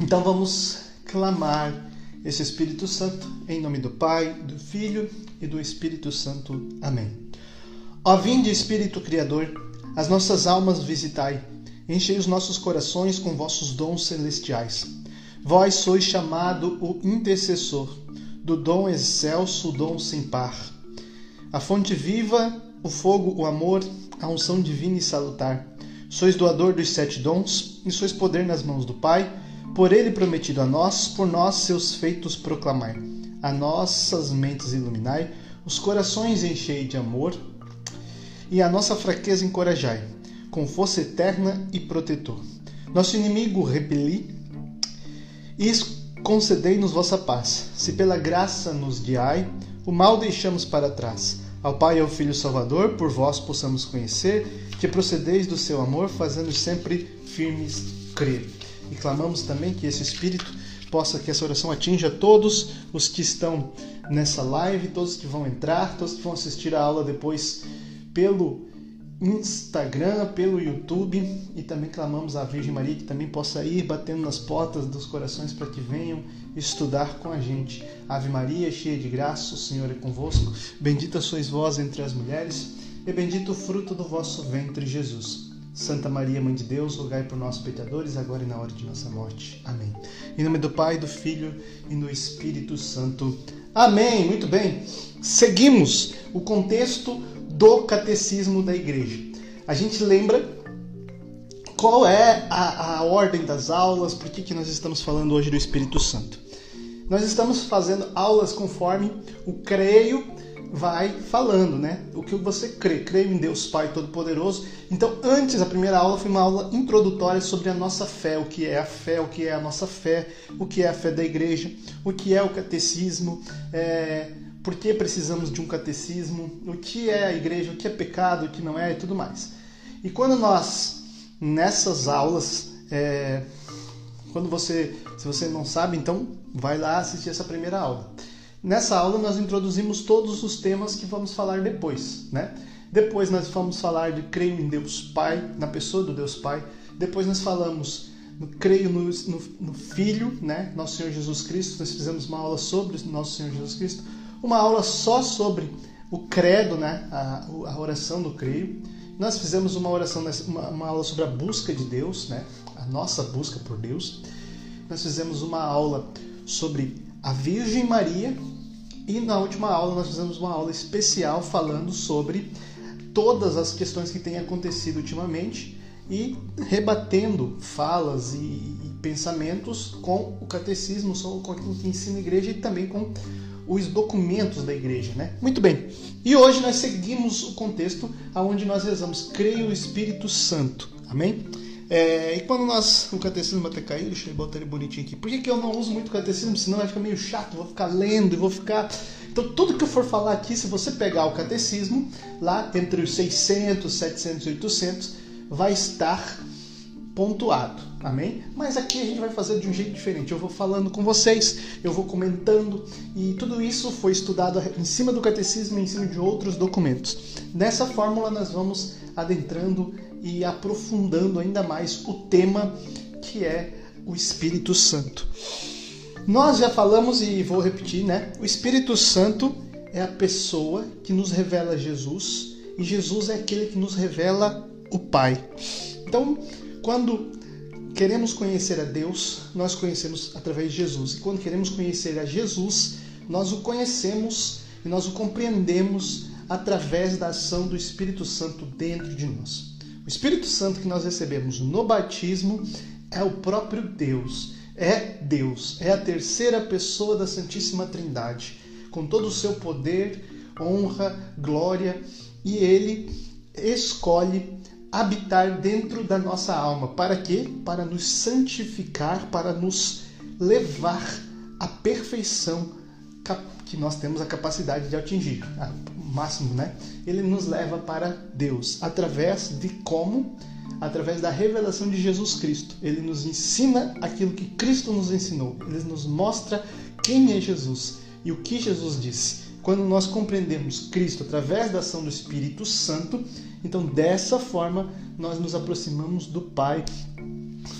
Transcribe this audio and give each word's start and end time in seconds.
Então 0.00 0.22
vamos 0.22 0.78
clamar 1.04 1.90
esse 2.24 2.40
Espírito 2.40 2.86
Santo 2.86 3.28
em 3.48 3.60
nome 3.60 3.78
do 3.78 3.90
Pai, 3.90 4.32
do 4.32 4.56
Filho 4.58 5.10
e 5.40 5.46
do 5.46 5.60
Espírito 5.60 6.12
Santo. 6.12 6.68
Amém. 6.80 7.10
Ó 8.04 8.16
vinde 8.16 8.48
Espírito 8.48 9.00
Criador, 9.00 9.52
as 9.96 10.08
nossas 10.08 10.46
almas 10.46 10.84
visitai, 10.84 11.44
enchei 11.88 12.16
os 12.16 12.28
nossos 12.28 12.58
corações 12.58 13.18
com 13.18 13.36
vossos 13.36 13.72
dons 13.72 14.06
celestiais. 14.06 14.86
Vós 15.42 15.74
sois 15.74 16.04
chamado 16.04 16.78
o 16.80 17.00
intercessor, 17.02 17.92
do 18.44 18.56
dom 18.56 18.88
excelso, 18.88 19.72
dom 19.72 19.98
sem 19.98 20.22
par. 20.22 20.56
A 21.52 21.58
fonte 21.58 21.92
viva, 21.92 22.62
o 22.84 22.88
fogo, 22.88 23.34
o 23.40 23.44
amor, 23.44 23.82
a 24.20 24.28
unção 24.28 24.60
divina 24.62 24.96
e 24.96 25.02
salutar. 25.02 25.66
Sois 26.08 26.36
doador 26.36 26.72
dos 26.72 26.90
sete 26.90 27.18
dons, 27.18 27.82
e 27.84 27.90
sois 27.90 28.12
poder 28.12 28.46
nas 28.46 28.62
mãos 28.62 28.84
do 28.84 28.94
Pai, 28.94 29.30
por 29.78 29.92
ele 29.92 30.10
prometido 30.10 30.60
a 30.60 30.66
nós, 30.66 31.06
por 31.06 31.24
nós 31.24 31.54
seus 31.54 31.94
feitos 31.94 32.34
proclamai. 32.34 32.96
A 33.40 33.52
nossas 33.52 34.32
mentes 34.32 34.72
iluminai, 34.72 35.30
os 35.64 35.78
corações 35.78 36.42
enchei 36.42 36.84
de 36.84 36.96
amor, 36.96 37.32
e 38.50 38.60
a 38.60 38.68
nossa 38.68 38.96
fraqueza 38.96 39.44
encorajai, 39.44 40.02
com 40.50 40.66
força 40.66 41.02
eterna 41.02 41.64
e 41.72 41.78
protetor. 41.78 42.40
Nosso 42.92 43.16
inimigo 43.16 43.62
repeli, 43.62 44.34
e 45.56 45.70
concedei-nos 46.24 46.90
vossa 46.90 47.16
paz. 47.16 47.66
Se 47.76 47.92
pela 47.92 48.16
graça 48.16 48.72
nos 48.72 48.98
guiai, 48.98 49.48
o 49.86 49.92
mal 49.92 50.16
deixamos 50.16 50.64
para 50.64 50.90
trás. 50.90 51.42
Ao 51.62 51.78
Pai 51.78 51.98
e 51.98 52.00
ao 52.00 52.08
Filho 52.08 52.34
Salvador, 52.34 52.94
por 52.94 53.10
vós 53.12 53.38
possamos 53.38 53.84
conhecer, 53.84 54.44
que 54.80 54.88
procedeis 54.88 55.46
do 55.46 55.56
seu 55.56 55.80
amor, 55.80 56.08
fazendo 56.08 56.50
sempre 56.50 57.08
firmes 57.24 57.84
crer. 58.16 58.57
E 58.90 58.94
clamamos 58.94 59.42
também 59.42 59.74
que 59.74 59.86
esse 59.86 60.02
Espírito 60.02 60.52
possa 60.90 61.18
que 61.18 61.30
essa 61.30 61.44
oração 61.44 61.70
atinja 61.70 62.10
todos 62.10 62.70
os 62.92 63.08
que 63.08 63.20
estão 63.20 63.72
nessa 64.10 64.42
live, 64.42 64.88
todos 64.88 65.16
que 65.16 65.26
vão 65.26 65.46
entrar, 65.46 65.96
todos 65.96 66.14
que 66.14 66.22
vão 66.22 66.32
assistir 66.32 66.74
a 66.74 66.80
aula 66.80 67.04
depois 67.04 67.64
pelo 68.14 68.66
Instagram, 69.20 70.26
pelo 70.32 70.60
YouTube 70.60 71.18
e 71.56 71.62
também 71.62 71.90
clamamos 71.90 72.36
à 72.36 72.44
Virgem 72.44 72.72
Maria 72.72 72.94
que 72.94 73.02
também 73.02 73.26
possa 73.26 73.64
ir 73.64 73.82
batendo 73.82 74.22
nas 74.22 74.38
portas 74.38 74.86
dos 74.86 75.06
corações 75.06 75.52
para 75.52 75.66
que 75.66 75.80
venham 75.80 76.22
estudar 76.54 77.18
com 77.18 77.32
a 77.32 77.40
gente. 77.40 77.84
Ave 78.08 78.28
Maria, 78.28 78.70
cheia 78.70 78.96
de 78.96 79.08
graça, 79.08 79.54
o 79.54 79.58
Senhor 79.58 79.90
é 79.90 79.94
convosco. 79.94 80.52
Bendita 80.80 81.20
sois 81.20 81.48
vós 81.48 81.78
entre 81.78 82.00
as 82.00 82.12
mulheres 82.12 82.74
e 83.06 83.12
bendito 83.12 83.50
o 83.50 83.54
fruto 83.54 83.92
do 83.92 84.04
vosso 84.04 84.44
ventre, 84.44 84.86
Jesus. 84.86 85.47
Santa 85.78 86.08
Maria, 86.08 86.40
Mãe 86.40 86.56
de 86.56 86.64
Deus, 86.64 86.96
rogai 86.96 87.22
por 87.22 87.38
nós 87.38 87.58
pecadores, 87.58 88.16
agora 88.16 88.42
e 88.42 88.46
na 88.46 88.58
hora 88.58 88.72
de 88.72 88.84
nossa 88.84 89.08
morte. 89.10 89.62
Amém. 89.64 89.92
Em 90.36 90.42
nome 90.42 90.58
do 90.58 90.68
Pai, 90.68 90.98
do 90.98 91.06
Filho 91.06 91.54
e 91.88 91.94
do 91.94 92.10
Espírito 92.10 92.76
Santo. 92.76 93.38
Amém. 93.72 94.26
Muito 94.26 94.48
bem. 94.48 94.82
Seguimos 95.22 96.14
o 96.34 96.40
contexto 96.40 97.14
do 97.50 97.84
catecismo 97.84 98.60
da 98.60 98.74
igreja. 98.74 99.22
A 99.68 99.72
gente 99.72 100.02
lembra 100.02 100.44
qual 101.76 102.04
é 102.04 102.48
a, 102.50 102.96
a 102.96 103.04
ordem 103.04 103.44
das 103.44 103.70
aulas, 103.70 104.14
por 104.14 104.30
que, 104.30 104.42
que 104.42 104.54
nós 104.54 104.66
estamos 104.66 105.00
falando 105.00 105.32
hoje 105.32 105.48
do 105.48 105.56
Espírito 105.56 106.00
Santo. 106.00 106.40
Nós 107.08 107.22
estamos 107.22 107.66
fazendo 107.66 108.08
aulas 108.16 108.52
conforme 108.52 109.12
o 109.46 109.52
creio 109.52 110.24
vai 110.72 111.08
falando, 111.08 111.78
né? 111.78 112.04
O 112.14 112.22
que 112.22 112.34
você 112.34 112.68
crê. 112.68 113.00
Creio 113.00 113.32
em 113.32 113.38
Deus 113.38 113.66
Pai 113.66 113.92
Todo-Poderoso. 113.92 114.66
Então, 114.90 115.18
antes, 115.22 115.60
a 115.60 115.66
primeira 115.66 115.98
aula 115.98 116.18
foi 116.18 116.30
uma 116.30 116.40
aula 116.40 116.70
introdutória 116.72 117.40
sobre 117.40 117.68
a 117.68 117.74
nossa 117.74 118.06
fé, 118.06 118.38
o 118.38 118.46
que 118.46 118.66
é 118.66 118.78
a 118.78 118.84
fé, 118.84 119.20
o 119.20 119.28
que 119.28 119.46
é 119.46 119.52
a 119.52 119.60
nossa 119.60 119.86
fé, 119.86 120.28
o 120.58 120.66
que 120.66 120.82
é 120.82 120.88
a 120.88 120.94
fé 120.94 121.10
da 121.10 121.24
igreja, 121.24 121.70
o 122.04 122.12
que 122.12 122.34
é 122.34 122.42
o 122.42 122.50
catecismo, 122.50 123.42
é, 123.72 124.30
por 124.62 124.74
que 124.74 124.92
precisamos 124.94 125.50
de 125.50 125.60
um 125.60 125.66
catecismo, 125.66 126.60
o 126.66 126.76
que 126.76 127.08
é 127.08 127.26
a 127.26 127.32
igreja, 127.32 127.72
o 127.72 127.76
que 127.76 127.86
é 127.86 127.90
pecado, 127.90 128.46
o 128.46 128.50
que 128.50 128.62
não 128.62 128.78
é 128.78 128.92
e 128.92 128.96
tudo 128.96 129.14
mais. 129.14 129.52
E 130.04 130.10
quando 130.10 130.36
nós, 130.36 131.04
nessas 131.40 132.08
aulas, 132.08 132.70
é, 132.90 133.42
quando 134.32 134.48
você, 134.48 134.94
se 135.16 135.26
você 135.26 135.48
não 135.48 135.64
sabe, 135.64 135.96
então 135.96 136.28
vai 136.54 136.78
lá 136.78 136.98
assistir 136.98 137.30
essa 137.30 137.44
primeira 137.44 137.78
aula. 137.78 138.12
Nessa 138.68 138.98
aula 138.98 139.16
nós 139.18 139.38
introduzimos 139.38 140.02
todos 140.02 140.42
os 140.42 140.60
temas 140.60 140.94
que 140.94 141.06
vamos 141.06 141.32
falar 141.32 141.62
depois, 141.62 142.26
né? 142.30 142.54
Depois 142.92 143.30
nós 143.30 143.48
vamos 143.48 143.80
falar 143.80 144.12
de 144.12 144.20
creio 144.24 144.60
em 144.60 144.68
Deus 144.68 145.00
Pai, 145.00 145.42
na 145.56 145.66
pessoa 145.66 146.04
do 146.04 146.12
Deus 146.12 146.34
Pai. 146.34 146.62
Depois 146.98 147.26
nós 147.26 147.40
falamos 147.40 148.10
creio 148.60 148.90
no, 148.90 149.04
no, 149.04 149.42
no 149.58 149.72
Filho, 149.72 150.36
né? 150.42 150.70
Nosso 150.76 150.98
Senhor 150.98 151.10
Jesus 151.12 151.40
Cristo. 151.40 151.78
Nós 151.78 151.92
fizemos 151.92 152.26
uma 152.26 152.40
aula 152.40 152.58
sobre 152.58 153.02
Nosso 153.10 153.38
Senhor 153.38 153.52
Jesus 153.52 153.74
Cristo 153.74 154.02
uma 154.42 154.58
aula 154.58 154.82
só 154.82 155.22
sobre 155.22 155.72
o 156.10 156.18
credo, 156.26 156.76
né? 156.76 157.08
a, 157.10 157.46
a 157.46 157.80
oração 157.80 158.22
do 158.22 158.34
creio. 158.34 158.82
Nós 159.18 159.38
fizemos 159.38 159.76
uma 159.76 159.88
oração, 159.88 160.22
uma, 160.46 160.68
uma, 160.68 160.88
aula 160.88 161.02
sobre 161.04 161.24
a 161.24 161.26
busca 161.26 161.74
de 161.74 161.84
Deus, 161.84 162.28
né? 162.28 162.44
a 162.76 162.84
nossa 162.84 163.22
busca 163.22 163.58
por 163.60 163.78
Deus. 163.78 164.24
Nós 164.90 165.02
fizemos 165.02 165.40
uma 165.40 165.62
aula 165.62 166.12
sobre 166.44 167.02
a 167.22 167.32
Virgem 167.32 167.86
Maria 167.86 168.36
e 169.08 169.20
na 169.20 169.38
última 169.38 169.68
aula 169.70 169.94
nós 169.94 170.08
fizemos 170.08 170.36
uma 170.36 170.50
aula 170.50 170.70
especial 170.70 171.42
falando 171.42 171.90
sobre 171.90 172.52
todas 173.14 173.56
as 173.56 173.72
questões 173.72 174.10
que 174.10 174.18
têm 174.18 174.36
acontecido 174.36 174.98
ultimamente 174.98 175.80
e 176.10 176.36
rebatendo 176.68 177.56
falas 177.58 178.34
e, 178.34 178.36
e 178.36 178.92
pensamentos 179.00 179.96
com 180.02 180.36
o 180.40 180.46
catecismo, 180.46 181.14
com 181.42 181.52
aquilo 181.52 181.74
que 181.74 181.88
ensina 181.88 182.18
a 182.18 182.20
igreja 182.20 182.50
e 182.50 182.54
também 182.54 182.86
com 182.86 183.12
os 183.66 183.86
documentos 183.86 184.62
da 184.62 184.74
igreja, 184.74 185.12
né? 185.14 185.34
Muito 185.40 185.60
bem. 185.60 185.88
E 186.24 186.36
hoje 186.36 186.60
nós 186.60 186.76
seguimos 186.76 187.42
o 187.42 187.54
contexto 187.54 188.10
aonde 188.34 188.64
nós 188.64 188.84
rezamos 188.84 189.30
creio 189.32 189.66
no 189.66 189.72
Espírito 189.72 190.28
Santo. 190.28 190.88
Amém? 191.08 191.44
É, 191.90 192.36
e 192.36 192.40
quando 192.40 192.66
nós, 192.66 193.08
o 193.12 193.18
catecismo 193.18 193.66
até 193.66 193.80
caiu, 193.80 194.06
deixa 194.06 194.28
eu 194.28 194.34
botar 194.34 194.58
ele 194.58 194.66
bonitinho 194.66 195.06
aqui. 195.06 195.16
Por 195.16 195.30
que, 195.30 195.38
que 195.38 195.50
eu 195.50 195.56
não 195.56 195.78
uso 195.78 195.90
muito 195.90 196.10
catecismo? 196.10 196.56
Senão 196.56 196.78
vai 196.78 196.86
ficar 196.86 197.00
meio 197.00 197.16
chato, 197.16 197.56
vou 197.56 197.66
ficar 197.66 197.86
lendo 197.86 198.34
e 198.34 198.36
vou 198.36 198.50
ficar. 198.50 198.90
Então, 199.30 199.52
tudo 199.54 199.74
que 199.74 199.84
eu 199.84 199.88
for 199.88 200.04
falar 200.04 200.32
aqui, 200.32 200.56
se 200.56 200.66
você 200.66 200.92
pegar 200.92 201.24
o 201.26 201.32
catecismo, 201.32 202.10
lá 202.40 202.70
entre 202.74 203.02
os 203.02 203.14
600, 203.14 203.92
700 203.92 204.46
e 204.46 204.48
800, 204.50 205.14
vai 205.48 205.72
estar 205.72 206.38
pontuado, 207.14 207.82
amém? 208.00 208.44
Mas 208.54 208.76
aqui 208.76 209.00
a 209.00 209.04
gente 209.04 209.18
vai 209.18 209.30
fazer 209.30 209.58
de 209.58 209.66
um 209.66 209.72
jeito 209.72 209.92
diferente. 209.92 210.30
Eu 210.30 210.38
vou 210.38 210.48
falando 210.48 210.88
com 210.88 211.02
vocês, 211.02 211.58
eu 211.82 211.92
vou 211.92 212.04
comentando 212.04 212.84
e 213.16 213.32
tudo 213.32 213.60
isso 213.60 213.90
foi 213.90 214.12
estudado 214.12 214.62
em 214.78 214.84
cima 214.84 215.12
do 215.12 215.20
catecismo 215.20 215.80
e 215.80 215.82
em 215.82 215.86
cima 215.86 216.06
de 216.06 216.18
outros 216.18 216.54
documentos. 216.54 217.34
Nessa 217.52 217.86
fórmula 217.86 218.30
nós 218.30 218.52
vamos 218.52 218.98
adentrando 219.16 219.92
e 220.22 220.44
aprofundando 220.44 221.38
ainda 221.38 221.62
mais 221.62 222.04
o 222.06 222.14
tema 222.14 222.74
que 223.22 223.44
é 223.44 223.74
o 224.06 224.14
Espírito 224.14 224.74
Santo. 224.74 225.26
Nós 226.26 226.58
já 226.58 226.70
falamos 226.70 227.22
e 227.22 227.42
vou 227.42 227.60
repetir, 227.60 228.04
né? 228.04 228.32
O 228.40 228.44
Espírito 228.44 228.96
Santo 228.96 229.54
é 229.92 230.02
a 230.02 230.08
pessoa 230.08 230.84
que 231.02 231.12
nos 231.12 231.30
revela 231.30 231.76
Jesus 231.76 232.56
e 232.78 232.84
Jesus 232.84 233.28
é 233.28 233.34
aquele 233.34 233.66
que 233.66 233.78
nos 233.78 233.94
revela 233.94 234.68
o 234.90 234.98
Pai. 234.98 235.42
Então, 236.06 236.38
quando 236.82 237.32
queremos 237.94 238.32
conhecer 238.32 238.80
a 238.80 238.84
Deus, 238.84 239.40
nós 239.54 239.74
conhecemos 239.74 240.32
através 240.34 240.70
de 240.70 240.78
Jesus. 240.78 241.14
E 241.14 241.16
quando 241.18 241.40
queremos 241.40 241.70
conhecer 241.70 242.18
a 242.18 242.24
Jesus, 242.24 242.98
nós 243.28 243.52
o 243.52 243.60
conhecemos 243.60 244.60
e 244.84 244.88
nós 244.88 245.06
o 245.06 245.12
compreendemos 245.12 246.26
através 246.48 247.16
da 247.18 247.28
ação 247.28 247.66
do 247.66 247.76
Espírito 247.76 248.24
Santo 248.24 248.64
dentro 248.64 249.14
de 249.14 249.26
nós. 249.26 249.77
O 250.08 250.10
Espírito 250.10 250.46
Santo 250.46 250.80
que 250.80 250.88
nós 250.88 251.04
recebemos 251.04 251.60
no 251.60 251.84
batismo 251.84 252.62
é 253.10 253.22
o 253.22 253.30
próprio 253.30 253.82
Deus, 253.82 254.54
é 254.74 255.18
Deus, 255.20 255.76
é 255.82 255.92
a 255.92 255.98
terceira 255.98 256.62
pessoa 256.62 257.14
da 257.14 257.26
Santíssima 257.26 257.84
Trindade, 257.84 258.58
com 258.90 259.06
todo 259.06 259.26
o 259.26 259.30
seu 259.30 259.56
poder, 259.56 260.50
honra, 260.58 261.14
glória, 261.36 262.02
e 262.42 262.56
ele 262.56 263.14
escolhe 263.54 264.58
habitar 264.90 265.60
dentro 265.60 266.02
da 266.02 266.18
nossa 266.18 266.54
alma. 266.54 266.88
Para 266.88 267.14
quê? 267.14 267.46
Para 267.62 267.84
nos 267.84 268.06
santificar, 268.08 269.26
para 269.30 269.52
nos 269.52 270.04
levar 270.40 271.06
à 271.60 271.68
perfeição 271.68 272.72
que 273.66 273.76
nós 273.76 273.96
temos 273.96 274.20
a 274.20 274.26
capacidade 274.26 274.88
de 274.88 274.96
atingir, 274.96 275.44
o 275.96 276.04
máximo, 276.14 276.54
né? 276.54 276.74
Ele 277.06 277.22
nos 277.22 277.46
leva 277.46 277.78
para 277.78 278.10
Deus 278.34 278.78
através 278.82 279.58
de 279.58 279.68
como? 279.84 280.36
Através 280.80 281.20
da 281.20 281.30
revelação 281.30 281.90
de 281.90 282.00
Jesus 282.00 282.34
Cristo. 282.34 282.76
Ele 282.82 283.00
nos 283.00 283.26
ensina 283.26 283.94
aquilo 284.00 284.32
que 284.32 284.46
Cristo 284.46 284.92
nos 284.92 285.10
ensinou. 285.10 285.56
Ele 285.66 285.82
nos 285.84 286.06
mostra 286.06 286.64
quem 287.02 287.36
é 287.36 287.40
Jesus 287.40 287.98
e 288.24 288.30
o 288.30 288.36
que 288.36 288.60
Jesus 288.60 289.00
disse. 289.00 289.48
Quando 289.62 289.84
nós 289.84 290.06
compreendemos 290.06 290.88
Cristo 290.88 291.24
através 291.24 291.72
da 291.72 291.80
ação 291.80 292.02
do 292.02 292.08
Espírito 292.08 292.64
Santo, 292.64 293.22
então 293.64 293.84
dessa 293.84 294.38
forma 294.38 294.90
nós 295.18 295.38
nos 295.38 295.54
aproximamos 295.54 296.26
do 296.26 296.42
Pai 296.42 296.84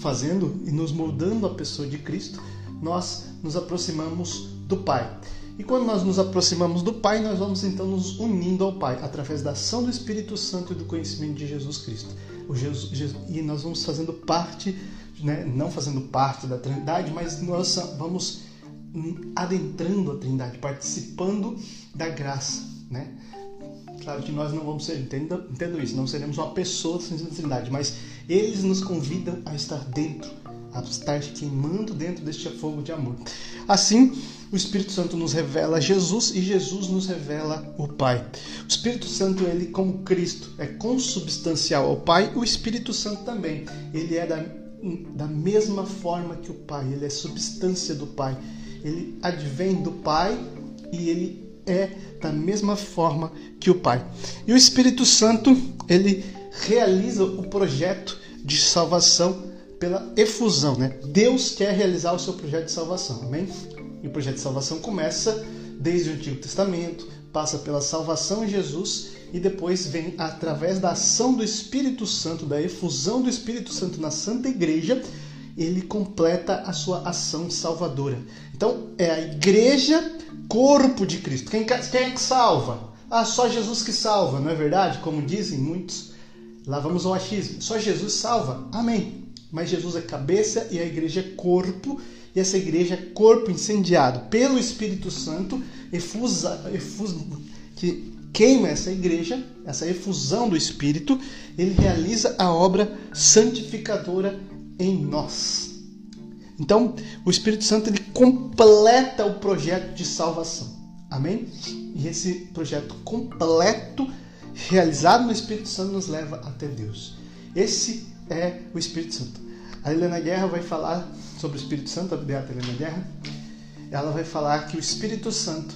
fazendo 0.00 0.60
e 0.66 0.70
nos 0.70 0.92
moldando 0.92 1.46
a 1.46 1.54
pessoa 1.54 1.88
de 1.88 1.98
Cristo, 1.98 2.42
nós 2.82 3.26
nos 3.42 3.56
aproximamos 3.56 4.48
do 4.66 4.78
Pai. 4.78 5.18
E 5.58 5.64
quando 5.64 5.84
nós 5.84 6.04
nos 6.04 6.20
aproximamos 6.20 6.82
do 6.82 6.94
Pai, 6.94 7.20
nós 7.20 7.36
vamos 7.36 7.64
então 7.64 7.84
nos 7.84 8.20
unindo 8.20 8.62
ao 8.62 8.74
Pai 8.74 9.00
através 9.02 9.42
da 9.42 9.50
ação 9.50 9.82
do 9.82 9.90
Espírito 9.90 10.36
Santo 10.36 10.72
e 10.72 10.76
do 10.76 10.84
conhecimento 10.84 11.34
de 11.34 11.48
Jesus 11.48 11.78
Cristo. 11.78 12.14
Jesus, 12.54 12.96
Jesus, 12.96 13.20
e 13.28 13.42
nós 13.42 13.64
vamos 13.64 13.84
fazendo 13.84 14.12
parte, 14.12 14.78
né, 15.20 15.44
não 15.44 15.70
fazendo 15.70 16.02
parte 16.02 16.46
da 16.46 16.56
Trindade, 16.56 17.10
mas 17.10 17.42
nós 17.42 17.74
vamos 17.98 18.42
adentrando 19.34 20.12
a 20.12 20.16
Trindade, 20.16 20.58
participando 20.58 21.58
da 21.94 22.08
graça, 22.08 22.62
né? 22.88 23.12
Claro 24.02 24.22
que 24.22 24.32
nós 24.32 24.52
não 24.52 24.64
vamos 24.64 24.86
ser, 24.86 24.98
entendo, 24.98 25.44
entendo 25.50 25.82
isso, 25.82 25.96
não 25.96 26.06
seremos 26.06 26.38
uma 26.38 26.52
pessoa 26.52 27.00
sem 27.00 27.18
Trindade, 27.18 27.70
mas 27.70 27.96
eles 28.28 28.62
nos 28.62 28.82
convidam 28.82 29.42
a 29.44 29.54
estar 29.54 29.84
dentro, 29.86 30.30
a 30.72 30.80
estar 30.80 31.20
queimando 31.20 31.94
dentro 31.94 32.24
deste 32.24 32.48
fogo 32.48 32.82
de 32.82 32.92
amor. 32.92 33.16
Assim, 33.66 34.12
o 34.50 34.56
Espírito 34.56 34.92
Santo 34.92 35.16
nos 35.16 35.32
revela 35.32 35.80
Jesus 35.80 36.30
e 36.34 36.40
Jesus 36.40 36.88
nos 36.88 37.06
revela 37.06 37.74
o 37.78 37.86
Pai. 37.86 38.24
O 38.64 38.68
Espírito 38.68 39.06
Santo, 39.06 39.44
ele 39.44 39.66
como 39.66 39.98
Cristo, 39.98 40.50
é 40.58 40.66
consubstancial 40.66 41.86
ao 41.86 41.96
Pai, 41.96 42.32
o 42.34 42.42
Espírito 42.42 42.92
Santo 42.92 43.24
também. 43.24 43.66
Ele 43.92 44.16
é 44.16 44.26
da, 44.26 44.44
da 45.14 45.26
mesma 45.26 45.84
forma 45.84 46.36
que 46.36 46.50
o 46.50 46.54
Pai, 46.54 46.86
ele 46.92 47.04
é 47.04 47.10
substância 47.10 47.94
do 47.94 48.06
Pai. 48.06 48.36
Ele 48.82 49.18
advém 49.22 49.82
do 49.82 49.90
Pai 49.90 50.38
e 50.92 51.10
ele 51.10 51.48
é 51.66 51.90
da 52.20 52.32
mesma 52.32 52.76
forma 52.76 53.32
que 53.60 53.70
o 53.70 53.74
Pai. 53.74 54.04
E 54.46 54.52
o 54.52 54.56
Espírito 54.56 55.04
Santo, 55.04 55.56
ele 55.88 56.24
realiza 56.66 57.24
o 57.24 57.44
projeto 57.48 58.18
de 58.44 58.58
salvação 58.58 59.47
pela 59.78 60.12
efusão, 60.16 60.76
né? 60.76 60.98
Deus 61.06 61.52
quer 61.52 61.72
realizar 61.72 62.12
o 62.12 62.18
seu 62.18 62.34
projeto 62.34 62.66
de 62.66 62.72
salvação, 62.72 63.22
amém? 63.22 63.48
E 64.02 64.06
o 64.06 64.10
projeto 64.10 64.36
de 64.36 64.40
salvação 64.40 64.78
começa 64.78 65.44
desde 65.78 66.10
o 66.10 66.14
Antigo 66.14 66.36
Testamento, 66.36 67.06
passa 67.32 67.58
pela 67.58 67.80
salvação 67.80 68.44
em 68.44 68.48
Jesus 68.48 69.10
e 69.32 69.38
depois 69.38 69.86
vem 69.86 70.14
através 70.18 70.78
da 70.78 70.90
ação 70.90 71.34
do 71.34 71.44
Espírito 71.44 72.06
Santo, 72.06 72.46
da 72.46 72.60
efusão 72.60 73.22
do 73.22 73.28
Espírito 73.28 73.72
Santo 73.72 74.00
na 74.00 74.10
Santa 74.10 74.48
Igreja, 74.48 75.02
ele 75.56 75.82
completa 75.82 76.62
a 76.66 76.72
sua 76.72 77.08
ação 77.08 77.50
salvadora. 77.50 78.18
Então, 78.54 78.90
é 78.96 79.10
a 79.10 79.20
igreja, 79.20 80.16
corpo 80.48 81.04
de 81.04 81.18
Cristo. 81.18 81.50
Quem, 81.50 81.64
quem 81.64 82.00
é 82.00 82.10
que 82.10 82.20
salva? 82.20 82.92
Ah, 83.10 83.24
só 83.24 83.48
Jesus 83.48 83.82
que 83.82 83.92
salva, 83.92 84.40
não 84.40 84.50
é 84.50 84.54
verdade? 84.54 84.98
Como 84.98 85.22
dizem 85.22 85.58
muitos. 85.58 86.12
Lá 86.66 86.78
vamos 86.78 87.06
ao 87.06 87.14
achismo. 87.14 87.60
Só 87.62 87.78
Jesus 87.78 88.12
salva. 88.12 88.68
Amém. 88.72 89.27
Mas 89.50 89.70
Jesus 89.70 89.96
é 89.96 90.00
cabeça 90.00 90.68
e 90.70 90.78
a 90.78 90.84
igreja 90.84 91.20
é 91.20 91.34
corpo 91.34 92.00
e 92.34 92.40
essa 92.40 92.56
igreja 92.56 92.94
é 92.94 93.12
corpo 93.14 93.50
incendiado 93.50 94.28
pelo 94.28 94.58
Espírito 94.58 95.10
Santo, 95.10 95.62
efusa, 95.92 96.60
que 97.74 98.14
queima 98.32 98.68
essa 98.68 98.92
igreja, 98.92 99.44
essa 99.64 99.86
efusão 99.88 100.48
do 100.48 100.56
Espírito, 100.56 101.18
ele 101.56 101.72
realiza 101.72 102.36
a 102.38 102.52
obra 102.52 102.96
santificadora 103.12 104.38
em 104.78 104.96
nós. 105.04 105.70
Então, 106.60 106.94
o 107.24 107.30
Espírito 107.30 107.64
Santo 107.64 107.88
ele 107.88 108.00
completa 108.12 109.24
o 109.24 109.40
projeto 109.40 109.94
de 109.94 110.04
salvação. 110.04 110.76
Amém? 111.10 111.48
E 111.94 112.06
esse 112.06 112.34
projeto 112.52 112.94
completo, 113.04 114.08
realizado 114.52 115.24
no 115.24 115.32
Espírito 115.32 115.68
Santo, 115.68 115.92
nos 115.92 116.06
leva 116.06 116.36
até 116.44 116.66
Deus. 116.66 117.14
Esse 117.56 118.06
é 118.30 118.62
o 118.74 118.78
Espírito 118.78 119.14
Santo. 119.14 119.40
A 119.82 119.92
Helena 119.92 120.20
Guerra 120.20 120.46
vai 120.46 120.62
falar 120.62 121.10
sobre 121.38 121.56
o 121.56 121.60
Espírito 121.60 121.88
Santo, 121.88 122.14
a 122.14 122.18
Beata 122.18 122.52
Helena 122.52 122.72
Guerra. 122.74 123.08
Ela 123.90 124.10
vai 124.10 124.24
falar 124.24 124.66
que 124.66 124.76
o 124.76 124.80
Espírito 124.80 125.32
Santo, 125.32 125.74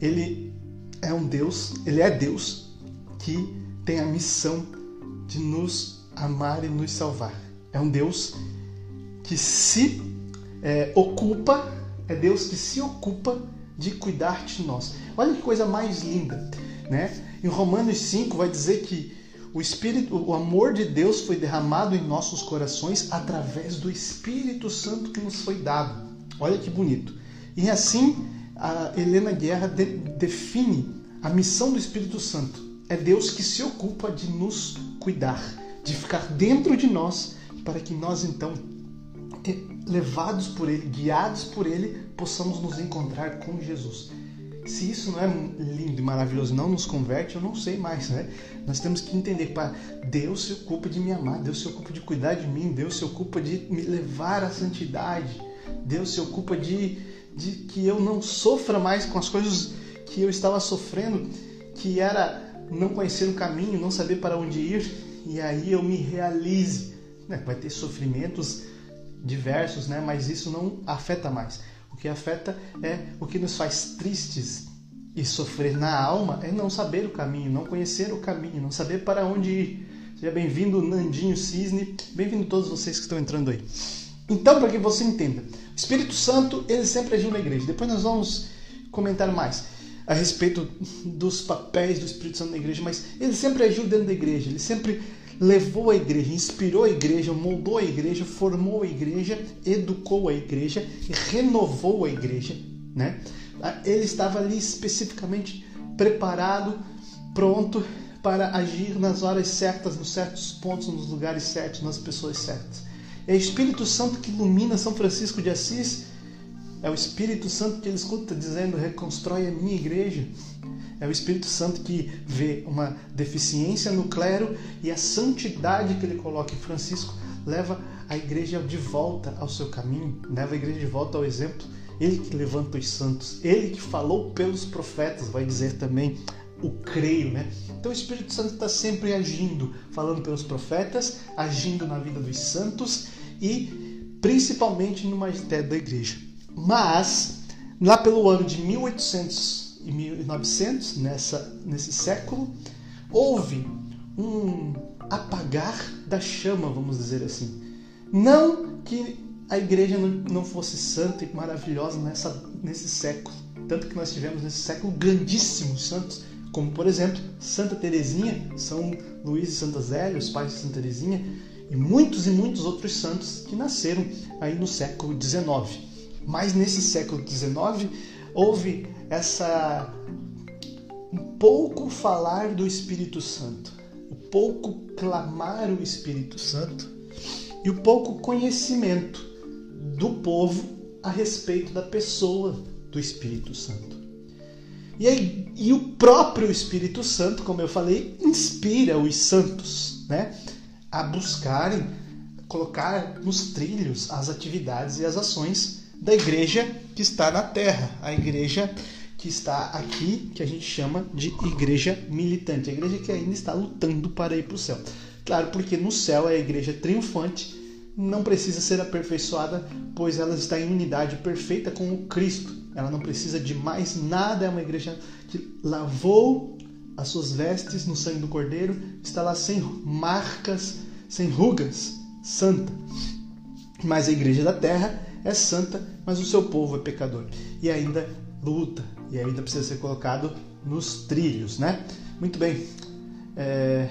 ele 0.00 0.52
é 1.00 1.12
um 1.12 1.26
Deus, 1.26 1.74
ele 1.84 2.00
é 2.00 2.10
Deus 2.10 2.70
que 3.18 3.36
tem 3.84 3.98
a 4.00 4.04
missão 4.04 4.66
de 5.26 5.38
nos 5.38 6.04
amar 6.14 6.64
e 6.64 6.68
nos 6.68 6.92
salvar. 6.92 7.34
É 7.72 7.80
um 7.80 7.88
Deus 7.88 8.34
que 9.24 9.36
se 9.36 10.02
é, 10.62 10.92
ocupa, 10.94 11.72
é 12.06 12.14
Deus 12.14 12.46
que 12.46 12.56
se 12.56 12.80
ocupa 12.80 13.40
de 13.76 13.92
cuidar 13.92 14.44
de 14.44 14.62
nós. 14.62 14.94
Olha 15.16 15.34
que 15.34 15.42
coisa 15.42 15.66
mais 15.66 16.02
linda, 16.02 16.50
né? 16.88 17.10
Em 17.42 17.48
Romanos 17.48 17.98
5 17.98 18.36
vai 18.36 18.48
dizer 18.48 18.82
que 18.82 19.16
o 19.54 19.60
Espírito, 19.60 20.16
o 20.16 20.32
amor 20.34 20.72
de 20.72 20.84
Deus 20.84 21.22
foi 21.22 21.36
derramado 21.36 21.94
em 21.94 22.00
nossos 22.00 22.42
corações 22.42 23.12
através 23.12 23.76
do 23.76 23.90
Espírito 23.90 24.70
Santo 24.70 25.10
que 25.10 25.20
nos 25.20 25.42
foi 25.42 25.56
dado. 25.56 26.08
Olha 26.40 26.56
que 26.56 26.70
bonito. 26.70 27.14
E 27.54 27.68
assim, 27.68 28.26
a 28.56 28.92
Helena 28.96 29.30
Guerra 29.30 29.66
de, 29.66 29.84
define 29.84 31.02
a 31.22 31.28
missão 31.28 31.70
do 31.70 31.78
Espírito 31.78 32.18
Santo. 32.18 32.62
É 32.88 32.96
Deus 32.96 33.30
que 33.30 33.42
se 33.42 33.62
ocupa 33.62 34.10
de 34.10 34.30
nos 34.30 34.78
cuidar, 34.98 35.42
de 35.84 35.94
ficar 35.94 36.26
dentro 36.32 36.74
de 36.74 36.86
nós, 36.86 37.36
para 37.62 37.78
que 37.78 37.92
nós 37.92 38.24
então, 38.24 38.54
levados 39.86 40.48
por 40.48 40.68
Ele, 40.68 40.86
guiados 40.88 41.44
por 41.44 41.66
Ele, 41.66 42.06
possamos 42.16 42.60
nos 42.62 42.78
encontrar 42.78 43.38
com 43.40 43.60
Jesus. 43.60 44.10
Se 44.64 44.90
isso 44.90 45.10
não 45.10 45.20
é 45.20 45.26
lindo 45.58 46.00
e 46.00 46.04
maravilhoso, 46.04 46.54
não 46.54 46.68
nos 46.68 46.86
converte, 46.86 47.34
eu 47.34 47.42
não 47.42 47.54
sei 47.54 47.76
mais, 47.76 48.10
né? 48.10 48.30
Nós 48.64 48.78
temos 48.78 49.00
que 49.00 49.16
entender, 49.16 49.46
pá, 49.46 49.74
Deus 50.08 50.44
se 50.44 50.52
ocupa 50.52 50.88
de 50.88 51.00
me 51.00 51.10
amar, 51.10 51.42
Deus 51.42 51.60
se 51.60 51.68
ocupa 51.68 51.92
de 51.92 52.00
cuidar 52.00 52.34
de 52.34 52.46
mim, 52.46 52.72
Deus 52.72 52.96
se 52.96 53.04
ocupa 53.04 53.40
de 53.40 53.66
me 53.68 53.82
levar 53.82 54.44
à 54.44 54.50
santidade, 54.50 55.42
Deus 55.84 56.14
se 56.14 56.20
ocupa 56.20 56.56
de, 56.56 56.98
de 57.34 57.50
que 57.68 57.84
eu 57.84 58.00
não 58.00 58.22
sofra 58.22 58.78
mais 58.78 59.04
com 59.04 59.18
as 59.18 59.28
coisas 59.28 59.72
que 60.06 60.20
eu 60.20 60.30
estava 60.30 60.60
sofrendo, 60.60 61.28
que 61.74 61.98
era 61.98 62.40
não 62.70 62.90
conhecer 62.90 63.28
o 63.28 63.34
caminho, 63.34 63.80
não 63.80 63.90
saber 63.90 64.16
para 64.16 64.38
onde 64.38 64.60
ir, 64.60 64.92
e 65.26 65.40
aí 65.40 65.72
eu 65.72 65.82
me 65.82 65.96
realize. 65.96 66.94
Né? 67.28 67.42
Vai 67.44 67.56
ter 67.56 67.70
sofrimentos 67.70 68.62
diversos, 69.24 69.88
né? 69.88 70.00
mas 70.04 70.28
isso 70.28 70.50
não 70.50 70.80
afeta 70.86 71.30
mais. 71.30 71.60
Que 72.02 72.08
afeta 72.08 72.58
é 72.82 72.98
o 73.20 73.28
que 73.28 73.38
nos 73.38 73.56
faz 73.56 73.94
tristes 73.96 74.66
e 75.14 75.24
sofrer 75.24 75.78
na 75.78 75.96
alma 75.96 76.40
é 76.42 76.50
não 76.50 76.68
saber 76.68 77.06
o 77.06 77.10
caminho, 77.10 77.48
não 77.48 77.64
conhecer 77.64 78.12
o 78.12 78.18
caminho, 78.18 78.60
não 78.60 78.72
saber 78.72 79.04
para 79.04 79.24
onde 79.24 79.48
ir. 79.48 80.14
Seja 80.18 80.32
bem-vindo, 80.32 80.82
Nandinho 80.82 81.36
Cisne, 81.36 81.96
bem-vindo 82.12 82.46
todos 82.46 82.68
vocês 82.68 82.96
que 82.96 83.02
estão 83.04 83.20
entrando 83.20 83.52
aí. 83.52 83.64
Então, 84.28 84.58
para 84.58 84.68
que 84.68 84.78
você 84.78 85.04
entenda, 85.04 85.42
o 85.42 85.76
Espírito 85.76 86.12
Santo 86.12 86.64
ele 86.68 86.84
sempre 86.84 87.14
agiu 87.14 87.30
na 87.30 87.38
igreja. 87.38 87.66
Depois 87.66 87.88
nós 87.88 88.02
vamos 88.02 88.46
comentar 88.90 89.30
mais 89.30 89.66
a 90.04 90.12
respeito 90.12 90.66
dos 91.04 91.42
papéis 91.42 92.00
do 92.00 92.06
Espírito 92.06 92.38
Santo 92.38 92.50
na 92.50 92.56
igreja, 92.56 92.82
mas 92.82 93.04
ele 93.20 93.32
sempre 93.32 93.62
agiu 93.62 93.84
dentro 93.86 94.06
da 94.06 94.12
igreja, 94.12 94.50
ele 94.50 94.58
sempre 94.58 95.00
levou 95.40 95.90
a 95.90 95.96
igreja, 95.96 96.32
inspirou 96.32 96.84
a 96.84 96.88
igreja, 96.88 97.32
moldou 97.32 97.78
a 97.78 97.82
igreja, 97.82 98.24
formou 98.24 98.82
a 98.82 98.86
igreja, 98.86 99.38
educou 99.64 100.28
a 100.28 100.34
igreja 100.34 100.86
renovou 101.30 102.04
a 102.04 102.08
igreja, 102.08 102.56
né? 102.94 103.20
Ele 103.84 104.04
estava 104.04 104.38
ali 104.38 104.56
especificamente 104.56 105.64
preparado, 105.96 106.78
pronto 107.34 107.84
para 108.22 108.54
agir 108.56 108.98
nas 108.98 109.22
horas 109.22 109.48
certas, 109.48 109.96
nos 109.96 110.12
certos 110.12 110.52
pontos, 110.52 110.86
nos 110.88 111.08
lugares 111.08 111.42
certos, 111.42 111.82
nas 111.82 111.98
pessoas 111.98 112.38
certas. 112.38 112.82
É 113.26 113.34
o 113.34 113.36
Espírito 113.36 113.84
Santo 113.86 114.18
que 114.18 114.30
ilumina 114.30 114.76
São 114.76 114.94
Francisco 114.94 115.40
de 115.40 115.50
Assis. 115.50 116.04
É 116.82 116.90
o 116.90 116.94
Espírito 116.94 117.48
Santo 117.48 117.80
que 117.80 117.88
ele 117.88 117.96
escuta 117.96 118.34
dizendo: 118.34 118.76
reconstrói 118.76 119.46
a 119.46 119.50
minha 119.50 119.74
igreja. 119.74 120.26
É 121.02 121.06
o 121.08 121.10
Espírito 121.10 121.46
Santo 121.46 121.80
que 121.80 122.12
vê 122.24 122.62
uma 122.64 122.96
deficiência 123.12 123.90
no 123.90 124.04
clero 124.04 124.56
e 124.84 124.88
a 124.88 124.96
santidade 124.96 125.96
que 125.96 126.06
ele 126.06 126.14
coloca 126.14 126.54
em 126.54 126.58
Francisco 126.58 127.12
leva 127.44 127.80
a 128.08 128.16
igreja 128.16 128.60
de 128.60 128.76
volta 128.76 129.34
ao 129.40 129.48
seu 129.48 129.68
caminho, 129.68 130.22
leva 130.30 130.54
a 130.54 130.56
igreja 130.56 130.78
de 130.78 130.86
volta 130.86 131.18
ao 131.18 131.24
exemplo. 131.24 131.66
Ele 131.98 132.18
que 132.18 132.36
levanta 132.36 132.78
os 132.78 132.88
santos, 132.88 133.44
ele 133.44 133.70
que 133.70 133.80
falou 133.80 134.30
pelos 134.30 134.64
profetas, 134.64 135.26
vai 135.26 135.44
dizer 135.44 135.72
também 135.72 136.20
o 136.62 136.70
creio, 136.70 137.32
né? 137.32 137.50
Então 137.70 137.90
o 137.90 137.92
Espírito 137.92 138.32
Santo 138.32 138.54
está 138.54 138.68
sempre 138.68 139.12
agindo, 139.12 139.74
falando 139.90 140.22
pelos 140.22 140.44
profetas, 140.44 141.22
agindo 141.36 141.84
na 141.84 141.98
vida 141.98 142.20
dos 142.20 142.38
santos 142.38 143.08
e 143.40 144.14
principalmente 144.20 145.04
no 145.08 145.16
magistério 145.16 145.68
da 145.68 145.76
igreja. 145.76 146.16
Mas 146.54 147.40
lá 147.80 147.98
pelo 147.98 148.30
ano 148.30 148.44
de 148.44 148.62
1800 148.62 149.61
e 149.84 149.92
1900, 149.92 150.98
nessa, 150.98 151.60
nesse 151.64 151.92
século, 151.92 152.50
houve 153.10 153.66
um 154.16 154.74
apagar 155.10 155.76
da 156.06 156.20
chama, 156.20 156.68
vamos 156.68 156.98
dizer 156.98 157.22
assim. 157.22 157.60
Não 158.12 158.80
que 158.82 159.18
a 159.48 159.58
igreja 159.58 159.98
não, 159.98 160.44
fosse 160.44 160.76
santa 160.76 161.24
e 161.24 161.34
maravilhosa 161.34 161.98
nessa, 161.98 162.42
nesse 162.62 162.88
século. 162.88 163.34
Tanto 163.68 163.86
que 163.86 163.94
nós 163.94 164.12
tivemos 164.12 164.42
nesse 164.42 164.58
século 164.58 164.92
grandíssimos 164.92 165.88
santos, 165.88 166.22
como 166.52 166.70
por 166.70 166.86
exemplo 166.86 167.20
Santa 167.38 167.74
Teresinha, 167.76 168.50
São 168.56 168.90
Luís 169.24 169.50
e 169.50 169.52
Santa 169.52 169.80
Zélia, 169.80 170.18
os 170.18 170.30
pais 170.30 170.52
de 170.52 170.58
Santa 170.58 170.74
Teresinha, 170.74 171.22
e 171.70 171.76
muitos 171.76 172.26
e 172.26 172.30
muitos 172.30 172.64
outros 172.64 172.94
santos 172.94 173.44
que 173.46 173.56
nasceram 173.56 174.06
aí 174.40 174.54
no 174.54 174.66
século 174.66 175.20
XIX. 175.20 175.80
Mas 176.26 176.54
nesse 176.54 176.82
século 176.82 177.22
XIX 177.26 177.90
houve 178.34 178.86
essa 179.12 179.92
um 181.12 181.36
pouco 181.38 181.90
falar 181.90 182.54
do 182.54 182.66
Espírito 182.66 183.20
Santo, 183.20 183.70
o 184.10 184.14
um 184.14 184.28
pouco 184.30 184.72
clamar 184.96 185.68
o 185.68 185.82
Espírito 185.82 186.38
Santo 186.38 186.88
e 187.62 187.68
o 187.68 187.74
um 187.74 187.76
pouco 187.76 188.20
conhecimento 188.20 189.22
do 189.98 190.14
povo 190.14 190.64
a 191.02 191.10
respeito 191.10 191.74
da 191.74 191.82
pessoa 191.82 192.64
do 192.90 192.98
Espírito 192.98 193.54
Santo. 193.54 194.00
E, 194.98 195.06
aí, 195.06 195.52
e 195.56 195.74
o 195.74 195.90
próprio 195.90 196.50
Espírito 196.50 197.04
Santo, 197.04 197.42
como 197.42 197.60
eu 197.60 197.68
falei, 197.68 198.16
inspira 198.18 198.96
os 198.96 199.14
santos 199.14 200.06
né, 200.08 200.34
a 200.90 201.02
buscarem 201.02 201.86
colocar 202.48 203.20
nos 203.22 203.52
trilhos 203.52 204.10
as 204.10 204.30
atividades 204.30 205.00
e 205.00 205.04
as 205.04 205.18
ações 205.18 205.82
da 206.00 206.14
igreja 206.14 206.64
que 206.94 207.02
está 207.02 207.30
na 207.30 207.42
terra, 207.42 207.90
a 208.00 208.12
igreja 208.12 208.74
que 209.22 209.28
está 209.28 209.66
aqui, 209.66 210.32
que 210.34 210.42
a 210.42 210.46
gente 210.46 210.64
chama 210.64 211.06
de 211.14 211.28
igreja 211.28 211.96
militante, 212.10 212.68
a 212.68 212.72
igreja 212.72 212.98
que 212.98 213.12
ainda 213.12 213.30
está 213.30 213.52
lutando 213.52 214.10
para 214.10 214.36
ir 214.36 214.42
para 214.42 214.56
o 214.56 214.58
céu. 214.58 214.76
Claro, 215.24 215.46
porque 215.52 215.76
no 215.76 215.92
céu 215.92 216.28
é 216.28 216.34
a 216.34 216.38
igreja 216.40 216.72
triunfante, 216.72 217.54
não 217.96 218.24
precisa 218.24 218.60
ser 218.60 218.80
aperfeiçoada, 218.80 219.64
pois 219.94 220.18
ela 220.18 220.34
está 220.34 220.58
em 220.58 220.68
unidade 220.68 221.18
perfeita 221.18 221.70
com 221.70 221.94
o 221.94 222.06
Cristo. 222.08 222.52
Ela 222.74 222.90
não 222.90 222.98
precisa 222.98 223.38
de 223.38 223.54
mais 223.54 223.94
nada, 224.02 224.44
é 224.44 224.48
uma 224.48 224.60
igreja 224.60 224.98
que 225.28 225.56
lavou 225.62 226.58
as 226.96 227.06
suas 227.06 227.30
vestes 227.30 227.86
no 227.86 227.94
sangue 227.94 228.18
do 228.18 228.26
Cordeiro, 228.26 228.76
está 229.04 229.22
lá 229.22 229.36
sem 229.36 229.60
marcas, 229.84 230.78
sem 231.08 231.28
rugas, 231.28 231.92
santa. 232.24 232.72
Mas 233.84 234.08
a 234.08 234.12
igreja 234.12 234.42
da 234.42 234.52
terra 234.52 235.00
é 235.24 235.32
santa, 235.32 235.80
mas 236.04 236.18
o 236.18 236.24
seu 236.24 236.42
povo 236.42 236.74
é 236.74 236.80
pecador 236.80 237.26
e 237.62 237.70
ainda 237.70 238.08
luta 238.42 238.82
e 239.12 239.18
ainda 239.20 239.42
precisa 239.42 239.62
ser 239.62 239.76
colocado 239.76 240.32
nos 240.66 241.04
trilhos, 241.04 241.58
né? 241.58 241.84
Muito 242.18 242.38
bem. 242.38 242.66
É 243.36 243.88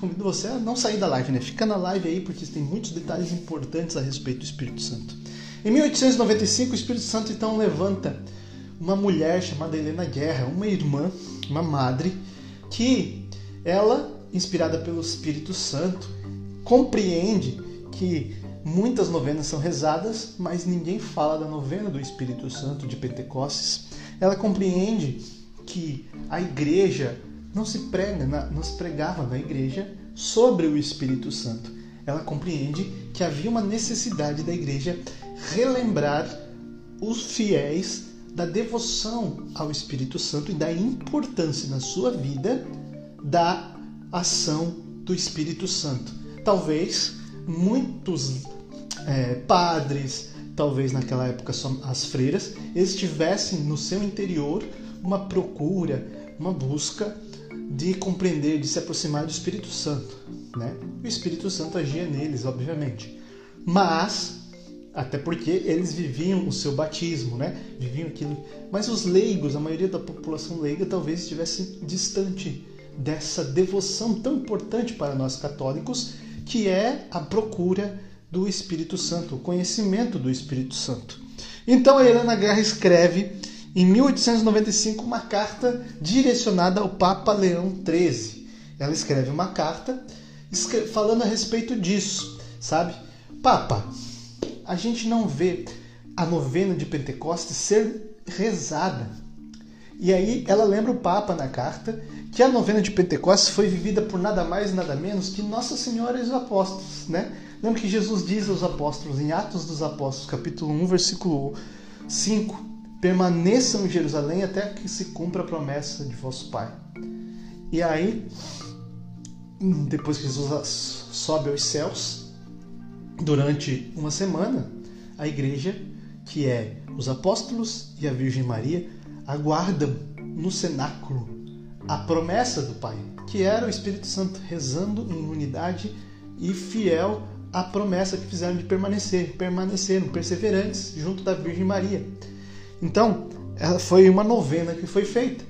convido 0.00 0.24
você 0.24 0.48
a 0.48 0.58
não 0.58 0.76
sair 0.76 0.98
da 0.98 1.06
live, 1.06 1.32
né? 1.32 1.40
Fica 1.40 1.66
na 1.66 1.76
live 1.76 2.08
aí 2.08 2.20
porque 2.20 2.44
tem 2.46 2.62
muitos 2.62 2.90
detalhes 2.90 3.32
importantes 3.32 3.96
a 3.96 4.00
respeito 4.00 4.40
do 4.40 4.44
Espírito 4.44 4.80
Santo. 4.80 5.14
Em 5.64 5.70
1895, 5.70 6.72
o 6.72 6.74
Espírito 6.74 7.04
Santo 7.04 7.32
então 7.32 7.56
levanta 7.56 8.16
uma 8.80 8.94
mulher 8.94 9.42
chamada 9.42 9.76
Helena 9.76 10.04
Guerra, 10.04 10.46
uma 10.46 10.66
irmã, 10.66 11.10
uma 11.48 11.62
madre, 11.62 12.16
que 12.70 13.28
ela, 13.64 14.20
inspirada 14.32 14.78
pelo 14.78 15.00
Espírito 15.00 15.52
Santo, 15.54 16.08
compreende 16.62 17.60
que 17.92 18.36
muitas 18.64 19.08
novenas 19.08 19.46
são 19.46 19.58
rezadas, 19.58 20.34
mas 20.38 20.66
ninguém 20.66 20.98
fala 20.98 21.38
da 21.38 21.46
novena 21.46 21.88
do 21.88 21.98
Espírito 21.98 22.50
Santo 22.50 22.86
de 22.86 22.96
Pentecostes. 22.96 23.86
Ela 24.20 24.36
compreende 24.36 25.20
que 25.66 26.08
a 26.28 26.40
igreja 26.40 27.20
não 27.54 27.64
se 27.64 27.78
prega, 27.90 28.26
não 28.50 28.62
se 28.62 28.76
pregava 28.76 29.26
na 29.26 29.38
igreja 29.38 29.94
sobre 30.14 30.66
o 30.66 30.76
Espírito 30.76 31.30
Santo. 31.32 31.70
Ela 32.04 32.20
compreende 32.20 32.84
que 33.12 33.24
havia 33.24 33.50
uma 33.50 33.60
necessidade 33.60 34.42
da 34.42 34.52
igreja 34.52 34.98
relembrar 35.52 36.28
os 37.00 37.22
fiéis 37.22 38.04
da 38.34 38.44
devoção 38.44 39.48
ao 39.54 39.70
Espírito 39.70 40.18
Santo 40.18 40.50
e 40.52 40.54
da 40.54 40.70
importância 40.70 41.68
na 41.68 41.80
sua 41.80 42.10
vida 42.10 42.66
da 43.24 43.74
ação 44.12 44.76
do 45.04 45.14
Espírito 45.14 45.66
Santo. 45.66 46.12
Talvez 46.44 47.16
muitos 47.46 48.42
é, 49.06 49.36
padres, 49.46 50.30
talvez 50.56 50.90
naquela 50.90 51.28
época 51.28 51.52
as 51.84 52.04
freiras, 52.06 52.54
eles 52.74 52.96
tivessem 52.96 53.60
no 53.60 53.76
seu 53.76 54.02
interior 54.02 54.64
uma 55.04 55.26
procura, 55.26 56.34
uma 56.40 56.52
busca 56.52 57.14
de 57.70 57.94
compreender, 57.94 58.58
de 58.58 58.66
se 58.66 58.78
aproximar 58.78 59.24
do 59.24 59.30
Espírito 59.30 59.68
Santo. 59.68 60.16
Né? 60.56 60.74
O 61.04 61.06
Espírito 61.06 61.50
Santo 61.50 61.76
agia 61.76 62.06
neles, 62.06 62.44
obviamente. 62.46 63.20
Mas, 63.64 64.40
até 64.94 65.18
porque 65.18 65.50
eles 65.50 65.92
viviam 65.92 66.48
o 66.48 66.52
seu 66.52 66.72
batismo, 66.72 67.36
né? 67.36 67.60
viviam 67.78 68.08
aquilo. 68.08 68.36
Mas 68.72 68.88
os 68.88 69.04
leigos, 69.04 69.54
a 69.54 69.60
maioria 69.60 69.88
da 69.88 69.98
população 69.98 70.60
leiga, 70.60 70.86
talvez 70.86 71.22
estivesse 71.22 71.80
distante 71.82 72.66
dessa 72.96 73.44
devoção 73.44 74.14
tão 74.20 74.36
importante 74.36 74.94
para 74.94 75.14
nós 75.14 75.36
católicos, 75.36 76.14
que 76.46 76.66
é 76.66 77.06
a 77.10 77.20
procura 77.20 78.00
do 78.36 78.46
Espírito 78.46 78.98
Santo, 78.98 79.36
o 79.36 79.38
conhecimento 79.38 80.18
do 80.18 80.30
Espírito 80.30 80.74
Santo. 80.74 81.18
Então 81.66 81.96
a 81.96 82.06
Helena 82.06 82.34
Guerra 82.34 82.60
escreve 82.60 83.32
em 83.74 83.86
1895 83.86 85.02
uma 85.02 85.20
carta 85.20 85.82
direcionada 86.02 86.82
ao 86.82 86.90
Papa 86.90 87.32
Leão 87.32 87.74
XIII. 87.82 88.46
Ela 88.78 88.92
escreve 88.92 89.30
uma 89.30 89.48
carta 89.48 90.04
falando 90.92 91.22
a 91.22 91.24
respeito 91.24 91.74
disso, 91.80 92.38
sabe? 92.60 92.94
Papa, 93.42 93.82
a 94.66 94.76
gente 94.76 95.08
não 95.08 95.26
vê 95.26 95.64
a 96.14 96.26
novena 96.26 96.74
de 96.74 96.84
Pentecostes 96.84 97.56
ser 97.56 98.18
rezada. 98.26 99.08
E 99.98 100.12
aí 100.12 100.44
ela 100.46 100.64
lembra 100.64 100.92
o 100.92 101.00
Papa 101.00 101.34
na 101.34 101.48
carta 101.48 102.02
que 102.32 102.42
a 102.42 102.48
novena 102.48 102.82
de 102.82 102.90
Pentecostes 102.90 103.48
foi 103.48 103.66
vivida 103.66 104.02
por 104.02 104.20
nada 104.20 104.44
mais 104.44 104.74
nada 104.74 104.94
menos 104.94 105.30
que 105.30 105.40
Nossa 105.40 105.74
Senhora 105.74 106.18
e 106.18 106.22
os 106.22 106.30
apóstolos, 106.30 107.08
né? 107.08 107.45
Lembra 107.62 107.80
que 107.80 107.88
Jesus 107.88 108.26
diz 108.26 108.48
aos 108.50 108.62
apóstolos 108.62 109.18
em 109.18 109.32
Atos 109.32 109.64
dos 109.64 109.82
Apóstolos, 109.82 110.30
capítulo 110.30 110.72
1, 110.72 110.86
versículo 110.86 111.54
5, 112.06 112.54
permaneçam 113.00 113.86
em 113.86 113.90
Jerusalém 113.90 114.42
até 114.42 114.74
que 114.74 114.86
se 114.88 115.06
cumpra 115.06 115.42
a 115.42 115.46
promessa 115.46 116.04
de 116.04 116.14
vosso 116.14 116.50
Pai. 116.50 116.70
E 117.72 117.82
aí, 117.82 118.28
depois 119.88 120.18
que 120.18 120.24
Jesus 120.24 121.06
sobe 121.12 121.48
aos 121.48 121.64
céus, 121.64 122.32
durante 123.22 123.90
uma 123.96 124.10
semana, 124.10 124.70
a 125.16 125.26
igreja, 125.26 125.74
que 126.26 126.46
é 126.46 126.82
os 126.96 127.08
apóstolos 127.08 127.94
e 127.98 128.06
a 128.06 128.12
Virgem 128.12 128.42
Maria, 128.42 128.86
aguardam 129.26 129.96
no 130.20 130.50
cenáculo 130.50 131.26
a 131.88 131.98
promessa 131.98 132.60
do 132.60 132.74
Pai, 132.74 132.96
que 133.26 133.42
era 133.42 133.66
o 133.66 133.70
Espírito 133.70 134.06
Santo 134.06 134.40
rezando 134.46 135.10
em 135.10 135.26
unidade 135.26 135.94
e 136.38 136.52
fiel 136.52 137.22
à 137.56 137.62
promessa 137.62 138.18
que 138.18 138.26
fizeram 138.26 138.54
de 138.54 138.64
permanecer, 138.64 139.34
permaneceram 139.38 140.08
perseverantes 140.08 140.92
junto 140.94 141.22
da 141.22 141.32
Virgem 141.32 141.64
Maria. 141.64 142.06
Então, 142.82 143.28
foi 143.80 144.10
uma 144.10 144.22
novena 144.22 144.74
que 144.74 144.86
foi 144.86 145.06
feita, 145.06 145.42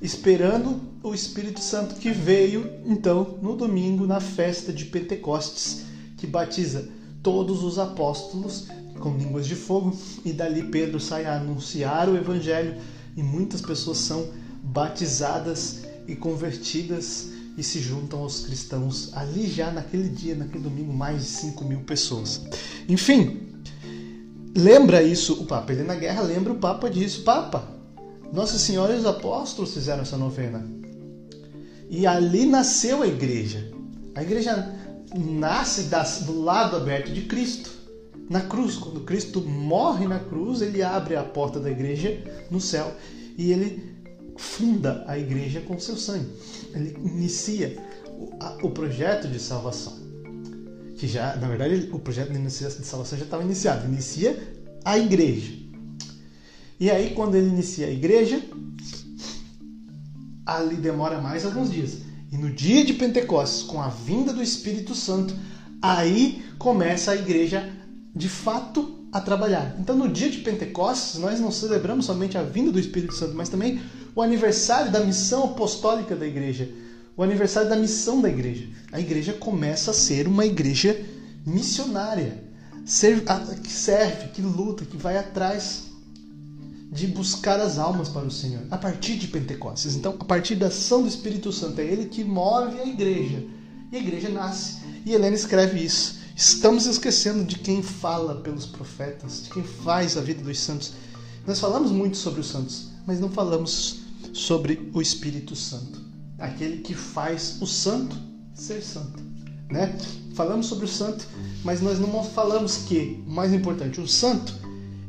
esperando 0.00 0.80
o 1.02 1.12
Espírito 1.12 1.58
Santo 1.58 1.96
que 1.96 2.12
veio, 2.12 2.70
então, 2.86 3.36
no 3.42 3.56
domingo, 3.56 4.06
na 4.06 4.20
festa 4.20 4.72
de 4.72 4.84
Pentecostes, 4.84 5.82
que 6.16 6.28
batiza 6.28 6.88
todos 7.24 7.64
os 7.64 7.76
apóstolos 7.76 8.68
com 9.00 9.16
línguas 9.16 9.44
de 9.44 9.56
fogo, 9.56 9.96
e 10.24 10.32
dali 10.32 10.62
Pedro 10.62 11.00
sai 11.00 11.24
a 11.24 11.38
anunciar 11.38 12.08
o 12.08 12.16
Evangelho, 12.16 12.76
e 13.16 13.22
muitas 13.22 13.60
pessoas 13.60 13.98
são 13.98 14.28
batizadas 14.62 15.80
e 16.06 16.14
convertidas 16.14 17.30
e 17.58 17.62
se 17.64 17.80
juntam 17.80 18.20
aos 18.20 18.46
cristãos 18.46 19.10
ali 19.14 19.48
já 19.48 19.72
naquele 19.72 20.08
dia, 20.08 20.36
naquele 20.36 20.62
domingo, 20.62 20.92
mais 20.92 21.22
de 21.22 21.28
5 21.28 21.64
mil 21.64 21.80
pessoas. 21.80 22.40
Enfim, 22.88 23.52
lembra 24.56 25.02
isso 25.02 25.42
o 25.42 25.44
Papa. 25.44 25.72
Ele 25.72 25.82
na 25.82 25.96
guerra 25.96 26.22
lembra 26.22 26.52
o 26.52 26.58
Papa 26.58 26.88
disso. 26.88 27.24
Papa, 27.24 27.68
Nossa 28.32 28.56
Senhora 28.58 28.94
e 28.94 28.98
os 28.98 29.04
apóstolos 29.04 29.74
fizeram 29.74 30.02
essa 30.02 30.16
novena. 30.16 30.64
E 31.90 32.06
ali 32.06 32.46
nasceu 32.46 33.02
a 33.02 33.08
igreja. 33.08 33.72
A 34.14 34.22
igreja 34.22 34.72
nasce 35.16 35.88
do 36.24 36.40
lado 36.40 36.76
aberto 36.76 37.12
de 37.12 37.22
Cristo. 37.22 37.70
Na 38.30 38.42
cruz, 38.42 38.76
quando 38.76 39.00
Cristo 39.00 39.40
morre 39.40 40.06
na 40.06 40.20
cruz, 40.20 40.62
ele 40.62 40.80
abre 40.80 41.16
a 41.16 41.24
porta 41.24 41.58
da 41.58 41.70
igreja 41.70 42.22
no 42.50 42.60
céu 42.60 42.94
e 43.36 43.50
ele 43.50 43.97
funda 44.38 45.04
a 45.06 45.18
igreja 45.18 45.60
com 45.60 45.78
seu 45.78 45.96
sangue. 45.96 46.30
Ele 46.74 46.96
inicia 47.04 47.76
o 48.62 48.70
projeto 48.70 49.28
de 49.28 49.38
salvação 49.38 50.08
que 50.98 51.06
já, 51.06 51.36
na 51.36 51.46
verdade, 51.46 51.88
o 51.92 51.98
projeto 51.98 52.32
de 52.32 52.50
salvação 52.50 53.16
já 53.16 53.24
estava 53.24 53.44
iniciado. 53.44 53.86
Inicia 53.86 54.36
a 54.84 54.98
igreja. 54.98 55.52
E 56.78 56.90
aí, 56.90 57.14
quando 57.14 57.36
ele 57.36 57.48
inicia 57.48 57.86
a 57.86 57.90
igreja, 57.90 58.42
ali 60.44 60.74
demora 60.74 61.20
mais 61.20 61.46
alguns 61.46 61.70
dias. 61.70 61.98
E 62.32 62.36
no 62.36 62.50
dia 62.50 62.84
de 62.84 62.94
Pentecostes, 62.94 63.62
com 63.62 63.80
a 63.80 63.88
vinda 63.88 64.32
do 64.32 64.42
Espírito 64.42 64.94
Santo, 64.94 65.34
aí 65.80 66.44
começa 66.58 67.12
a 67.12 67.16
igreja 67.16 67.72
de 68.14 68.28
fato 68.28 68.97
a 69.12 69.20
trabalhar. 69.20 69.76
Então, 69.78 69.96
no 69.96 70.08
dia 70.08 70.30
de 70.30 70.38
Pentecostes, 70.38 71.20
nós 71.20 71.40
não 71.40 71.50
celebramos 71.50 72.06
somente 72.06 72.36
a 72.36 72.42
vinda 72.42 72.70
do 72.70 72.78
Espírito 72.78 73.14
Santo, 73.14 73.34
mas 73.34 73.48
também 73.48 73.80
o 74.14 74.22
aniversário 74.22 74.90
da 74.92 75.00
missão 75.00 75.44
apostólica 75.44 76.14
da 76.14 76.26
igreja 76.26 76.68
o 77.18 77.22
aniversário 77.24 77.68
da 77.68 77.74
missão 77.74 78.20
da 78.20 78.28
igreja. 78.28 78.68
A 78.92 79.00
igreja 79.00 79.32
começa 79.32 79.90
a 79.90 79.94
ser 79.94 80.28
uma 80.28 80.46
igreja 80.46 81.04
missionária, 81.44 82.44
que 82.84 83.72
serve, 83.72 84.28
que 84.28 84.40
luta, 84.40 84.84
que 84.84 84.96
vai 84.96 85.18
atrás 85.18 85.88
de 86.92 87.08
buscar 87.08 87.58
as 87.58 87.76
almas 87.76 88.08
para 88.08 88.24
o 88.24 88.30
Senhor, 88.30 88.62
a 88.70 88.78
partir 88.78 89.16
de 89.16 89.26
Pentecostes. 89.26 89.96
Então, 89.96 90.14
a 90.18 90.24
partir 90.24 90.54
da 90.54 90.68
ação 90.68 91.02
do 91.02 91.08
Espírito 91.08 91.50
Santo, 91.52 91.80
é 91.80 91.84
ele 91.84 92.04
que 92.04 92.22
move 92.22 92.78
a 92.78 92.86
igreja. 92.86 93.44
E 93.90 93.96
a 93.96 93.98
igreja 93.98 94.28
nasce. 94.28 94.78
E 95.04 95.12
Helena 95.12 95.34
escreve 95.34 95.84
isso. 95.84 96.17
Estamos 96.38 96.86
esquecendo 96.86 97.42
de 97.42 97.58
quem 97.58 97.82
fala 97.82 98.36
pelos 98.36 98.64
profetas, 98.64 99.42
de 99.42 99.50
quem 99.50 99.64
faz 99.64 100.16
a 100.16 100.20
vida 100.20 100.40
dos 100.40 100.60
santos. 100.60 100.92
Nós 101.44 101.58
falamos 101.58 101.90
muito 101.90 102.16
sobre 102.16 102.42
os 102.42 102.46
santos, 102.46 102.90
mas 103.04 103.18
não 103.18 103.28
falamos 103.28 104.02
sobre 104.32 104.88
o 104.94 105.02
Espírito 105.02 105.56
Santo, 105.56 106.00
aquele 106.38 106.76
que 106.76 106.94
faz 106.94 107.60
o 107.60 107.66
santo 107.66 108.16
ser 108.54 108.82
santo, 108.82 109.20
né? 109.68 109.98
Falamos 110.34 110.66
sobre 110.66 110.84
o 110.84 110.88
santo, 110.88 111.26
mas 111.64 111.80
nós 111.80 111.98
não 111.98 112.22
falamos 112.22 112.84
que, 112.86 113.20
o 113.26 113.30
mais 113.30 113.52
importante, 113.52 114.00
o 114.00 114.06
santo, 114.06 114.54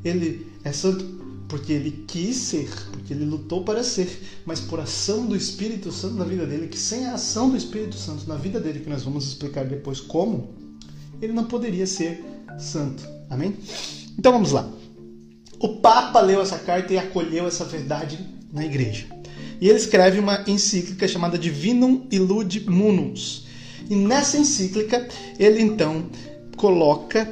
ele 0.04 0.52
é 0.64 0.72
santo 0.72 1.06
porque 1.48 1.72
ele 1.72 2.06
quis 2.08 2.38
ser, 2.38 2.72
porque 2.92 3.14
ele 3.14 3.26
lutou 3.26 3.64
para 3.64 3.84
ser, 3.84 4.20
mas 4.48 4.60
por 4.60 4.80
ação 4.80 5.28
do 5.28 5.36
Espírito 5.36 5.92
Santo 5.92 6.16
na 6.16 6.26
vida 6.26 6.48
dele, 6.48 6.68
que 6.68 6.80
sem 6.80 7.06
a 7.06 7.14
ação 7.14 7.52
do 7.52 7.58
Espírito 7.58 7.96
Santo 7.96 8.28
na 8.28 8.36
vida 8.36 8.60
dele, 8.60 8.80
que 8.80 8.90
nós 8.90 9.04
vamos 9.04 9.28
explicar 9.28 9.68
depois 9.68 10.02
como, 10.02 10.69
ele 11.22 11.34
não 11.34 11.46
poderia 11.46 11.86
ser 11.86 12.24
santo. 12.58 13.08
Amém? 13.30 13.56
Então 14.18 14.32
vamos 14.32 14.52
lá. 14.52 14.70
O 15.60 15.78
Papa 15.78 16.22
leu 16.22 16.42
essa 16.42 16.58
carta 16.58 16.94
e 16.94 16.98
acolheu 16.98 17.46
essa 17.48 17.66
verdade 17.66 18.20
na 18.52 18.66
igreja. 18.66 19.06
E 19.62 19.68
ele 19.68 19.78
escreve 19.78 20.20
uma 20.20 20.44
encíclica 20.48 21.08
chamada 21.08 21.38
Divinum 21.38 22.08
Illud 22.10 22.70
Munus. 22.70 23.46
E 23.90 23.96
nessa 23.96 24.38
encíclica, 24.38 25.08
ele 25.38 25.62
então 25.62 26.06
coloca, 26.56 27.32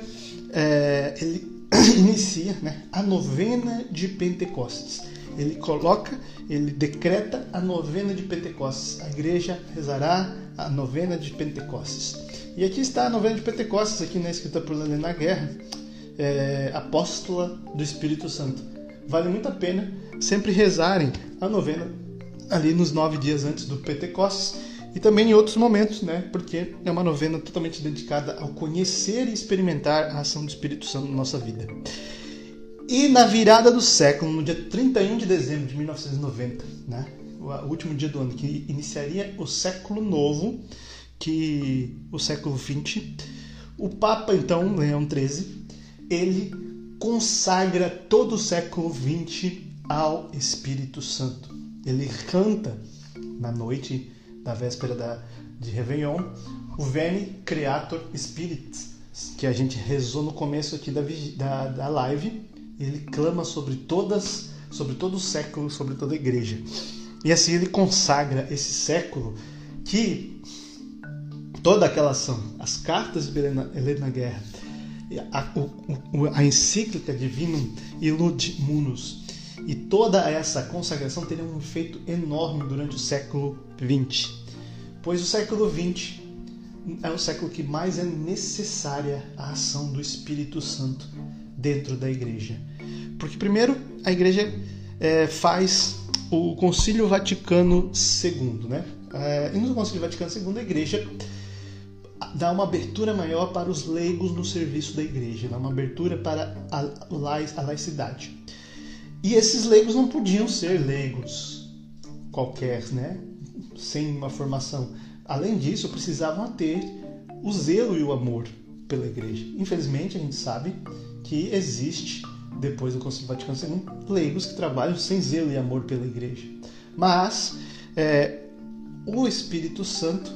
é, 0.51 1.13
ele 1.21 1.67
inicia 1.97 2.53
né, 2.61 2.83
a 2.91 3.01
novena 3.01 3.85
de 3.89 4.07
Pentecostes. 4.09 5.01
Ele 5.37 5.55
coloca, 5.55 6.19
ele 6.49 6.71
decreta 6.71 7.47
a 7.53 7.61
novena 7.61 8.13
de 8.13 8.23
Pentecostes. 8.23 8.99
A 9.01 9.09
igreja 9.09 9.59
rezará 9.75 10.35
a 10.57 10.69
novena 10.69 11.15
de 11.15 11.31
Pentecostes. 11.31 12.26
E 12.57 12.65
aqui 12.65 12.81
está 12.81 13.05
a 13.05 13.09
novena 13.11 13.35
de 13.35 13.41
Pentecostes, 13.41 14.01
aqui 14.01 14.17
né, 14.17 14.31
escrita 14.31 14.59
por 14.59 14.75
Helena 14.75 15.13
Guerra, 15.13 15.55
é, 16.17 16.71
apóstola 16.73 17.49
do 17.75 17.83
Espírito 17.83 18.27
Santo. 18.27 18.63
Vale 19.07 19.29
muito 19.29 19.47
a 19.47 19.51
pena 19.51 19.93
sempre 20.19 20.51
rezarem 20.51 21.13
a 21.39 21.47
novena 21.47 21.87
ali 22.49 22.73
nos 22.73 22.91
nove 22.91 23.19
dias 23.19 23.45
antes 23.45 23.65
do 23.65 23.77
Pentecostes 23.77 24.59
e 24.95 24.99
também 24.99 25.29
em 25.29 25.33
outros 25.35 25.55
momentos, 25.55 26.01
né? 26.01 26.27
Porque 26.31 26.73
é 26.83 26.89
uma 26.89 27.03
novena 27.03 27.37
totalmente 27.37 27.79
dedicada 27.79 28.37
ao 28.39 28.47
conhecer 28.47 29.27
e 29.27 29.33
experimentar 29.33 30.15
a 30.15 30.21
ação 30.21 30.43
do 30.43 30.49
Espírito 30.49 30.87
Santo 30.87 31.09
na 31.09 31.15
nossa 31.15 31.37
vida. 31.37 31.67
E 32.89 33.07
na 33.07 33.27
virada 33.27 33.69
do 33.69 33.81
século, 33.81 34.31
no 34.31 34.41
dia 34.41 34.55
31 34.55 35.15
de 35.17 35.27
dezembro 35.27 35.67
de 35.67 35.77
1990, 35.77 36.65
né? 36.87 37.05
O 37.39 37.67
último 37.67 37.93
dia 37.93 38.09
do 38.09 38.19
ano 38.19 38.33
que 38.33 38.65
iniciaria 38.67 39.35
o 39.37 39.45
século 39.45 40.01
novo, 40.01 40.59
que 41.19 41.97
o 42.11 42.19
século 42.19 42.55
20, 42.55 43.17
o 43.77 43.89
Papa 43.89 44.33
então, 44.33 44.75
Leão 44.75 45.07
XIII, 45.07 45.65
ele 46.09 46.51
consagra 46.99 47.89
todo 47.89 48.35
o 48.35 48.39
século 48.39 48.89
20 48.89 49.75
ao 49.89 50.29
Espírito 50.33 51.01
Santo. 51.01 51.55
Ele 51.85 52.07
canta 52.29 52.77
na 53.39 53.51
noite 53.51 54.11
na 54.43 54.53
véspera 54.53 54.95
da, 54.95 55.23
de 55.59 55.69
Réveillon, 55.71 56.17
o 56.77 56.83
Veni 56.83 57.41
Creator 57.45 58.01
Spiritus, 58.15 58.89
que 59.37 59.47
a 59.47 59.51
gente 59.51 59.77
rezou 59.77 60.23
no 60.23 60.33
começo 60.33 60.75
aqui 60.75 60.91
da, 60.91 61.01
da, 61.35 61.67
da 61.67 61.87
live. 61.87 62.41
Ele 62.79 62.99
clama 62.99 63.43
sobre 63.43 63.75
todas, 63.75 64.49
sobre 64.69 64.95
todo 64.95 65.15
o 65.15 65.19
século, 65.19 65.69
sobre 65.69 65.95
toda 65.95 66.13
a 66.13 66.15
igreja. 66.15 66.59
E 67.25 67.31
assim 67.31 67.53
ele 67.53 67.67
consagra 67.67 68.47
esse 68.51 68.71
século 68.73 69.35
que 69.83 70.36
toda 71.63 71.85
aquela 71.85 72.11
ação, 72.11 72.39
as 72.59 72.77
cartas 72.77 73.27
de 73.27 73.37
Helena, 73.39 73.69
Helena 73.75 74.09
Guerra, 74.09 74.43
a, 75.31 75.53
a 76.33 76.43
encíclica 76.43 77.13
Divinum 77.13 77.73
Illud 78.01 78.55
Munus, 78.59 79.25
e 79.65 79.75
toda 79.75 80.29
essa 80.29 80.63
consagração 80.63 81.25
teria 81.25 81.43
um 81.43 81.57
efeito 81.57 81.99
enorme 82.07 82.63
durante 82.67 82.95
o 82.95 82.99
século 82.99 83.57
XX, 83.77 84.29
pois 85.01 85.21
o 85.21 85.25
século 85.25 85.69
XX 85.69 86.19
é 87.03 87.09
o 87.09 87.17
século 87.17 87.51
que 87.51 87.63
mais 87.63 87.99
é 87.99 88.03
necessária 88.03 89.23
a 89.35 89.51
ação 89.51 89.91
do 89.91 89.99
Espírito 89.99 90.61
Santo 90.61 91.07
dentro 91.57 91.97
da 91.97 92.09
igreja. 92.09 92.59
Porque, 93.19 93.35
primeiro, 93.35 93.75
a 94.05 94.11
igreja 94.11 94.53
é, 94.99 95.27
faz 95.27 95.97
o 96.31 96.55
Concílio 96.55 97.07
Vaticano 97.07 97.91
II, 98.23 98.69
né? 98.69 98.85
É, 99.13 99.51
e 99.53 99.59
no 99.59 99.73
Concílio 99.73 100.01
Vaticano 100.01 100.31
II, 100.31 100.59
a 100.59 100.61
igreja 100.61 101.07
dá 102.35 102.51
uma 102.51 102.63
abertura 102.63 103.13
maior 103.13 103.47
para 103.53 103.69
os 103.69 103.85
leigos 103.85 104.31
no 104.31 104.43
serviço 104.43 104.95
da 104.95 105.03
igreja, 105.03 105.47
dá 105.47 105.57
uma 105.57 105.69
abertura 105.69 106.17
para 106.17 106.55
a, 106.71 106.79
a 106.79 107.61
laicidade. 107.61 108.37
E 109.23 109.33
esses 109.33 109.65
leigos 109.65 109.95
não 109.95 110.07
podiam 110.07 110.47
ser 110.47 110.85
leigos 110.85 111.69
qualquer, 112.31 112.87
né? 112.91 113.19
Sem 113.75 114.15
uma 114.15 114.29
formação. 114.29 114.91
Além 115.25 115.57
disso, 115.57 115.89
precisavam 115.89 116.51
ter 116.51 116.79
o 117.43 117.51
zelo 117.51 117.97
e 117.97 118.03
o 118.03 118.11
amor 118.11 118.47
pela 118.87 119.05
igreja. 119.05 119.45
Infelizmente, 119.57 120.17
a 120.17 120.19
gente 120.19 120.35
sabe 120.35 120.73
que 121.23 121.49
existe, 121.53 122.21
depois 122.59 122.93
do 122.93 122.99
Concílio 122.99 123.27
Vaticano 123.27 123.57
II, 123.57 124.13
leigos 124.13 124.45
que 124.45 124.55
trabalham 124.55 124.95
sem 124.95 125.21
zelo 125.21 125.51
e 125.51 125.57
amor 125.57 125.83
pela 125.83 126.05
igreja. 126.05 126.47
Mas 126.95 127.57
é, 127.95 128.43
o 129.05 129.27
Espírito 129.27 129.83
Santo 129.83 130.31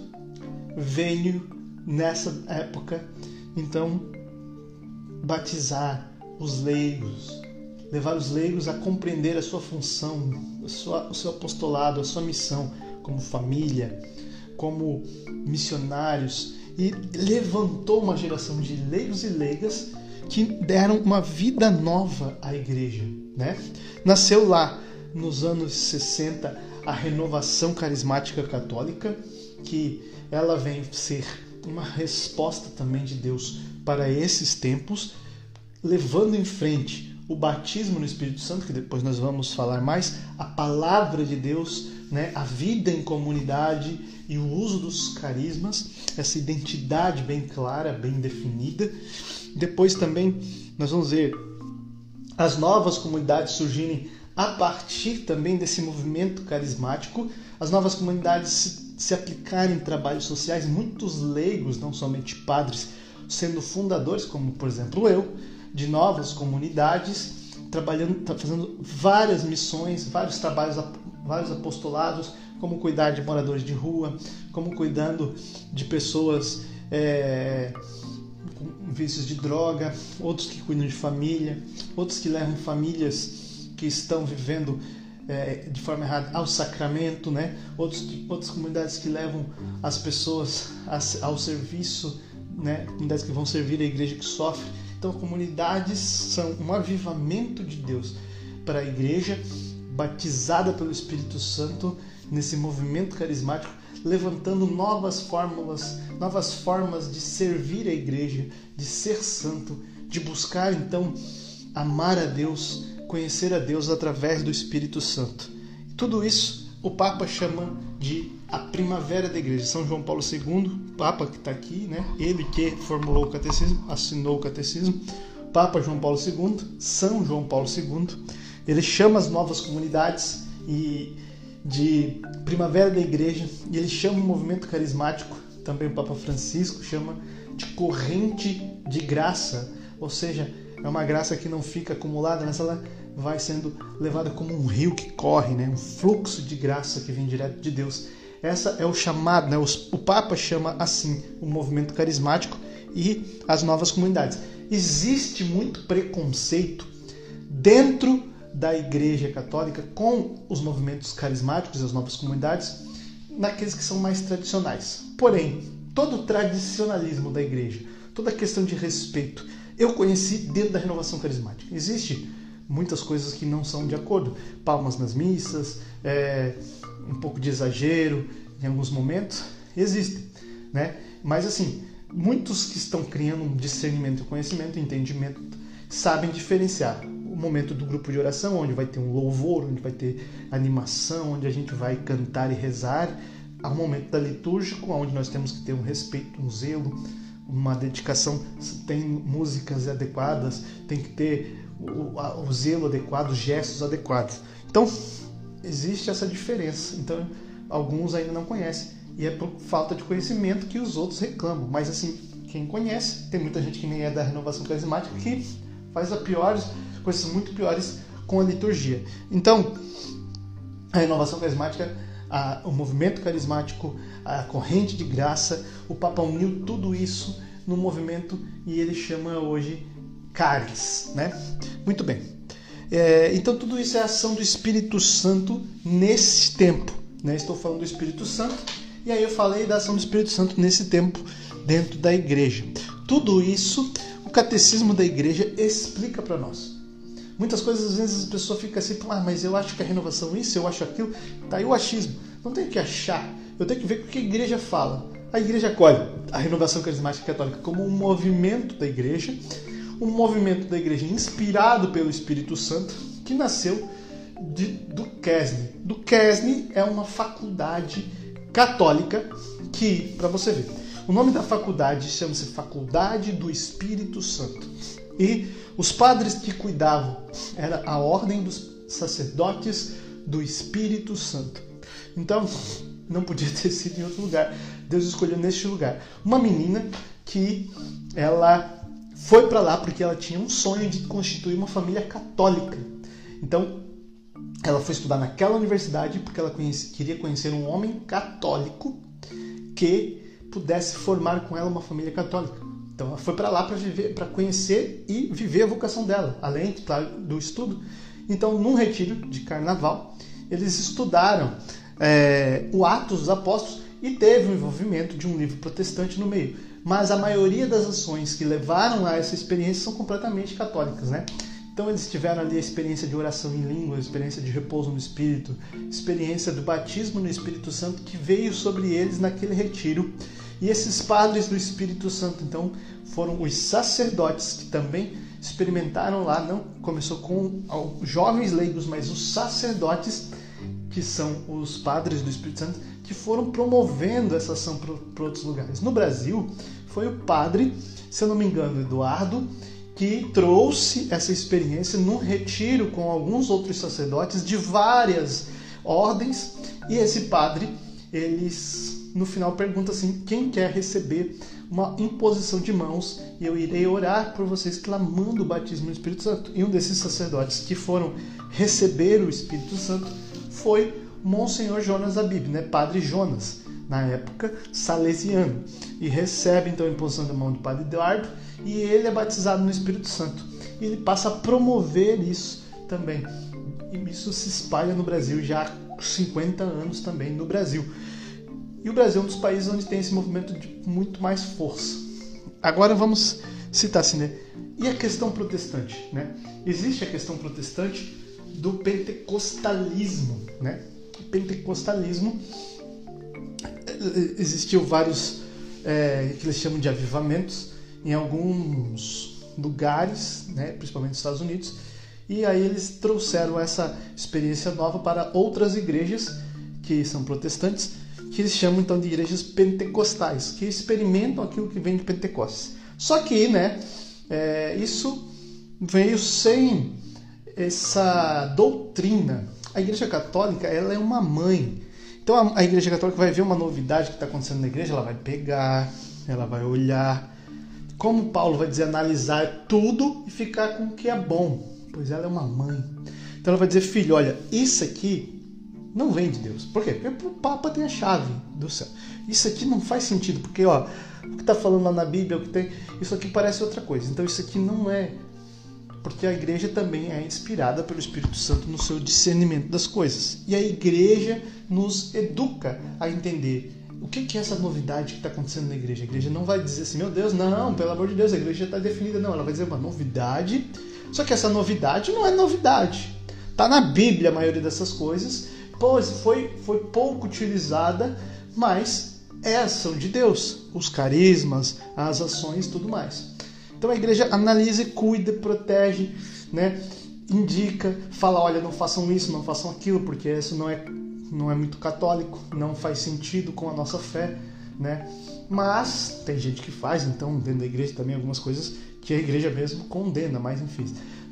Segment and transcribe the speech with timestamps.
[0.75, 3.03] veio nessa época,
[3.55, 4.01] então,
[5.23, 7.41] batizar os leigos,
[7.91, 10.31] levar os leigos a compreender a sua função,
[10.63, 12.71] a sua, o seu apostolado, a sua missão
[13.03, 13.99] como família,
[14.57, 19.91] como missionários e levantou uma geração de leigos e leigas
[20.29, 23.03] que deram uma vida nova à igreja,
[23.35, 23.57] né?
[24.05, 24.81] Nasceu lá
[25.13, 29.15] nos anos 60 a renovação carismática católica,
[29.63, 31.25] que ela vem ser
[31.65, 35.13] uma resposta também de Deus para esses tempos,
[35.83, 40.43] levando em frente o batismo no Espírito Santo, que depois nós vamos falar mais, a
[40.43, 43.97] palavra de Deus, né, a vida em comunidade
[44.27, 48.91] e o uso dos carismas, essa identidade bem clara, bem definida.
[49.55, 50.41] Depois também
[50.77, 51.33] nós vamos ver
[52.37, 59.77] as novas comunidades surgirem a partir também desse movimento carismático, as novas comunidades se, aplicarem
[59.77, 62.89] em trabalhos sociais, muitos leigos, não somente padres,
[63.27, 65.35] sendo fundadores, como por exemplo eu,
[65.73, 70.77] de novas comunidades, trabalhando, fazendo várias missões, vários trabalhos,
[71.25, 74.17] vários apostolados, como cuidar de moradores de rua,
[74.51, 75.33] como cuidando
[75.73, 76.61] de pessoas
[76.91, 77.73] é,
[78.55, 81.63] com vícios de droga, outros que cuidam de família,
[81.95, 84.79] outros que levam famílias que estão vivendo
[85.27, 87.57] é, de forma errada ao sacramento, né?
[87.77, 89.45] Outros, outras comunidades que levam
[89.81, 90.69] as pessoas
[91.21, 92.21] ao serviço,
[92.55, 92.85] né?
[92.85, 94.65] Comunidades que vão servir a igreja que sofre.
[94.97, 98.15] Então, comunidades são um avivamento de Deus
[98.65, 99.39] para a igreja
[99.91, 101.97] batizada pelo Espírito Santo
[102.31, 103.73] nesse movimento carismático,
[104.05, 111.13] levantando novas fórmulas, novas formas de servir a igreja, de ser santo, de buscar então
[111.75, 115.51] amar a Deus, conhecer a Deus através do Espírito Santo.
[115.97, 119.65] Tudo isso o Papa chama de a primavera da igreja.
[119.65, 122.05] São João Paulo II, Papa que está aqui, né?
[122.17, 125.01] ele que formulou o catecismo, assinou o catecismo,
[125.51, 128.07] Papa João Paulo II, São João Paulo II,
[128.65, 131.13] ele chama as novas comunidades e
[131.65, 137.17] de primavera da igreja e ele chama o movimento carismático, também o Papa Francisco chama
[137.57, 140.49] de corrente de graça, ou seja,
[140.83, 142.83] é uma graça que não fica acumulada, mas ela
[143.15, 145.69] vai sendo levada como um rio que corre, né?
[145.69, 148.07] um fluxo de graça que vem direto de Deus.
[148.41, 149.57] Essa é o chamado, né?
[149.57, 152.57] o Papa chama assim o movimento carismático
[152.93, 154.39] e as novas comunidades.
[154.69, 156.87] Existe muito preconceito
[157.49, 162.85] dentro da Igreja Católica com os movimentos carismáticos e as novas comunidades,
[163.29, 165.03] naqueles que são mais tradicionais.
[165.17, 165.61] Porém,
[165.95, 167.81] todo o tradicionalismo da Igreja,
[168.13, 169.45] toda a questão de respeito,
[169.77, 171.73] eu conheci dentro da renovação carismática.
[171.73, 172.29] Existe
[172.71, 174.35] muitas coisas que não são de acordo.
[174.63, 176.55] Palmas nas missas, é,
[177.09, 178.27] um pouco de exagero
[178.63, 179.43] em alguns momentos,
[179.75, 180.23] existem,
[180.71, 180.95] né?
[181.23, 185.41] Mas assim, muitos que estão criando um discernimento, conhecimento, entendimento,
[185.89, 189.91] sabem diferenciar o momento do grupo de oração, onde vai ter um louvor, onde vai
[189.91, 193.19] ter animação, onde a gente vai cantar e rezar,
[193.63, 197.03] ao momento da litúrgico, onde nós temos que ter um respeito, um zelo,
[197.47, 198.43] uma dedicação,
[198.87, 204.39] tem músicas adequadas, tem que ter o, o zelo adequado, os gestos adequados.
[204.69, 204.87] Então,
[205.63, 206.95] existe essa diferença.
[206.95, 207.27] Então,
[207.69, 208.91] alguns ainda não conhecem.
[209.17, 211.67] E é por falta de conhecimento que os outros reclamam.
[211.67, 212.17] Mas, assim,
[212.47, 215.45] quem conhece, tem muita gente que nem é da renovação carismática que
[215.93, 216.65] faz a piores,
[217.03, 219.03] coisas muito piores com a liturgia.
[219.29, 219.73] Então,
[220.91, 221.95] a renovação carismática,
[222.29, 228.39] a, o movimento carismático, a corrente de graça, o Papa uniu tudo isso no movimento
[228.65, 229.87] e ele chama hoje
[230.33, 231.31] Caris, né?
[231.85, 232.21] Muito bem.
[232.91, 236.93] É, então tudo isso é ação do Espírito Santo nesse tempo.
[237.23, 237.35] Né?
[237.35, 238.55] Estou falando do Espírito Santo
[239.05, 241.19] e aí eu falei da ação do Espírito Santo nesse tempo
[241.65, 242.65] dentro da igreja.
[243.07, 243.91] Tudo isso
[244.25, 246.75] o catecismo da igreja explica para nós.
[247.37, 250.35] Muitas coisas às vezes a pessoa fica assim, ah, mas eu acho que a renovação
[250.35, 251.13] isso, eu acho aquilo.
[251.49, 252.15] Tá aí o achismo.
[252.43, 253.27] Não tem que achar.
[253.59, 255.09] Eu tenho que ver o que a igreja fala.
[255.33, 255.97] A igreja acolhe
[256.31, 259.33] a renovação carismática católica como um movimento da igreja
[260.01, 263.87] um movimento da igreja inspirado pelo Espírito Santo que nasceu
[264.41, 265.69] de, do Kesne.
[265.75, 268.11] Do Kesne é uma faculdade
[268.51, 269.29] católica
[269.71, 270.71] que, para você ver,
[271.07, 274.67] o nome da faculdade chama-se Faculdade do Espírito Santo.
[275.19, 277.17] E os padres que cuidavam
[277.55, 279.93] era a ordem dos sacerdotes
[280.25, 281.61] do Espírito Santo.
[282.17, 282.49] Então,
[283.07, 284.51] não podia ter sido em outro lugar.
[284.89, 286.01] Deus escolheu neste lugar.
[286.25, 286.83] Uma menina
[287.23, 287.71] que
[288.15, 288.80] ela
[289.21, 292.77] foi para lá porque ela tinha um sonho de constituir uma família católica.
[293.41, 293.83] Então,
[294.63, 298.99] ela foi estudar naquela universidade porque ela conhece, queria conhecer um homem católico
[299.75, 302.59] que pudesse formar com ela uma família católica.
[302.93, 306.73] Então, ela foi para lá para viver, para conhecer e viver a vocação dela, além,
[306.73, 307.81] claro, do estudo.
[308.27, 310.17] Então, num retiro de carnaval,
[310.49, 311.55] eles estudaram
[311.99, 316.70] é, o Atos dos Apóstolos e teve o envolvimento de um livro protestante no meio
[316.83, 321.25] mas a maioria das ações que levaram a essa experiência são completamente católicas, né?
[321.73, 324.97] Então eles tiveram ali a experiência de oração em língua, a experiência de repouso no
[324.97, 325.55] Espírito,
[325.89, 330.13] experiência do batismo no Espírito Santo que veio sobre eles naquele retiro.
[330.59, 332.73] E esses padres do Espírito Santo, então,
[333.05, 337.63] foram os sacerdotes que também experimentaram lá, não começou com
[338.03, 340.29] jovens leigos, mas os sacerdotes,
[340.91, 342.79] que são os padres do Espírito Santo,
[343.11, 345.81] que foram promovendo essa ação para outros lugares.
[345.81, 346.49] No Brasil,
[346.87, 347.73] foi o padre,
[348.09, 349.45] se eu não me engano, Eduardo,
[349.97, 355.47] que trouxe essa experiência num retiro com alguns outros sacerdotes de várias
[355.83, 356.53] ordens,
[356.89, 357.67] e esse padre,
[358.13, 361.37] eles no final pergunta assim: quem quer receber
[361.69, 366.23] uma imposição de mãos e eu irei orar por vocês clamando o batismo no Espírito
[366.23, 366.51] Santo.
[366.55, 368.13] E um desses sacerdotes que foram
[368.49, 370.07] receber o Espírito Santo
[370.49, 372.61] foi Monsenhor Jonas Abib, né?
[372.61, 375.63] Padre Jonas, na época salesiano,
[375.99, 378.27] e recebe então a imposição da mão do Padre Eduardo
[378.65, 380.43] e ele é batizado no Espírito Santo.
[380.79, 383.23] E ele passa a promover isso também.
[383.91, 387.85] E isso se espalha no Brasil já há 50 anos também no Brasil.
[388.83, 391.97] E o Brasil é um dos países onde tem esse movimento de muito mais força.
[392.61, 394.35] Agora vamos citar assim, né?
[394.77, 396.35] E a questão protestante, né?
[396.65, 398.17] Existe a questão protestante
[398.55, 400.81] do pentecostalismo, né?
[401.31, 402.39] Pentecostalismo
[404.37, 405.41] existiu vários
[405.85, 407.71] é, que eles chamam de avivamentos
[408.03, 411.75] em alguns lugares, né, principalmente nos Estados Unidos,
[412.27, 416.39] e aí eles trouxeram essa experiência nova para outras igrejas
[416.83, 417.91] que são protestantes,
[418.31, 422.73] que eles chamam então de igrejas pentecostais, que experimentam aquilo que vem de Pentecostes.
[422.97, 423.79] Só que, né,
[424.29, 425.29] é, isso
[425.79, 426.93] veio sem
[427.55, 429.47] essa doutrina.
[429.73, 431.81] A Igreja Católica ela é uma mãe.
[432.23, 435.03] Então a, a Igreja Católica vai ver uma novidade que está acontecendo na igreja, ela
[435.03, 435.91] vai pegar,
[436.27, 437.35] ela vai olhar.
[437.97, 442.25] Como Paulo vai dizer, analisar tudo e ficar com o que é bom, pois ela
[442.25, 442.83] é uma mãe.
[443.39, 445.39] Então ela vai dizer, filho, olha, isso aqui
[445.93, 446.65] não vem de Deus.
[446.65, 446.93] Por quê?
[446.93, 448.87] Porque o Papa tem a chave do céu.
[449.27, 450.87] Isso aqui não faz sentido, porque ó,
[451.23, 454.09] o que está falando lá na Bíblia, o que tem, isso aqui parece outra coisa.
[454.09, 455.11] Então isso aqui não é
[456.03, 460.39] porque a igreja também é inspirada pelo Espírito Santo no seu discernimento das coisas.
[460.47, 465.69] E a igreja nos educa a entender o que é essa novidade que está acontecendo
[465.69, 466.01] na igreja.
[466.01, 468.65] A igreja não vai dizer assim, meu Deus, não, pelo amor de Deus, a igreja
[468.65, 469.19] está definida.
[469.19, 470.65] Não, ela vai dizer uma novidade,
[471.13, 473.15] só que essa novidade não é novidade.
[473.51, 478.17] Está na Bíblia a maioria dessas coisas, pois foi, foi pouco utilizada,
[478.55, 480.63] mas é ação de Deus.
[480.73, 483.30] Os carismas, as ações tudo mais.
[483.81, 486.11] Então a igreja analisa, cuida, protege,
[486.53, 486.79] né?
[487.31, 490.85] indica, fala, olha, não façam isso, não façam aquilo, porque isso não é,
[491.31, 494.37] não é muito católico, não faz sentido com a nossa fé,
[494.79, 495.09] né?
[495.49, 499.49] Mas tem gente que faz, então dentro da igreja também algumas coisas que a igreja
[499.49, 500.85] mesmo condena, mas enfim.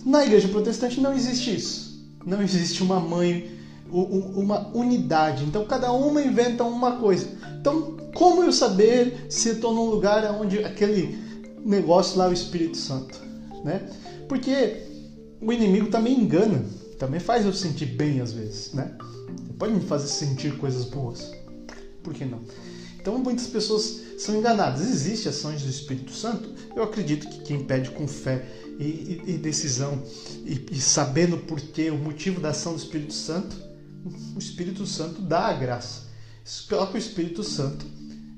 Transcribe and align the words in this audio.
Na 0.03 0.25
igreja 0.25 0.47
protestante 0.47 0.99
não 0.99 1.13
existe 1.13 1.55
isso. 1.55 2.03
Não 2.25 2.41
existe 2.41 2.81
uma 2.81 2.99
mãe, 2.99 3.51
uma 3.91 4.75
unidade. 4.75 5.43
Então 5.43 5.65
cada 5.65 5.91
uma 5.91 6.19
inventa 6.19 6.63
uma 6.63 6.93
coisa. 6.93 7.29
Então 7.61 7.95
como 8.15 8.43
eu 8.43 8.51
saber 8.51 9.27
se 9.29 9.49
estou 9.49 9.71
num 9.71 9.85
lugar 9.85 10.25
onde 10.41 10.63
aquele 10.63 11.28
negócio 11.65 12.17
lá 12.17 12.27
o 12.27 12.33
Espírito 12.33 12.77
Santo, 12.77 13.19
né? 13.63 13.89
Porque 14.27 14.83
o 15.41 15.51
inimigo 15.51 15.87
também 15.89 16.19
engana, 16.19 16.63
também 16.97 17.19
faz 17.19 17.45
eu 17.45 17.53
sentir 17.53 17.85
bem 17.85 18.21
às 18.21 18.31
vezes, 18.31 18.73
né? 18.73 18.95
Pode 19.57 19.73
me 19.73 19.81
fazer 19.81 20.07
sentir 20.07 20.57
coisas 20.57 20.85
boas, 20.85 21.31
por 22.03 22.13
que 22.13 22.25
não? 22.25 22.41
Então 22.99 23.17
muitas 23.17 23.47
pessoas 23.47 24.01
são 24.17 24.37
enganadas. 24.37 24.81
Existem 24.81 25.29
ações 25.29 25.61
do 25.61 25.69
Espírito 25.69 26.11
Santo. 26.11 26.53
Eu 26.75 26.83
acredito 26.83 27.27
que 27.27 27.39
quem 27.39 27.63
pede 27.63 27.89
com 27.91 28.07
fé 28.07 28.45
e, 28.77 28.83
e, 28.83 29.23
e 29.27 29.37
decisão 29.37 30.03
e, 30.45 30.65
e 30.71 30.79
sabendo 30.79 31.37
o 31.37 31.39
porquê, 31.39 31.89
o 31.89 31.97
motivo 31.97 32.39
da 32.39 32.49
ação 32.49 32.73
do 32.73 32.79
Espírito 32.79 33.13
Santo, 33.13 33.55
o 34.35 34.39
Espírito 34.39 34.85
Santo 34.85 35.21
dá 35.21 35.47
a 35.47 35.53
graça. 35.53 36.09
Que 36.67 36.75
o 36.75 36.97
Espírito 36.97 37.43
Santo 37.43 37.85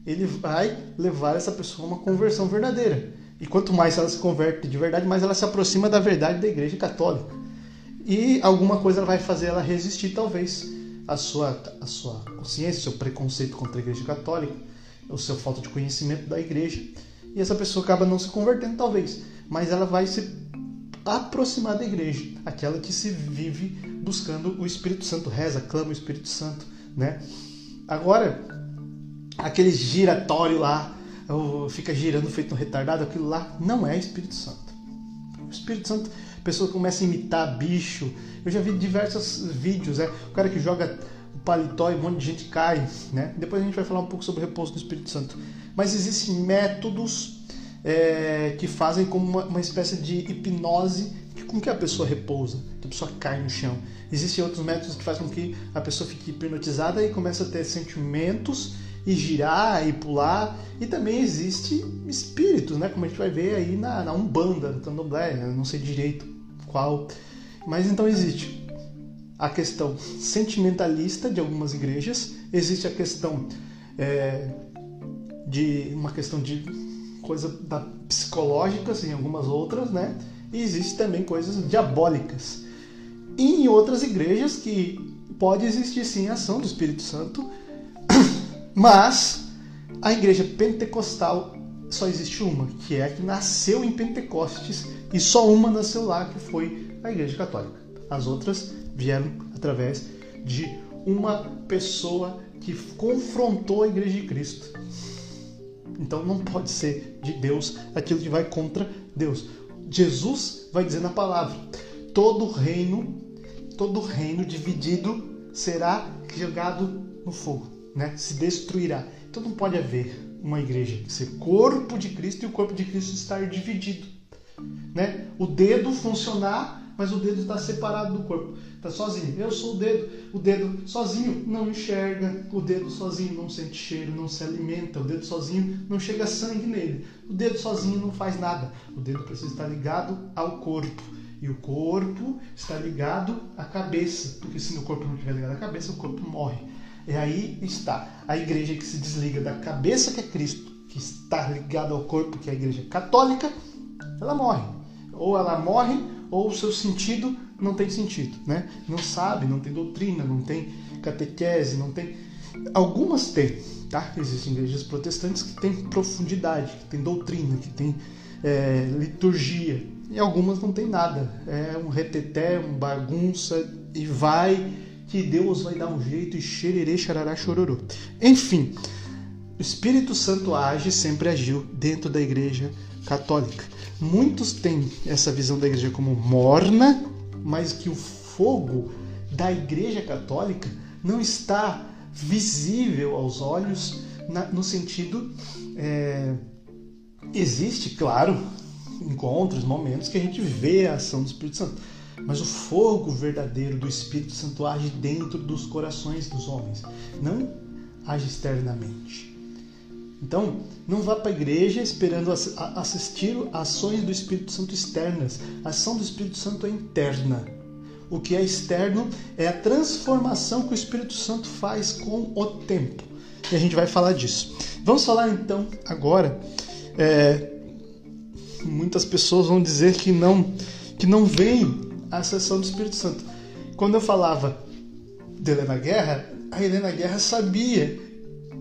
ele 0.06 0.26
vai 0.26 0.78
levar 0.98 1.36
essa 1.36 1.52
pessoa 1.52 1.88
a 1.88 1.92
uma 1.92 2.00
conversão 2.00 2.48
verdadeira. 2.48 3.14
E 3.40 3.48
quanto 3.48 3.74
mais 3.74 3.98
ela 3.98 4.10
se 4.10 4.18
converte 4.18 4.68
de 4.68 4.78
verdade, 4.78 5.08
mais 5.08 5.24
ela 5.24 5.34
se 5.34 5.44
aproxima 5.44 5.90
da 5.90 6.00
verdade 6.00 6.40
da 6.40 6.48
Igreja 6.48 6.78
Católica. 6.78 7.34
E 8.06 8.40
alguma 8.42 8.80
coisa 8.80 9.06
vai 9.06 9.18
fazer 9.18 9.48
ela 9.48 9.62
resistir, 9.62 10.10
talvez, 10.10 10.68
a 11.08 11.18
sua, 11.18 11.62
a 11.82 11.86
sua 11.86 12.24
consciência, 12.38 12.82
seu 12.82 12.94
preconceito 12.94 13.56
contra 13.58 13.78
a 13.78 13.82
Igreja 13.82 14.04
Católica, 14.04 14.54
o 15.10 15.18
seu 15.18 15.36
falta 15.36 15.62
de 15.62 15.70
conhecimento 15.70 16.28
da 16.28 16.40
Igreja. 16.40 16.82
E 17.36 17.42
essa 17.42 17.56
pessoa 17.56 17.84
acaba 17.84 18.06
não 18.06 18.20
se 18.20 18.28
convertendo, 18.30 18.78
talvez, 18.78 19.22
mas 19.50 19.72
ela 19.72 19.86
vai 19.86 20.06
se 20.08 20.36
aproximar 21.06 21.78
da 21.78 21.86
Igreja, 21.86 22.24
aquela 22.46 22.80
que 22.80 22.94
se 22.94 23.10
vive 23.10 23.70
buscando 24.04 24.60
o 24.62 24.66
Espírito 24.66 25.06
Santo, 25.06 25.30
reza, 25.30 25.62
clama 25.62 25.90
o 25.90 25.92
Espírito 25.92 26.28
Santo, 26.28 26.66
né? 26.96 27.22
Agora, 27.88 28.51
aquele 29.44 29.72
giratório 29.72 30.60
lá, 30.60 30.96
fica 31.70 31.94
girando 31.94 32.30
feito 32.30 32.54
um 32.54 32.58
retardado, 32.58 33.04
aquilo 33.04 33.28
lá 33.28 33.56
não 33.60 33.86
é 33.86 33.98
Espírito 33.98 34.36
Santo. 34.36 34.72
O 35.48 35.52
Espírito 35.52 35.88
Santo, 35.88 36.10
a 36.38 36.44
pessoa 36.44 36.72
começa 36.72 37.04
a 37.04 37.08
imitar 37.08 37.58
bicho. 37.58 38.12
Eu 38.46 38.52
já 38.52 38.60
vi 38.60 38.78
diversos 38.78 39.46
vídeos, 39.54 40.00
é, 40.00 40.08
o 40.08 40.32
cara 40.34 40.50
que 40.50 40.60
joga 40.60 40.98
o 41.36 41.40
paletó 41.40 41.92
e 41.92 41.96
um 41.96 42.00
monte 42.00 42.20
de 42.20 42.26
gente 42.26 42.46
cai, 42.46 42.88
né? 43.14 43.34
Depois 43.38 43.62
a 43.62 43.66
gente 43.66 43.76
vai 43.76 43.86
falar 43.86 44.00
um 44.00 44.08
pouco 44.08 44.24
sobre 44.24 44.44
o 44.44 44.48
repouso 44.48 44.74
do 44.74 44.78
Espírito 44.78 45.10
Santo. 45.10 45.38
Mas 45.76 45.94
existem 45.94 46.36
métodos 46.36 47.42
é, 47.84 48.56
que 48.60 48.68
fazem 48.68 49.06
como 49.06 49.26
uma, 49.26 49.46
uma 49.46 49.62
espécie 49.62 49.98
de 49.98 50.20
hipnose 50.20 51.22
com 51.52 51.60
que 51.60 51.70
a 51.70 51.76
pessoa 51.76 52.08
repousa, 52.08 52.58
que 52.80 52.88
a 52.88 52.90
pessoa 52.90 53.12
cai 53.20 53.42
no 53.42 53.50
chão. 53.50 53.78
Existem 54.12 54.44
outros 54.44 54.66
métodos 54.66 54.96
que 54.96 55.04
fazem 55.04 55.28
com 55.28 55.30
que 55.30 55.56
a 55.76 55.82
pessoa 55.82 56.10
fique 56.10 56.32
hipnotizada 56.32 57.04
e 57.04 57.10
comece 57.10 57.44
a 57.44 57.46
ter 57.46 57.66
sentimentos 57.66 58.76
e 59.06 59.14
girar 59.14 59.88
e 59.88 59.94
pular. 59.94 60.58
E 60.80 60.86
também 60.86 61.22
existe 61.22 61.86
espíritos, 62.08 62.78
né? 62.78 62.90
Como 62.90 63.06
a 63.06 63.08
gente 63.08 63.18
vai 63.18 63.30
ver 63.30 63.56
aí 63.56 63.76
na, 63.76 64.04
na 64.04 64.14
Umbanda, 64.14 64.72
no 64.72 64.82
Candomblé, 64.82 65.40
eu 65.42 65.54
não 65.54 65.66
sei 65.66 65.80
direito 65.80 66.26
qual. 66.68 67.08
Mas 67.68 67.88
então 67.88 68.08
existe 68.08 68.68
a 69.38 69.50
questão 69.50 69.98
sentimentalista 69.98 71.30
de 71.30 71.40
algumas 71.40 71.74
igrejas, 71.74 72.34
existe 72.54 72.88
a 72.88 72.92
questão 72.92 73.48
é, 73.98 74.50
de 75.48 75.92
uma 75.94 76.12
questão 76.12 76.40
de 76.40 76.64
coisa 77.22 77.50
da 77.50 77.80
psicológicas 78.08 79.04
em 79.04 79.14
algumas 79.14 79.48
outras, 79.48 79.90
né? 79.90 80.18
E 80.52 80.62
existe 80.62 80.98
também 80.98 81.24
coisas 81.24 81.68
diabólicas. 81.70 82.64
E 83.38 83.64
em 83.64 83.68
outras 83.68 84.04
igrejas 84.04 84.58
que 84.58 85.00
pode 85.40 85.66
existir 85.66 86.06
sim 86.06 86.28
a 86.28 86.34
ação 86.34 86.60
do 86.60 86.66
Espírito 86.66 87.02
Santo 87.02 87.50
mas 88.74 89.52
a 90.02 90.12
igreja 90.12 90.44
pentecostal 90.44 91.56
só 91.90 92.08
existe 92.08 92.42
uma, 92.42 92.68
que 92.88 92.96
é 92.96 93.04
a 93.04 93.10
que 93.10 93.22
nasceu 93.22 93.84
em 93.84 93.92
Pentecostes, 93.92 94.86
e 95.14 95.20
só 95.20 95.52
uma 95.52 95.70
nasceu 95.70 96.06
lá, 96.06 96.26
que 96.26 96.40
foi 96.40 96.98
a 97.04 97.12
igreja 97.12 97.38
católica. 97.38 97.80
As 98.10 98.28
outras 98.28 98.74
vieram 98.96 99.32
através 99.54 100.06
de 100.46 100.68
uma 101.06 101.40
pessoa 101.68 102.40
que 102.62 102.74
confrontou 102.96 103.84
a 103.84 103.88
igreja 103.88 104.22
de 104.22 104.28
Cristo. 104.28 104.72
Então 106.00 106.26
não 106.26 106.40
pode 106.40 106.70
ser 106.70 107.20
de 107.22 107.34
Deus 107.34 107.78
aquilo 107.94 108.20
que 108.20 108.30
vai 108.30 108.46
contra 108.46 108.90
Deus. 109.16 109.46
Jesus 109.90 110.70
vai 110.72 110.86
dizer 110.86 111.02
na 111.02 111.10
palavra: 111.10 111.56
todo 112.14 112.50
reino, 112.50 113.18
todo 113.78 114.00
reino 114.00 114.46
dividido 114.46 115.50
será 115.54 116.10
jogado 116.36 117.04
no 117.26 117.32
fogo 117.32 117.71
né, 117.96 118.16
se 118.18 118.36
destruirá. 118.36 119.06
Então 119.30 119.42
não 119.42 119.52
pode 119.52 119.78
haver 119.78 120.32
uma 120.42 120.60
igreja 120.60 121.04
ser 121.08 121.38
corpo 121.38 121.98
de 121.98 122.10
Cristo 122.10 122.44
e 122.44 122.46
o 122.48 122.52
corpo 122.52 122.74
de 122.74 122.84
Cristo 122.84 123.14
estar 123.14 123.48
dividido. 123.48 124.08
Né? 124.94 125.28
O 125.38 125.46
dedo 125.46 125.92
funcionar, 125.92 126.94
mas 126.98 127.12
o 127.12 127.18
dedo 127.18 127.42
está 127.42 127.58
separado 127.58 128.18
do 128.18 128.24
corpo, 128.24 128.58
está 128.76 128.92
sozinho. 128.92 129.40
Eu 129.40 129.52
sou 129.52 129.76
o 129.76 129.78
dedo, 129.78 130.10
o 130.34 130.40
dedo 130.40 130.88
sozinho 130.88 131.44
não 131.48 131.70
enxerga, 131.70 132.46
o 132.52 132.62
dedo 132.62 132.90
sozinho 132.90 133.34
não 133.34 133.50
sente 133.50 133.76
cheiro, 133.76 134.12
não 134.12 134.28
se 134.28 134.44
alimenta, 134.44 135.00
o 135.00 135.04
dedo 135.04 135.26
sozinho 135.26 135.80
não 135.90 136.00
chega 136.00 136.28
sangue 136.28 136.68
nele, 136.68 137.06
o 137.30 137.34
dedo 137.34 137.58
sozinho 137.58 138.00
não 138.00 138.12
faz 138.12 138.40
nada. 138.40 138.72
O 138.96 139.00
dedo 139.00 139.24
precisa 139.24 139.52
estar 139.52 139.68
ligado 139.68 140.18
ao 140.36 140.58
corpo. 140.58 141.02
E 141.42 141.50
o 141.50 141.56
corpo 141.56 142.40
está 142.56 142.78
ligado 142.78 143.42
à 143.58 143.66
cabeça, 143.66 144.38
porque 144.40 144.60
se 144.60 144.78
o 144.78 144.84
corpo 144.84 145.06
não 145.06 145.14
estiver 145.16 145.34
ligado 145.34 145.54
à 145.54 145.56
cabeça, 145.56 145.92
o 145.92 145.96
corpo 145.96 146.22
morre. 146.30 146.71
E 147.12 147.18
aí 147.18 147.60
está 147.62 148.24
a 148.26 148.38
igreja 148.38 148.74
que 148.74 148.86
se 148.86 148.96
desliga 148.96 149.42
da 149.42 149.56
cabeça 149.56 150.12
que 150.12 150.22
é 150.22 150.24
Cristo, 150.24 150.72
que 150.88 150.98
está 150.98 151.50
ligada 151.50 151.94
ao 151.94 152.06
corpo 152.06 152.38
que 152.38 152.50
é 152.50 152.54
a 152.54 152.56
igreja 152.56 152.84
católica, 152.90 153.52
ela 154.22 154.34
morre. 154.34 154.64
Ou 155.12 155.38
ela 155.38 155.60
morre, 155.60 156.02
ou 156.32 156.48
o 156.48 156.56
seu 156.56 156.72
sentido 156.72 157.36
não 157.60 157.74
tem 157.74 157.90
sentido, 157.90 158.38
né? 158.48 158.70
Não 158.88 158.98
sabe, 158.98 159.46
não 159.46 159.60
tem 159.60 159.74
doutrina, 159.74 160.24
não 160.24 160.42
tem 160.42 160.70
catequese, 161.02 161.76
não 161.76 161.92
tem. 161.92 162.16
Algumas 162.74 163.32
têm, 163.32 163.58
tá? 163.90 164.14
Existem 164.16 164.54
igrejas 164.54 164.84
protestantes 164.84 165.44
que 165.44 165.60
têm 165.60 165.74
profundidade, 165.90 166.72
que 166.78 166.86
têm 166.86 167.04
doutrina, 167.04 167.58
que 167.58 167.70
têm 167.72 167.94
é, 168.42 168.90
liturgia. 168.98 169.86
E 170.10 170.18
algumas 170.18 170.62
não 170.62 170.72
tem 170.72 170.88
nada. 170.88 171.30
É 171.46 171.78
um 171.78 171.90
reteté, 171.90 172.58
um 172.58 172.74
bagunça 172.78 173.70
e 173.94 174.06
vai 174.06 174.91
que 175.12 175.22
Deus 175.22 175.64
vai 175.64 175.76
dar 175.76 175.88
um 175.88 176.02
jeito 176.02 176.38
e 176.38 176.42
xererê, 176.42 176.98
xarará, 176.98 177.36
chororô. 177.36 177.78
Enfim, 178.22 178.74
o 179.60 179.62
Espírito 179.62 180.16
Santo 180.16 180.56
age, 180.56 180.90
sempre 180.90 181.28
agiu 181.28 181.66
dentro 181.74 182.10
da 182.10 182.22
igreja 182.22 182.72
católica. 183.06 183.66
Muitos 184.00 184.54
têm 184.54 184.90
essa 185.06 185.30
visão 185.30 185.60
da 185.60 185.68
igreja 185.68 185.90
como 185.90 186.16
morna, 186.16 187.04
mas 187.44 187.74
que 187.74 187.90
o 187.90 187.96
fogo 187.96 188.90
da 189.30 189.52
igreja 189.52 190.02
católica 190.02 190.70
não 191.04 191.20
está 191.20 191.86
visível 192.14 193.16
aos 193.16 193.42
olhos 193.42 194.04
na, 194.30 194.46
no 194.46 194.64
sentido 194.64 195.34
é, 195.76 196.34
existe 197.34 197.92
claro 197.92 198.42
encontros 199.02 199.64
momentos 199.64 200.08
que 200.08 200.18
a 200.18 200.22
gente 200.22 200.40
vê 200.40 200.88
a 200.88 200.96
ação 200.96 201.22
do 201.22 201.28
Espírito 201.28 201.58
Santo 201.58 201.82
mas 202.26 202.42
o 202.42 202.46
fogo 202.46 203.12
verdadeiro 203.12 203.78
do 203.78 203.88
Espírito 203.88 204.34
Santo 204.34 204.66
age 204.66 204.90
dentro 204.90 205.38
dos 205.38 205.66
corações 205.66 206.30
dos 206.30 206.48
homens 206.48 206.82
não 207.22 207.50
age 208.06 208.28
externamente 208.28 209.32
então, 210.22 210.58
não 210.88 211.02
vá 211.02 211.16
para 211.16 211.32
a 211.32 211.34
igreja 211.34 211.82
esperando 211.82 212.32
assistir 212.32 213.36
ações 213.52 214.04
do 214.04 214.12
Espírito 214.12 214.52
Santo 214.52 214.74
externas. 214.74 215.40
A 215.66 215.70
ação 215.70 215.98
do 215.98 216.04
Espírito 216.04 216.38
Santo 216.38 216.68
é 216.68 216.70
interna. 216.70 217.44
O 218.08 218.20
que 218.20 218.36
é 218.36 218.42
externo 218.42 219.10
é 219.36 219.48
a 219.48 219.54
transformação 219.54 220.64
que 220.64 220.74
o 220.74 220.76
Espírito 220.76 221.14
Santo 221.14 221.48
faz 221.48 221.94
com 221.94 222.32
o 222.36 222.46
tempo. 222.68 223.04
E 223.52 223.56
a 223.56 223.60
gente 223.60 223.76
vai 223.76 223.88
falar 223.88 224.14
disso. 224.14 224.56
Vamos 224.84 225.04
falar 225.04 225.30
então 225.30 225.68
agora. 225.86 226.40
É, 226.98 227.50
muitas 228.64 229.04
pessoas 229.04 229.48
vão 229.48 229.62
dizer 229.62 229.96
que 229.96 230.12
não 230.12 230.54
que 231.00 231.08
não 231.08 231.26
vem 231.26 231.91
a 232.12 232.18
ação 232.20 232.60
do 232.60 232.66
Espírito 232.66 232.96
Santo. 232.96 233.24
Quando 233.76 233.96
eu 233.96 234.02
falava 234.02 234.64
de 235.40 235.52
Helena 235.52 235.78
Guerra, 235.78 236.26
a 236.52 236.62
Helena 236.62 236.92
Guerra 236.92 237.18
sabia 237.18 237.98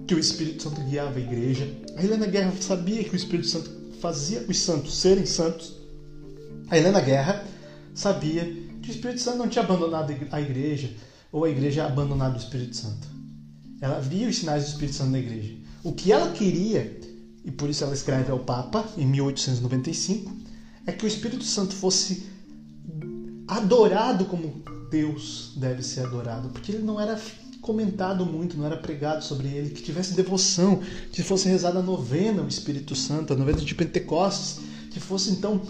que 0.06 0.14
o 0.14 0.18
Espírito 0.18 0.62
Santo 0.62 0.80
guiava 0.82 1.18
a 1.18 1.20
igreja. 1.20 1.68
A 1.96 2.02
Helena 2.02 2.26
Guerra 2.26 2.52
sabia 2.60 3.04
que 3.04 3.14
o 3.14 3.16
Espírito 3.16 3.48
Santo 3.48 3.70
fazia 4.00 4.44
os 4.48 4.58
santos 4.58 4.96
serem 4.96 5.26
santos. 5.26 5.76
A 6.68 6.78
Helena 6.78 7.00
Guerra 7.00 7.44
sabia 7.94 8.44
que 8.80 8.88
o 8.88 8.92
Espírito 8.92 9.20
Santo 9.20 9.38
não 9.38 9.48
tinha 9.48 9.64
abandonado 9.64 10.14
a 10.30 10.40
igreja 10.40 10.90
ou 11.32 11.44
a 11.44 11.50
igreja 11.50 11.84
abandonado 11.84 12.34
o 12.34 12.38
Espírito 12.38 12.76
Santo. 12.76 13.08
Ela 13.80 14.00
via 14.00 14.28
os 14.28 14.36
sinais 14.36 14.64
do 14.64 14.68
Espírito 14.68 14.94
Santo 14.94 15.10
na 15.10 15.18
igreja. 15.18 15.54
O 15.82 15.92
que 15.92 16.12
ela 16.12 16.32
queria, 16.32 16.98
e 17.44 17.50
por 17.50 17.68
isso 17.68 17.84
ela 17.84 17.94
escreve 17.94 18.30
ao 18.30 18.38
Papa 18.38 18.86
em 18.96 19.06
1895, 19.06 20.34
é 20.86 20.92
que 20.92 21.04
o 21.04 21.08
Espírito 21.08 21.44
Santo 21.44 21.74
fosse 21.74 22.26
adorado 23.50 24.26
como 24.26 24.62
Deus 24.90 25.52
deve 25.56 25.82
ser 25.82 26.06
adorado, 26.06 26.50
porque 26.50 26.70
ele 26.70 26.84
não 26.84 27.00
era 27.00 27.20
comentado 27.60 28.24
muito, 28.24 28.56
não 28.56 28.64
era 28.64 28.76
pregado 28.76 29.24
sobre 29.24 29.48
ele, 29.48 29.70
que 29.70 29.82
tivesse 29.82 30.14
devoção, 30.14 30.80
que 31.12 31.22
fosse 31.22 31.48
rezada 31.48 31.80
a 31.80 31.82
novena 31.82 32.42
o 32.42 32.48
Espírito 32.48 32.94
Santo, 32.94 33.32
a 33.32 33.36
novena 33.36 33.58
de 33.58 33.74
Pentecostes, 33.74 34.60
que 34.90 35.00
fosse 35.00 35.30
então 35.30 35.60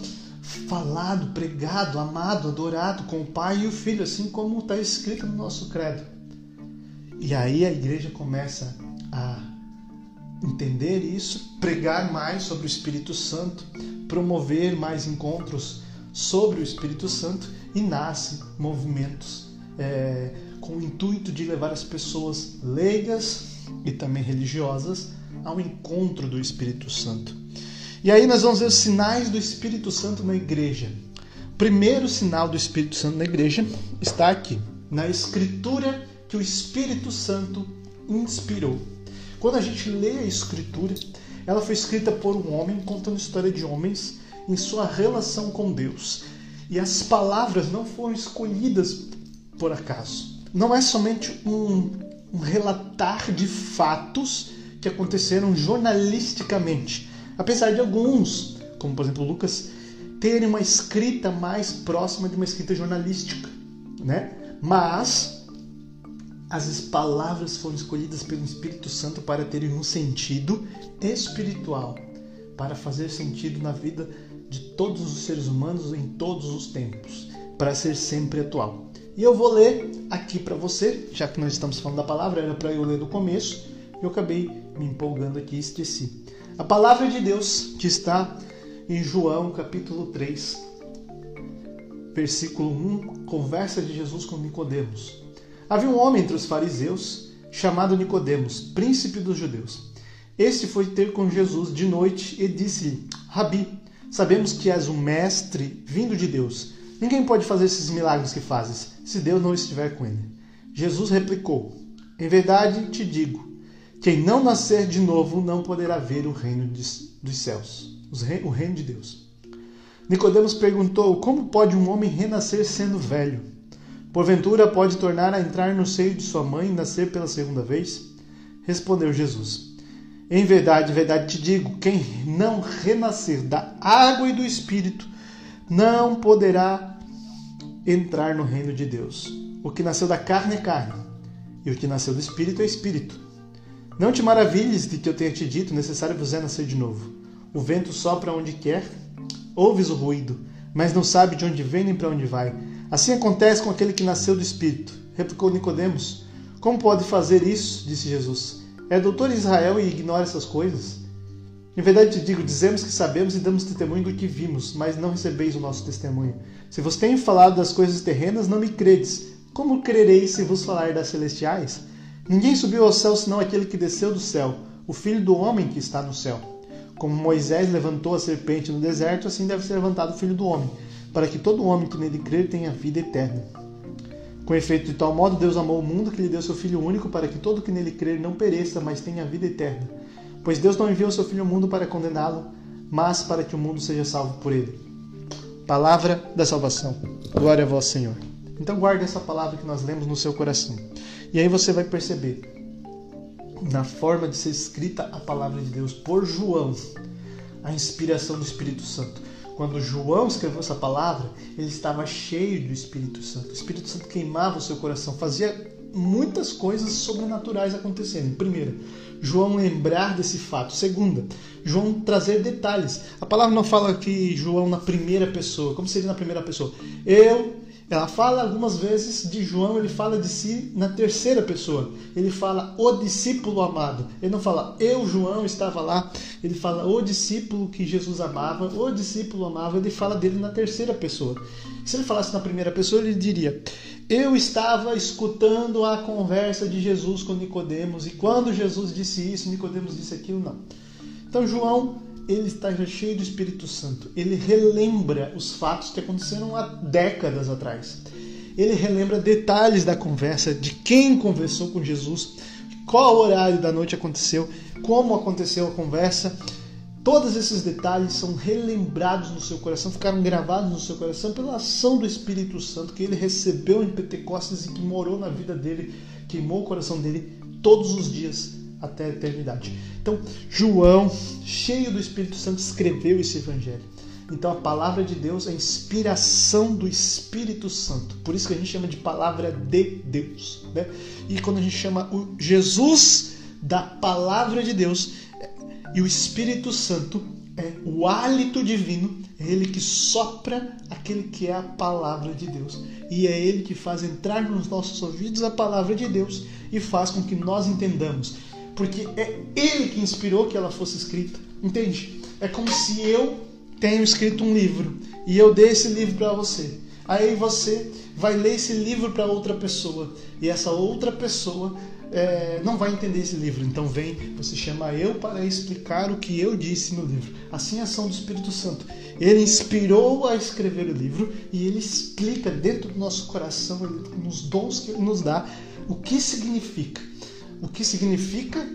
falado, 0.41 1.33
pregado, 1.33 1.97
amado, 1.97 2.49
adorado 2.49 3.03
com 3.03 3.21
o 3.21 3.25
Pai 3.25 3.63
e 3.63 3.67
o 3.67 3.71
Filho, 3.71 4.03
assim 4.03 4.29
como 4.29 4.59
está 4.59 4.77
escrito 4.77 5.25
no 5.25 5.35
nosso 5.35 5.69
credo. 5.69 6.03
E 7.19 7.33
aí 7.33 7.65
a 7.65 7.71
igreja 7.71 8.11
começa 8.11 8.77
a 9.11 9.39
entender 10.43 10.99
isso, 10.99 11.57
pregar 11.59 12.11
mais 12.11 12.43
sobre 12.43 12.65
o 12.65 12.67
Espírito 12.67 13.13
Santo, 13.13 13.65
promover 14.07 14.75
mais 14.75 15.07
encontros 15.07 15.81
sobre 16.13 16.59
o 16.59 16.63
Espírito 16.63 17.07
Santo 17.07 17.47
e 17.73 17.81
nasce 17.81 18.39
movimentos 18.57 19.51
é, 19.77 20.33
com 20.59 20.77
o 20.77 20.81
intuito 20.81 21.31
de 21.31 21.45
levar 21.45 21.71
as 21.71 21.83
pessoas 21.83 22.59
leigas 22.63 23.47
e 23.85 23.91
também 23.91 24.23
religiosas 24.23 25.09
ao 25.43 25.59
encontro 25.59 26.27
do 26.27 26.39
Espírito 26.39 26.89
Santo. 26.89 27.35
E 28.03 28.11
aí 28.11 28.25
nós 28.27 28.41
vamos 28.41 28.59
ver 28.59 28.65
os 28.65 28.75
sinais 28.75 29.29
do 29.29 29.37
Espírito 29.37 29.91
Santo 29.91 30.23
na 30.23 30.35
igreja. 30.35 30.91
O 31.53 31.57
primeiro 31.57 32.07
sinal 32.07 32.49
do 32.49 32.57
Espírito 32.57 32.95
Santo 32.95 33.17
na 33.17 33.23
igreja 33.23 33.65
está 34.01 34.29
aqui, 34.29 34.59
na 34.89 35.07
escritura 35.07 36.07
que 36.27 36.35
o 36.35 36.41
Espírito 36.41 37.11
Santo 37.11 37.67
inspirou. 38.09 38.79
Quando 39.39 39.57
a 39.57 39.61
gente 39.61 39.89
lê 39.89 40.19
a 40.19 40.23
escritura, 40.23 40.93
ela 41.45 41.61
foi 41.61 41.73
escrita 41.73 42.11
por 42.11 42.35
um 42.35 42.53
homem 42.53 42.79
contando 42.81 43.17
história 43.17 43.51
de 43.51 43.63
homens 43.63 44.19
em 44.47 44.57
sua 44.57 44.85
relação 44.85 45.51
com 45.51 45.71
Deus. 45.71 46.23
E 46.71 46.79
as 46.79 47.03
palavras 47.03 47.71
não 47.71 47.85
foram 47.85 48.15
escolhidas 48.15 49.09
por 49.59 49.71
acaso. 49.71 50.41
Não 50.51 50.73
é 50.73 50.81
somente 50.81 51.39
um, 51.45 51.91
um 52.33 52.39
relatar 52.39 53.31
de 53.31 53.45
fatos 53.45 54.53
que 54.81 54.87
aconteceram 54.87 55.55
jornalisticamente, 55.55 57.11
Apesar 57.41 57.71
de 57.71 57.79
alguns, 57.79 58.57
como 58.77 58.93
por 58.93 59.03
exemplo 59.03 59.23
Lucas, 59.23 59.69
terem 60.19 60.47
uma 60.47 60.59
escrita 60.59 61.31
mais 61.31 61.71
próxima 61.71 62.29
de 62.29 62.35
uma 62.35 62.45
escrita 62.45 62.75
jornalística, 62.75 63.49
né? 63.99 64.57
Mas 64.61 65.47
as 66.51 66.81
palavras 66.81 67.57
foram 67.57 67.75
escolhidas 67.75 68.21
pelo 68.21 68.43
Espírito 68.43 68.89
Santo 68.89 69.21
para 69.21 69.43
terem 69.43 69.73
um 69.73 69.81
sentido 69.81 70.67
espiritual, 71.01 71.97
para 72.55 72.75
fazer 72.75 73.09
sentido 73.09 73.59
na 73.59 73.71
vida 73.71 74.07
de 74.51 74.59
todos 74.59 75.01
os 75.01 75.23
seres 75.23 75.47
humanos 75.47 75.93
em 75.93 76.09
todos 76.09 76.49
os 76.49 76.67
tempos, 76.67 77.29
para 77.57 77.73
ser 77.73 77.95
sempre 77.95 78.41
atual. 78.41 78.91
E 79.15 79.23
eu 79.23 79.33
vou 79.33 79.53
ler 79.53 79.89
aqui 80.09 80.37
para 80.37 80.55
você, 80.55 81.07
já 81.13 81.25
que 81.25 81.39
nós 81.39 81.53
estamos 81.53 81.79
falando 81.79 81.99
da 81.99 82.03
palavra, 82.03 82.41
era 82.41 82.53
para 82.53 82.73
eu 82.73 82.83
ler 82.83 82.99
do 82.99 83.07
começo, 83.07 83.65
eu 84.03 84.09
acabei 84.09 84.51
me 84.77 84.85
empolgando 84.85 85.39
aqui 85.39 85.55
e 85.55 85.59
esqueci. 85.59 86.25
A 86.57 86.65
palavra 86.65 87.09
de 87.09 87.21
Deus 87.21 87.75
que 87.79 87.87
está 87.87 88.37
em 88.89 89.01
João 89.01 89.51
capítulo 89.51 90.07
3, 90.07 90.61
versículo 92.13 92.71
1, 92.71 93.25
conversa 93.25 93.81
de 93.81 93.95
Jesus 93.95 94.25
com 94.25 94.35
Nicodemos. 94.35 95.23
Havia 95.69 95.89
um 95.89 95.97
homem 95.97 96.23
entre 96.23 96.35
os 96.35 96.45
fariseus 96.45 97.29
chamado 97.51 97.95
Nicodemos, 97.95 98.59
príncipe 98.59 99.21
dos 99.21 99.37
judeus. 99.37 99.91
Este 100.37 100.67
foi 100.67 100.87
ter 100.87 101.13
com 101.13 101.29
Jesus 101.29 101.73
de 101.73 101.85
noite 101.85 102.35
e 102.43 102.49
disse-lhe: 102.49 103.07
Rabi, 103.29 103.80
sabemos 104.11 104.53
que 104.53 104.69
és 104.69 104.89
um 104.89 104.97
mestre 104.97 105.83
vindo 105.87 106.15
de 106.15 106.27
Deus. 106.27 106.73
Ninguém 106.99 107.25
pode 107.25 107.45
fazer 107.45 107.65
esses 107.65 107.89
milagres 107.89 108.33
que 108.33 108.41
fazes 108.41 108.91
se 109.05 109.19
Deus 109.19 109.41
não 109.41 109.53
estiver 109.53 109.95
com 109.95 110.05
ele. 110.05 110.29
Jesus 110.73 111.09
replicou: 111.09 111.75
Em 112.19 112.27
verdade 112.27 112.91
te 112.91 113.03
digo, 113.03 113.49
quem 114.01 114.21
não 114.21 114.43
nascer 114.43 114.85
de 114.85 114.99
novo 114.99 115.41
não 115.41 115.63
poderá 115.63 115.97
ver 115.97 116.27
o 116.27 116.31
reino 116.31 116.67
dos 116.67 117.37
céus, 117.37 117.97
o 118.43 118.49
reino 118.49 118.75
de 118.75 118.83
Deus. 118.83 119.27
Nicodemos 120.07 120.53
perguntou: 120.53 121.21
Como 121.21 121.47
pode 121.47 121.75
um 121.75 121.89
homem 121.89 122.09
renascer 122.09 122.65
sendo 122.65 122.99
velho? 122.99 123.41
Porventura 124.11 124.67
pode 124.67 124.97
tornar 124.97 125.33
a 125.33 125.39
entrar 125.39 125.73
no 125.73 125.85
seio 125.85 126.13
de 126.13 126.23
sua 126.23 126.43
mãe 126.43 126.67
e 126.67 126.73
nascer 126.73 127.11
pela 127.11 127.27
segunda 127.27 127.61
vez? 127.61 128.11
Respondeu 128.63 129.13
Jesus: 129.13 129.70
Em 130.31 130.45
verdade, 130.45 130.93
verdade 130.93 131.35
te 131.35 131.41
digo: 131.43 131.77
quem 131.77 132.05
não 132.25 132.61
renascer 132.61 133.41
da 133.41 133.75
água 133.81 134.29
e 134.29 134.33
do 134.33 134.45
espírito 134.45 135.05
não 135.69 136.15
poderá 136.15 136.97
entrar 137.85 138.33
no 138.33 138.43
reino 138.43 138.71
de 138.71 138.85
Deus. 138.85 139.29
O 139.61 139.69
que 139.69 139.83
nasceu 139.83 140.07
da 140.07 140.17
carne 140.17 140.55
é 140.55 140.61
carne, 140.61 140.93
e 141.65 141.69
o 141.71 141.75
que 141.75 141.85
nasceu 141.85 142.13
do 142.13 142.19
espírito 142.21 142.61
é 142.61 142.65
espírito. 142.65 143.19
Não 143.99 144.13
te 144.13 144.23
maravilhes 144.23 144.87
de 144.87 144.99
que 144.99 145.09
eu 145.09 145.13
tenha 145.13 145.31
te 145.33 145.45
dito, 145.45 145.73
necessário 145.73 146.17
vos 146.17 146.33
é 146.33 146.39
nascer 146.39 146.65
de 146.65 146.75
novo. 146.77 147.11
O 147.53 147.59
vento 147.59 147.91
sopra 147.91 148.31
onde 148.31 148.53
quer, 148.53 148.85
ouves 149.53 149.89
o 149.89 149.95
ruído, 149.95 150.39
mas 150.73 150.93
não 150.93 151.03
sabe 151.03 151.35
de 151.35 151.43
onde 151.43 151.61
vem 151.61 151.83
nem 151.83 151.95
para 151.95 152.07
onde 152.07 152.25
vai. 152.25 152.55
Assim 152.89 153.11
acontece 153.11 153.61
com 153.61 153.69
aquele 153.69 153.91
que 153.91 154.03
nasceu 154.03 154.33
do 154.33 154.41
Espírito. 154.41 154.93
Replicou 155.13 155.51
Nicodemos. 155.51 156.23
Como 156.61 156.79
pode 156.79 157.03
fazer 157.03 157.45
isso? 157.45 157.85
disse 157.85 158.07
Jesus. 158.07 158.60
É 158.91 158.99
doutor 158.99 159.31
Israel 159.31 159.79
e 159.79 159.87
ignora 159.87 160.23
essas 160.23 160.43
coisas? 160.43 160.97
Em 161.77 161.81
verdade 161.81 162.19
te 162.19 162.25
digo, 162.25 162.43
dizemos 162.43 162.83
que 162.83 162.91
sabemos 162.91 163.37
e 163.37 163.39
damos 163.39 163.63
testemunho 163.63 164.03
do 164.03 164.13
que 164.13 164.27
vimos, 164.27 164.73
mas 164.73 164.97
não 164.97 165.11
recebeis 165.11 165.55
o 165.55 165.61
nosso 165.61 165.85
testemunho. 165.85 166.35
Se 166.69 166.81
vos 166.81 166.97
tenho 166.97 167.17
falado 167.17 167.55
das 167.55 167.71
coisas 167.71 168.01
terrenas, 168.01 168.49
não 168.49 168.59
me 168.59 168.67
credes. 168.67 169.27
Como 169.53 169.81
crereis 169.81 170.31
se 170.31 170.43
vos 170.43 170.65
falar 170.65 170.93
das 170.93 171.07
celestiais? 171.07 171.83
Ninguém 172.27 172.53
subiu 172.53 172.83
ao 172.83 172.91
céu 172.91 173.15
senão 173.15 173.39
aquele 173.39 173.65
que 173.65 173.77
desceu 173.77 174.13
do 174.13 174.19
céu, 174.19 174.55
o 174.85 174.91
filho 174.91 175.23
do 175.23 175.37
homem 175.37 175.69
que 175.69 175.79
está 175.79 176.01
no 176.01 176.13
céu. 176.13 176.41
Como 176.97 177.15
Moisés 177.15 177.71
levantou 177.71 178.13
a 178.13 178.19
serpente 178.19 178.73
no 178.73 178.81
deserto, 178.81 179.25
assim 179.25 179.47
deve 179.47 179.65
ser 179.65 179.75
levantado 179.75 180.13
o 180.13 180.17
filho 180.17 180.35
do 180.35 180.45
homem, 180.45 180.69
para 181.13 181.27
que 181.27 181.39
todo 181.39 181.63
homem 181.63 181.87
que 181.87 181.97
nele 181.97 182.19
crer 182.19 182.49
tenha 182.49 182.71
vida 182.71 182.99
eterna. 182.99 183.60
Com 184.51 184.55
efeito, 184.55 184.87
de 184.87 184.95
tal 184.95 185.15
modo 185.15 185.37
Deus 185.37 185.55
amou 185.55 185.79
o 185.79 185.81
mundo 185.81 186.11
que 186.11 186.21
lhe 186.21 186.27
deu 186.27 186.41
seu 186.41 186.53
Filho 186.53 186.85
único 186.85 187.07
para 187.07 187.25
que 187.25 187.39
todo 187.39 187.61
que 187.61 187.71
nele 187.71 187.89
crer 187.89 188.19
não 188.19 188.33
pereça, 188.33 188.81
mas 188.81 188.99
tenha 188.99 189.23
vida 189.23 189.45
eterna. 189.45 189.89
Pois 190.43 190.59
Deus 190.59 190.75
não 190.75 190.91
enviou 190.91 191.09
seu 191.09 191.23
Filho 191.23 191.43
ao 191.43 191.47
mundo 191.47 191.69
para 191.69 191.87
condená-lo, 191.87 192.47
mas 192.91 193.23
para 193.23 193.45
que 193.45 193.55
o 193.55 193.57
mundo 193.57 193.79
seja 193.79 194.03
salvo 194.03 194.39
por 194.39 194.51
ele. 194.51 194.77
Palavra 195.65 196.21
da 196.35 196.45
salvação. 196.45 196.97
Glória 197.33 197.63
a 197.63 197.65
vós, 197.65 197.85
Senhor. 197.85 198.13
Então 198.59 198.77
guarde 198.77 199.05
essa 199.05 199.21
palavra 199.21 199.57
que 199.57 199.65
nós 199.65 199.83
lemos 199.83 200.05
no 200.05 200.17
seu 200.17 200.33
coração. 200.33 200.75
E 201.31 201.39
aí 201.39 201.47
você 201.47 201.71
vai 201.71 201.85
perceber, 201.85 202.41
na 203.71 203.85
forma 203.85 204.27
de 204.27 204.35
ser 204.35 204.49
escrita 204.49 205.03
a 205.13 205.19
palavra 205.21 205.61
de 205.61 205.69
Deus 205.69 205.93
por 205.93 206.25
João, 206.25 206.75
a 207.63 207.71
inspiração 207.71 208.35
do 208.35 208.43
Espírito 208.43 208.81
Santo. 208.81 209.21
Quando 209.61 209.79
João 209.79 210.25
escreveu 210.25 210.59
essa 210.59 210.73
palavra, 210.73 211.29
ele 211.55 211.67
estava 211.67 212.03
cheio 212.03 212.65
do 212.65 212.73
Espírito 212.73 213.21
Santo. 213.21 213.49
O 213.49 213.53
Espírito 213.53 213.87
Santo 213.87 214.07
queimava 214.07 214.57
o 214.57 214.61
seu 214.61 214.77
coração, 214.77 215.13
fazia 215.13 215.71
muitas 215.93 216.51
coisas 216.51 216.89
sobrenaturais 216.93 217.75
acontecendo. 217.75 218.35
Primeira, 218.35 218.73
João 219.21 219.55
lembrar 219.55 220.17
desse 220.17 220.39
fato. 220.39 220.73
Segunda, 220.73 221.23
João 221.63 221.93
trazer 221.93 222.41
detalhes. 222.41 223.01
A 223.21 223.25
palavra 223.27 223.53
não 223.53 223.63
fala 223.63 223.93
que 223.93 224.35
João 224.35 224.67
na 224.67 224.77
primeira 224.77 225.27
pessoa. 225.27 225.75
Como 225.75 225.87
seria 225.87 226.07
na 226.07 226.15
primeira 226.15 226.41
pessoa? 226.41 226.73
Eu 227.05 227.57
ela 227.93 228.07
fala 228.07 228.43
algumas 228.43 228.77
vezes 228.77 229.29
de 229.29 229.43
João, 229.43 229.77
ele 229.77 229.89
fala 229.89 230.17
de 230.17 230.29
si 230.29 230.71
na 230.73 230.87
terceira 230.87 231.41
pessoa. 231.41 231.91
Ele 232.15 232.31
fala 232.31 232.73
o 232.77 232.93
discípulo 232.93 233.61
amado. 233.61 234.07
Ele 234.21 234.31
não 234.31 234.39
fala 234.39 234.77
eu, 234.79 235.05
João, 235.05 235.45
estava 235.45 235.81
lá. 235.81 236.09
Ele 236.41 236.53
fala 236.53 236.87
o 236.87 237.01
discípulo 237.01 237.67
que 237.67 237.85
Jesus 237.85 238.21
amava, 238.21 238.73
o 238.73 238.91
discípulo 238.91 239.45
amava. 239.45 239.77
Ele 239.77 239.89
fala 239.89 240.15
dele 240.15 240.39
na 240.39 240.47
terceira 240.47 240.93
pessoa. 240.93 241.35
Se 241.85 241.97
ele 241.97 242.05
falasse 242.05 242.33
na 242.33 242.39
primeira 242.39 242.71
pessoa, 242.71 243.01
ele 243.01 243.13
diria: 243.13 243.61
Eu 244.07 244.37
estava 244.37 244.95
escutando 244.95 245.83
a 245.83 245.97
conversa 245.97 246.69
de 246.69 246.79
Jesus 246.79 247.23
com 247.23 247.33
Nicodemos 247.33 248.07
e 248.07 248.11
quando 248.11 248.53
Jesus 248.53 248.95
disse 248.95 249.21
isso, 249.33 249.49
Nicodemos 249.49 249.97
disse 249.97 250.13
aquilo. 250.13 250.39
Não. 250.39 250.55
Então 251.27 251.45
João 251.45 251.95
ele 252.27 252.47
está 252.47 252.73
cheio 252.85 253.17
do 253.17 253.23
Espírito 253.23 253.67
Santo. 253.67 254.09
Ele 254.15 254.35
relembra 254.35 255.33
os 255.35 255.53
fatos 255.53 255.89
que 255.89 255.99
aconteceram 255.99 256.55
há 256.55 256.67
décadas 256.67 257.49
atrás. 257.49 258.01
Ele 258.57 258.73
relembra 258.73 259.19
detalhes 259.19 259.83
da 259.83 259.95
conversa, 259.95 260.53
de 260.53 260.71
quem 260.71 261.17
conversou 261.17 261.71
com 261.71 261.83
Jesus, 261.83 262.37
qual 262.85 263.17
horário 263.17 263.61
da 263.61 263.71
noite 263.71 263.95
aconteceu, 263.95 264.49
como 264.83 265.15
aconteceu 265.15 265.67
a 265.67 265.71
conversa. 265.71 266.37
Todos 267.03 267.35
esses 267.35 267.63
detalhes 267.63 268.13
são 268.13 268.35
relembrados 268.35 269.31
no 269.31 269.41
seu 269.41 269.57
coração, 269.57 269.91
ficaram 269.91 270.21
gravados 270.21 270.71
no 270.71 270.79
seu 270.79 270.97
coração 270.97 271.33
pela 271.33 271.55
ação 271.55 271.97
do 271.97 272.05
Espírito 272.05 272.59
Santo 272.59 272.93
que 272.93 273.03
ele 273.03 273.15
recebeu 273.15 273.81
em 273.81 273.89
Pentecostes 273.89 274.65
e 274.65 274.71
que 274.71 274.81
morou 274.81 275.17
na 275.17 275.29
vida 275.29 275.55
dele, 275.55 275.95
queimou 276.27 276.61
o 276.61 276.65
coração 276.65 277.01
dele 277.01 277.41
todos 277.63 277.93
os 277.93 278.11
dias 278.11 278.60
até 278.81 279.05
a 279.05 279.09
eternidade. 279.09 279.77
Então, 280.01 280.19
João, 280.49 281.09
cheio 281.45 281.91
do 281.91 281.99
Espírito 281.99 282.35
Santo, 282.35 282.59
escreveu 282.59 283.19
esse 283.19 283.37
evangelho. 283.37 283.83
Então, 284.31 284.51
a 284.51 284.55
palavra 284.55 285.03
de 285.03 285.13
Deus 285.13 285.45
é 285.45 285.51
a 285.51 285.53
inspiração 285.53 286.73
do 286.73 286.87
Espírito 286.87 287.69
Santo. 287.69 288.15
Por 288.17 288.33
isso 288.33 288.47
que 288.47 288.53
a 288.53 288.57
gente 288.57 288.71
chama 288.71 288.87
de 288.87 288.97
palavra 288.97 289.51
de 289.51 290.01
Deus. 290.05 290.63
Né? 290.73 290.87
E 291.29 291.39
quando 291.41 291.57
a 291.57 291.61
gente 291.61 291.75
chama 291.75 292.09
o 292.13 292.35
Jesus 292.39 293.33
da 293.61 293.81
palavra 293.81 294.63
de 294.63 294.73
Deus 294.73 295.11
e 295.93 296.01
o 296.01 296.07
Espírito 296.07 296.71
Santo 296.71 297.21
é 297.57 297.73
o 297.85 298.07
hálito 298.07 298.63
divino, 298.63 299.21
é 299.37 299.51
ele 299.51 299.67
que 299.67 299.81
sopra 299.81 300.77
aquele 300.89 301.23
que 301.23 301.47
é 301.47 301.53
a 301.53 301.61
palavra 301.61 302.33
de 302.33 302.47
Deus. 302.47 302.79
E 303.09 303.27
é 303.27 303.37
ele 303.37 303.63
que 303.63 303.75
faz 303.75 304.01
entrar 304.01 304.49
nos 304.49 304.67
nossos 304.67 305.01
ouvidos 305.01 305.43
a 305.43 305.51
palavra 305.51 305.93
de 305.93 306.07
Deus 306.07 306.45
e 306.71 306.79
faz 306.79 307.09
com 307.09 307.21
que 307.21 307.35
nós 307.35 307.67
entendamos 307.67 308.35
porque 308.81 309.07
é 309.15 309.39
ele 309.55 309.89
que 309.89 309.99
inspirou 309.99 310.47
que 310.47 310.57
ela 310.57 310.71
fosse 310.71 310.97
escrita. 310.97 311.39
Entende? 311.61 312.19
É 312.39 312.47
como 312.47 312.67
se 312.71 312.99
eu 313.01 313.39
tenho 313.79 314.03
escrito 314.03 314.43
um 314.43 314.55
livro 314.55 314.97
e 315.27 315.37
eu 315.37 315.53
dei 315.53 315.69
esse 315.69 315.89
livro 315.89 316.15
para 316.15 316.33
você. 316.33 316.79
Aí 317.05 317.35
você 317.35 317.91
vai 318.17 318.35
ler 318.35 318.55
esse 318.55 318.73
livro 318.73 319.11
para 319.11 319.27
outra 319.27 319.53
pessoa 319.53 320.15
e 320.41 320.49
essa 320.49 320.71
outra 320.71 321.11
pessoa 321.11 321.77
é, 322.11 322.59
não 322.63 322.75
vai 322.75 322.91
entender 322.91 323.19
esse 323.19 323.35
livro. 323.35 323.63
Então 323.63 323.87
vem, 323.87 324.15
você 324.35 324.55
chama 324.55 324.91
eu 324.93 325.13
para 325.13 325.45
explicar 325.45 326.09
o 326.09 326.17
que 326.17 326.39
eu 326.39 326.57
disse 326.57 326.95
no 326.95 327.05
livro. 327.05 327.35
Assim 327.51 327.77
é 327.77 327.81
a 327.81 327.83
ação 327.83 328.07
do 328.07 328.13
Espírito 328.13 328.51
Santo. 328.51 328.83
Ele 329.19 329.43
inspirou 329.43 330.27
a 330.27 330.35
escrever 330.35 330.87
o 330.87 330.93
livro 330.93 331.31
e 331.53 331.67
ele 331.67 331.77
explica 331.77 332.49
dentro 332.49 332.91
do 332.91 332.97
nosso 332.97 333.27
coração, 333.27 333.77
nos 333.77 334.41
dons 334.41 334.79
que 334.79 334.89
ele 334.89 335.01
nos 335.01 335.21
dá, 335.21 335.47
o 335.87 335.93
que 335.93 336.19
significa 336.19 337.10
o 337.61 337.67
que 337.67 337.85
significa 337.85 338.67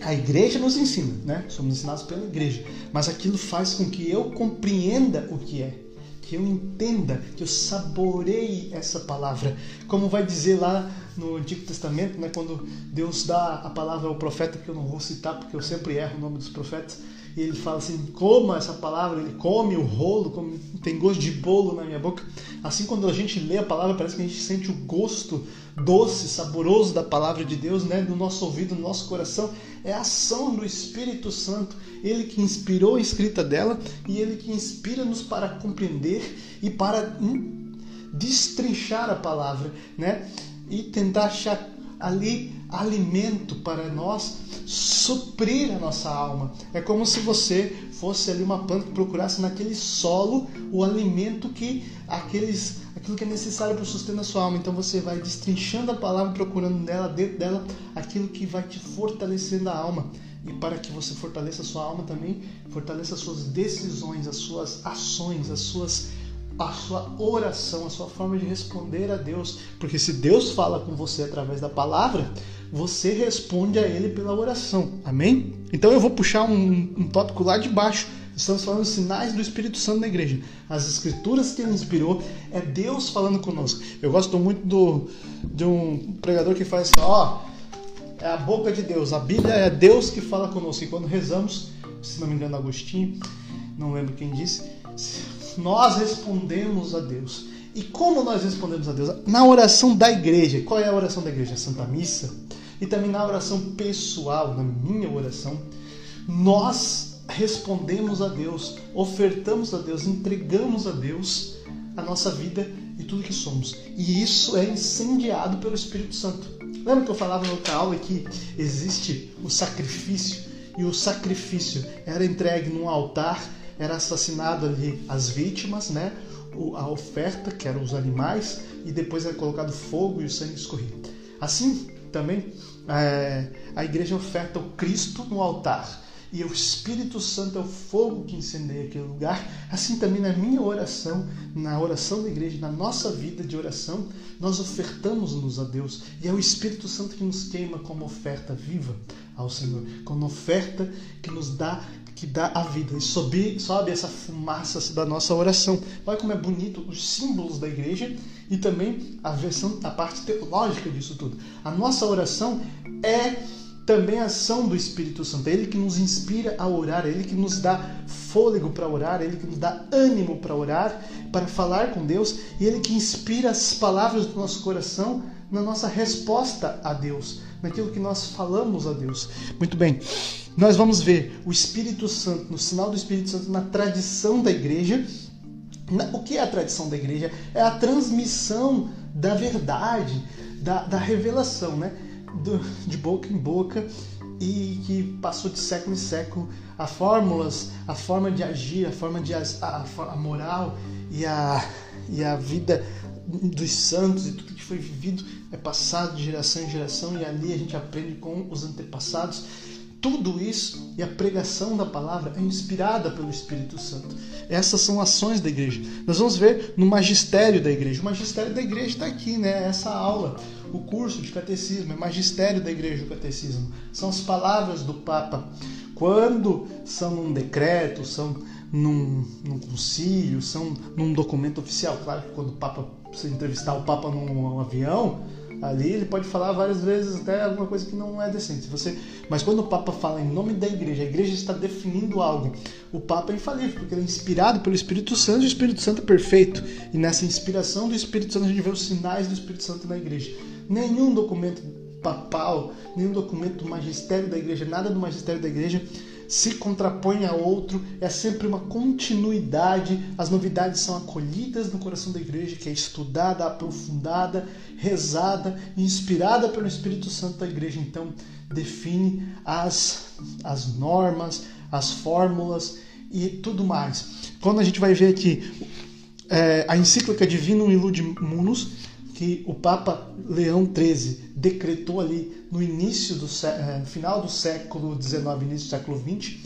a 0.00 0.14
igreja 0.14 0.58
nos 0.58 0.76
ensina, 0.76 1.12
né? 1.24 1.44
Somos 1.48 1.74
ensinados 1.74 2.04
pela 2.04 2.24
igreja, 2.24 2.64
mas 2.92 3.08
aquilo 3.08 3.36
faz 3.36 3.74
com 3.74 3.90
que 3.90 4.10
eu 4.10 4.30
compreenda 4.30 5.28
o 5.30 5.38
que 5.38 5.60
é, 5.60 5.78
que 6.22 6.36
eu 6.36 6.46
entenda, 6.46 7.20
que 7.36 7.42
eu 7.42 7.46
saboreie 7.46 8.70
essa 8.72 9.00
palavra. 9.00 9.56
Como 9.86 10.08
vai 10.08 10.24
dizer 10.24 10.58
lá 10.58 10.90
no 11.16 11.36
Antigo 11.36 11.66
Testamento, 11.66 12.18
né, 12.18 12.30
quando 12.32 12.66
Deus 12.92 13.26
dá 13.26 13.56
a 13.56 13.70
palavra 13.70 14.08
ao 14.08 14.14
profeta, 14.14 14.56
que 14.56 14.68
eu 14.68 14.74
não 14.74 14.86
vou 14.86 15.00
citar 15.00 15.38
porque 15.38 15.54
eu 15.54 15.60
sempre 15.60 15.96
erro 15.96 16.16
o 16.16 16.20
nome 16.20 16.38
dos 16.38 16.48
profetas, 16.48 16.98
e 17.36 17.40
ele 17.40 17.56
fala 17.56 17.78
assim: 17.78 17.96
coma 18.14 18.56
essa 18.56 18.74
palavra, 18.74 19.20
ele 19.20 19.34
come 19.34 19.76
o 19.76 19.82
rolo, 19.82 20.30
come, 20.30 20.58
tem 20.82 20.98
gosto 20.98 21.20
de 21.20 21.30
bolo 21.30 21.74
na 21.74 21.84
minha 21.84 21.98
boca. 21.98 22.24
Assim, 22.62 22.84
quando 22.84 23.08
a 23.08 23.12
gente 23.12 23.38
lê 23.40 23.58
a 23.58 23.62
palavra, 23.62 23.94
parece 23.94 24.16
que 24.16 24.22
a 24.22 24.26
gente 24.26 24.40
sente 24.40 24.70
o 24.70 24.74
gosto 24.74 25.44
doce, 25.76 26.28
saboroso 26.28 26.92
da 26.92 27.02
palavra 27.02 27.44
de 27.44 27.56
Deus, 27.56 27.84
né, 27.84 28.02
no 28.02 28.16
nosso 28.16 28.44
ouvido, 28.44 28.74
no 28.74 28.82
nosso 28.82 29.08
coração. 29.08 29.50
É 29.84 29.92
a 29.92 30.00
ação 30.00 30.54
do 30.54 30.64
Espírito 30.64 31.30
Santo, 31.30 31.76
ele 32.02 32.24
que 32.24 32.40
inspirou 32.40 32.96
a 32.96 33.00
escrita 33.00 33.42
dela 33.42 33.78
e 34.06 34.18
ele 34.18 34.36
que 34.36 34.52
inspira-nos 34.52 35.22
para 35.22 35.48
compreender 35.48 36.38
e 36.62 36.68
para 36.68 37.16
destrinchar 38.12 39.08
a 39.08 39.14
palavra, 39.14 39.72
né, 39.96 40.28
e 40.68 40.82
tentar 40.82 41.26
achar 41.26 41.70
ali 42.00 42.58
alimento 42.68 43.56
para 43.56 43.88
nós 43.88 44.38
suprir 44.64 45.74
a 45.74 45.78
nossa 45.78 46.08
alma. 46.08 46.52
É 46.72 46.80
como 46.80 47.04
se 47.04 47.20
você 47.20 47.76
fosse 47.92 48.30
ali 48.30 48.42
uma 48.42 48.64
planta 48.64 48.86
que 48.86 48.92
procurasse 48.92 49.40
naquele 49.40 49.74
solo 49.74 50.48
o 50.72 50.82
alimento 50.82 51.48
que 51.50 51.84
aqueles 52.08 52.80
aquilo 52.96 53.16
que 53.16 53.24
é 53.24 53.26
necessário 53.26 53.74
para 53.74 53.82
o 53.82 53.86
sustento 53.86 54.16
da 54.16 54.24
sua 54.24 54.42
alma. 54.42 54.58
Então 54.58 54.72
você 54.72 55.00
vai 55.00 55.18
destrinchando 55.18 55.90
a 55.90 55.94
palavra, 55.94 56.32
procurando 56.32 56.78
nela, 56.78 57.08
dentro 57.08 57.38
dela, 57.38 57.64
aquilo 57.94 58.28
que 58.28 58.46
vai 58.46 58.62
te 58.62 58.78
fortalecendo 58.78 59.68
a 59.68 59.76
alma. 59.76 60.06
E 60.46 60.52
para 60.54 60.78
que 60.78 60.90
você 60.90 61.14
fortaleça 61.14 61.62
a 61.62 61.64
sua 61.64 61.84
alma 61.84 62.04
também, 62.04 62.42
fortaleça 62.70 63.14
as 63.14 63.20
suas 63.20 63.44
decisões, 63.44 64.26
as 64.26 64.36
suas 64.36 64.84
ações, 64.86 65.50
as 65.50 65.60
suas 65.60 66.08
a 66.60 66.72
sua 66.72 67.10
oração, 67.18 67.86
a 67.86 67.90
sua 67.90 68.06
forma 68.06 68.36
de 68.38 68.44
responder 68.44 69.10
a 69.10 69.16
Deus. 69.16 69.60
Porque 69.78 69.98
se 69.98 70.12
Deus 70.14 70.50
fala 70.50 70.80
com 70.80 70.94
você 70.94 71.22
através 71.22 71.60
da 71.60 71.68
palavra, 71.68 72.30
você 72.70 73.12
responde 73.12 73.78
a 73.78 73.86
Ele 73.86 74.10
pela 74.10 74.34
oração. 74.34 75.00
Amém? 75.04 75.54
Então 75.72 75.90
eu 75.90 75.98
vou 75.98 76.10
puxar 76.10 76.44
um, 76.44 76.94
um 76.96 77.08
tópico 77.08 77.42
lá 77.42 77.56
de 77.56 77.68
baixo. 77.68 78.06
Estamos 78.36 78.64
falando 78.64 78.84
sinais 78.84 79.32
do 79.32 79.40
Espírito 79.40 79.78
Santo 79.78 80.00
na 80.00 80.06
igreja. 80.06 80.38
As 80.68 80.88
escrituras 80.88 81.52
que 81.52 81.62
ele 81.62 81.72
inspirou 81.72 82.22
é 82.52 82.60
Deus 82.60 83.10
falando 83.10 83.38
conosco. 83.38 83.82
Eu 84.00 84.10
gosto 84.10 84.38
muito 84.38 84.64
do, 84.66 85.08
de 85.42 85.64
um 85.64 86.16
pregador 86.22 86.54
que 86.54 86.64
faz 86.64 86.90
assim, 86.90 87.00
ó, 87.00 87.40
é 88.18 88.28
a 88.28 88.36
boca 88.36 88.70
de 88.70 88.82
Deus. 88.82 89.12
A 89.12 89.18
Bíblia 89.18 89.52
é 89.52 89.70
Deus 89.70 90.10
que 90.10 90.20
fala 90.20 90.48
conosco. 90.48 90.84
E 90.84 90.86
quando 90.86 91.06
rezamos, 91.06 91.70
se 92.02 92.20
não 92.20 92.28
me 92.28 92.34
engano, 92.34 92.56
Agostinho, 92.56 93.18
não 93.76 93.92
lembro 93.92 94.14
quem 94.14 94.30
disse, 94.30 94.62
nós 95.62 95.96
respondemos 95.96 96.94
a 96.94 97.00
Deus. 97.00 97.46
E 97.74 97.82
como 97.82 98.24
nós 98.24 98.42
respondemos 98.42 98.88
a 98.88 98.92
Deus? 98.92 99.26
Na 99.26 99.44
oração 99.44 99.94
da 99.96 100.10
igreja. 100.10 100.62
Qual 100.62 100.80
é 100.80 100.88
a 100.88 100.94
oração 100.94 101.22
da 101.22 101.30
igreja? 101.30 101.54
A 101.54 101.56
Santa 101.56 101.84
Missa. 101.84 102.30
E 102.80 102.86
também 102.86 103.10
na 103.10 103.24
oração 103.24 103.60
pessoal, 103.76 104.54
na 104.54 104.62
minha 104.62 105.08
oração, 105.10 105.60
nós 106.26 107.20
respondemos 107.28 108.20
a 108.22 108.28
Deus, 108.28 108.76
ofertamos 108.94 109.72
a 109.74 109.78
Deus, 109.78 110.04
entregamos 110.06 110.86
a 110.86 110.90
Deus 110.90 111.56
a 111.96 112.02
nossa 112.02 112.30
vida 112.30 112.70
e 112.98 113.04
tudo 113.04 113.22
que 113.22 113.32
somos. 113.32 113.76
E 113.96 114.22
isso 114.22 114.56
é 114.56 114.64
incendiado 114.64 115.58
pelo 115.58 115.74
Espírito 115.74 116.14
Santo. 116.14 116.48
Lembra 116.84 117.04
que 117.04 117.10
eu 117.10 117.14
falava 117.14 117.46
na 117.46 117.52
outra 117.52 117.74
aula 117.74 117.96
que 117.96 118.26
existe 118.58 119.30
o 119.44 119.50
sacrifício? 119.50 120.50
E 120.78 120.84
o 120.84 120.94
sacrifício 120.94 121.84
era 122.06 122.24
entregue 122.24 122.70
num 122.70 122.88
altar 122.88 123.42
era 123.80 123.96
assassinado 123.96 124.66
ali 124.66 125.02
as 125.08 125.30
vítimas, 125.30 125.90
né? 125.90 126.12
a 126.76 126.88
oferta, 126.88 127.50
que 127.50 127.66
eram 127.66 127.82
os 127.82 127.94
animais, 127.94 128.60
e 128.84 128.92
depois 128.92 129.24
era 129.24 129.34
colocado 129.34 129.72
fogo 129.72 130.20
e 130.20 130.26
o 130.26 130.30
sangue 130.30 130.54
escorria. 130.54 130.94
Assim 131.40 131.88
também 132.12 132.52
é, 132.88 133.50
a 133.74 133.84
igreja 133.84 134.14
oferta 134.14 134.58
o 134.58 134.70
Cristo 134.72 135.24
no 135.24 135.40
altar. 135.40 136.04
e 136.32 136.44
o 136.44 136.52
Espírito 136.52 137.18
Santo 137.18 137.58
é 137.58 137.60
o 137.60 137.64
fogo 137.64 138.24
que 138.24 138.36
incendeia 138.36 138.84
aquele 138.84 139.04
lugar. 139.04 139.68
Assim 139.70 139.98
também 139.98 140.20
na 140.20 140.32
minha 140.32 140.60
oração, 140.60 141.28
na 141.54 141.80
oração 141.80 142.22
da 142.22 142.28
igreja, 142.28 142.58
na 142.58 142.70
nossa 142.70 143.10
vida 143.10 143.42
de 143.42 143.56
oração, 143.56 144.08
nós 144.38 144.60
ofertamos-nos 144.60 145.58
a 145.58 145.64
Deus 145.64 146.02
e 146.22 146.28
é 146.28 146.32
o 146.32 146.38
Espírito 146.38 146.86
Santo 146.86 147.16
que 147.16 147.24
nos 147.24 147.48
queima 147.48 147.78
como 147.80 148.04
oferta 148.04 148.54
viva 148.54 148.94
ao 149.36 149.50
Senhor, 149.50 149.82
como 150.04 150.26
oferta 150.26 150.92
que 151.22 151.30
nos 151.30 151.56
dá 151.56 151.82
que 152.20 152.26
dá 152.26 152.52
a 152.54 152.62
vida. 152.64 152.94
E 152.94 153.00
sobe, 153.00 153.58
sobe 153.58 153.90
essa 153.90 154.06
fumaça 154.06 154.92
da 154.92 155.06
nossa 155.06 155.34
oração. 155.34 155.80
Olha 156.04 156.18
como 156.18 156.32
é 156.32 156.36
bonito 156.36 156.84
os 156.86 157.08
símbolos 157.08 157.58
da 157.58 157.66
igreja 157.66 158.14
e 158.50 158.58
também 158.58 159.18
a 159.24 159.30
versão, 159.30 159.80
a 159.82 159.90
parte 159.90 160.20
teológica 160.22 160.90
disso 160.90 161.16
tudo. 161.16 161.38
A 161.64 161.70
nossa 161.70 162.04
oração 162.04 162.60
é 163.02 163.42
também 163.86 164.18
a 164.18 164.26
ação 164.26 164.68
do 164.68 164.76
Espírito 164.76 165.24
Santo. 165.24 165.48
É 165.48 165.52
Ele 165.54 165.66
que 165.66 165.78
nos 165.78 165.98
inspira 165.98 166.54
a 166.58 166.68
orar, 166.68 167.06
é 167.06 167.08
Ele 167.08 167.24
que 167.24 167.34
nos 167.34 167.58
dá 167.58 167.80
fôlego 168.06 168.68
para 168.68 168.86
orar, 168.86 169.22
é 169.22 169.24
Ele 169.24 169.38
que 169.38 169.46
nos 169.46 169.56
dá 169.56 169.82
ânimo 169.90 170.36
para 170.36 170.54
orar, 170.54 171.02
para 171.32 171.46
falar 171.46 171.92
com 171.92 172.04
Deus, 172.04 172.36
e 172.60 172.66
Ele 172.66 172.80
que 172.80 172.92
inspira 172.92 173.50
as 173.50 173.72
palavras 173.72 174.26
do 174.26 174.38
nosso 174.38 174.62
coração 174.62 175.22
na 175.50 175.62
nossa 175.62 175.88
resposta 175.88 176.80
a 176.84 176.92
Deus, 176.92 177.40
naquilo 177.62 177.90
que 177.90 178.00
nós 178.00 178.30
falamos 178.30 178.86
a 178.86 178.92
Deus. 178.92 179.28
Muito 179.58 179.76
bem 179.76 180.00
nós 180.56 180.76
vamos 180.76 181.00
ver 181.00 181.40
o 181.46 181.52
Espírito 181.52 182.08
Santo, 182.08 182.50
no 182.50 182.58
sinal 182.58 182.90
do 182.90 182.96
Espírito 182.96 183.30
Santo 183.30 183.50
na 183.50 183.60
tradição 183.62 184.42
da 184.42 184.50
igreja. 184.50 185.04
O 186.12 186.22
que 186.22 186.36
é 186.36 186.42
a 186.42 186.46
tradição 186.46 186.88
da 186.88 186.96
igreja? 186.96 187.32
É 187.54 187.62
a 187.62 187.70
transmissão 187.72 188.90
da 189.14 189.34
verdade, 189.34 190.22
da, 190.60 190.84
da 190.84 190.98
revelação, 190.98 191.76
né? 191.76 191.92
Do, 192.44 192.58
de 192.86 192.96
boca 192.96 193.28
em 193.28 193.36
boca 193.36 193.86
e 194.38 194.80
que 194.86 195.18
passou 195.20 195.50
de 195.50 195.58
século 195.58 195.94
em 195.94 195.98
século 195.98 196.48
a 196.78 196.86
fórmulas, 196.86 197.70
a 197.88 197.94
forma 197.94 198.30
de 198.30 198.42
agir, 198.42 198.86
a 198.86 198.92
forma 198.92 199.20
de 199.20 199.34
a, 199.34 199.42
a, 199.62 199.84
a 200.12 200.16
moral 200.16 200.76
e 201.10 201.26
a, 201.26 201.68
e 202.08 202.22
a 202.22 202.36
vida 202.36 202.84
dos 203.26 203.72
santos 203.72 204.28
e 204.28 204.32
tudo 204.32 204.54
que 204.54 204.62
foi 204.62 204.78
vivido 204.78 205.24
é 205.52 205.56
passado 205.56 206.16
de 206.16 206.24
geração 206.24 206.62
em 206.62 206.70
geração 206.70 207.18
e 207.18 207.24
ali 207.24 207.52
a 207.52 207.58
gente 207.58 207.76
aprende 207.76 208.14
com 208.16 208.46
os 208.50 208.64
antepassados 208.64 209.44
tudo 210.00 210.40
isso 210.40 210.94
e 210.96 211.02
a 211.02 211.06
pregação 211.06 211.76
da 211.76 211.84
palavra 211.84 212.32
é 212.36 212.40
inspirada 212.40 213.10
pelo 213.10 213.28
Espírito 213.28 213.78
Santo. 213.78 214.16
Essas 214.48 214.80
são 214.80 215.00
ações 215.00 215.40
da 215.40 215.48
igreja. 215.48 215.80
Nós 216.06 216.18
vamos 216.18 216.36
ver 216.36 216.72
no 216.76 216.86
magistério 216.86 217.62
da 217.62 217.70
igreja. 217.70 218.00
O 218.00 218.04
magistério 218.04 218.54
da 218.54 218.62
igreja 218.62 218.88
está 218.88 219.06
aqui, 219.06 219.36
né? 219.36 219.68
Essa 219.68 219.90
aula, 219.90 220.36
o 220.72 220.78
curso 220.78 221.20
de 221.20 221.30
catecismo, 221.30 221.92
é 221.92 221.96
magistério 221.96 222.62
da 222.62 222.70
igreja, 222.70 223.04
o 223.04 223.08
catecismo. 223.08 223.70
São 223.92 224.08
as 224.08 224.20
palavras 224.20 224.82
do 224.82 224.94
Papa. 224.94 225.46
Quando 225.94 226.66
são 226.84 227.14
num 227.14 227.32
decreto, 227.32 228.06
são 228.06 228.36
num, 228.72 229.22
num 229.44 229.58
concílio, 229.58 230.40
são 230.40 230.74
num 230.96 231.12
documento 231.12 231.58
oficial. 231.58 231.98
Claro 232.02 232.22
que 232.22 232.30
quando 232.30 232.48
o 232.48 232.56
Papa, 232.56 232.88
você 233.12 233.28
entrevistar 233.28 233.74
o 233.74 233.82
Papa 233.82 234.08
num 234.10 234.60
avião, 234.60 235.24
ali 235.62 235.92
ele 235.92 236.04
pode 236.04 236.26
falar 236.26 236.52
várias 236.52 236.82
vezes 236.82 237.20
até 237.20 237.42
alguma 237.42 237.66
coisa 237.66 237.86
que 237.86 237.94
não 237.94 238.20
é 238.20 238.30
decente. 238.30 238.66
Você, 238.68 238.98
mas 239.28 239.42
quando 239.42 239.60
o 239.60 239.66
Papa 239.66 239.92
fala 239.92 240.20
em 240.20 240.28
nome 240.28 240.54
da 240.54 240.66
igreja, 240.66 241.02
a 241.02 241.06
igreja 241.06 241.34
está 241.34 241.52
definindo 241.52 242.20
algo. 242.20 242.52
O 242.92 243.00
Papa 243.00 243.32
é 243.32 243.36
infalível, 243.36 243.78
porque 243.78 243.94
ele 243.94 244.02
é 244.02 244.04
inspirado 244.04 244.60
pelo 244.60 244.74
Espírito 244.74 245.14
Santo 245.16 245.42
e 245.42 245.44
o 245.44 245.48
Espírito 245.48 245.80
Santo 245.80 246.02
é 246.02 246.04
perfeito. 246.04 246.62
E 246.92 246.98
nessa 246.98 247.24
inspiração 247.24 247.88
do 247.88 247.94
Espírito 247.94 248.32
Santo 248.32 248.46
a 248.46 248.48
gente 248.48 248.62
vê 248.62 248.70
os 248.70 248.82
sinais 248.82 249.26
do 249.26 249.34
Espírito 249.34 249.62
Santo 249.62 249.86
na 249.86 249.96
igreja. 249.96 250.30
Nenhum 250.68 251.12
documento 251.14 251.62
papal, 252.02 252.72
nenhum 252.96 253.12
documento 253.12 253.62
do 253.62 253.68
magistério 253.68 254.28
da 254.28 254.38
igreja, 254.38 254.64
nada 254.64 254.88
do 254.88 254.98
magistério 254.98 255.40
da 255.40 255.48
igreja 255.48 255.82
se 256.30 256.54
contrapõe 256.54 257.26
a 257.26 257.32
outro, 257.32 257.84
é 258.00 258.08
sempre 258.08 258.46
uma 258.46 258.60
continuidade. 258.60 260.00
As 260.16 260.30
novidades 260.30 260.80
são 260.80 260.96
acolhidas 260.96 261.72
no 261.72 261.80
coração 261.80 262.12
da 262.12 262.20
igreja, 262.20 262.54
que 262.54 262.68
é 262.68 262.72
estudada, 262.72 263.44
aprofundada, 263.44 264.48
rezada 264.76 265.60
inspirada 265.76 266.48
pelo 266.48 266.68
Espírito 266.68 267.10
Santo 267.10 267.38
da 267.38 267.48
igreja. 267.48 267.80
Então, 267.80 268.14
define 268.48 269.26
as, 269.44 270.10
as 270.44 270.76
normas, 270.76 271.46
as 271.70 271.90
fórmulas 271.90 272.78
e 273.10 273.28
tudo 273.28 273.64
mais. 273.64 274.32
Quando 274.40 274.60
a 274.60 274.64
gente 274.64 274.78
vai 274.78 274.94
ver 274.94 275.08
aqui 275.08 275.52
é, 276.28 276.64
a 276.68 276.76
encíclica 276.76 277.26
Divinum 277.26 277.72
Illude 277.72 278.02
Munus, 278.02 278.68
que 279.20 279.44
o 279.46 279.52
Papa 279.52 280.08
Leão 280.26 280.64
XIII 280.64 281.32
decretou 281.36 282.00
ali 282.00 282.46
no 282.50 282.62
início 282.62 283.16
do 283.16 283.26
eh, 283.26 283.82
final 283.84 284.22
do 284.22 284.30
século 284.30 284.96
XIX, 284.98 285.42
início 285.42 285.66
do 285.66 285.70
século 285.70 285.98
XX, 285.98 286.38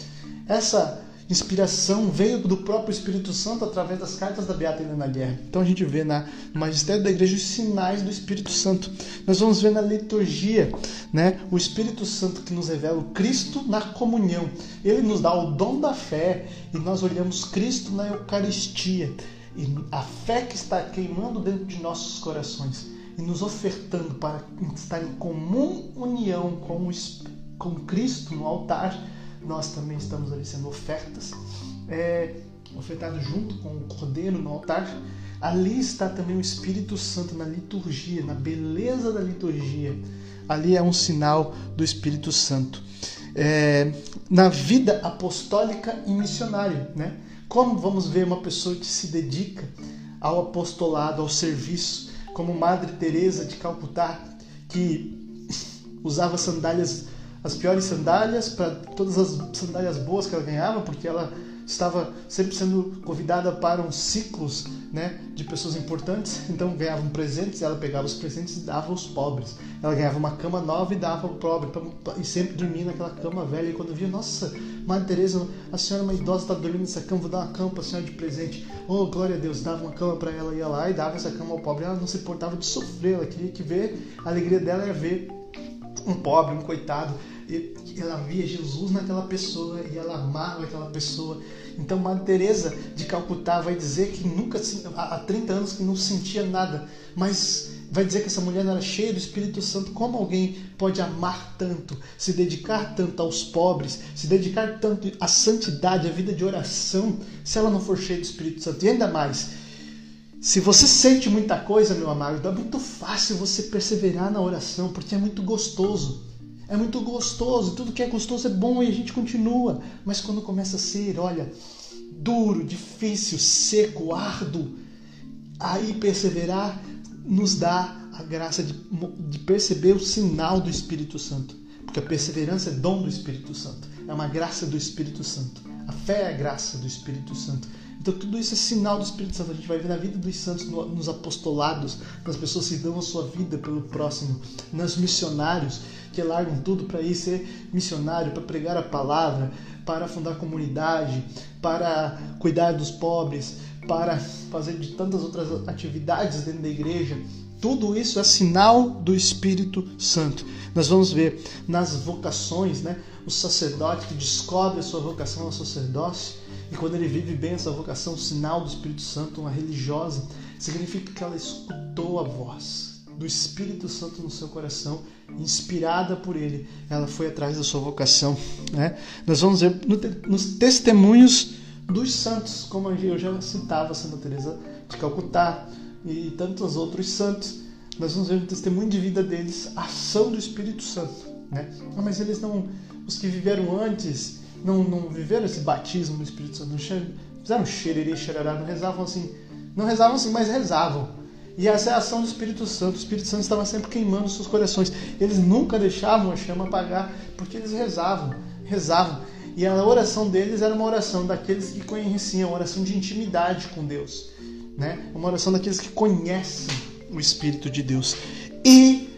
essa 0.48 1.00
inspiração 1.30 2.10
veio 2.10 2.40
do 2.40 2.56
próprio 2.56 2.92
Espírito 2.92 3.32
Santo 3.32 3.64
através 3.64 4.00
das 4.00 4.16
cartas 4.16 4.48
da 4.48 4.54
Beata 4.54 4.82
Helena 4.82 5.06
Guerra. 5.06 5.38
Então 5.48 5.62
a 5.62 5.64
gente 5.64 5.84
vê 5.84 6.02
na, 6.02 6.26
no 6.52 6.58
magistério 6.58 7.04
da 7.04 7.12
igreja 7.12 7.36
os 7.36 7.44
sinais 7.44 8.02
do 8.02 8.10
Espírito 8.10 8.50
Santo. 8.50 8.90
Nós 9.24 9.38
vamos 9.38 9.62
ver 9.62 9.70
na 9.70 9.80
liturgia, 9.80 10.72
né, 11.12 11.38
o 11.52 11.56
Espírito 11.56 12.04
Santo 12.04 12.42
que 12.42 12.52
nos 12.52 12.70
revela 12.70 12.98
o 12.98 13.04
Cristo 13.10 13.62
na 13.68 13.80
comunhão. 13.82 14.50
Ele 14.84 15.00
nos 15.00 15.20
dá 15.20 15.32
o 15.32 15.52
dom 15.52 15.78
da 15.78 15.94
fé 15.94 16.48
e 16.74 16.78
nós 16.78 17.04
olhamos 17.04 17.44
Cristo 17.44 17.92
na 17.92 18.08
Eucaristia 18.08 19.14
e 19.56 19.72
a 19.92 20.02
fé 20.02 20.42
que 20.42 20.56
está 20.56 20.82
queimando 20.82 21.40
dentro 21.40 21.64
de 21.64 21.80
nossos 21.80 22.18
corações 22.20 22.86
e 23.16 23.22
nos 23.22 23.42
ofertando 23.42 24.14
para 24.14 24.42
estar 24.74 25.02
em 25.02 25.14
comum 25.14 25.92
união 25.94 26.56
com, 26.56 26.88
o, 26.88 26.90
com 27.58 27.74
Cristo 27.86 28.34
no 28.34 28.46
altar, 28.46 28.98
nós 29.40 29.72
também 29.72 29.96
estamos 29.96 30.32
ali 30.32 30.44
sendo 30.44 30.68
ofertas, 30.68 31.30
é, 31.88 32.34
ofertado 32.76 33.20
junto 33.20 33.56
com 33.58 33.68
o 33.68 33.80
Cordeiro 33.82 34.38
no 34.38 34.50
altar. 34.50 34.88
Ali 35.40 35.78
está 35.78 36.08
também 36.08 36.36
o 36.36 36.40
Espírito 36.40 36.96
Santo 36.96 37.34
na 37.34 37.44
liturgia, 37.44 38.24
na 38.24 38.34
beleza 38.34 39.12
da 39.12 39.20
liturgia. 39.20 39.96
Ali 40.48 40.76
é 40.76 40.82
um 40.82 40.92
sinal 40.92 41.54
do 41.76 41.84
Espírito 41.84 42.32
Santo. 42.32 42.82
É, 43.34 43.92
na 44.30 44.48
vida 44.48 45.00
apostólica 45.02 46.02
e 46.06 46.12
missionária, 46.12 46.90
né? 46.96 47.18
Como 47.48 47.78
vamos 47.78 48.08
ver 48.08 48.24
uma 48.24 48.40
pessoa 48.40 48.74
que 48.74 48.86
se 48.86 49.08
dedica 49.08 49.68
ao 50.20 50.40
apostolado, 50.40 51.22
ao 51.22 51.28
serviço, 51.28 52.10
como 52.32 52.54
Madre 52.54 52.92
Teresa 52.92 53.44
de 53.44 53.56
Calcutá, 53.56 54.20
que 54.68 55.46
usava 56.02 56.36
sandálias, 56.36 57.04
as 57.42 57.54
piores 57.54 57.84
sandálias 57.84 58.48
para 58.48 58.70
todas 58.70 59.18
as 59.18 59.56
sandálias 59.56 59.98
boas 59.98 60.26
que 60.26 60.34
ela 60.34 60.44
ganhava, 60.44 60.80
porque 60.80 61.06
ela 61.06 61.32
estava 61.66 62.12
sempre 62.28 62.54
sendo 62.54 63.00
convidada 63.04 63.52
para 63.52 63.80
uns 63.80 63.96
ciclos 63.96 64.66
né, 64.92 65.20
de 65.34 65.42
pessoas 65.42 65.74
importantes, 65.74 66.48
então 66.48 66.76
ganhavam 66.76 67.08
presentes, 67.08 67.62
ela 67.62 67.74
pegava 67.76 68.06
os 68.06 68.14
presentes 68.14 68.58
e 68.58 68.60
dava 68.60 68.90
aos 68.90 69.06
pobres. 69.06 69.56
Ela 69.82 69.94
ganhava 69.94 70.18
uma 70.18 70.36
cama 70.36 70.60
nova 70.60 70.94
e 70.94 70.96
dava 70.96 71.26
ao 71.26 71.34
pobre, 71.34 71.70
e 72.16 72.24
sempre 72.24 72.54
dormia 72.54 72.84
naquela 72.84 73.10
cama 73.10 73.44
velha. 73.44 73.70
E 73.70 73.72
quando 73.72 73.94
via, 73.94 74.06
nossa, 74.06 74.52
Madre 74.86 75.08
Teresa, 75.08 75.48
a 75.72 75.76
senhora 75.76 76.04
é 76.04 76.06
uma 76.06 76.14
idosa, 76.14 76.44
está 76.44 76.54
dormindo 76.54 76.82
nessa 76.82 77.00
cama, 77.00 77.22
vou 77.22 77.30
dar 77.30 77.38
uma 77.38 77.52
cama 77.52 77.70
para 77.70 77.80
a 77.80 77.84
senhora 77.84 78.06
de 78.06 78.12
presente. 78.12 78.66
Oh, 78.86 79.06
glória 79.06 79.34
a 79.34 79.38
Deus, 79.38 79.62
dava 79.62 79.82
uma 79.82 79.92
cama 79.92 80.16
para 80.16 80.30
ela, 80.30 80.54
ia 80.54 80.68
lá 80.68 80.88
e 80.88 80.94
dava 80.94 81.16
essa 81.16 81.30
cama 81.32 81.52
ao 81.52 81.58
pobre. 81.58 81.84
Ela 81.84 81.96
não 81.96 82.06
se 82.06 82.18
importava 82.18 82.56
de 82.56 82.64
sofrer, 82.64 83.14
ela 83.14 83.26
queria 83.26 83.50
que 83.50 83.62
ver, 83.62 84.14
a 84.24 84.28
alegria 84.28 84.60
dela 84.60 84.84
era 84.84 84.92
ver 84.92 85.28
um 86.06 86.14
pobre, 86.14 86.54
um 86.54 86.60
coitado, 86.60 87.14
ela 87.98 88.16
via 88.16 88.46
Jesus 88.46 88.90
naquela 88.90 89.22
pessoa 89.22 89.80
e 89.80 89.96
ela 89.96 90.16
amava 90.16 90.64
aquela 90.64 90.86
pessoa. 90.86 91.40
Então, 91.78 91.98
Madre 91.98 92.24
Teresa 92.24 92.74
de 92.94 93.04
Calcutá 93.04 93.60
vai 93.60 93.74
dizer 93.74 94.12
que 94.12 94.26
nunca 94.26 94.60
há 94.96 95.18
30 95.18 95.52
anos 95.52 95.72
que 95.72 95.82
não 95.82 95.96
sentia 95.96 96.44
nada, 96.44 96.88
mas 97.16 97.70
vai 97.90 98.04
dizer 98.04 98.20
que 98.20 98.26
essa 98.26 98.40
mulher 98.40 98.64
era 98.64 98.80
cheia 98.80 99.12
do 99.12 99.18
Espírito 99.18 99.60
Santo. 99.60 99.92
Como 99.92 100.18
alguém 100.18 100.56
pode 100.78 101.00
amar 101.00 101.54
tanto, 101.58 101.96
se 102.16 102.32
dedicar 102.32 102.94
tanto 102.94 103.20
aos 103.22 103.44
pobres, 103.44 104.00
se 104.14 104.26
dedicar 104.26 104.78
tanto 104.80 105.10
à 105.20 105.28
santidade, 105.28 106.08
à 106.08 106.10
vida 106.10 106.32
de 106.32 106.44
oração, 106.44 107.18
se 107.44 107.58
ela 107.58 107.70
não 107.70 107.80
for 107.80 107.98
cheia 107.98 108.18
do 108.18 108.24
Espírito 108.24 108.62
Santo? 108.62 108.84
E 108.84 108.88
ainda 108.88 109.08
mais, 109.08 109.50
se 110.40 110.60
você 110.60 110.86
sente 110.86 111.28
muita 111.28 111.58
coisa, 111.58 111.94
meu 111.94 112.10
amado, 112.10 112.46
é 112.46 112.52
muito 112.52 112.78
fácil 112.78 113.36
você 113.36 113.62
perseverar 113.64 114.30
na 114.30 114.40
oração, 114.40 114.92
porque 114.92 115.14
é 115.14 115.18
muito 115.18 115.42
gostoso. 115.42 116.33
É 116.68 116.76
muito 116.76 117.00
gostoso, 117.02 117.74
tudo 117.74 117.92
que 117.92 118.02
é 118.02 118.06
gostoso 118.06 118.46
é 118.46 118.50
bom 118.50 118.82
e 118.82 118.88
a 118.88 118.92
gente 118.92 119.12
continua. 119.12 119.80
Mas 120.04 120.20
quando 120.20 120.40
começa 120.40 120.76
a 120.76 120.78
ser, 120.78 121.18
olha, 121.18 121.52
duro, 122.12 122.64
difícil, 122.64 123.38
seco, 123.38 124.14
árduo, 124.14 124.76
aí 125.58 125.94
perseverar 125.94 126.82
nos 127.24 127.56
dá 127.56 127.96
a 128.12 128.22
graça 128.22 128.62
de, 128.62 128.74
de 129.28 129.38
perceber 129.40 129.92
o 129.92 130.00
sinal 130.00 130.60
do 130.60 130.70
Espírito 130.70 131.18
Santo. 131.18 131.56
Porque 131.84 131.98
a 131.98 132.02
perseverança 132.02 132.70
é 132.70 132.72
dom 132.72 133.02
do 133.02 133.08
Espírito 133.08 133.54
Santo, 133.54 133.88
é 134.06 134.12
uma 134.12 134.26
graça 134.26 134.66
do 134.66 134.76
Espírito 134.76 135.22
Santo. 135.22 135.62
A 135.86 135.92
fé 135.92 136.22
é 136.22 136.34
a 136.34 136.36
graça 136.36 136.78
do 136.78 136.86
Espírito 136.86 137.34
Santo. 137.34 137.68
Então 138.00 138.12
tudo 138.14 138.38
isso 138.38 138.52
é 138.52 138.56
sinal 138.56 138.98
do 138.98 139.04
Espírito 139.04 139.36
Santo. 139.36 139.52
A 139.52 139.54
gente 139.54 139.68
vai 139.68 139.78
ver 139.78 139.88
na 139.88 139.96
vida 139.96 140.18
dos 140.18 140.36
santos, 140.36 140.66
nos 140.66 141.08
apostolados, 141.08 141.98
nas 142.26 142.36
pessoas 142.36 142.68
que 142.68 142.76
dão 142.76 142.98
a 142.98 143.02
sua 143.02 143.26
vida 143.28 143.56
pelo 143.58 143.82
próximo, 143.82 144.40
nos 144.72 144.96
missionários 144.96 145.80
que 146.14 146.22
largam 146.22 146.56
tudo 146.58 146.84
para 146.84 147.00
ir 147.00 147.14
ser 147.14 147.68
missionário, 147.72 148.32
para 148.32 148.42
pregar 148.42 148.76
a 148.76 148.82
palavra, 148.82 149.52
para 149.84 150.08
fundar 150.08 150.36
comunidade, 150.36 151.22
para 151.60 152.18
cuidar 152.38 152.72
dos 152.72 152.90
pobres, 152.90 153.58
para 153.86 154.18
fazer 154.50 154.78
de 154.78 154.92
tantas 154.92 155.22
outras 155.22 155.68
atividades 155.68 156.42
dentro 156.42 156.62
da 156.62 156.68
igreja. 156.68 157.18
Tudo 157.60 157.96
isso 157.96 158.20
é 158.20 158.24
sinal 158.24 158.90
do 158.90 159.14
Espírito 159.14 159.88
Santo. 159.98 160.44
Nós 160.74 160.88
vamos 160.88 161.12
ver 161.12 161.42
nas 161.66 161.96
vocações, 161.96 162.82
né? 162.82 162.98
O 163.26 163.30
sacerdote 163.30 164.06
que 164.06 164.14
descobre 164.14 164.80
a 164.80 164.82
sua 164.82 165.00
vocação 165.00 165.44
ao 165.44 165.52
sacerdócio 165.52 166.34
e 166.70 166.76
quando 166.76 166.94
ele 166.94 167.08
vive 167.08 167.34
bem 167.34 167.52
essa 167.52 167.70
vocação, 167.70 168.16
sinal 168.18 168.60
do 168.60 168.68
Espírito 168.68 169.00
Santo, 169.00 169.40
uma 169.40 169.50
religiosa, 169.50 170.26
significa 170.58 171.12
que 171.12 171.22
ela 171.22 171.36
escutou 171.36 172.20
a 172.20 172.22
voz 172.22 172.93
do 173.16 173.26
Espírito 173.26 173.88
Santo 173.88 174.22
no 174.22 174.30
seu 174.30 174.48
coração, 174.48 175.02
inspirada 175.38 176.16
por 176.16 176.36
ele, 176.36 176.68
ela 176.90 177.06
foi 177.06 177.28
atrás 177.28 177.56
da 177.56 177.62
sua 177.62 177.80
vocação. 177.80 178.36
Né? 178.72 178.98
Nós 179.26 179.40
vamos 179.40 179.60
ver 179.60 179.80
nos 180.26 180.54
testemunhos 180.56 181.54
dos 181.86 182.14
santos, 182.14 182.64
como 182.64 182.90
eu 182.90 183.18
já 183.18 183.40
citava 183.40 183.94
Santa 183.94 184.16
Teresa 184.16 184.58
de 184.88 184.96
Calcutá 184.96 185.68
e 186.04 186.32
tantos 186.36 186.76
outros 186.76 187.08
santos. 187.08 187.60
Nós 187.98 188.12
vamos 188.12 188.28
ver 188.28 188.40
no 188.40 188.46
testemunho 188.46 188.88
de 188.88 188.98
vida 188.98 189.22
deles 189.22 189.70
a 189.76 189.84
ação 189.84 190.30
do 190.30 190.38
Espírito 190.38 190.82
Santo. 190.82 191.26
Né? 191.50 191.70
Ah, 191.96 192.02
mas 192.02 192.20
eles 192.20 192.40
não, 192.40 192.68
os 193.06 193.18
que 193.18 193.28
viveram 193.28 193.80
antes, 193.80 194.40
não, 194.64 194.82
não 194.82 195.08
viveram 195.08 195.44
esse 195.44 195.60
batismo 195.60 196.16
no 196.16 196.22
Espírito 196.24 196.56
Santo, 196.56 196.70
não 196.70 196.78
fizeram 196.78 197.66
xererê, 197.66 198.16
xerará, 198.16 198.54
não 198.54 198.66
rezavam 198.66 199.04
assim, 199.04 199.30
não 199.76 199.84
rezavam 199.84 200.16
assim, 200.16 200.30
mas 200.30 200.48
rezavam 200.48 201.23
e 201.56 201.68
essa 201.68 201.90
é 201.90 201.92
a 201.92 201.98
ação 201.98 202.20
do 202.20 202.26
Espírito 202.26 202.66
Santo. 202.66 202.94
O 202.94 202.98
Espírito 202.98 203.28
Santo 203.28 203.42
estava 203.42 203.64
sempre 203.64 203.88
queimando 203.88 204.28
seus 204.28 204.46
corações. 204.46 204.92
Eles 205.20 205.38
nunca 205.38 205.78
deixavam 205.78 206.32
a 206.32 206.36
chama 206.36 206.64
apagar, 206.64 207.12
porque 207.36 207.56
eles 207.56 207.72
rezavam, 207.72 208.34
rezavam. 208.64 209.20
E 209.56 209.64
a 209.64 209.84
oração 209.84 210.28
deles 210.28 210.62
era 210.62 210.74
uma 210.74 210.84
oração 210.84 211.26
daqueles 211.26 211.70
que 211.70 211.84
conheciam, 211.84 212.48
uma 212.48 212.56
oração 212.56 212.82
de 212.82 212.96
intimidade 212.96 213.68
com 213.68 213.84
Deus. 213.84 214.30
Né? 214.76 214.98
Uma 215.14 215.28
oração 215.28 215.52
daqueles 215.52 215.78
que 215.78 215.90
conhecem 215.90 216.74
o 217.08 217.20
Espírito 217.20 217.70
de 217.70 217.82
Deus. 217.82 218.16
E 218.64 219.08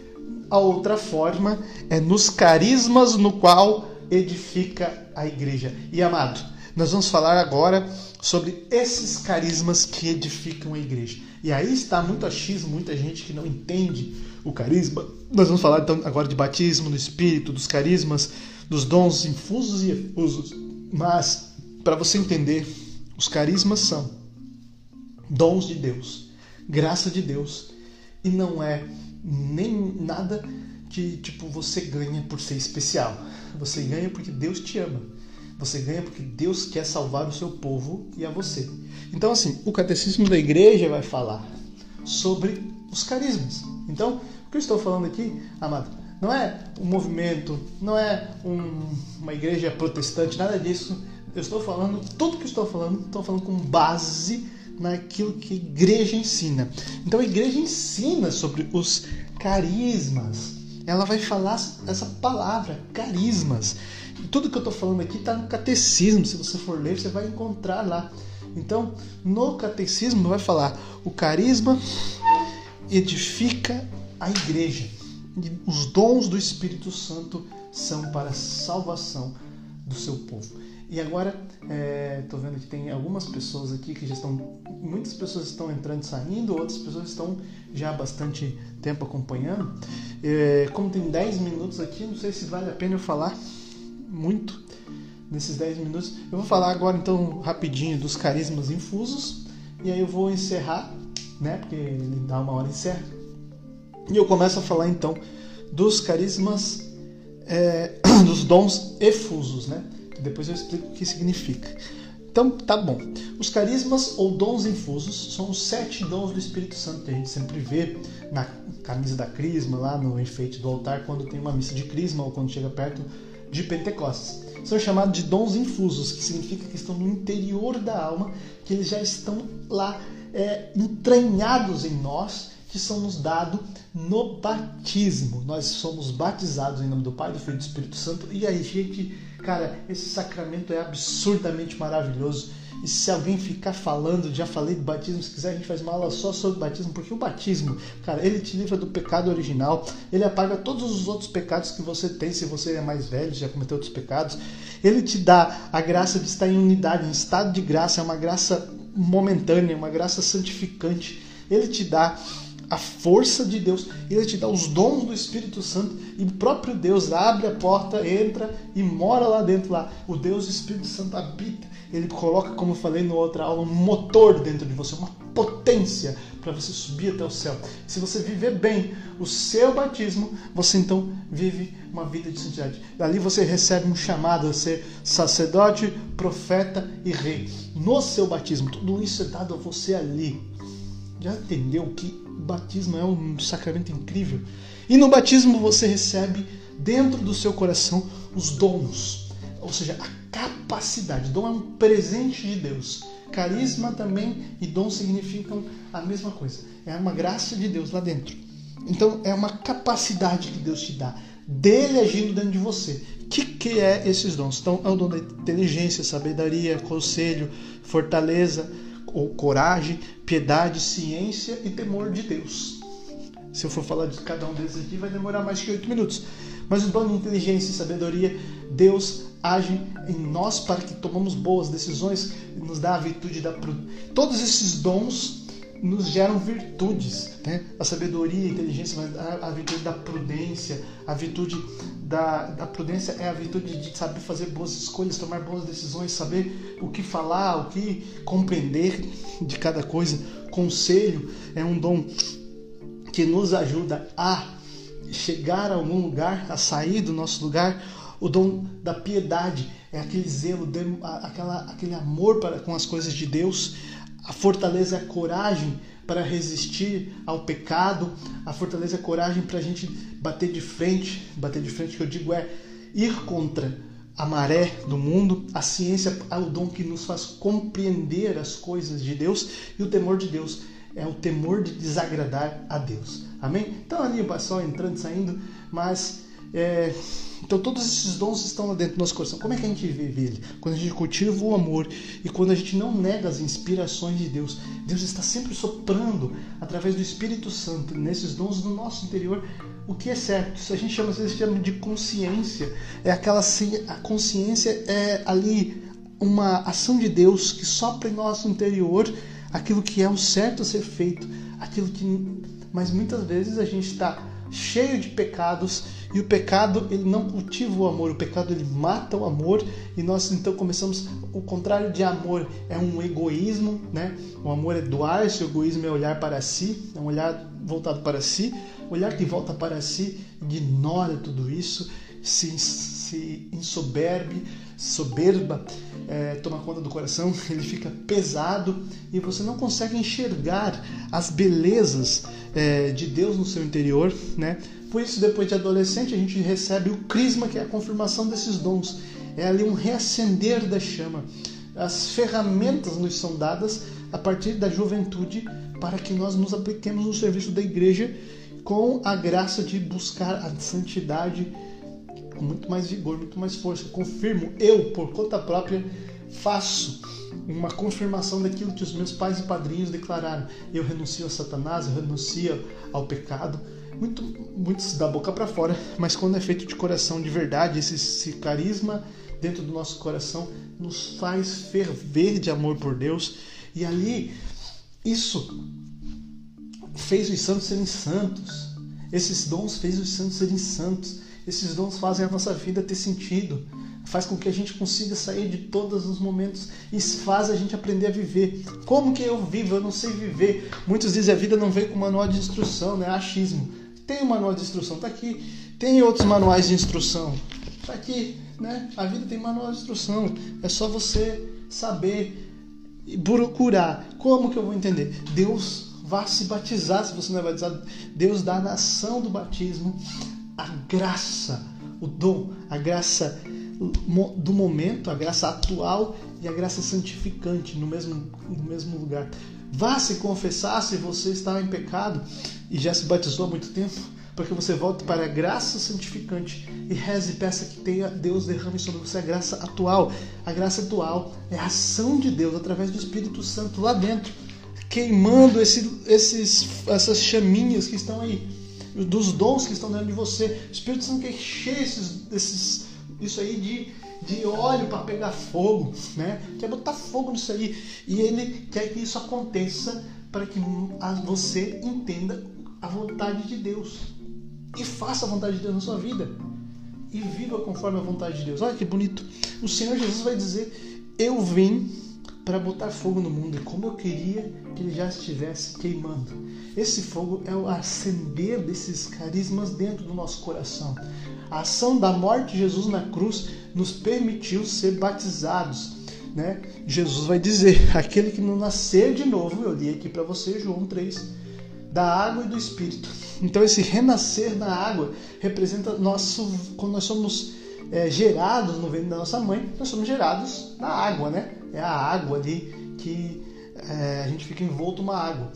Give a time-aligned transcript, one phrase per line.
[0.49, 1.59] a outra forma
[1.89, 5.73] é nos carismas no qual edifica a igreja.
[5.91, 6.39] E amado,
[6.75, 7.89] nós vamos falar agora
[8.21, 11.17] sobre esses carismas que edificam a igreja.
[11.47, 15.07] E aí está muito achismo, muita gente que não entende o carisma.
[15.31, 18.31] Nós vamos falar então agora de batismo no espírito, dos carismas,
[18.69, 20.53] dos dons infusos e efusos.
[20.91, 21.53] Mas
[21.85, 22.67] para você entender,
[23.17, 24.11] os carismas são
[25.29, 26.31] dons de Deus,
[26.67, 27.69] graça de Deus,
[28.25, 28.83] e não é
[29.23, 30.43] nem nada
[30.89, 33.17] que tipo você ganha por ser especial.
[33.57, 35.01] Você ganha porque Deus te ama.
[35.57, 38.69] Você ganha porque Deus quer salvar o seu povo e a você.
[39.13, 41.45] Então, assim, o catecismo da igreja vai falar
[42.05, 43.63] sobre os carismas.
[43.89, 45.89] Então, o que eu estou falando aqui, amado,
[46.21, 48.89] não é um movimento, não é um,
[49.19, 51.03] uma igreja protestante, nada disso.
[51.35, 54.47] Eu estou falando, tudo que estou falando, estou falando com base
[54.79, 56.69] naquilo que a igreja ensina.
[57.05, 59.05] Então a igreja ensina sobre os
[59.39, 60.55] carismas.
[60.85, 63.75] Ela vai falar essa palavra, carismas.
[64.19, 66.25] E tudo que eu estou falando aqui está no catecismo.
[66.25, 68.11] Se você for ler, você vai encontrar lá.
[68.55, 68.93] Então,
[69.23, 71.79] no catecismo vai falar: o carisma
[72.89, 73.87] edifica
[74.19, 74.87] a igreja.
[75.37, 79.35] E os dons do Espírito Santo são para a salvação
[79.85, 80.67] do seu povo.
[80.89, 81.35] E agora,
[82.23, 84.59] estou é, vendo que tem algumas pessoas aqui que já estão.
[84.81, 87.37] Muitas pessoas estão entrando e saindo, outras pessoas estão
[87.73, 89.79] já há bastante tempo acompanhando.
[90.23, 93.37] É, como tem 10 minutos aqui, não sei se vale a pena eu falar
[94.07, 94.61] muito
[95.29, 96.13] nesses 10 minutos.
[96.31, 99.45] Eu vou falar agora então rapidinho dos carismas infusos
[99.83, 100.91] e aí eu vou encerrar,
[101.39, 101.57] né?
[101.57, 103.03] Porque ele dá uma hora e encerra.
[104.09, 105.15] E eu começo a falar então
[105.71, 106.89] dos carismas,
[107.45, 109.83] é, dos dons efusos, né?
[110.21, 111.69] Depois eu explico o que significa.
[112.29, 112.99] Então, tá bom.
[113.39, 117.29] Os carismas ou dons infusos são os sete dons do Espírito Santo que a gente
[117.29, 117.97] sempre vê
[118.31, 118.45] na
[118.83, 122.31] camisa da crisma, lá no enfeite do altar, quando tem uma missa de crisma ou
[122.31, 123.01] quando chega perto
[123.51, 124.45] de Pentecostes.
[124.65, 128.31] São chamados de dons infusos, que significa que estão no interior da alma,
[128.65, 130.01] que eles já estão lá
[130.33, 133.59] é, entranhados em nós, que são nos dados
[133.93, 135.41] no batismo.
[135.45, 138.27] Nós somos batizados em nome do Pai, do Filho e do Espírito Santo.
[138.31, 142.51] E aí, gente, cara, esse sacramento é absurdamente maravilhoso.
[142.83, 145.91] E se alguém ficar falando, já falei de batismo, se quiser a gente faz uma
[145.91, 150.23] aula só sobre batismo, porque o batismo, cara, ele te livra do pecado original, ele
[150.23, 153.77] apaga todos os outros pecados que você tem, se você é mais velho, já cometeu
[153.77, 154.37] outros pecados.
[154.83, 158.15] Ele te dá a graça de estar em unidade, em estado de graça, é uma
[158.15, 161.23] graça momentânea, uma graça santificante.
[161.49, 162.17] Ele te dá
[162.69, 166.75] a força de Deus, ele te dá os dons do Espírito Santo e o próprio
[166.75, 169.91] Deus abre a porta, entra e mora lá dentro lá.
[170.07, 171.67] O Deus Espírito Santo habita.
[171.91, 176.17] Ele coloca, como eu falei no outra aula, um motor dentro de você, uma potência
[176.41, 177.55] para você subir até o céu.
[177.85, 182.81] Se você viver bem o seu batismo, você então vive uma vida de santidade.
[182.97, 187.49] Dali você recebe um chamado a ser sacerdote, profeta e rei.
[187.75, 190.41] No seu batismo, tudo isso é dado a você ali.
[191.19, 194.41] Já entendeu que o batismo é um sacramento incrível?
[194.89, 196.45] E no batismo você recebe
[196.79, 201.31] dentro do seu coração os dons, ou seja, a capacidade.
[201.31, 203.03] Dom é um presente de Deus.
[203.31, 206.59] Carisma também e dom significam a mesma coisa.
[206.85, 208.35] É uma graça de Deus lá dentro.
[208.87, 211.15] Então é uma capacidade que Deus te dá,
[211.45, 213.01] dele agindo dentro de você.
[213.21, 214.59] O que, que é esses dons?
[214.61, 217.51] Então é o dom da inteligência, sabedoria, conselho,
[217.83, 218.71] fortaleza,
[219.07, 222.79] ou coragem, piedade, ciência e temor de Deus.
[223.51, 226.23] Se eu for falar de cada um desses aqui, vai demorar mais que oito minutos.
[226.69, 228.37] Mas o dom de inteligência e sabedoria,
[228.71, 233.53] Deus age em nós para que tomamos boas decisões, nos dá a virtude da
[234.13, 235.47] todos esses dons
[235.81, 237.63] nos geram virtudes, né?
[237.79, 241.55] A sabedoria, a inteligência, a, a virtude da prudência, a virtude
[242.01, 246.77] da, da prudência é a virtude de saber fazer boas escolhas, tomar boas decisões, saber
[246.81, 249.07] o que falar, o que compreender
[249.41, 250.17] de cada coisa.
[250.49, 252.05] Conselho é um dom
[253.11, 254.57] que nos ajuda a
[255.11, 257.81] chegar a algum lugar, a sair do nosso lugar.
[258.19, 260.67] O dom da piedade é aquele zelo,
[261.23, 263.75] aquela, aquele amor para com as coisas de Deus.
[264.23, 268.11] A fortaleza é a coragem para resistir ao pecado.
[268.45, 269.87] A fortaleza é a coragem para a gente
[270.21, 271.27] bater de frente.
[271.35, 272.49] Bater de frente, que eu digo, é
[272.93, 273.79] ir contra
[274.17, 275.45] a maré do mundo.
[275.53, 279.49] A ciência é o dom que nos faz compreender as coisas de Deus.
[279.77, 280.61] E o temor de Deus
[280.95, 283.25] é o temor de desagradar a Deus.
[283.39, 283.75] Amém?
[283.85, 285.39] Então ali pessoal entrando e saindo,
[285.71, 286.93] mas é,
[287.43, 289.39] então todos esses dons estão lá dentro do nosso coração.
[289.39, 290.43] Como é que a gente vive ele?
[290.59, 291.87] Quando a gente cultiva o amor
[292.23, 294.57] e quando a gente não nega as inspirações de Deus.
[294.85, 299.47] Deus está sempre soprando através do Espírito Santo nesses dons no nosso interior
[299.87, 300.57] o que é certo.
[300.57, 302.73] Isso a gente chama, vezes, chama de consciência.
[303.03, 305.83] É aquela a consciência é ali
[306.19, 309.13] uma ação de Deus que sopra em nosso interior
[309.53, 311.27] aquilo que é o certo a ser feito,
[311.59, 314.21] aquilo que mas muitas vezes a gente está
[314.51, 315.83] cheio de pecados
[316.13, 319.63] e o pecado ele não cultiva o amor, o pecado ele mata o amor
[319.95, 324.17] e nós então começamos o contrário de amor é um egoísmo, né?
[324.43, 328.21] O amor é doar-se, o egoísmo é olhar para si, é um olhar voltado para
[328.21, 328.53] si,
[328.89, 331.89] olhar que volta para si ignora tudo isso,
[332.21, 334.43] se, se insoberbe,
[334.77, 335.65] soberba
[336.07, 342.23] é, toma conta do coração, ele fica pesado e você não consegue enxergar as belezas
[342.55, 344.57] é, de Deus no seu interior, né?
[344.91, 348.57] Por isso, depois de adolescente, a gente recebe o crisma, que é a confirmação desses
[348.57, 348.99] dons.
[349.35, 351.23] É ali um reacender da chama.
[351.75, 355.45] As ferramentas nos são dadas a partir da juventude
[355.79, 358.15] para que nós nos apliquemos no serviço da igreja
[358.63, 361.53] com a graça de buscar a santidade
[362.35, 363.85] com muito mais vigor, muito mais força.
[363.89, 365.83] Confirmo, eu, por conta própria,
[366.29, 367.01] faço
[367.47, 370.47] uma confirmação daquilo que os meus pais e padrinhos declararam.
[370.73, 373.59] Eu renuncio a Satanás, eu renuncio ao pecado.
[373.99, 374.23] Muito,
[374.55, 378.33] muitos da boca para fora, mas quando é feito de coração de verdade, esse, esse
[378.33, 379.03] carisma
[379.41, 380.47] dentro do nosso coração
[380.79, 383.37] nos faz ferver de amor por Deus.
[383.75, 384.33] E ali,
[385.03, 385.63] isso
[386.95, 388.75] fez os santos serem santos.
[389.11, 391.19] Esses dons fez os santos serem santos.
[391.47, 393.65] Esses dons fazem a nossa vida ter sentido,
[394.05, 397.73] faz com que a gente consiga sair de todos os momentos e faz a gente
[397.73, 398.65] aprender a viver.
[398.85, 399.75] Como que eu vivo?
[399.75, 400.69] Eu não sei viver.
[400.85, 403.07] Muitos dizem a vida não veio com manual de instrução, né?
[403.07, 403.76] Achismo.
[404.07, 405.43] Tem um manual de instrução, tá aqui.
[405.77, 407.35] Tem outros manuais de instrução,
[407.85, 408.89] tá aqui, né?
[408.97, 410.33] A vida tem manual de instrução.
[410.63, 412.49] É só você saber
[413.05, 414.07] e procurar.
[414.17, 415.21] Como que eu vou entender?
[415.35, 417.83] Deus vá se batizar se você não é batizado.
[418.15, 419.99] Deus dá a nação do batismo
[420.57, 421.63] a graça,
[422.01, 423.39] o dom, a graça
[424.37, 429.29] do momento, a graça atual e a graça santificante no mesmo, no mesmo lugar.
[429.71, 432.21] Vá se confessar se você está em pecado
[432.69, 433.99] e já se batizou há muito tempo,
[434.35, 438.45] para que você volte para a graça santificante e reze e peça que tenha Deus
[438.45, 440.11] derrame sobre você a graça atual.
[440.45, 444.31] A graça atual é a ação de Deus através do Espírito Santo lá dentro,
[444.89, 448.47] queimando esse, esses, essas chaminhas que estão aí
[449.05, 450.59] dos dons que estão dentro de você.
[450.69, 452.85] O Espírito Santo quer encher esses, esses,
[453.19, 456.41] isso aí de, de óleo para pegar fogo, né?
[456.59, 457.77] Quer botar fogo nisso aí.
[458.07, 460.59] E ele quer que isso aconteça para que
[461.25, 462.43] você entenda
[462.81, 464.13] a vontade de Deus.
[464.77, 466.29] E faça a vontade de Deus na sua vida.
[467.11, 468.61] E viva conforme a vontade de Deus.
[468.61, 469.25] Olha que bonito.
[469.61, 471.89] O Senhor Jesus vai dizer: Eu vim
[472.43, 473.61] para botar fogo no mundo.
[473.63, 476.31] Como eu queria que ele já estivesse queimando.
[476.77, 480.95] Esse fogo é o acender desses carismas dentro do nosso coração.
[481.49, 485.97] A ação da morte de Jesus na cruz nos permitiu ser batizados.
[486.35, 486.61] Né?
[486.85, 490.85] Jesus vai dizer: aquele que não nascer de novo, eu li aqui para você, João
[490.85, 491.29] 3,
[491.91, 493.09] da água e do Espírito.
[493.41, 497.53] Então, esse renascer na água representa nosso, quando nós somos
[497.91, 501.53] é, gerados no ventre da nossa mãe, nós somos gerados na água, né?
[501.73, 503.43] É a água ali que
[503.89, 505.51] é, a gente fica envolto uma água.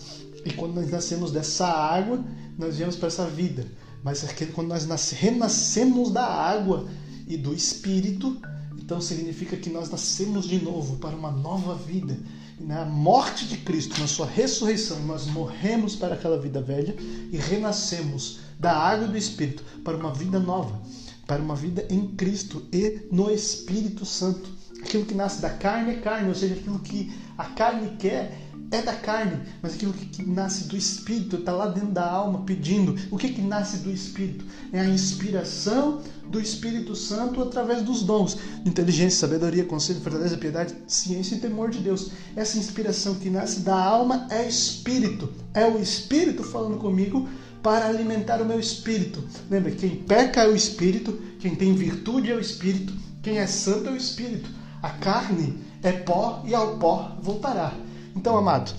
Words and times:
E 0.45 0.53
quando 0.53 0.75
nós 0.75 0.89
nascemos 0.89 1.31
dessa 1.31 1.67
água, 1.67 2.23
nós 2.57 2.77
viemos 2.77 2.95
para 2.95 3.07
essa 3.07 3.25
vida. 3.25 3.65
Mas 4.03 4.23
aquele, 4.23 4.51
quando 4.51 4.69
nós 4.69 4.85
nasce, 4.85 5.15
renascemos 5.15 6.11
da 6.11 6.25
água 6.25 6.87
e 7.27 7.37
do 7.37 7.53
Espírito, 7.53 8.37
Então 8.77 8.99
significa 8.99 9.55
que 9.55 9.69
nós 9.69 9.89
nascemos 9.89 10.45
de 10.45 10.61
novo 10.61 10.97
para 10.97 11.15
uma 11.15 11.31
nova 11.31 11.75
vida. 11.75 12.19
E 12.59 12.63
na 12.63 12.83
morte 12.83 13.47
de 13.47 13.57
Cristo, 13.57 13.99
na 14.01 14.07
sua 14.07 14.25
ressurreição, 14.25 14.99
nós 15.05 15.25
morremos 15.27 15.95
para 15.95 16.15
aquela 16.15 16.37
vida 16.37 16.61
velha 16.61 16.95
e 17.31 17.37
renascemos 17.37 18.39
da 18.59 18.73
água 18.73 19.07
e 19.07 19.11
do 19.11 19.17
Espírito 19.17 19.63
para 19.83 19.95
uma 19.95 20.13
vida 20.13 20.39
nova, 20.39 20.81
para 21.25 21.41
uma 21.41 21.55
vida 21.55 21.85
em 21.89 22.05
Cristo 22.15 22.63
e 22.73 23.07
no 23.11 23.31
Espírito 23.31 24.05
Santo. 24.05 24.49
Aquilo 24.83 25.05
que 25.05 25.13
nasce 25.13 25.41
da 25.41 25.49
carne 25.51 25.91
é 25.91 25.97
carne, 26.01 26.27
ou 26.27 26.35
seja, 26.35 26.55
aquilo 26.55 26.79
que 26.79 27.13
a 27.37 27.45
carne 27.45 27.95
quer 27.97 28.50
é 28.72 28.82
da 28.82 28.95
carne, 28.95 29.39
mas 29.61 29.74
aquilo 29.74 29.91
que, 29.91 30.24
nasce 30.24 30.63
do 30.63 30.78
Espírito 30.78 31.36
está 31.36 31.51
lá 31.51 31.67
dentro 31.67 31.91
da 31.91 32.09
alma 32.09 32.43
pedindo. 32.43 32.95
O 33.11 33.17
que, 33.17 33.30
que 33.30 33.41
nasce 33.41 33.78
do 33.78 33.91
Espírito? 33.91 34.45
É 34.72 34.80
a 34.80 34.89
inspiração 34.89 36.01
do 36.30 36.39
Espírito 36.39 36.95
Santo 36.95 37.41
através 37.41 37.84
dos 37.84 38.03
dons 38.03 38.38
inteligência, 38.65 39.19
sabedoria, 39.19 39.65
conselho, 39.65 39.99
fortaleza, 39.99 40.38
piedade, 40.38 40.74
ciência 40.88 41.36
e 41.36 41.39
temor 41.39 41.69
de 41.69 41.80
Deus. 41.80 42.11
Essa 42.36 42.57
inspiração 42.57 43.15
que 43.15 43.30
nasce 43.30 43.59
da 43.59 43.76
alma 43.76 44.28
é 44.30 44.47
Espírito. 44.47 45.30
É 45.53 45.65
o 45.65 45.78
Espírito 45.78 46.43
falando 46.43 46.78
comigo 46.78 47.28
para 47.61 47.88
alimentar 47.88 48.41
o 48.41 48.45
meu 48.45 48.59
espírito. 48.59 49.24
Lembra, 49.49 49.72
quem 49.72 49.95
peca 49.97 50.41
é 50.41 50.47
o 50.47 50.55
espírito, 50.55 51.19
quem 51.39 51.55
tem 51.55 51.76
virtude 51.76 52.32
é 52.32 52.36
o 52.36 52.39
espírito, 52.39 52.93
quem 53.22 53.38
é 53.38 53.45
santo 53.45 53.89
é 53.89 53.91
o 53.91 53.95
espírito. 53.95 54.49
A 54.82 54.89
carne 54.89 55.59
é 55.84 55.91
pó 55.91 56.41
e 56.45 56.55
ao 56.55 56.78
pó 56.78 57.17
voltará. 57.22 57.74
Então, 58.16 58.38
amado, 58.38 58.74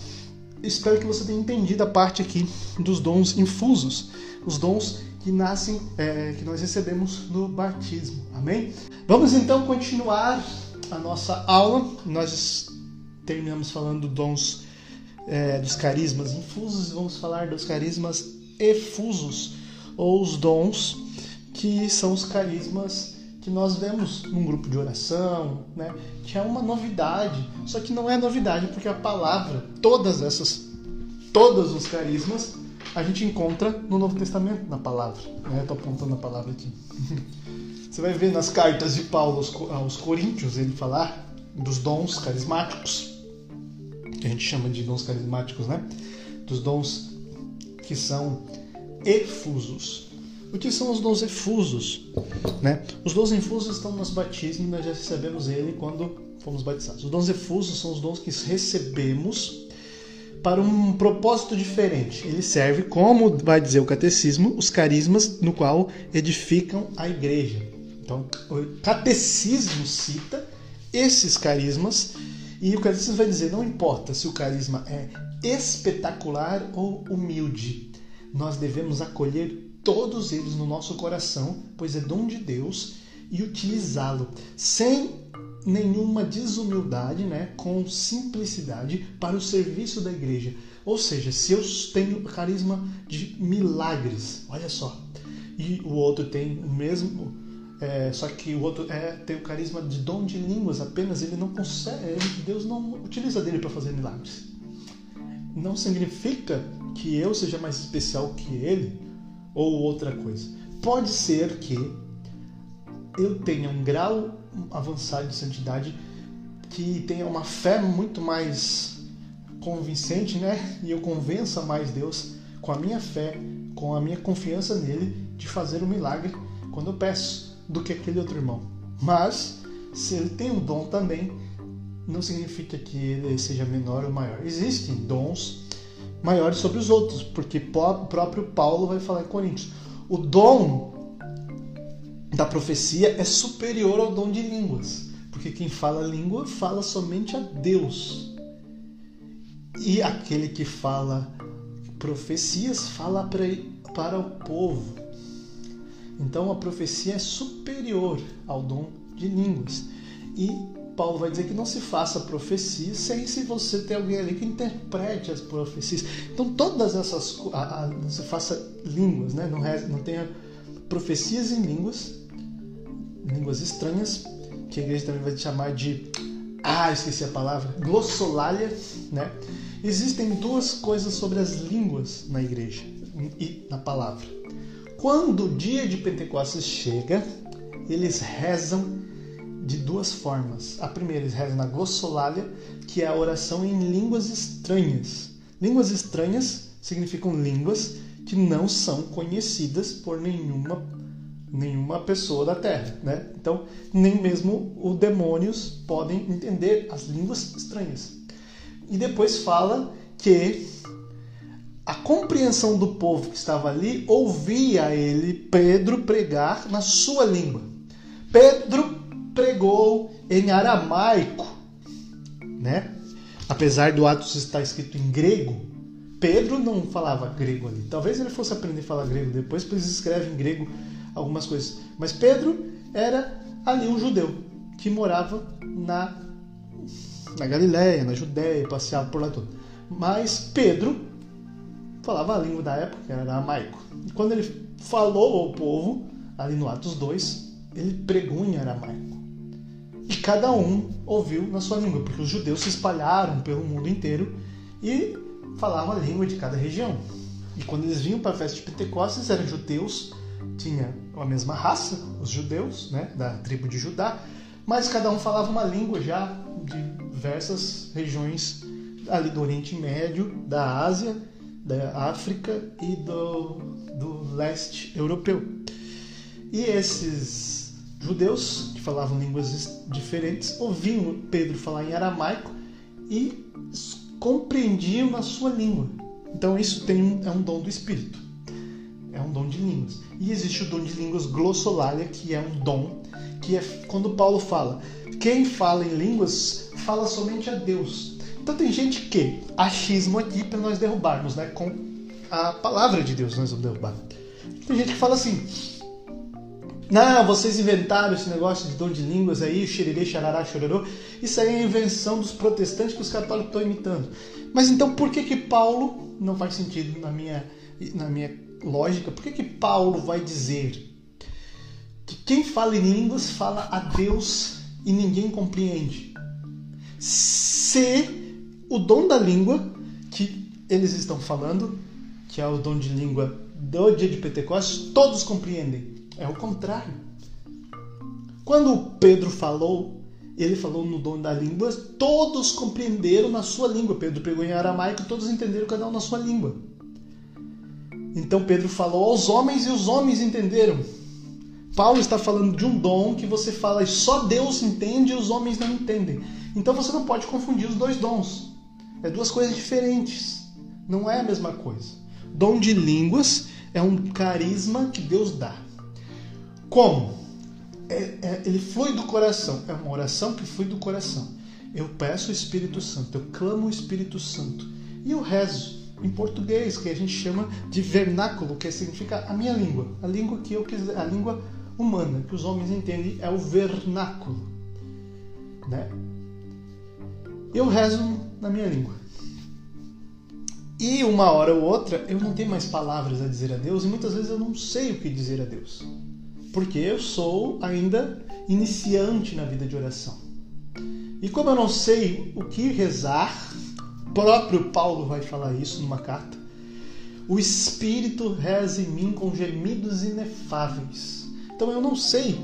espero 0.62 0.99
que 0.99 1.07
você 1.07 1.24
tenha 1.24 1.39
entendido 1.39 1.83
a 1.83 1.87
parte 1.87 2.22
aqui 2.22 2.49
dos 2.78 3.01
dons 3.01 3.37
infusos, 3.39 4.11
os 4.47 4.59
dons 4.59 5.01
que 5.20 5.30
nascem, 5.30 5.80
é, 5.97 6.35
que 6.39 6.45
nós 6.45 6.61
recebemos 6.61 7.30
no 7.30 7.49
batismo. 7.49 8.24
Amém? 8.35 8.72
Vamos 9.07 9.33
então 9.33 9.66
continuar 9.66 10.45
a 10.91 10.99
nossa 10.99 11.45
aula. 11.47 11.97
Nós 12.05 12.68
terminamos 13.24 13.70
falando 13.70 14.09
dons 14.09 14.64
é, 15.26 15.59
dos 15.59 15.76
carismas 15.76 16.33
infusos 16.33 16.91
e 16.91 16.95
vamos 16.95 17.16
falar 17.18 17.49
dos 17.49 17.64
carismas 17.64 18.24
efusos, 18.59 19.55
ou 19.97 20.22
os 20.22 20.37
dons 20.37 20.97
que 21.55 21.89
são 21.89 22.12
os 22.12 22.24
carismas 22.24 23.11
que 23.43 23.51
nós 23.51 23.76
vemos 23.76 24.22
num 24.22 24.45
grupo 24.45 24.70
de 24.70 24.78
oração, 24.78 25.64
né? 25.76 25.93
Que 26.22 26.38
é 26.38 26.40
uma 26.40 26.62
novidade, 26.62 27.45
só 27.66 27.80
que 27.80 27.93
não 27.93 28.09
é 28.09 28.16
novidade 28.16 28.68
porque 28.68 28.86
a 28.86 28.95
palavra, 28.95 29.66
todas 29.82 30.22
essas, 30.22 30.68
todos 31.32 31.72
os 31.72 31.86
carismas, 31.88 32.55
a 32.95 33.03
gente 33.03 33.24
encontra 33.24 33.70
no 33.70 33.99
Novo 33.99 34.16
Testamento 34.16 34.68
na 34.68 34.78
palavra. 34.78 35.20
Né? 35.51 35.62
Estou 35.62 35.76
apontando 35.76 36.14
a 36.14 36.18
palavra 36.18 36.53
aqui. 36.53 36.72
Você 37.90 38.01
vai 38.01 38.12
ver 38.12 38.32
nas 38.32 38.49
cartas 38.49 38.95
de 38.95 39.03
Paulo 39.03 39.45
aos, 39.70 39.97
Coríntios 39.97 40.57
ele 40.57 40.72
falar 40.72 41.28
dos 41.55 41.78
dons 41.78 42.18
carismáticos, 42.18 43.12
que 44.20 44.26
a 44.26 44.30
gente 44.30 44.43
chama 44.43 44.70
de 44.70 44.82
dons 44.84 45.03
carismáticos, 45.03 45.66
né? 45.66 45.84
Dos 46.47 46.61
dons 46.61 47.11
que 47.86 47.95
são 47.95 48.45
efusos. 49.05 50.11
O 50.53 50.59
que 50.59 50.70
são 50.70 50.90
os 50.90 51.00
dons 51.00 51.22
efusos? 51.22 52.09
Né? 52.61 52.82
Os 53.05 53.14
dons 53.14 53.32
efusos 53.32 53.76
estão 53.76 53.92
no 53.92 53.98
nosso 53.98 54.12
batismo 54.12 54.66
e 54.66 54.68
nós 54.68 54.84
já 54.84 54.92
recebemos 54.92 55.48
ele 55.48 55.72
quando 55.72 56.20
fomos 56.40 56.62
batizados. 56.62 57.05
Os 57.05 57.11
dons 57.11 57.28
efusos 57.28 57.80
são 57.80 57.92
os 57.92 58.00
dons 58.00 58.18
que 58.18 58.30
recebemos 58.30 59.66
para 60.42 60.61
um 60.61 60.92
propósito 60.92 61.57
diferente. 61.57 62.26
Ele 62.26 62.42
serve, 62.42 62.82
como 62.82 63.38
vai 63.38 63.61
dizer 63.61 63.80
o 63.80 63.86
catecismo, 63.86 64.55
os 64.57 64.68
carismas 64.68 65.40
no 65.40 65.53
qual 65.53 65.88
edificam 66.12 66.88
a 66.96 67.09
igreja. 67.09 67.66
Então, 68.03 68.26
o 68.50 68.80
catecismo 68.82 69.86
cita 69.86 70.46
esses 70.92 71.38
carismas 71.38 72.14
e 72.61 72.76
o 72.76 72.80
catecismo 72.80 73.14
vai 73.14 73.26
dizer: 73.26 73.50
não 73.50 73.64
importa 73.64 74.12
se 74.12 74.28
o 74.28 74.32
carisma 74.32 74.84
é 74.86 75.09
espetacular 75.42 76.70
ou 76.74 77.05
humilde, 77.09 77.90
nós 78.34 78.57
devemos 78.57 79.00
acolher 79.00 79.71
todos 79.85 80.33
eles 80.33 80.55
no 80.55 80.66
nosso 80.66 80.95
coração, 80.95 81.64
pois 81.76 81.97
é 81.97 82.01
dom 82.01 82.26
de 82.26 82.39
Deus, 82.39 82.95
e 83.30 83.43
utilizá-lo 83.43 84.28
sem 84.57 85.22
nenhuma 85.64 86.24
desumildade, 86.24 87.24
né, 87.24 87.53
com 87.57 87.87
simplicidade 87.89 89.07
para 89.18 89.37
o 89.37 89.41
serviço 89.41 90.01
da 90.01 90.11
igreja. 90.11 90.55
Ou 90.85 90.99
seja, 90.99 91.30
se 91.30 91.53
eu 91.53 91.62
tenho 91.93 92.22
carisma 92.24 92.85
de 93.07 93.37
milagres, 93.39 94.45
olha 94.49 94.68
só, 94.68 95.01
e 95.59 95.80
o 95.85 95.93
outro 95.93 96.26
tem 96.26 96.59
o 96.59 96.70
mesmo, 96.70 97.37
é, 97.80 98.12
só 98.12 98.26
que 98.28 98.55
o 98.55 98.61
outro 98.61 98.91
é, 98.91 99.12
tem 99.12 99.37
o 99.37 99.43
carisma 99.43 99.80
de 99.80 99.99
dom 100.01 100.26
de 100.26 100.39
línguas, 100.39 100.80
apenas 100.80 101.22
ele 101.22 101.37
não 101.37 101.49
consegue, 101.49 102.18
Deus 102.45 102.64
não 102.64 102.95
utiliza 103.05 103.41
dele 103.41 103.59
para 103.59 103.70
fazer 103.70 103.93
milagres. 103.93 104.49
Não 105.55 105.76
significa 105.76 106.62
que 106.95 107.16
eu 107.16 107.35
seja 107.35 107.59
mais 107.59 107.78
especial 107.78 108.35
que 108.35 108.55
ele 108.55 109.11
ou 109.55 109.82
outra 109.82 110.12
coisa. 110.12 110.48
Pode 110.82 111.11
ser 111.11 111.59
que 111.59 111.74
eu 113.18 113.38
tenha 113.40 113.68
um 113.68 113.82
grau 113.84 114.38
avançado 114.70 115.28
de 115.28 115.34
santidade 115.34 115.94
que 116.70 117.00
tenha 117.07 117.26
uma 117.26 117.44
fé 117.44 117.80
muito 117.80 118.20
mais 118.20 119.00
convincente, 119.61 120.38
né? 120.38 120.78
E 120.82 120.90
eu 120.90 121.00
convença 121.00 121.62
mais 121.62 121.90
Deus 121.90 122.36
com 122.61 122.72
a 122.72 122.78
minha 122.78 122.98
fé, 122.98 123.38
com 123.74 123.94
a 123.94 124.00
minha 124.00 124.16
confiança 124.16 124.76
nele 124.76 125.28
de 125.36 125.46
fazer 125.46 125.82
o 125.82 125.84
um 125.84 125.88
milagre 125.88 126.32
quando 126.70 126.88
eu 126.88 126.94
peço 126.94 127.59
do 127.68 127.82
que 127.82 127.92
aquele 127.92 128.18
outro 128.18 128.36
irmão. 128.36 128.62
Mas 129.00 129.62
se 129.92 130.14
ele 130.14 130.30
tem 130.30 130.50
um 130.50 130.61
dom 130.61 130.86
também, 130.86 131.32
não 132.07 132.22
significa 132.22 132.78
que 132.78 132.96
ele 132.96 133.38
seja 133.38 133.64
menor 133.64 134.05
ou 134.05 134.12
maior. 134.12 134.44
Existem 134.44 134.94
dons 134.94 135.61
maiores 136.22 136.58
sobre 136.58 136.78
os 136.78 136.88
outros, 136.90 137.22
porque 137.22 137.58
o 137.58 138.06
próprio 138.06 138.44
Paulo 138.52 138.86
vai 138.86 139.00
falar 139.00 139.22
em 139.22 139.28
Coríntios. 139.28 139.72
O 140.08 140.18
dom 140.18 141.18
da 142.34 142.46
profecia 142.46 143.20
é 143.20 143.24
superior 143.24 144.00
ao 144.00 144.12
dom 144.12 144.30
de 144.30 144.40
línguas, 144.40 145.10
porque 145.30 145.50
quem 145.50 145.68
fala 145.68 146.06
língua 146.06 146.46
fala 146.46 146.82
somente 146.82 147.36
a 147.36 147.40
Deus. 147.40 148.34
E 149.78 150.02
aquele 150.02 150.48
que 150.48 150.64
fala 150.64 151.32
profecias 151.98 152.88
fala 152.88 153.28
para 153.94 154.18
o 154.18 154.30
povo. 154.44 154.94
Então 156.18 156.50
a 156.50 156.56
profecia 156.56 157.14
é 157.14 157.18
superior 157.18 158.20
ao 158.46 158.62
dom 158.62 158.90
de 159.16 159.28
línguas. 159.28 159.84
E 160.36 160.50
Paulo 160.97 161.18
vai 161.18 161.30
dizer 161.30 161.45
que 161.45 161.55
não 161.55 161.64
se 161.64 161.80
faça 161.80 162.20
profecia 162.20 162.95
sem 162.95 163.26
se 163.26 163.45
você 163.45 163.80
ter 163.80 163.95
alguém 163.95 164.18
ali 164.18 164.34
que 164.34 164.45
interprete 164.45 165.30
as 165.30 165.40
profecias. 165.40 166.05
Então 166.32 166.53
todas 166.55 166.95
essas 166.95 167.40
a, 167.53 167.84
a, 167.84 167.86
não 167.88 168.11
se 168.11 168.22
faça 168.22 168.70
línguas, 168.84 169.34
né? 169.34 169.47
Não, 169.47 169.61
não 169.88 170.03
tenha 170.03 170.28
profecias 170.88 171.51
em 171.51 171.62
línguas, 171.62 172.14
línguas 173.24 173.61
estranhas, 173.61 174.24
que 174.70 174.80
a 174.80 174.82
igreja 174.82 175.07
também 175.07 175.22
vai 175.22 175.36
chamar 175.36 175.74
de 175.74 176.11
ah, 176.62 176.93
esqueci 176.93 177.24
a 177.24 177.28
palavra, 177.28 177.74
glossolalia, 177.80 178.76
né? 179.11 179.30
Existem 179.82 180.30
duas 180.36 180.74
coisas 180.74 181.14
sobre 181.14 181.40
as 181.40 181.55
línguas 181.55 182.26
na 182.28 182.40
igreja 182.40 182.82
e 183.38 183.66
na 183.68 183.78
palavra. 183.78 184.26
Quando 184.97 185.47
o 185.47 185.49
dia 185.49 185.88
de 185.88 185.97
Pentecostes 185.97 186.64
chega, 186.64 187.24
eles 187.88 188.20
rezam 188.20 189.03
de 189.64 189.78
duas 189.78 190.12
formas. 190.12 190.76
A 190.80 190.88
primeira, 190.88 191.22
eles 191.22 191.34
rezam 191.34 191.56
na 191.56 191.66
glossolalia, 191.66 192.50
que 192.86 193.02
é 193.02 193.06
a 193.06 193.14
oração 193.14 193.64
em 193.64 193.90
línguas 193.90 194.28
estranhas. 194.28 195.30
Línguas 195.60 195.90
estranhas 195.90 196.70
significam 196.80 197.40
línguas 197.40 197.96
que 198.26 198.36
não 198.36 198.68
são 198.68 199.02
conhecidas 199.02 199.92
por 199.92 200.20
nenhuma 200.20 200.84
nenhuma 201.52 202.00
pessoa 202.00 202.46
da 202.46 202.54
Terra, 202.54 202.98
né? 203.02 203.26
Então, 203.36 203.66
nem 203.92 204.22
mesmo 204.22 204.72
os 204.82 204.96
demônios 204.96 205.82
podem 205.86 206.20
entender 206.30 206.88
as 206.90 207.02
línguas 207.02 207.54
estranhas. 207.54 208.12
E 208.88 208.96
depois 208.96 209.40
fala 209.40 209.94
que 210.16 210.66
a 211.84 211.94
compreensão 211.94 212.78
do 212.78 212.94
povo 212.94 213.28
que 213.28 213.36
estava 213.36 213.68
ali 213.68 214.04
ouvia 214.08 214.94
ele, 214.94 215.34
Pedro, 215.34 216.04
pregar 216.04 216.70
na 216.70 216.80
sua 216.80 217.26
língua. 217.26 217.60
Pedro 218.32 219.01
pregou 219.35 220.14
em 220.28 220.51
aramaico, 220.51 221.47
né? 222.43 222.95
Apesar 223.49 223.93
do 223.93 224.07
Atos 224.07 224.35
estar 224.35 224.62
escrito 224.62 224.97
em 224.97 225.11
grego, 225.11 225.61
Pedro 226.20 226.59
não 226.59 226.83
falava 226.83 227.28
grego 227.35 227.68
ali. 227.68 227.83
Talvez 227.91 228.20
ele 228.20 228.30
fosse 228.30 228.53
aprender 228.53 228.80
a 228.80 228.85
falar 228.85 229.07
grego 229.07 229.30
depois, 229.30 229.64
pois 229.64 229.85
escreve 229.85 230.33
em 230.33 230.37
grego 230.37 230.68
algumas 231.14 231.47
coisas. 231.47 231.78
Mas 231.99 232.12
Pedro 232.12 232.72
era 232.95 233.41
ali 233.66 233.89
um 233.89 233.99
judeu 233.99 234.33
que 234.78 234.89
morava 234.89 235.45
na, 235.61 236.16
na 237.39 237.47
Galiléia, 237.47 238.05
na 238.05 238.14
Judéia, 238.14 238.68
passeava 238.68 239.11
por 239.11 239.20
lá 239.20 239.30
todo. 239.30 239.49
Mas 239.91 240.51
Pedro 240.55 241.01
falava 242.03 242.37
a 242.37 242.39
língua 242.39 242.62
da 242.62 242.76
época, 242.76 243.03
que 243.05 243.12
era 243.12 243.22
aramaico. 243.22 243.83
E 244.07 244.12
quando 244.12 244.33
ele 244.33 244.68
falou 244.78 245.41
ao 245.41 245.53
povo, 245.53 246.07
ali 246.39 246.55
no 246.55 246.68
Atos 246.68 246.95
2, 246.95 247.53
ele 247.74 248.03
pregou 248.05 248.45
em 248.45 248.57
aramaico. 248.57 249.11
E 250.09 250.16
cada 250.16 250.50
um 250.50 250.90
ouviu 251.07 251.42
na 251.46 251.61
sua 251.61 251.78
língua, 251.78 252.03
porque 252.03 252.20
os 252.20 252.28
judeus 252.28 252.61
se 252.61 252.68
espalharam 252.68 253.40
pelo 253.40 253.64
mundo 253.64 253.88
inteiro 253.88 254.36
e 254.82 255.16
falavam 255.59 255.92
a 255.92 255.98
língua 255.98 256.26
de 256.26 256.36
cada 256.36 256.57
região. 256.57 256.98
E 257.57 257.64
quando 257.64 257.84
eles 257.84 258.00
vinham 258.00 258.18
para 258.18 258.32
a 258.32 258.34
festa 258.34 258.57
de 258.57 258.62
Pentecostes, 258.62 259.30
eram 259.30 259.46
judeus, 259.46 260.12
tinha 260.59 260.94
a 261.16 261.24
mesma 261.24 261.55
raça, 261.55 261.96
os 262.20 262.30
judeus, 262.30 262.90
né, 262.90 263.11
da 263.14 263.34
tribo 263.38 263.68
de 263.68 263.78
Judá, 263.78 264.18
mas 264.66 264.88
cada 264.88 265.11
um 265.11 265.18
falava 265.18 265.50
uma 265.50 265.64
língua 265.64 266.00
já 266.00 266.36
de 266.64 266.80
diversas 267.11 267.90
regiões 267.94 268.62
ali 269.09 269.30
do 269.30 269.40
Oriente 269.40 269.74
Médio, 269.74 270.32
da 270.46 270.84
Ásia, 270.84 271.16
da 271.64 272.09
África 272.11 272.61
e 272.80 272.96
do, 272.96 273.59
do 273.98 274.34
leste 274.34 274.92
europeu. 274.96 275.42
E 276.53 276.61
esses 276.64 277.74
judeus 278.00 278.71
falavam 278.83 279.18
línguas 279.18 279.85
diferentes 279.89 280.61
ouviam 280.61 281.20
Pedro 281.30 281.57
falar 281.57 281.85
em 281.85 281.95
aramaico 281.95 282.51
e 283.09 283.47
compreendiam 284.18 285.11
na 285.11 285.22
sua 285.22 285.51
língua. 285.51 285.87
Então 286.35 286.59
isso 286.59 286.85
tem 286.85 287.03
um, 287.03 287.20
é 287.24 287.30
um 287.30 287.43
dom 287.43 287.61
do 287.61 287.68
Espírito, 287.68 288.18
é 289.12 289.20
um 289.20 289.30
dom 289.30 289.49
de 289.49 289.59
línguas. 289.59 290.01
E 290.18 290.30
existe 290.30 290.62
o 290.62 290.66
dom 290.66 290.80
de 290.80 290.93
línguas 290.95 291.26
glossolalia, 291.26 292.07
que 292.07 292.35
é 292.35 292.41
um 292.41 292.61
dom 292.61 293.03
que 293.41 293.57
é 293.57 293.61
quando 293.89 294.11
Paulo 294.11 294.39
fala, 294.39 294.80
quem 295.20 295.45
fala 295.45 295.85
em 295.85 295.95
línguas 295.95 296.70
fala 296.78 297.07
somente 297.07 297.51
a 297.51 297.55
Deus. 297.55 298.18
Então 298.41 298.57
tem 298.57 298.72
gente 298.72 299.03
que 299.03 299.41
achismo 299.57 300.18
aqui 300.18 300.43
para 300.43 300.59
nós 300.59 300.78
derrubarmos, 300.78 301.37
né? 301.37 301.47
Com 301.47 301.72
a 302.30 302.53
palavra 302.53 303.03
de 303.03 303.14
Deus 303.14 303.37
nós 303.37 303.51
vamos 303.51 303.64
derrubar. 303.64 303.95
Tem 304.66 304.76
gente 304.76 304.93
que 304.93 304.99
fala 304.99 305.14
assim: 305.14 305.47
não, 306.93 307.26
vocês 307.26 307.59
inventaram 307.59 308.12
esse 308.12 308.28
negócio 308.28 308.68
de 308.68 308.76
dom 308.76 308.90
de 308.90 309.01
línguas 309.01 309.40
aí, 309.40 309.66
xererê, 309.66 310.05
xarará, 310.05 310.45
chororô. 310.45 310.84
Isso 311.22 311.40
aí 311.40 311.49
é 311.49 311.62
invenção 311.62 312.18
dos 312.18 312.32
protestantes 312.32 312.95
que 312.95 313.01
os 313.01 313.09
católicos 313.09 313.47
estão 313.47 313.62
imitando. 313.62 314.11
Mas 314.53 314.68
então 314.68 314.95
por 314.95 315.09
que 315.09 315.22
que 315.22 315.36
Paulo, 315.36 316.14
não 316.20 316.36
faz 316.36 316.53
sentido 316.53 317.01
na 317.01 317.11
minha, 317.11 317.51
na 317.95 318.11
minha 318.11 318.38
lógica, 318.62 319.11
por 319.11 319.22
que 319.22 319.32
que 319.32 319.43
Paulo 319.43 320.03
vai 320.03 320.20
dizer 320.20 320.95
que 322.05 322.14
quem 322.26 322.45
fala 322.45 322.76
em 322.76 322.80
línguas 322.80 323.30
fala 323.30 323.68
a 323.72 323.78
Deus 323.78 324.59
e 324.84 324.93
ninguém 324.93 325.30
compreende? 325.30 326.12
Se 326.99 328.61
o 328.68 328.78
dom 328.78 329.09
da 329.09 329.16
língua 329.16 329.66
que 330.11 330.47
eles 330.68 330.93
estão 330.93 331.18
falando, 331.18 331.78
que 332.28 332.38
é 332.38 332.47
o 332.47 332.59
dom 332.59 332.78
de 332.78 332.90
língua 332.90 333.40
do 333.55 333.97
dia 333.97 334.11
de 334.11 334.18
Pentecostes, 334.18 334.93
todos 334.93 335.22
compreendem. 335.22 335.91
É 336.16 336.28
o 336.28 336.34
contrário. 336.34 336.92
Quando 338.44 338.98
Pedro 338.98 339.30
falou, 339.30 340.02
ele 340.36 340.56
falou 340.56 340.84
no 340.84 340.98
dom 340.98 341.20
da 341.20 341.32
língua, 341.32 341.72
todos 341.72 342.52
compreenderam 342.52 343.30
na 343.30 343.42
sua 343.42 343.68
língua. 343.68 343.96
Pedro 343.96 344.22
pegou 344.22 344.44
em 344.44 344.52
aramaico, 344.52 345.04
todos 345.04 345.28
entenderam 345.28 345.66
cada 345.66 345.86
um 345.86 345.92
na 345.92 346.00
sua 346.00 346.18
língua. 346.18 346.56
Então 348.14 348.44
Pedro 348.44 348.68
falou 348.68 349.04
aos 349.04 349.28
homens 349.28 349.66
e 349.66 349.70
os 349.70 349.88
homens 349.88 350.20
entenderam. 350.20 350.78
Paulo 351.74 351.98
está 351.98 352.18
falando 352.18 352.56
de 352.56 352.66
um 352.66 352.78
dom 352.78 353.14
que 353.14 353.26
você 353.26 353.50
fala 353.50 353.82
e 353.82 353.86
só 353.86 354.24
Deus 354.24 354.62
entende 354.62 355.12
e 355.12 355.16
os 355.16 355.30
homens 355.30 355.58
não 355.58 355.72
entendem. 355.72 356.20
Então 356.54 356.74
você 356.74 356.92
não 356.92 357.04
pode 357.04 357.26
confundir 357.26 357.68
os 357.68 357.76
dois 357.76 357.96
dons. 357.96 358.52
É 359.02 359.08
duas 359.08 359.30
coisas 359.30 359.56
diferentes. 359.56 360.42
Não 360.86 361.10
é 361.10 361.20
a 361.20 361.22
mesma 361.22 361.52
coisa. 361.52 361.94
Dom 362.34 362.60
de 362.60 362.74
línguas 362.74 363.46
é 363.72 363.80
um 363.80 363.96
carisma 363.96 364.90
que 364.92 365.00
Deus 365.00 365.32
dá. 365.32 365.56
Como? 366.72 367.12
É, 367.90 367.94
é, 368.22 368.42
ele 368.46 368.58
flui 368.58 368.94
do 368.94 369.02
coração. 369.02 369.62
É 369.68 369.74
uma 369.74 369.90
oração 369.90 370.32
que 370.32 370.46
flui 370.46 370.66
do 370.66 370.78
coração. 370.78 371.28
Eu 371.74 371.86
peço 371.90 372.30
o 372.30 372.32
Espírito 372.32 372.80
Santo, 372.80 373.18
eu 373.18 373.26
clamo 373.30 373.66
o 373.66 373.70
Espírito 373.70 374.18
Santo. 374.18 374.66
E 375.04 375.10
eu 375.10 375.20
rezo 375.20 375.82
em 376.02 376.08
português, 376.08 376.78
que 376.78 376.88
a 376.88 376.96
gente 376.96 377.12
chama 377.12 377.46
de 377.70 377.82
vernáculo, 377.82 378.56
que 378.56 378.72
significa 378.72 379.26
a 379.28 379.34
minha 379.34 379.52
língua, 379.52 379.86
a 380.02 380.06
língua 380.06 380.38
que 380.38 380.54
eu 380.54 380.64
quiser, 380.64 380.96
a 380.96 381.04
língua 381.04 381.42
humana, 381.76 382.24
que 382.26 382.34
os 382.34 382.42
homens 382.42 382.70
entendem 382.70 383.18
é 383.20 383.28
o 383.28 383.36
vernáculo, 383.36 384.48
né? 385.68 385.90
Eu 387.54 387.68
rezo 387.68 388.18
na 388.40 388.48
minha 388.48 388.66
língua. 388.66 388.94
E 390.80 391.04
uma 391.04 391.30
hora 391.30 391.54
ou 391.54 391.62
outra 391.62 391.98
eu 392.08 392.18
não 392.18 392.32
tenho 392.32 392.48
mais 392.48 392.64
palavras 392.64 393.20
a 393.20 393.28
dizer 393.28 393.52
a 393.52 393.56
Deus 393.58 393.84
e 393.84 393.88
muitas 393.88 394.14
vezes 394.14 394.30
eu 394.30 394.38
não 394.38 394.54
sei 394.54 394.92
o 394.92 395.00
que 395.00 395.10
dizer 395.10 395.40
a 395.40 395.44
Deus. 395.44 395.84
Porque 396.53 396.78
eu 396.78 396.98
sou 396.98 397.59
ainda 397.62 398.24
iniciante 398.48 399.34
na 399.34 399.44
vida 399.44 399.66
de 399.66 399.76
oração. 399.76 400.20
E 401.20 401.28
como 401.28 401.50
eu 401.50 401.55
não 401.55 401.68
sei 401.68 402.32
o 402.34 402.44
que 402.44 402.68
rezar, 402.68 403.53
próprio 404.12 404.70
Paulo 404.70 405.07
vai 405.07 405.22
falar 405.22 405.55
isso 405.55 405.80
numa 405.80 405.98
carta. 405.98 406.36
O 407.28 407.38
Espírito 407.38 408.32
reza 408.32 408.82
em 408.82 408.88
mim 408.88 409.12
com 409.12 409.34
gemidos 409.34 410.03
inefáveis. 410.03 411.26
Então 411.55 411.70
eu 411.70 411.80
não 411.80 411.94
sei 411.94 412.38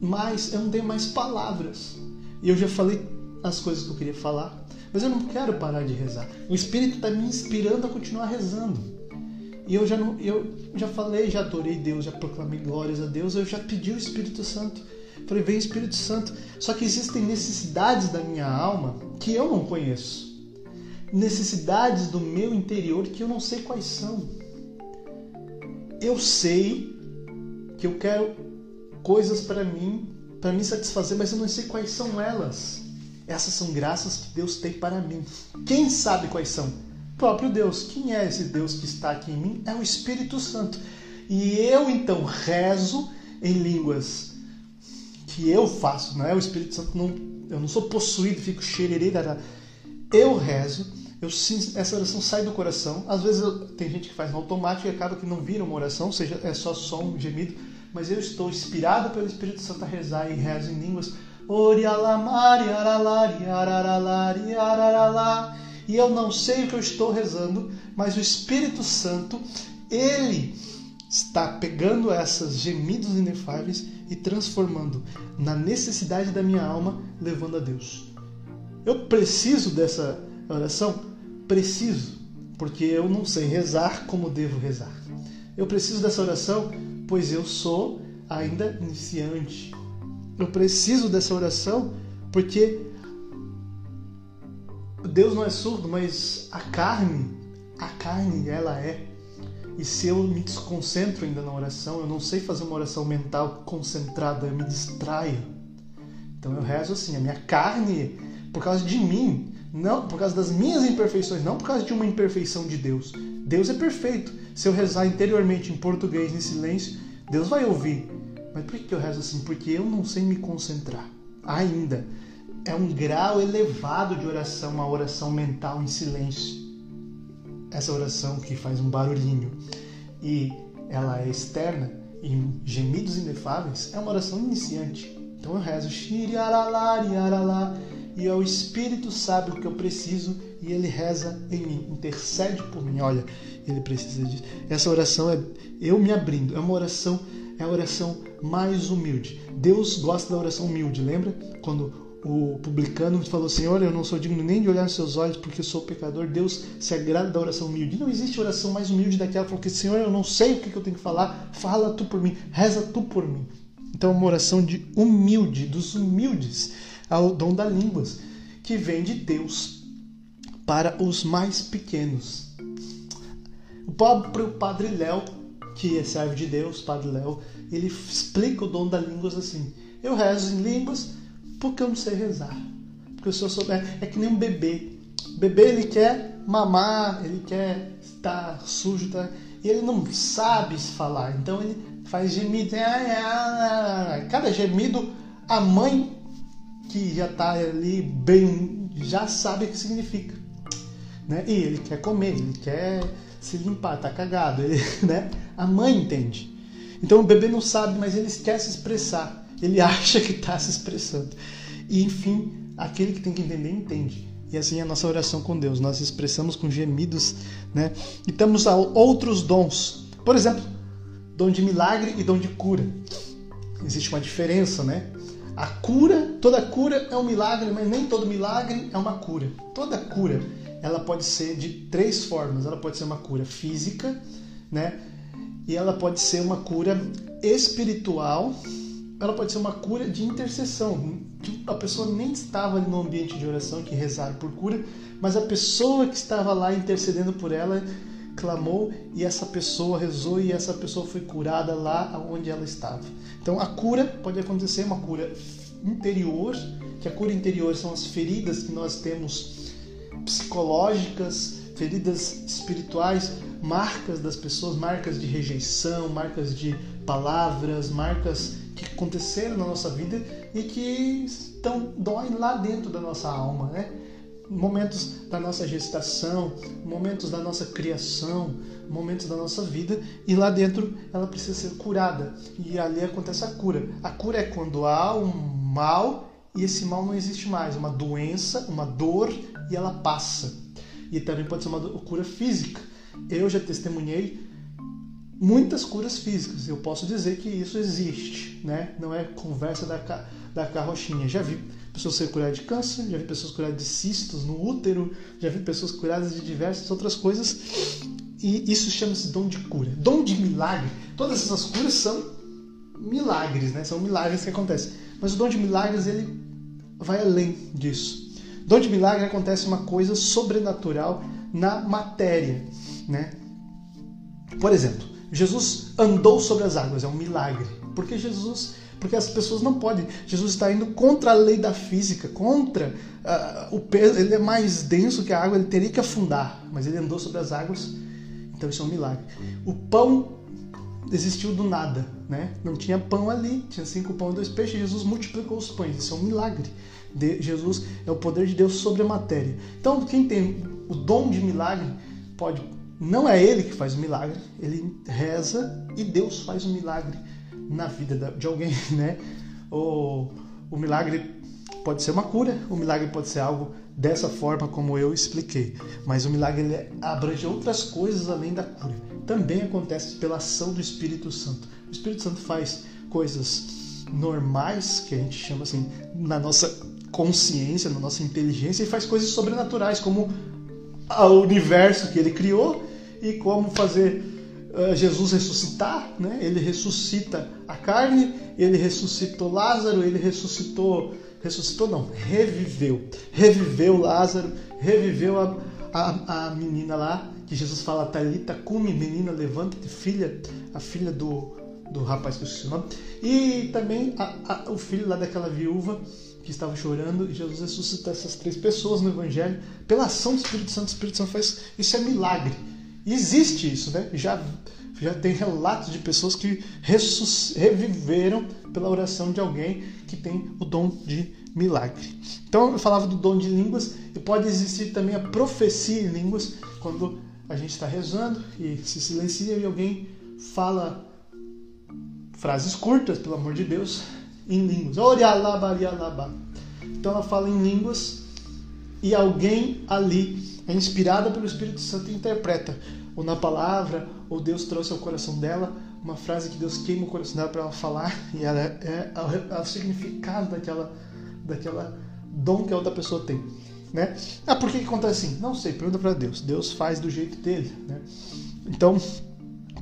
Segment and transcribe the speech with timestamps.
[0.00, 1.96] mais, eu não tenho mais palavras.
[2.42, 3.00] E eu já falei
[3.42, 6.28] as coisas que eu queria falar, mas eu não quero parar de rezar.
[6.48, 8.99] O Espírito está me inspirando a continuar rezando.
[9.70, 13.36] E eu já não, eu já falei, já adorei Deus, já proclamei glórias a Deus,
[13.36, 14.82] eu já pedi o Espírito Santo.
[15.28, 16.34] Falei, vem Espírito Santo.
[16.58, 20.28] Só que existem necessidades da minha alma que eu não conheço
[21.12, 24.28] necessidades do meu interior que eu não sei quais são.
[26.00, 26.96] Eu sei
[27.78, 28.34] que eu quero
[29.02, 30.08] coisas para mim,
[30.40, 32.82] para me satisfazer, mas eu não sei quais são elas.
[33.26, 35.24] Essas são graças que Deus tem para mim.
[35.66, 36.89] Quem sabe quais são?
[37.20, 37.82] Próprio Deus.
[37.82, 39.62] Quem é esse Deus que está aqui em mim?
[39.66, 40.80] É o Espírito Santo.
[41.28, 43.10] E eu então rezo
[43.42, 44.32] em línguas
[45.26, 47.14] que eu faço, não é o Espírito Santo, não,
[47.48, 49.12] eu não sou possuído, fico xererê,
[50.12, 53.04] eu rezo eu, essa oração sai do coração.
[53.06, 55.74] Às vezes eu, tem gente que faz no automático e acaba que não vira uma
[55.74, 57.54] oração, ou seja, é só som, gemido.
[57.92, 61.12] Mas eu estou inspirado pelo Espírito Santo a rezar e rezo em línguas.
[65.90, 69.40] E eu não sei o que eu estou rezando, mas o Espírito Santo,
[69.90, 70.54] ele
[71.10, 75.02] está pegando essas gemidos inefáveis e transformando
[75.36, 78.04] na necessidade da minha alma, levando a Deus.
[78.86, 81.10] Eu preciso dessa oração?
[81.48, 82.12] preciso,
[82.56, 84.94] porque eu não sei rezar como devo rezar.
[85.56, 86.70] Eu preciso dessa oração,
[87.08, 89.72] pois eu sou ainda iniciante.
[90.38, 91.92] Eu preciso dessa oração
[92.30, 92.89] porque
[95.08, 97.30] Deus não é surdo, mas a carne,
[97.78, 99.06] a carne ela é.
[99.78, 103.62] E se eu me desconcentro ainda na oração, eu não sei fazer uma oração mental
[103.64, 105.38] concentrada, eu me distraio.
[106.38, 108.18] Então eu rezo assim, a minha carne,
[108.52, 112.04] por causa de mim, não por causa das minhas imperfeições, não por causa de uma
[112.04, 113.12] imperfeição de Deus.
[113.46, 114.32] Deus é perfeito.
[114.54, 116.98] Se eu rezar interiormente em português, em silêncio,
[117.30, 118.10] Deus vai ouvir.
[118.52, 119.40] Mas por que eu rezo assim?
[119.40, 121.08] Porque eu não sei me concentrar.
[121.44, 122.04] Ainda.
[122.64, 126.60] É um grau elevado de oração, uma oração mental em silêncio.
[127.70, 129.52] Essa oração que faz um barulhinho
[130.22, 130.52] e
[130.88, 131.90] ela é externa,
[132.22, 135.16] em gemidos inefáveis, é uma oração iniciante.
[135.38, 137.74] Então eu rezo Shiriaralá, Yaralá,
[138.16, 142.62] e é o Espírito sabe o que eu preciso e ele reza em mim, intercede
[142.64, 143.00] por mim.
[143.00, 143.24] Olha,
[143.66, 144.42] ele precisa disso.
[144.68, 145.40] Essa oração é
[145.80, 147.20] eu me abrindo, é uma oração,
[147.58, 149.40] é a oração mais humilde.
[149.56, 151.32] Deus gosta da oração humilde, lembra?
[151.62, 155.36] Quando o publicano falou: Senhor, eu não sou digno nem de olhar nos seus olhos
[155.36, 156.26] porque eu sou pecador.
[156.26, 157.98] Deus se agrada da oração humilde.
[157.98, 160.96] Não existe oração mais humilde daquela, porque Senhor, eu não sei o que eu tenho
[160.96, 163.46] que falar, fala tu por mim, reza tu por mim.
[163.94, 166.72] Então, uma oração de humilde, dos humildes,
[167.08, 168.20] ao dom da línguas,
[168.62, 169.82] que vem de Deus
[170.64, 172.50] para os mais pequenos.
[173.86, 175.22] O próprio Padre Léo,
[175.76, 177.40] que é servo de Deus, Padre Léo,
[177.72, 181.19] ele explica o dom da línguas assim: Eu rezo em línguas
[181.60, 182.56] porque eu não sei rezar.
[183.16, 184.98] Porque se eu souber, é que nem um bebê.
[185.36, 189.28] O bebê ele quer mamar, ele quer estar sujo, tá?
[189.62, 191.36] e ele não sabe falar.
[191.36, 192.70] Então ele faz gemido.
[194.30, 195.10] Cada gemido,
[195.48, 196.16] a mãe
[196.88, 200.34] que já está ali bem, já sabe o que significa.
[201.28, 201.44] Né?
[201.46, 203.04] E ele quer comer, ele quer
[203.40, 204.62] se limpar, tá cagado.
[204.64, 205.30] Ele, né?
[205.56, 206.52] A mãe entende.
[207.02, 209.39] Então o bebê não sabe, mas ele quer se expressar.
[209.62, 211.30] Ele acha que está se expressando.
[211.88, 214.28] E enfim, aquele que tem que entender, entende.
[214.52, 215.78] E assim é a nossa oração com Deus.
[215.78, 217.36] Nós expressamos com gemidos,
[217.74, 217.92] né?
[218.26, 220.08] E temos outros dons.
[220.24, 220.62] Por exemplo,
[221.36, 222.84] dom de milagre e dom de cura.
[223.84, 225.10] Existe uma diferença, né?
[225.56, 229.50] A cura, toda cura é um milagre, mas nem todo milagre é uma cura.
[229.74, 230.40] Toda cura,
[230.82, 232.66] ela pode ser de três formas.
[232.66, 234.20] Ela pode ser uma cura física,
[234.70, 234.98] né?
[235.66, 237.00] E ela pode ser uma cura
[237.42, 238.54] espiritual.
[239.20, 241.18] Ela pode ser uma cura de intercessão.
[241.66, 244.82] A pessoa nem estava ali no ambiente de oração que rezaram por cura,
[245.20, 247.84] mas a pessoa que estava lá intercedendo por ela
[248.34, 253.02] clamou e essa pessoa rezou e essa pessoa foi curada lá onde ela estava.
[253.42, 255.30] Então a cura pode acontecer uma cura
[255.84, 256.56] interior,
[257.00, 259.72] que a cura interior são as feridas que nós temos
[260.24, 269.56] psicológicas, feridas espirituais, marcas das pessoas, marcas de rejeição, marcas de palavras, marcas que aconteceram
[269.56, 270.22] na nossa vida
[270.54, 273.90] e que estão doem lá dentro da nossa alma, né?
[274.48, 276.52] momentos da nossa gestação,
[276.84, 278.56] momentos da nossa criação,
[278.88, 283.48] momentos da nossa vida e lá dentro ela precisa ser curada e ali acontece a
[283.48, 283.88] cura.
[284.02, 288.66] A cura é quando há um mal e esse mal não existe mais, uma doença,
[288.68, 289.32] uma dor
[289.70, 290.52] e ela passa.
[291.12, 292.80] E também pode ser uma cura física.
[293.28, 294.49] Eu já testemunhei
[295.40, 296.68] muitas curas físicas.
[296.68, 298.94] Eu posso dizer que isso existe, né?
[299.00, 299.96] Não é conversa da,
[300.54, 301.26] da carrochinha.
[301.26, 301.58] Já vi
[301.92, 305.60] pessoas serem curadas de câncer, já vi pessoas curadas de cistos no útero, já vi
[305.60, 307.56] pessoas curadas de diversas outras coisas.
[308.42, 309.90] E isso chama-se dom de cura.
[309.96, 310.90] Dom de milagre.
[311.16, 312.22] Todas essas curas são
[312.98, 313.82] milagres, né?
[313.82, 314.92] São milagres que acontecem.
[315.20, 316.38] Mas o dom de milagres ele
[316.98, 318.30] vai além disso.
[318.66, 322.64] Dom de milagre acontece uma coisa sobrenatural na matéria,
[323.08, 323.32] né?
[324.60, 327.66] Por exemplo, Jesus andou sobre as águas, é um milagre.
[327.94, 330.06] Porque Jesus, porque as pessoas não podem.
[330.26, 334.18] Jesus está indo contra a lei da física, contra uh, o peso.
[334.18, 337.38] Ele é mais denso que a água, ele teria que afundar, mas ele andou sobre
[337.38, 337.94] as águas.
[338.54, 339.24] Então isso é um milagre.
[339.64, 340.40] O pão
[341.10, 342.52] existiu do nada, né?
[342.64, 344.78] Não tinha pão ali, tinha cinco pães e dois peixes.
[344.78, 345.96] Jesus multiplicou os pães.
[345.96, 346.70] Isso é um milagre.
[347.14, 349.56] De, Jesus é o poder de Deus sobre a matéria.
[349.80, 351.86] Então quem tem o dom de milagre
[352.36, 352.62] pode
[353.00, 357.18] não é ele que faz o milagre, ele reza e Deus faz o milagre
[357.70, 359.16] na vida de alguém, né?
[359.70, 360.28] O,
[360.70, 361.40] o milagre
[361.82, 366.26] pode ser uma cura, o milagre pode ser algo dessa forma como eu expliquei, mas
[366.26, 368.94] o milagre abrange outras coisas além da cura.
[369.26, 371.68] Também acontece pela ação do Espírito Santo.
[371.88, 376.80] O Espírito Santo faz coisas normais, que a gente chama assim, na nossa
[377.10, 380.28] consciência, na nossa inteligência, e faz coisas sobrenaturais, como
[381.08, 382.89] o universo que ele criou
[383.20, 384.22] e como fazer
[384.72, 386.38] uh, Jesus ressuscitar, né?
[386.40, 393.02] Ele ressuscita a carne, ele ressuscitou Lázaro, ele ressuscitou, ressuscitou não, reviveu,
[393.32, 395.56] reviveu Lázaro, reviveu a,
[395.92, 400.40] a, a menina lá que Jesus fala Talita cume, menina levanta-te, filha,
[400.72, 401.58] a filha do
[401.90, 402.84] do rapaz que eu esqueci o nome,
[403.22, 406.00] e também a, a, o filho lá daquela viúva
[406.44, 410.70] que estava chorando, e Jesus ressuscita essas três pessoas no Evangelho pela ação do Espírito
[410.70, 410.88] Santo.
[410.88, 412.54] O Espírito Santo faz isso é milagre.
[413.06, 414.10] Existe isso, né?
[414.14, 414.42] Já,
[415.00, 420.88] já tem relatos de pessoas que reviveram pela oração de alguém que tem o dom
[421.06, 422.14] de milagre.
[422.48, 426.54] Então eu falava do dom de línguas e pode existir também a profecia em línguas
[426.80, 430.08] quando a gente está rezando e se silencia e alguém
[430.54, 431.06] fala
[432.38, 434.02] frases curtas, pelo amor de Deus,
[434.48, 434.96] em línguas.
[436.82, 438.22] Então ela fala em línguas
[439.02, 442.78] e alguém ali é inspirada pelo Espírito Santo e interpreta.
[443.16, 445.72] Ou na palavra, ou Deus trouxe ao coração dela
[446.02, 449.12] uma frase que Deus queima o coração dela para ela falar e ela é, é,
[449.50, 450.92] é o significado daquela,
[451.44, 453.42] daquela dom que a outra pessoa tem.
[453.92, 454.16] Né?
[454.46, 455.40] Ah, por que, que acontece assim?
[455.40, 456.40] Não sei, pergunta para Deus.
[456.40, 457.72] Deus faz do jeito dele.
[457.88, 458.00] Né?
[458.66, 458.96] Então,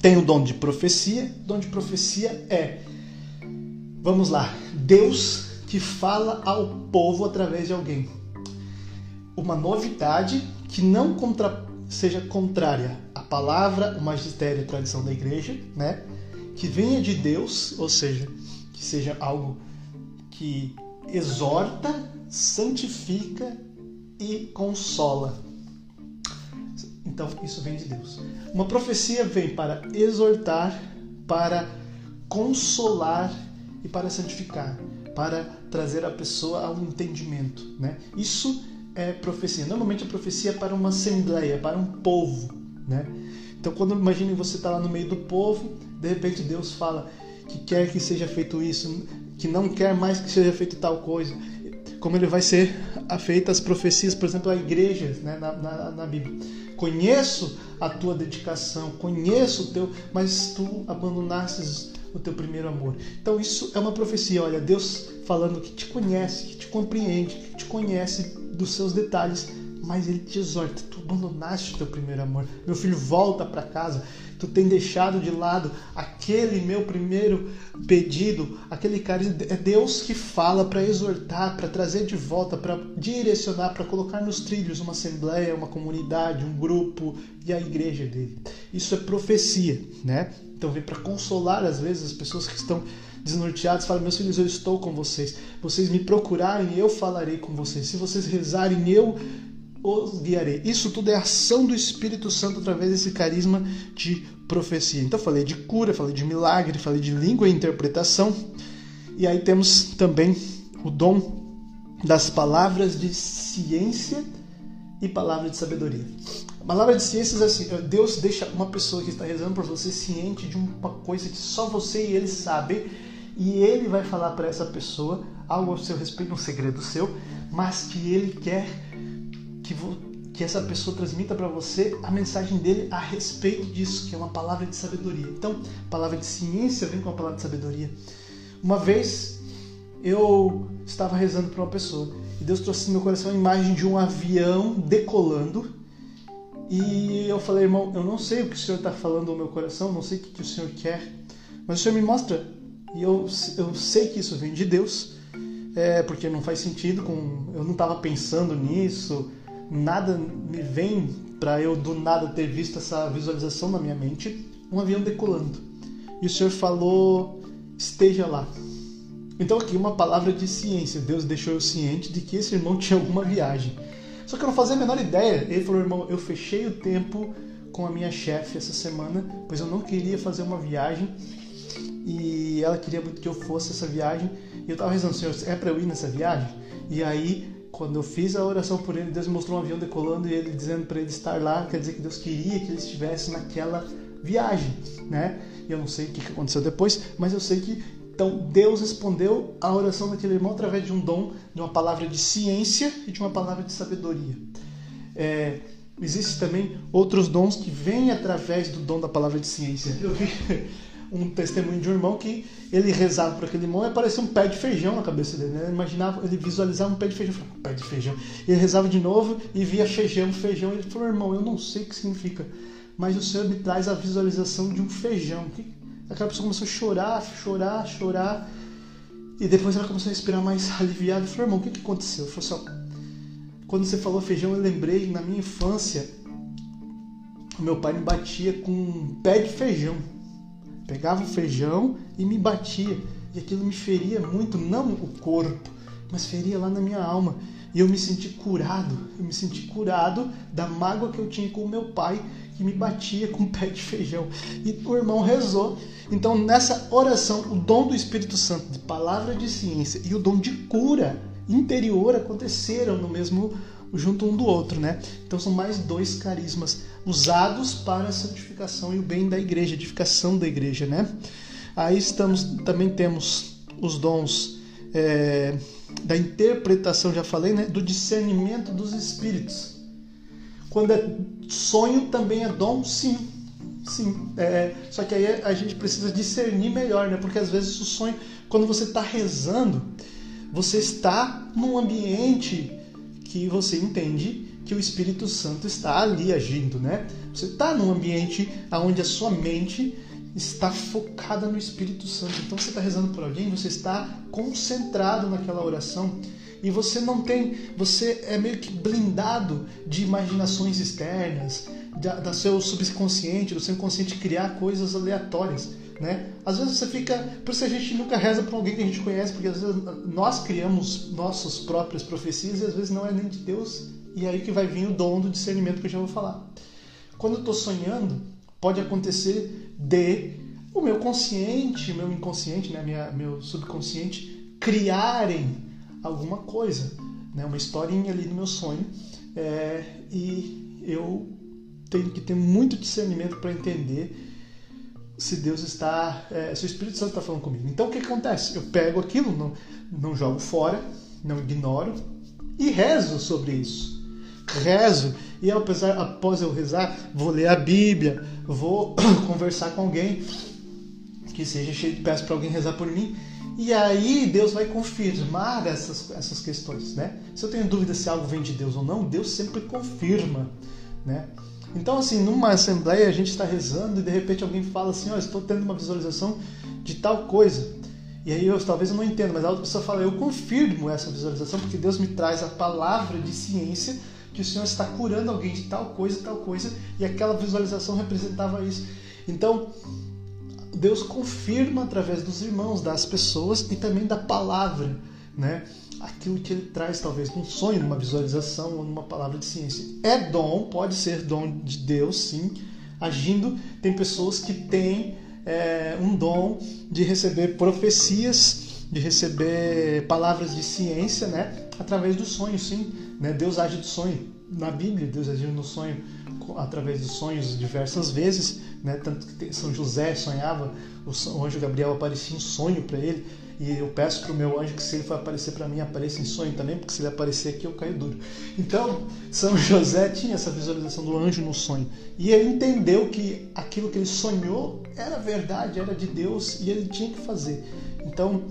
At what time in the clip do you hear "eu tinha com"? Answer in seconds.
251.19-251.63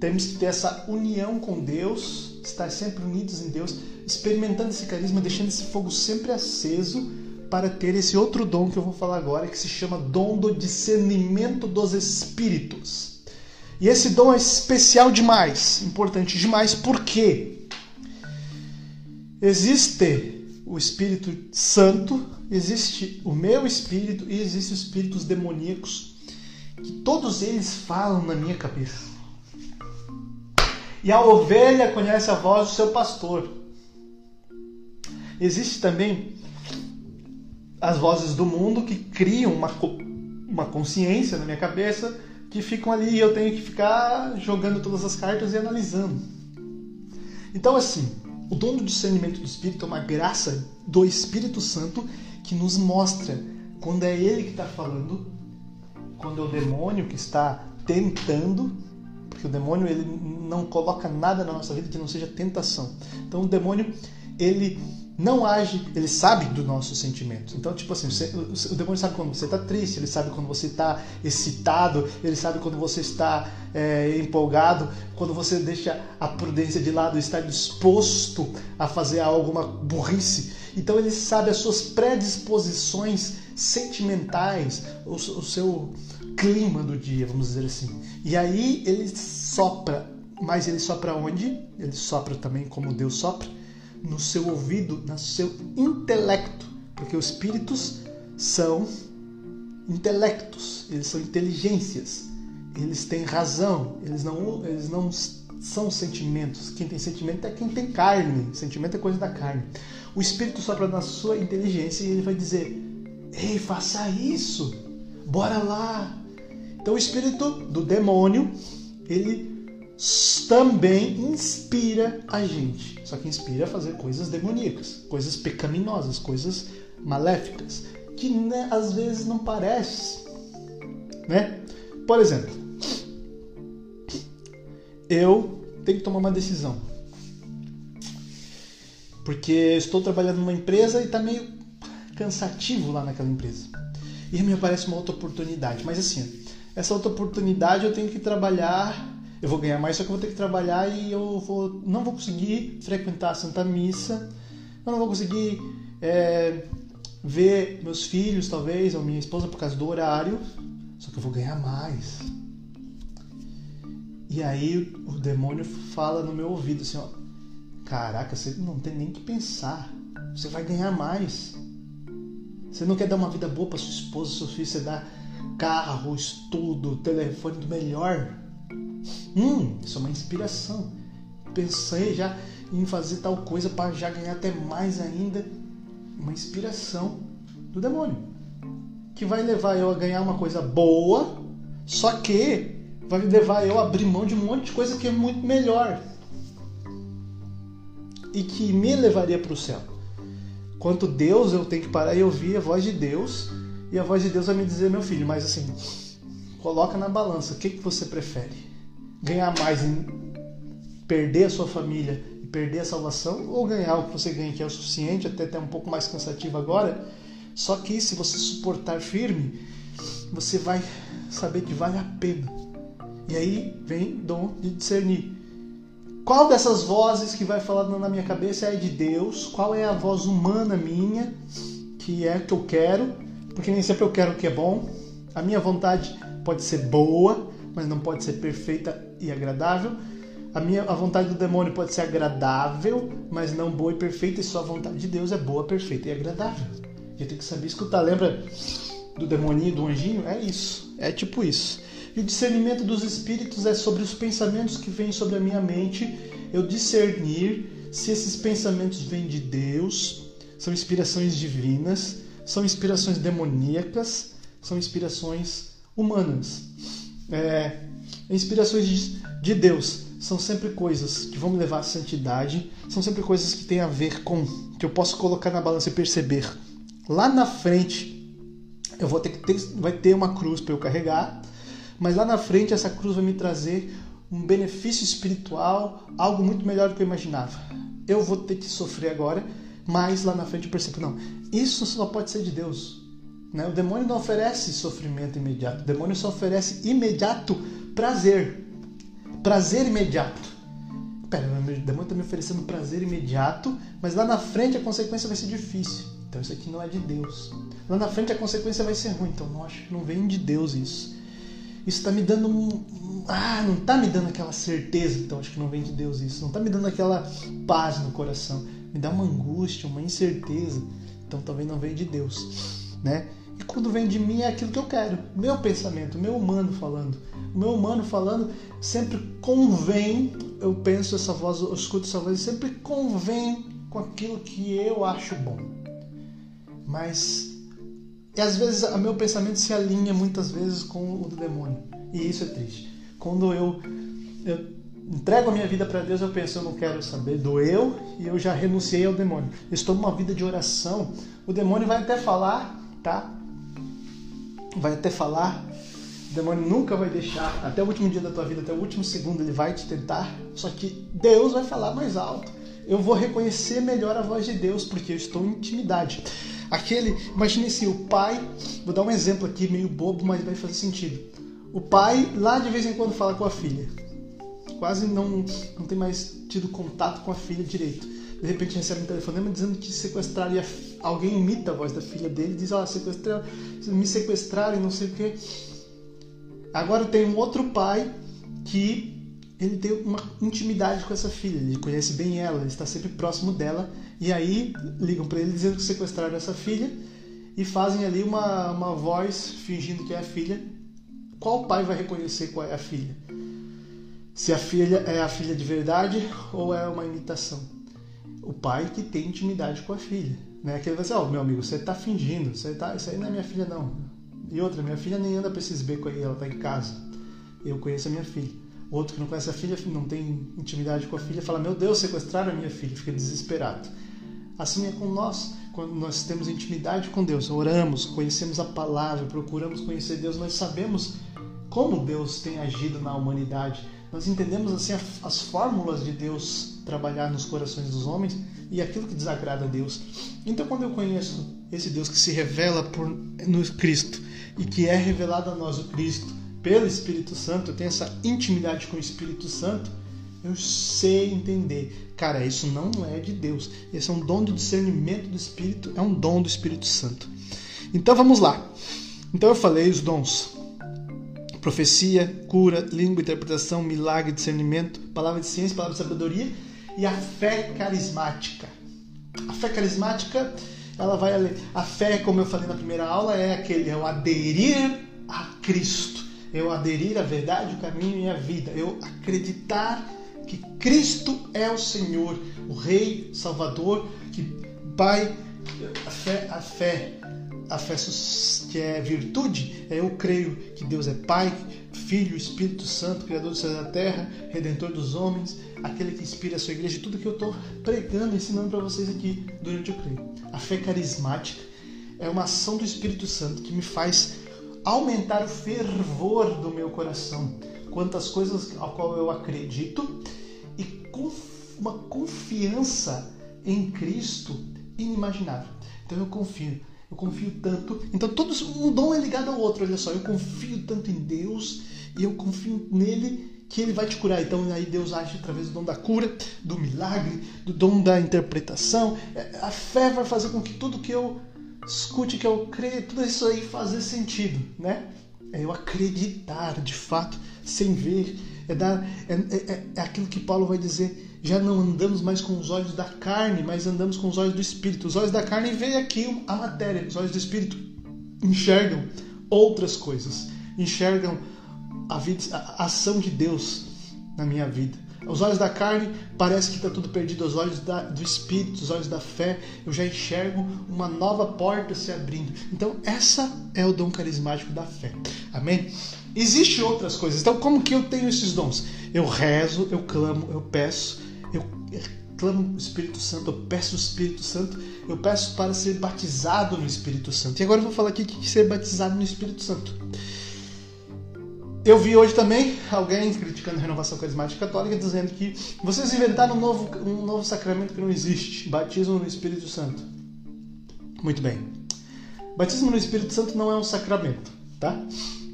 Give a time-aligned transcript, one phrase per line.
[0.00, 3.76] temos que ter essa união com Deus, estar sempre unidos em Deus,
[4.06, 7.10] experimentando esse carisma, deixando esse fogo sempre aceso
[7.50, 10.54] para ter esse outro dom que eu vou falar agora, que se chama dom do
[10.54, 13.20] discernimento dos espíritos.
[13.80, 17.66] E esse dom é especial demais, importante demais, porque
[19.42, 26.16] existe o Espírito Santo, existe o meu espírito e existem os espíritos demoníacos,
[26.82, 29.06] que todos eles falam na minha cabeça.
[31.04, 33.55] E a ovelha conhece a voz do seu pastor.
[35.40, 36.34] Existe também
[37.80, 39.70] as vozes do mundo que criam uma,
[40.48, 42.18] uma consciência na minha cabeça
[42.50, 46.20] que ficam ali e eu tenho que ficar jogando todas as cartas e analisando.
[47.54, 48.08] Então, assim,
[48.50, 52.08] o dom do discernimento do Espírito é uma graça do Espírito Santo
[52.44, 53.38] que nos mostra
[53.80, 55.26] quando é Ele que está falando,
[56.16, 58.76] quando é o demônio que está tentando,
[59.28, 60.04] porque o demônio ele
[60.48, 62.94] não coloca nada na nossa vida que não seja tentação.
[63.26, 63.92] Então, o demônio
[64.38, 64.78] ele
[65.18, 67.54] não age, ele sabe dos nossos sentimentos.
[67.54, 68.26] Então, tipo assim, você,
[68.70, 72.58] o demônio sabe quando você está triste, ele sabe quando você está excitado, ele sabe
[72.58, 78.86] quando você está é, empolgado, quando você deixa a prudência de lado está disposto a
[78.86, 80.52] fazer alguma burrice.
[80.76, 85.94] Então, ele sabe as suas predisposições sentimentais, o, o seu
[86.36, 88.02] clima do dia, vamos dizer assim.
[88.22, 90.10] E aí ele sopra,
[90.42, 91.58] mas ele sopra onde?
[91.78, 93.55] Ele sopra também como Deus sopra
[94.08, 98.00] no seu ouvido, no seu intelecto, porque os espíritos
[98.36, 98.86] são
[99.88, 102.24] intelectos, eles são inteligências,
[102.74, 106.70] eles têm razão, eles não, eles não são sentimentos.
[106.70, 109.62] Quem tem sentimento é quem tem carne, sentimento é coisa da carne.
[110.14, 112.82] O espírito sopra na sua inteligência e ele vai dizer:
[113.32, 114.74] Ei, faça isso,
[115.26, 116.16] bora lá.
[116.80, 118.50] Então o espírito do demônio,
[119.08, 119.55] ele
[120.48, 123.00] também inspira a gente.
[123.04, 126.66] Só que inspira a fazer coisas demoníacas, coisas pecaminosas, coisas
[126.98, 127.84] maléficas,
[128.16, 130.24] que né, às vezes não parece.
[131.28, 131.60] Né?
[132.06, 132.54] Por exemplo,
[135.08, 136.76] eu tenho que tomar uma decisão.
[139.24, 141.52] Porque estou trabalhando numa empresa e está meio
[142.16, 143.68] cansativo lá naquela empresa.
[144.32, 145.84] E me aparece uma outra oportunidade.
[145.84, 146.44] Mas assim,
[146.74, 149.15] essa outra oportunidade eu tenho que trabalhar.
[149.40, 152.02] Eu vou ganhar mais, só que eu vou ter que trabalhar e eu vou, não
[152.02, 154.28] vou conseguir frequentar a Santa Missa.
[154.84, 155.60] Eu não vou conseguir
[156.00, 156.64] é,
[157.22, 160.40] ver meus filhos, talvez, ou minha esposa por causa do horário.
[160.98, 162.20] Só que eu vou ganhar mais.
[164.30, 167.08] E aí o demônio fala no meu ouvido assim, ó.
[167.84, 169.92] Caraca, você não tem nem que pensar.
[170.34, 171.54] Você vai ganhar mais.
[172.70, 175.04] Você não quer dar uma vida boa para sua esposa, seu filho, você dá
[175.56, 178.45] carro, estudo, telefone do melhor.
[179.36, 180.90] Hum, isso é uma inspiração.
[181.54, 182.36] Pensei já
[182.72, 185.44] em fazer tal coisa para já ganhar até mais ainda.
[186.18, 187.20] Uma inspiração
[187.70, 188.16] do demônio.
[189.14, 191.38] Que vai levar eu a ganhar uma coisa boa,
[191.84, 192.76] só que
[193.08, 196.02] vai levar eu a abrir mão de um monte de coisa que é muito melhor
[198.34, 199.80] e que me levaria para o céu.
[200.78, 203.48] Quanto Deus, eu tenho que parar e ouvir a voz de Deus,
[203.90, 205.74] e a voz de Deus vai me dizer, meu filho, mas assim,
[206.58, 208.65] coloca na balança, o que, que você prefere?
[209.22, 210.06] Ganhar mais em
[211.06, 214.62] perder a sua família e perder a salvação, ou ganhar o que você ganha, que
[214.62, 217.04] é o suficiente, até até um pouco mais cansativo agora,
[217.54, 219.60] só que se você suportar firme,
[220.32, 220.82] você vai
[221.30, 222.52] saber que vale a pena.
[223.28, 225.32] E aí vem dom de discernir.
[226.24, 229.46] Qual dessas vozes que vai falando na minha cabeça é de Deus?
[229.46, 231.32] Qual é a voz humana minha
[232.00, 233.14] que é que eu quero?
[233.54, 234.88] Porque nem sempre eu quero o que é bom.
[235.34, 239.92] A minha vontade pode ser boa, mas não pode ser perfeita e agradável.
[240.54, 244.44] A minha a vontade do demônio pode ser agradável, mas não boa e perfeita, e
[244.44, 246.66] só a vontade de Deus é boa, perfeita e agradável.
[247.18, 248.00] E eu tenho que saber escutar.
[248.00, 248.42] Lembra
[249.18, 250.26] do demoninho, do anjinho?
[250.26, 250.94] É isso.
[250.98, 251.80] É tipo isso.
[252.16, 256.18] E o discernimento dos espíritos é sobre os pensamentos que vêm sobre a minha mente,
[256.52, 264.32] eu discernir se esses pensamentos vêm de Deus, são inspirações divinas, são inspirações demoníacas,
[264.62, 266.62] são inspirações humanas.
[267.30, 267.80] É,
[268.28, 273.54] inspirações de Deus são sempre coisas que vão me levar à santidade, são sempre coisas
[273.54, 274.46] que têm a ver com
[274.78, 276.50] que eu posso colocar na balança e perceber.
[277.08, 278.14] Lá na frente
[278.98, 281.42] eu vou ter que ter, vai ter uma cruz para eu carregar
[281.98, 283.94] mas lá na frente essa cruz vai me trazer
[284.30, 287.58] um benefício espiritual, algo muito melhor do que eu imaginava.
[288.06, 289.44] Eu vou ter que sofrer agora,
[289.86, 291.16] mas lá na frente eu percebo, não,
[291.52, 293.02] isso só pode ser de Deus.
[293.52, 293.66] Né?
[293.66, 297.56] O demônio não oferece sofrimento imediato, o demônio só oferece imediato
[297.96, 298.64] prazer.
[299.42, 300.54] Prazer imediato.
[301.28, 305.36] Pera, o demônio está me oferecendo prazer imediato, mas lá na frente a consequência vai
[305.36, 306.06] ser difícil.
[306.28, 307.52] Então isso aqui não é de Deus.
[307.88, 311.16] Lá na frente a consequência vai ser ruim, então não não vem de Deus isso
[311.86, 313.24] isso está me dando um.
[313.28, 316.40] Ah, não está me dando aquela certeza, então acho que não vem de Deus isso.
[316.40, 317.30] Não está me dando aquela
[317.64, 318.66] paz no coração.
[318.92, 320.82] Me dá uma angústia, uma incerteza.
[321.26, 323.28] Então talvez não venha de Deus, né?
[323.58, 325.18] E quando vem de mim é aquilo que eu quero.
[325.34, 327.18] Meu pensamento, meu humano falando.
[327.54, 328.50] O meu humano falando
[328.80, 334.76] sempre convém, eu penso essa voz, eu escuto essa voz, sempre convém com aquilo que
[334.76, 335.58] eu acho bom.
[336.86, 337.56] Mas
[338.36, 341.78] e às vezes o meu pensamento se alinha muitas vezes com o do demônio.
[342.12, 342.92] E isso é triste.
[343.18, 343.80] Quando eu,
[344.44, 344.66] eu
[345.10, 348.26] entrego a minha vida para Deus, eu penso, eu não quero saber do eu e
[348.26, 349.48] eu já renunciei ao demônio.
[349.72, 351.14] Estou numa vida de oração.
[351.46, 353.32] O demônio vai até falar, tá?
[354.76, 355.64] Vai até falar.
[356.30, 359.02] O demônio nunca vai deixar, até o último dia da tua vida, até o último
[359.02, 360.34] segundo, ele vai te tentar.
[360.54, 362.52] Só que Deus vai falar mais alto.
[362.86, 366.22] Eu vou reconhecer melhor a voz de Deus, porque eu estou em intimidade.
[366.70, 368.40] Aquele, imagine assim, o pai,
[368.84, 371.18] vou dar um exemplo aqui meio bobo, mas vai fazer sentido.
[371.72, 373.88] O pai lá de vez em quando fala com a filha.
[374.78, 375.44] Quase não,
[375.78, 378.15] não tem mais tido contato com a filha direito.
[378.46, 380.62] De repente recebe um telefonema dizendo que sequestraram
[381.00, 383.44] alguém imita a voz da filha dele diz, ó, oh, sequestraram,
[383.88, 385.34] me sequestraram não sei o quê.
[386.72, 388.08] Agora tem um outro pai
[388.64, 393.08] que ele tem uma intimidade com essa filha, ele conhece bem ela, ele está sempre
[393.08, 393.90] próximo dela,
[394.20, 396.88] e aí ligam para ele dizendo que sequestraram essa filha
[397.56, 400.62] e fazem ali uma, uma voz fingindo que é a filha.
[401.40, 403.16] Qual pai vai reconhecer qual é a filha?
[404.32, 407.75] Se a filha é a filha de verdade ou é uma imitação?
[408.46, 410.78] O pai que tem intimidade com a filha, né?
[410.78, 413.18] Que ele vai dizer, ó, oh, meu amigo, você está fingindo, você tá, isso aí
[413.18, 413.96] não é minha filha não.
[414.50, 416.94] E outra, minha filha nem anda para esses becos aí, ela está em casa.
[417.64, 418.52] Eu conheço a minha filha.
[418.90, 421.98] Outro que não conhece a filha, não tem intimidade com a filha, fala: Meu Deus,
[421.98, 423.88] sequestraram a minha filha, fica desesperado.
[424.56, 429.80] Assim é com nós, quando nós temos intimidade com Deus, oramos, conhecemos a palavra, procuramos
[429.80, 431.16] conhecer Deus, nós sabemos
[431.68, 433.86] como Deus tem agido na humanidade,
[434.16, 438.34] nós entendemos assim as fórmulas de Deus trabalhar nos corações dos homens
[438.70, 440.00] e aquilo que desagrada a Deus.
[440.46, 444.22] Então, quando eu conheço esse Deus que se revela por, no Cristo
[444.56, 446.28] e que é revelado a nós o Cristo
[446.62, 449.90] pelo Espírito Santo, eu tenho essa intimidade com o Espírito Santo,
[450.42, 452.14] eu sei entender.
[452.16, 453.70] Cara, isso não é de Deus.
[453.92, 457.28] Esse é um dom do discernimento do Espírito, é um dom do Espírito Santo.
[457.92, 458.66] Então vamos lá.
[459.34, 460.55] Então eu falei os dons:
[461.66, 466.46] profecia, cura, língua, interpretação, milagre, discernimento, palavra de ciência, palavra de sabedoria
[466.96, 468.68] e a fé carismática.
[469.48, 470.54] A fé carismática,
[470.96, 471.32] ela vai
[471.74, 476.24] a fé, como eu falei na primeira aula, é aquele é o aderir a Cristo,
[476.54, 480.08] eu aderir à verdade, o caminho e a vida, eu acreditar
[480.46, 482.38] que Cristo é o Senhor,
[482.68, 484.42] o Rei, Salvador, que
[484.96, 485.34] Pai,
[486.06, 487.14] a fé, a fé,
[487.68, 487.96] a fé
[488.70, 491.52] que é virtude, é eu creio que Deus é Pai,
[491.92, 496.56] Filho, Espírito Santo, Criador do céu e da terra, Redentor dos homens, aquele que inspira
[496.56, 500.34] a sua igreja, tudo que eu estou pregando, ensinando para vocês aqui durante o creio.
[500.52, 501.60] A fé carismática
[502.18, 504.36] é uma ação do Espírito Santo que me faz
[504.84, 507.58] aumentar o fervor do meu coração
[507.90, 510.22] quanto às coisas ao qual eu acredito
[510.78, 511.32] e com
[511.78, 513.34] uma confiança
[513.64, 514.64] em Cristo
[514.96, 515.68] inimaginável.
[516.04, 516.80] Então eu confio,
[517.10, 518.04] eu confio tanto.
[518.12, 519.84] Então todos um dom é ligado ao outro.
[519.84, 521.82] Olha só, eu confio tanto em Deus
[522.18, 524.42] e eu confio nele que ele vai te curar.
[524.42, 529.16] Então aí Deus age através do dom da cura, do milagre, do dom da interpretação.
[529.34, 531.40] É, a fé vai fazer com que tudo que eu
[531.86, 535.06] escute, que eu creia, tudo isso aí fazer sentido, né?
[535.52, 538.38] É eu acreditar de fato, sem ver.
[538.68, 541.35] É, dar, é, é, é aquilo que Paulo vai dizer.
[541.46, 544.60] Já não andamos mais com os olhos da carne, mas andamos com os olhos do
[544.60, 545.06] Espírito.
[545.06, 547.76] Os olhos da carne veem aqui a matéria, os olhos do Espírito
[548.42, 549.04] enxergam
[549.48, 551.38] outras coisas, enxergam
[552.08, 553.84] a, vida, a ação de Deus
[554.36, 554.98] na minha vida.
[555.24, 558.90] Os olhos da carne parece que está tudo perdido, os olhos da, do espírito, os
[558.90, 562.52] olhos da fé, eu já enxergo uma nova porta se abrindo.
[562.72, 565.12] Então, essa é o dom carismático da fé.
[565.52, 565.92] Amém?
[566.34, 567.40] Existem outras coisas.
[567.40, 568.84] Então, como que eu tenho esses dons?
[569.12, 571.25] Eu rezo, eu clamo, eu peço,
[572.36, 574.78] clamo o Espírito Santo, eu peço o Espírito Santo,
[575.08, 577.60] eu peço para ser batizado no Espírito Santo.
[577.60, 579.94] E agora eu vou falar aqui o que é ser batizado no Espírito Santo.
[581.84, 585.54] Eu vi hoje também alguém criticando a renovação carismática católica dizendo que
[585.84, 590.02] vocês inventaram um novo, um novo sacramento que não existe, batismo no Espírito Santo.
[591.22, 591.58] Muito bem.
[592.56, 594.50] Batismo no Espírito Santo não é um sacramento,
[594.80, 595.00] tá?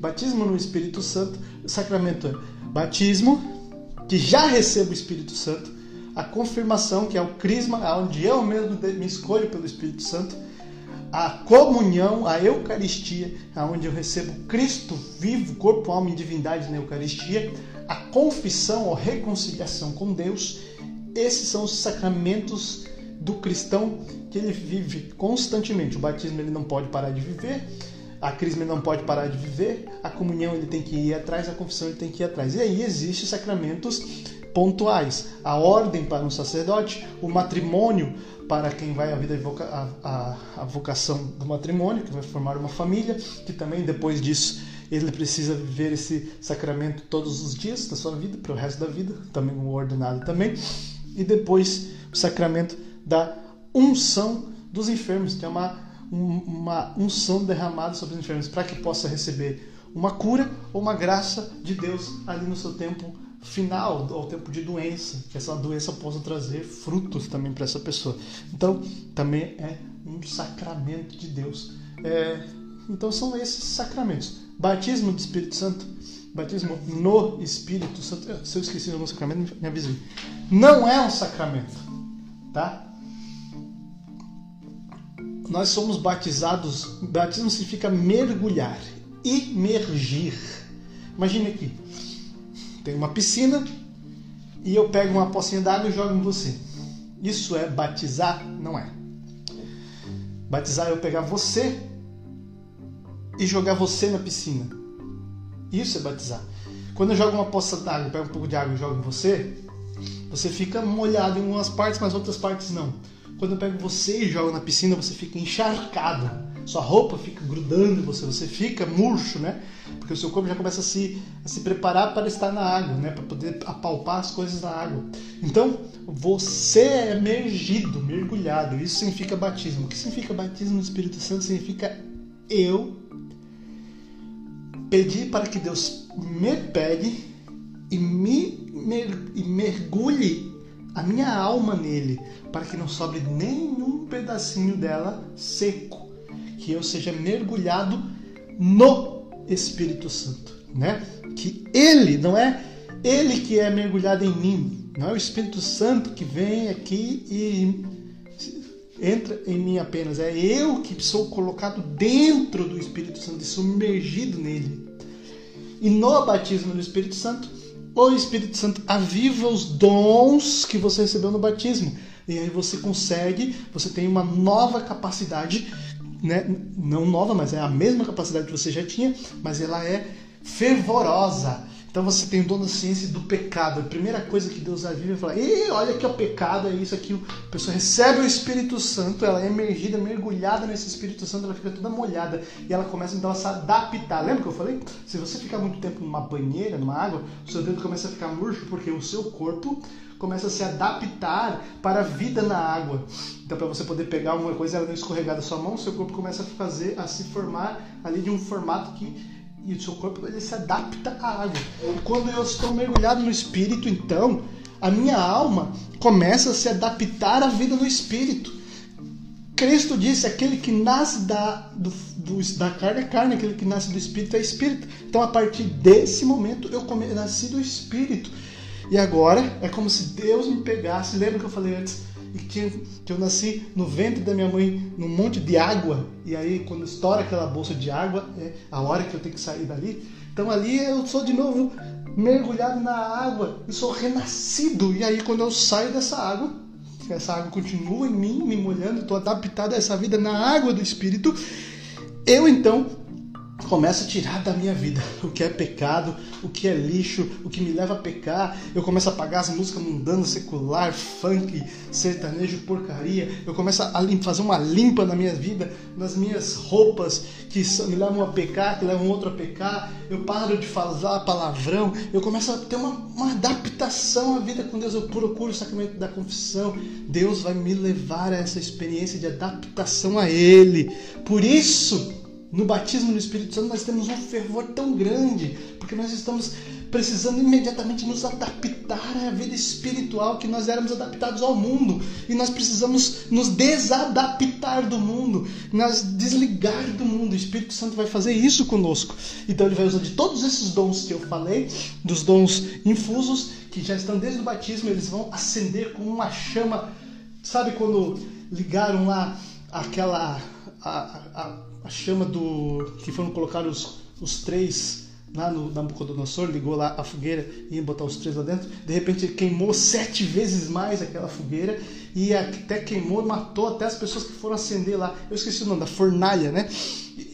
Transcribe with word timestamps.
Batismo 0.00 0.46
no 0.46 0.56
Espírito 0.56 1.02
Santo, 1.02 1.38
sacramento 1.66 2.26
é 2.26 2.34
batismo, 2.68 3.40
que 4.08 4.16
já 4.16 4.46
recebo 4.46 4.90
o 4.90 4.94
Espírito 4.94 5.32
Santo, 5.32 5.70
a 6.14 6.22
confirmação, 6.22 7.06
que 7.06 7.16
é 7.16 7.22
o 7.22 7.34
crisma, 7.34 7.96
onde 7.96 8.24
eu 8.24 8.42
mesmo 8.42 8.78
me 8.80 9.06
escolho 9.06 9.48
pelo 9.48 9.64
Espírito 9.64 10.02
Santo, 10.02 10.36
a 11.10 11.30
comunhão, 11.30 12.26
a 12.26 12.38
Eucaristia, 12.40 13.34
onde 13.70 13.86
eu 13.86 13.92
recebo 13.92 14.46
Cristo 14.46 14.94
vivo, 15.18 15.56
corpo, 15.56 15.92
alma 15.92 16.10
e 16.10 16.14
divindade 16.14 16.70
na 16.70 16.78
Eucaristia, 16.78 17.52
a 17.86 17.96
confissão 17.96 18.86
ou 18.86 18.94
reconciliação 18.94 19.92
com 19.92 20.12
Deus. 20.12 20.60
Esses 21.14 21.48
são 21.48 21.64
os 21.64 21.78
sacramentos 21.78 22.86
do 23.20 23.34
cristão 23.34 23.98
que 24.30 24.38
ele 24.38 24.52
vive 24.52 25.12
constantemente. 25.16 25.96
O 25.96 26.00
batismo 26.00 26.40
ele 26.40 26.50
não 26.50 26.64
pode 26.64 26.88
parar 26.88 27.10
de 27.10 27.20
viver, 27.20 27.62
a 28.20 28.32
crisma 28.32 28.62
ele 28.62 28.70
não 28.70 28.80
pode 28.80 29.02
parar 29.04 29.26
de 29.26 29.36
viver, 29.36 29.88
a 30.02 30.08
comunhão 30.08 30.54
ele 30.54 30.66
tem 30.66 30.80
que 30.80 30.96
ir 30.96 31.14
atrás, 31.14 31.48
a 31.48 31.52
confissão 31.52 31.88
ele 31.88 31.98
tem 31.98 32.10
que 32.10 32.22
ir 32.22 32.26
atrás. 32.26 32.54
E 32.54 32.60
aí 32.60 32.82
existem 32.82 33.26
sacramentos 33.26 34.02
pontuais. 34.54 35.28
A 35.42 35.56
ordem 35.56 36.04
para 36.04 36.24
um 36.24 36.30
sacerdote, 36.30 37.06
o 37.20 37.28
matrimônio 37.28 38.14
para 38.48 38.70
quem 38.70 38.92
vai 38.92 39.12
a 39.12 39.16
vida 39.16 39.40
a, 39.60 39.88
a, 40.04 40.36
a 40.58 40.64
vocação 40.64 41.24
do 41.38 41.46
matrimônio, 41.46 42.02
que 42.02 42.12
vai 42.12 42.22
formar 42.22 42.56
uma 42.56 42.68
família, 42.68 43.14
que 43.14 43.52
também 43.52 43.82
depois 43.82 44.20
disso 44.20 44.62
ele 44.90 45.10
precisa 45.10 45.54
viver 45.54 45.92
esse 45.92 46.34
sacramento 46.38 47.04
todos 47.08 47.40
os 47.40 47.54
dias 47.54 47.88
da 47.88 47.96
sua 47.96 48.14
vida, 48.14 48.36
para 48.36 48.52
o 48.52 48.54
resto 48.54 48.80
da 48.80 48.86
vida, 48.86 49.14
também 49.32 49.56
o 49.56 49.68
ordenado 49.68 50.24
também. 50.26 50.54
E 51.16 51.24
depois 51.24 51.88
o 52.12 52.16
sacramento 52.16 52.76
da 53.06 53.34
unção 53.74 54.52
dos 54.70 54.90
enfermos, 54.90 55.34
que 55.34 55.46
é 55.46 55.48
uma, 55.48 55.78
uma 56.10 56.94
unção 56.98 57.42
derramada 57.42 57.94
sobre 57.94 58.16
os 58.16 58.20
enfermos, 58.20 58.48
para 58.48 58.64
que 58.64 58.76
possa 58.82 59.08
receber 59.08 59.72
uma 59.94 60.10
cura 60.10 60.50
ou 60.74 60.82
uma 60.82 60.94
graça 60.94 61.50
de 61.62 61.74
Deus 61.74 62.20
ali 62.26 62.46
no 62.46 62.56
seu 62.56 62.74
tempo 62.74 63.14
final, 63.42 64.08
ao 64.12 64.26
tempo 64.26 64.50
de 64.50 64.62
doença, 64.62 65.24
que 65.30 65.36
essa 65.36 65.54
doença 65.56 65.92
possa 65.92 66.20
trazer 66.20 66.62
frutos 66.64 67.26
também 67.26 67.52
para 67.52 67.64
essa 67.64 67.80
pessoa. 67.80 68.16
Então, 68.54 68.80
também 69.14 69.56
é 69.58 69.78
um 70.06 70.22
sacramento 70.22 71.16
de 71.16 71.26
Deus. 71.28 71.72
É, 72.04 72.46
então, 72.88 73.10
são 73.10 73.36
esses 73.36 73.64
sacramentos: 73.64 74.38
batismo 74.58 75.12
do 75.12 75.18
Espírito 75.18 75.56
Santo, 75.56 75.84
batismo 76.34 76.78
no 76.86 77.42
Espírito 77.42 78.00
Santo. 78.00 78.46
Se 78.46 78.58
eu 78.58 78.62
esqueci 78.62 78.90
algum 78.92 79.06
sacramento, 79.06 79.56
me 79.60 79.68
avisei. 79.68 79.96
Não 80.50 80.86
é 80.86 81.00
um 81.04 81.10
sacramento, 81.10 81.76
tá? 82.54 82.88
Nós 85.48 85.68
somos 85.68 85.98
batizados. 85.98 86.84
Batismo 87.02 87.50
significa 87.50 87.90
mergulhar, 87.90 88.78
imergir. 89.24 90.34
Imagine 91.16 91.48
aqui 91.48 91.81
tem 92.84 92.94
uma 92.94 93.08
piscina 93.08 93.64
e 94.64 94.74
eu 94.74 94.88
pego 94.88 95.12
uma 95.12 95.30
pocinha 95.30 95.60
d'água 95.60 95.88
e 95.88 95.92
jogo 95.92 96.14
em 96.14 96.20
você. 96.20 96.54
Isso 97.22 97.56
é 97.56 97.68
batizar? 97.68 98.44
Não 98.44 98.78
é. 98.78 98.90
Batizar 100.50 100.88
é 100.88 100.92
eu 100.92 100.98
pegar 100.98 101.20
você 101.20 101.80
e 103.38 103.46
jogar 103.46 103.74
você 103.74 104.08
na 104.08 104.18
piscina. 104.18 104.68
Isso 105.70 105.98
é 105.98 106.00
batizar. 106.00 106.42
Quando 106.94 107.10
eu 107.10 107.16
jogo 107.16 107.36
uma 107.36 107.46
poça 107.46 107.78
d'água, 107.78 108.10
pego 108.10 108.24
um 108.24 108.32
pouco 108.32 108.48
de 108.48 108.56
água 108.56 108.74
e 108.74 108.76
jogo 108.76 108.98
em 108.98 109.02
você, 109.02 109.56
você 110.30 110.48
fica 110.48 110.82
molhado 110.82 111.38
em 111.38 111.42
umas 111.42 111.68
partes, 111.68 112.00
mas 112.00 112.14
outras 112.14 112.36
partes 112.36 112.70
não. 112.70 112.92
Quando 113.38 113.52
eu 113.52 113.58
pego 113.58 113.78
você 113.78 114.24
e 114.24 114.30
jogo 114.30 114.52
na 114.52 114.60
piscina, 114.60 114.94
você 114.94 115.14
fica 115.14 115.38
encharcado 115.38 116.52
sua 116.64 116.80
roupa 116.80 117.18
fica 117.18 117.44
grudando 117.44 118.00
em 118.00 118.04
você, 118.04 118.24
você 118.24 118.46
fica 118.46 118.86
murcho, 118.86 119.38
né? 119.38 119.60
Porque 120.02 120.14
o 120.14 120.16
seu 120.16 120.30
corpo 120.30 120.48
já 120.48 120.56
começa 120.56 120.80
a 120.80 120.82
se, 120.82 121.22
a 121.44 121.48
se 121.48 121.60
preparar 121.60 122.12
para 122.12 122.26
estar 122.26 122.50
na 122.50 122.60
água, 122.60 122.96
né? 122.96 123.12
Para 123.12 123.22
poder 123.22 123.60
apalpar 123.64 124.18
as 124.18 124.32
coisas 124.32 124.62
na 124.62 124.70
água. 124.70 125.04
Então, 125.40 125.78
você 126.04 126.80
é 126.80 127.16
emergido, 127.16 128.02
mergulhado. 128.02 128.74
Isso 128.82 128.96
significa 128.96 129.36
batismo. 129.36 129.84
O 129.84 129.88
que 129.88 129.96
significa 129.96 130.34
batismo 130.34 130.74
no 130.74 130.82
Espírito 130.82 131.20
Santo? 131.20 131.44
Significa 131.44 131.96
eu 132.50 132.96
pedir 134.90 135.30
para 135.30 135.46
que 135.46 135.60
Deus 135.60 136.08
me 136.16 136.56
pegue 136.56 137.24
e 137.88 137.96
me 137.96 138.68
mer, 138.72 139.08
e 139.36 139.44
mergulhe 139.44 140.52
a 140.96 141.02
minha 141.04 141.32
alma 141.32 141.76
nele, 141.76 142.20
para 142.50 142.64
que 142.64 142.76
não 142.76 142.88
sobre 142.88 143.20
nenhum 143.20 144.04
pedacinho 144.06 144.76
dela 144.76 145.32
seco, 145.36 146.10
que 146.58 146.72
eu 146.72 146.82
seja 146.82 147.12
mergulhado 147.12 148.02
no 148.58 149.11
Espírito 149.48 150.08
Santo, 150.08 150.54
né? 150.74 151.06
Que 151.36 151.64
ele 151.74 152.18
não 152.18 152.36
é 152.36 152.64
ele 153.02 153.40
que 153.40 153.58
é 153.58 153.68
mergulhado 153.70 154.24
em 154.24 154.34
mim, 154.34 154.90
não 154.96 155.10
é 155.10 155.12
o 155.12 155.16
Espírito 155.16 155.60
Santo 155.60 156.10
que 156.10 156.24
vem 156.24 156.68
aqui 156.68 157.24
e 157.28 157.84
entra 159.00 159.40
em 159.46 159.58
mim 159.58 159.78
apenas, 159.78 160.20
é 160.20 160.32
eu 160.36 160.80
que 160.80 161.02
sou 161.02 161.26
colocado 161.26 161.82
dentro 161.82 162.68
do 162.68 162.78
Espírito 162.78 163.18
Santo 163.18 163.42
e 163.42 163.44
submergido 163.44 164.38
nele. 164.38 164.86
E 165.80 165.90
no 165.90 166.24
batismo 166.24 166.72
do 166.72 166.80
Espírito 166.80 167.16
Santo, 167.16 167.48
o 167.94 168.10
Espírito 168.10 168.56
Santo 168.56 168.80
aviva 168.86 169.48
os 169.48 169.64
dons 169.64 170.64
que 170.64 170.78
você 170.78 171.02
recebeu 171.02 171.32
no 171.32 171.40
batismo. 171.40 171.92
E 172.28 172.38
aí 172.38 172.48
você 172.48 172.76
consegue, 172.76 173.56
você 173.72 173.88
tem 173.88 174.06
uma 174.06 174.22
nova 174.22 174.80
capacidade 174.80 175.72
né? 176.22 176.44
não 176.76 177.04
nova, 177.04 177.34
mas 177.34 177.52
é 177.52 177.60
a 177.60 177.68
mesma 177.68 178.04
capacidade 178.04 178.46
que 178.46 178.52
você 178.52 178.70
já 178.70 178.84
tinha, 178.86 179.14
mas 179.42 179.60
ela 179.60 179.84
é 179.84 180.06
fervorosa. 180.42 181.72
Então 181.92 182.02
você 182.02 182.24
tem 182.24 182.40
o 182.40 182.44
dom 182.44 182.58
da 182.58 182.68
ciência 182.68 183.08
do 183.08 183.20
pecado. 183.20 183.80
A 183.80 183.82
primeira 183.82 184.18
coisa 184.22 184.48
que 184.48 184.60
Deus 184.60 184.86
aviva 184.86 185.12
é 185.12 185.16
falar: 185.16 185.36
Ei, 185.36 185.70
olha 185.70 185.92
que 185.92 186.06
é 186.06 186.08
o 186.08 186.14
pecado, 186.14 186.66
é 186.66 186.70
isso 186.70 186.94
aqui. 186.94 187.12
A 187.12 187.50
pessoa 187.50 187.74
recebe 187.74 188.20
o 188.20 188.26
Espírito 188.26 188.80
Santo, 188.80 189.26
ela 189.26 189.42
é 189.42 189.46
emergida, 189.46 189.98
mergulhada 189.98 190.66
nesse 190.66 190.88
Espírito 190.88 191.26
Santo, 191.26 191.44
ela 191.44 191.54
fica 191.54 191.70
toda 191.70 191.90
molhada 191.90 192.42
e 192.66 192.72
ela 192.72 192.84
começa 192.84 193.14
então 193.14 193.30
a 193.30 193.34
se 193.34 193.46
adaptar. 193.46 194.22
Lembra 194.22 194.40
que 194.42 194.48
eu 194.48 194.54
falei? 194.54 194.80
Se 195.06 195.18
você 195.18 195.38
ficar 195.38 195.58
muito 195.58 195.80
tempo 195.80 196.02
numa 196.02 196.22
banheira, 196.22 196.78
numa 196.78 196.94
água, 196.94 197.22
o 197.46 197.52
seu 197.52 197.62
dedo 197.62 197.82
começa 197.82 198.08
a 198.08 198.10
ficar 198.10 198.28
murcho 198.28 198.64
porque 198.70 198.90
o 198.90 199.02
seu 199.02 199.24
corpo 199.24 199.82
começa 200.22 200.46
a 200.46 200.50
se 200.50 200.62
adaptar 200.62 201.64
para 201.82 201.98
a 201.98 202.04
vida 202.04 202.42
na 202.42 202.56
água. 202.56 203.04
Então, 203.44 203.58
para 203.58 203.66
você 203.66 203.82
poder 203.82 204.04
pegar 204.04 204.30
alguma 204.30 204.54
coisa 204.54 204.76
ela 204.76 204.86
não 204.86 204.94
escorregar 204.94 205.34
da 205.34 205.42
sua 205.42 205.58
mão, 205.58 205.76
seu 205.76 205.94
corpo 205.94 206.12
começa 206.12 206.44
a 206.44 206.46
fazer, 206.46 206.94
a 206.96 207.08
se 207.08 207.24
formar 207.24 207.98
ali 208.04 208.22
de 208.22 208.30
um 208.30 208.38
formato 208.38 208.92
que 208.92 209.42
e 209.66 209.74
o 209.74 209.82
seu 209.82 209.94
corpo 209.96 210.24
ele 210.24 210.40
se 210.40 210.54
adapta 210.54 211.18
à 211.20 211.42
água. 211.42 211.60
Quando 212.04 212.30
eu 212.30 212.40
estou 212.44 212.72
mergulhado 212.72 213.20
no 213.20 213.30
Espírito, 213.32 213.88
então 213.88 214.42
a 214.80 214.92
minha 214.92 215.16
alma 215.16 215.72
começa 215.98 216.50
a 216.50 216.54
se 216.54 216.68
adaptar 216.68 217.42
à 217.42 217.48
vida 217.48 217.74
no 217.74 217.84
Espírito. 217.84 218.54
Cristo 219.56 219.98
disse: 219.98 220.24
aquele 220.24 220.56
que 220.56 220.70
nasce 220.70 221.22
da, 221.22 221.68
do, 221.74 221.90
do, 222.16 222.58
da 222.58 222.70
carne 222.70 223.00
é 223.00 223.04
carne, 223.04 223.34
aquele 223.34 223.54
que 223.54 223.64
nasce 223.64 223.90
do 223.90 223.98
Espírito 223.98 224.36
é 224.36 224.40
Espírito. 224.40 224.86
Então, 225.04 225.20
a 225.20 225.28
partir 225.28 225.64
desse 225.64 226.24
momento, 226.24 226.68
eu 226.68 226.82
come, 226.82 227.06
nasci 227.06 227.48
do 227.48 227.60
Espírito. 227.60 228.30
E 228.92 228.98
agora 228.98 229.40
é 229.62 229.70
como 229.70 229.88
se 229.88 230.12
Deus 230.12 230.46
me 230.46 230.60
pegasse. 230.60 231.16
Lembra 231.16 231.38
que 231.38 231.46
eu 231.46 231.50
falei 231.50 231.74
antes? 231.74 232.02
e 232.34 232.38
que, 232.38 232.70
que 233.04 233.12
eu 233.12 233.18
nasci 233.18 233.66
no 233.74 233.86
ventre 233.86 234.22
da 234.22 234.34
minha 234.34 234.48
mãe 234.48 234.92
num 234.98 235.08
monte 235.08 235.40
de 235.40 235.56
água. 235.56 236.06
E 236.26 236.36
aí 236.36 236.60
quando 236.60 236.84
estoura 236.84 237.22
aquela 237.22 237.46
bolsa 237.46 237.74
de 237.74 237.90
água 237.90 238.28
é 238.38 238.52
a 238.70 238.82
hora 238.82 239.04
que 239.04 239.14
eu 239.14 239.20
tenho 239.20 239.34
que 239.34 239.40
sair 239.40 239.64
dali. 239.64 240.06
Então 240.30 240.50
ali 240.50 240.78
eu 240.78 241.06
sou 241.06 241.24
de 241.24 241.32
novo 241.32 241.72
mergulhado 242.14 242.80
na 242.80 242.94
água. 242.94 243.62
Eu 243.66 243.72
sou 243.72 243.92
renascido. 243.92 244.94
E 244.94 245.02
aí 245.02 245.22
quando 245.22 245.40
eu 245.40 245.50
saio 245.50 245.90
dessa 245.90 246.18
água 246.18 246.60
essa 247.08 247.34
água 247.34 247.50
continua 247.50 248.06
em 248.06 248.12
mim 248.12 248.42
me 248.44 248.56
molhando. 248.56 249.00
Estou 249.00 249.16
adaptado 249.16 249.72
a 249.72 249.76
essa 249.76 249.96
vida 249.96 250.18
na 250.18 250.36
água 250.54 250.70
do 250.70 250.82
Espírito. 250.82 251.34
Eu 252.26 252.46
então 252.46 252.86
começo 253.68 254.04
a 254.04 254.06
tirar 254.06 254.42
da 254.42 254.52
minha 254.52 254.74
vida 254.74 255.02
o 255.22 255.28
que 255.28 255.42
é 255.42 255.48
pecado, 255.48 256.14
o 256.42 256.48
que 256.48 256.68
é 256.68 256.74
lixo, 256.74 257.28
o 257.44 257.48
que 257.48 257.60
me 257.60 257.72
leva 257.72 257.94
a 257.94 257.98
pecar. 257.98 258.56
Eu 258.74 258.82
começo 258.82 259.08
a 259.08 259.12
apagar 259.12 259.40
as 259.40 259.48
músicas 259.50 259.82
mundanas, 259.82 260.28
secular, 260.28 260.92
funk, 260.92 261.62
sertanejo, 261.90 262.58
porcaria. 262.58 263.30
Eu 263.46 263.54
começo 263.54 263.82
a 263.82 263.92
fazer 264.22 264.42
uma 264.42 264.58
limpa 264.58 265.04
na 265.04 265.14
minha 265.14 265.34
vida, 265.34 265.72
nas 265.96 266.16
minhas 266.16 266.54
roupas 266.54 267.24
que 267.48 267.62
me 267.86 267.96
levam 267.96 268.22
a 268.22 268.28
pecar, 268.28 268.78
que 268.78 268.84
levam 268.84 269.08
outro 269.08 269.28
a 269.28 269.32
pecar. 269.32 269.92
Eu 270.10 270.24
paro 270.24 270.56
de 270.56 270.66
falar 270.66 271.20
palavrão. 271.20 271.92
Eu 272.12 272.20
começo 272.20 272.52
a 272.52 272.58
ter 272.58 272.76
uma, 272.76 272.90
uma 272.90 273.32
adaptação 273.32 274.36
à 274.36 274.38
vida 274.40 274.64
com 274.64 274.78
Deus. 274.78 274.94
Eu 274.94 275.02
procuro 275.02 275.50
o 275.50 275.54
sacramento 275.54 275.98
da 275.98 276.08
confissão. 276.08 276.76
Deus 277.08 277.42
vai 277.42 277.54
me 277.54 277.74
levar 277.74 278.32
a 278.32 278.36
essa 278.36 278.58
experiência 278.58 279.18
de 279.18 279.26
adaptação 279.26 280.18
a 280.18 280.28
Ele. 280.28 280.94
Por 281.24 281.44
isso, 281.44 282.21
no 282.52 282.66
batismo 282.66 283.10
no 283.10 283.18
Espírito 283.18 283.54
Santo 283.54 283.68
nós 283.68 283.82
temos 283.82 284.08
um 284.08 284.16
fervor 284.16 284.64
tão 284.74 284.92
grande, 284.94 285.58
porque 285.78 285.96
nós 285.96 286.12
estamos 286.12 286.52
precisando 286.90 287.40
imediatamente 287.40 288.04
nos 288.04 288.22
adaptar 288.22 289.16
à 289.26 289.30
vida 289.30 289.54
espiritual 289.54 290.38
que 290.38 290.46
nós 290.46 290.68
éramos 290.68 290.92
adaptados 290.92 291.40
ao 291.40 291.56
mundo 291.56 292.02
e 292.28 292.34
nós 292.34 292.50
precisamos 292.50 293.30
nos 293.30 293.48
desadaptar 293.48 294.86
do 294.86 294.98
mundo, 294.98 295.48
nós 295.72 296.02
desligar 296.02 296.84
do 296.98 297.06
mundo. 297.06 297.32
O 297.32 297.36
Espírito 297.36 297.72
Santo 297.72 297.96
vai 297.96 298.06
fazer 298.06 298.34
isso 298.34 298.66
conosco. 298.66 299.16
Então 299.48 299.66
ele 299.66 299.74
vai 299.74 299.86
usar 299.86 300.00
de 300.00 300.10
todos 300.10 300.44
esses 300.44 300.72
dons 300.72 301.06
que 301.06 301.14
eu 301.14 301.20
falei, 301.20 301.70
dos 302.04 302.22
dons 302.22 302.64
infusos 302.84 303.52
que 303.70 303.82
já 303.82 303.96
estão 303.96 304.18
desde 304.18 304.40
o 304.40 304.42
batismo, 304.42 304.90
eles 304.90 305.08
vão 305.08 305.30
acender 305.32 305.94
como 305.94 306.10
uma 306.10 306.30
chama. 306.30 306.92
Sabe 307.42 307.72
quando 307.72 308.20
ligaram 308.52 309.06
lá 309.06 309.40
aquela 309.72 310.38
a, 310.82 310.90
a, 311.34 311.71
a 311.84 311.88
chama 311.88 312.24
do. 312.24 312.96
que 312.98 313.10
foram 313.10 313.30
colocar 313.30 313.66
os, 313.66 314.00
os 314.20 314.42
três 314.42 315.02
lá 315.34 315.50
no 315.50 315.72
Nabucodonosor, 315.72 316.50
ligou 316.50 316.76
lá 316.76 316.94
a 316.98 317.04
fogueira 317.04 317.48
e 317.70 317.76
ia 317.76 317.82
botar 317.82 318.04
os 318.04 318.16
três 318.16 318.36
lá 318.36 318.42
dentro. 318.42 318.68
De 318.86 318.92
repente 318.92 319.24
ele 319.24 319.34
queimou 319.34 319.72
sete 319.72 320.24
vezes 320.24 320.68
mais 320.68 321.00
aquela 321.00 321.28
fogueira 321.28 321.80
e 322.14 322.34
até 322.34 322.80
queimou, 322.80 323.24
matou 323.24 323.68
até 323.68 323.86
as 323.86 323.94
pessoas 323.94 324.24
que 324.24 324.32
foram 324.32 324.54
acender 324.54 324.98
lá. 324.98 325.16
Eu 325.30 325.36
esqueci 325.36 325.62
o 325.62 325.66
nome, 325.66 325.80
da 325.80 325.86
fornalha, 325.86 326.52
né? 326.52 326.68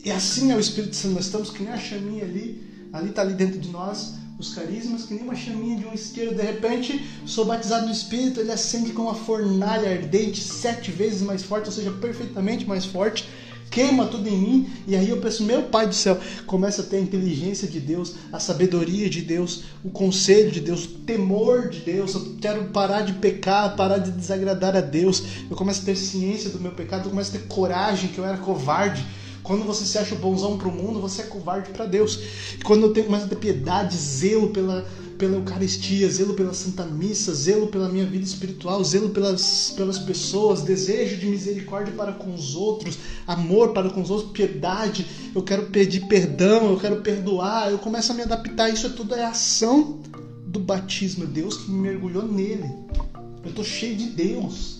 E 0.05 0.11
assim 0.11 0.53
é 0.53 0.57
o 0.57 0.61
Espírito 0.61 0.95
Santo, 0.95 1.15
nós 1.15 1.25
estamos 1.25 1.51
que 1.51 1.62
nem 1.62 1.73
a 1.73 1.79
chaminha 1.79 2.25
ali, 2.25 2.62
ali 2.93 3.11
está 3.11 3.23
ali 3.23 3.35
dentro 3.35 3.59
de 3.59 3.69
nós, 3.69 4.15
os 4.39 4.55
carismas, 4.55 5.05
que 5.05 5.15
nem 5.15 5.25
uma 5.25 5.35
chaminha 5.35 5.77
de 5.77 5.85
um 5.85 5.93
isqueiro. 5.93 6.35
De 6.35 6.43
repente, 6.43 7.05
sou 7.27 7.45
batizado 7.45 7.87
no 7.87 7.93
Espírito, 7.93 8.39
ele 8.39 8.53
acende 8.53 8.93
com 8.93 9.03
uma 9.03 9.15
fornalha 9.15 9.91
ardente, 9.91 10.41
sete 10.41 10.93
vezes 10.93 11.23
mais 11.23 11.43
forte, 11.43 11.66
ou 11.66 11.73
seja, 11.73 11.91
perfeitamente 11.91 12.65
mais 12.65 12.85
forte 12.85 13.29
queima 13.70 14.07
tudo 14.07 14.28
em 14.28 14.36
mim, 14.36 14.70
e 14.86 14.97
aí 14.97 15.09
eu 15.09 15.19
penso, 15.19 15.45
meu 15.45 15.65
Pai 15.65 15.86
do 15.86 15.95
céu, 15.95 16.19
começa 16.47 16.82
a 16.82 16.85
ter 16.85 16.97
a 16.97 17.01
inteligência 17.01 17.69
de 17.69 17.81
Deus, 17.81 18.15
a 18.32 18.40
sabedoria 18.40 19.09
de 19.09 19.23
Deus, 19.23 19.65
o 19.85 19.90
conselho 19.90 20.51
de 20.51 20.61
Deus, 20.61 20.85
o 20.85 20.89
temor 21.01 21.69
de 21.69 21.81
Deus, 21.81 22.15
eu 22.15 22.36
quero 22.40 22.65
parar 22.66 23.03
de 23.03 23.15
pecar, 23.15 23.77
parar 23.77 23.99
de 23.99 24.11
desagradar 24.11 24.77
a 24.77 24.81
Deus, 24.81 25.23
eu 25.51 25.57
começo 25.57 25.82
a 25.82 25.85
ter 25.85 25.97
ciência 25.97 26.51
do 26.51 26.61
meu 26.61 26.73
pecado, 26.73 27.07
eu 27.07 27.11
começo 27.11 27.36
a 27.36 27.39
ter 27.39 27.47
coragem, 27.47 28.11
que 28.11 28.19
eu 28.19 28.24
era 28.24 28.39
covarde, 28.39 29.05
quando 29.49 29.65
você 29.65 29.86
se 29.86 29.97
acha 29.97 30.15
bonzão 30.15 30.59
para 30.59 30.69
o 30.69 30.73
mundo, 30.73 31.01
você 31.01 31.23
é 31.23 31.24
covarde 31.24 31.70
para 31.70 31.86
Deus. 31.86 32.20
E 32.59 32.62
quando 32.62 32.82
eu 32.82 32.93
tenho 32.93 33.07
ter 33.27 33.36
piedade, 33.36 33.97
zelo 33.97 34.51
pela, 34.51 34.86
pela 35.19 35.36
Eucaristia, 35.36 36.09
zelo 36.09 36.35
pela 36.35 36.55
Santa 36.55 36.85
Missa, 36.85 37.35
zelo 37.35 37.66
pela 37.66 37.89
minha 37.89 38.07
vida 38.07 38.24
espiritual, 38.24 38.82
zelo 38.85 39.11
pelas, 39.11 39.74
pelas 39.77 39.99
pessoas, 39.99 40.62
desejo 40.62 41.16
de 41.16 41.27
misericórdia 41.27 41.93
para 41.93 42.12
com 42.12 42.32
os 42.32 42.55
outros, 42.55 42.97
amor 43.27 43.73
para 43.73 43.90
com 43.90 44.01
os 44.01 44.11
outros, 44.11 44.31
piedade, 44.31 45.05
eu 45.35 45.43
quero 45.43 45.66
pedir 45.66 46.07
perdão, 46.07 46.70
eu 46.70 46.78
quero 46.78 47.03
perdoar, 47.03 47.70
eu 47.70 47.78
começo 47.78 48.12
a 48.12 48.15
me 48.15 48.23
adaptar. 48.23 48.70
Isso 48.70 48.86
é 48.86 48.90
tudo 48.90 49.15
é 49.15 49.24
ação 49.24 50.01
do 50.47 50.61
batismo, 50.61 51.24
é 51.24 51.27
Deus 51.27 51.57
que 51.57 51.70
me 51.70 51.81
mergulhou 51.81 52.23
nele. 52.23 52.70
Eu 53.43 53.51
estou 53.51 53.65
cheio 53.65 53.97
de 53.97 54.07
Deus. 54.07 54.78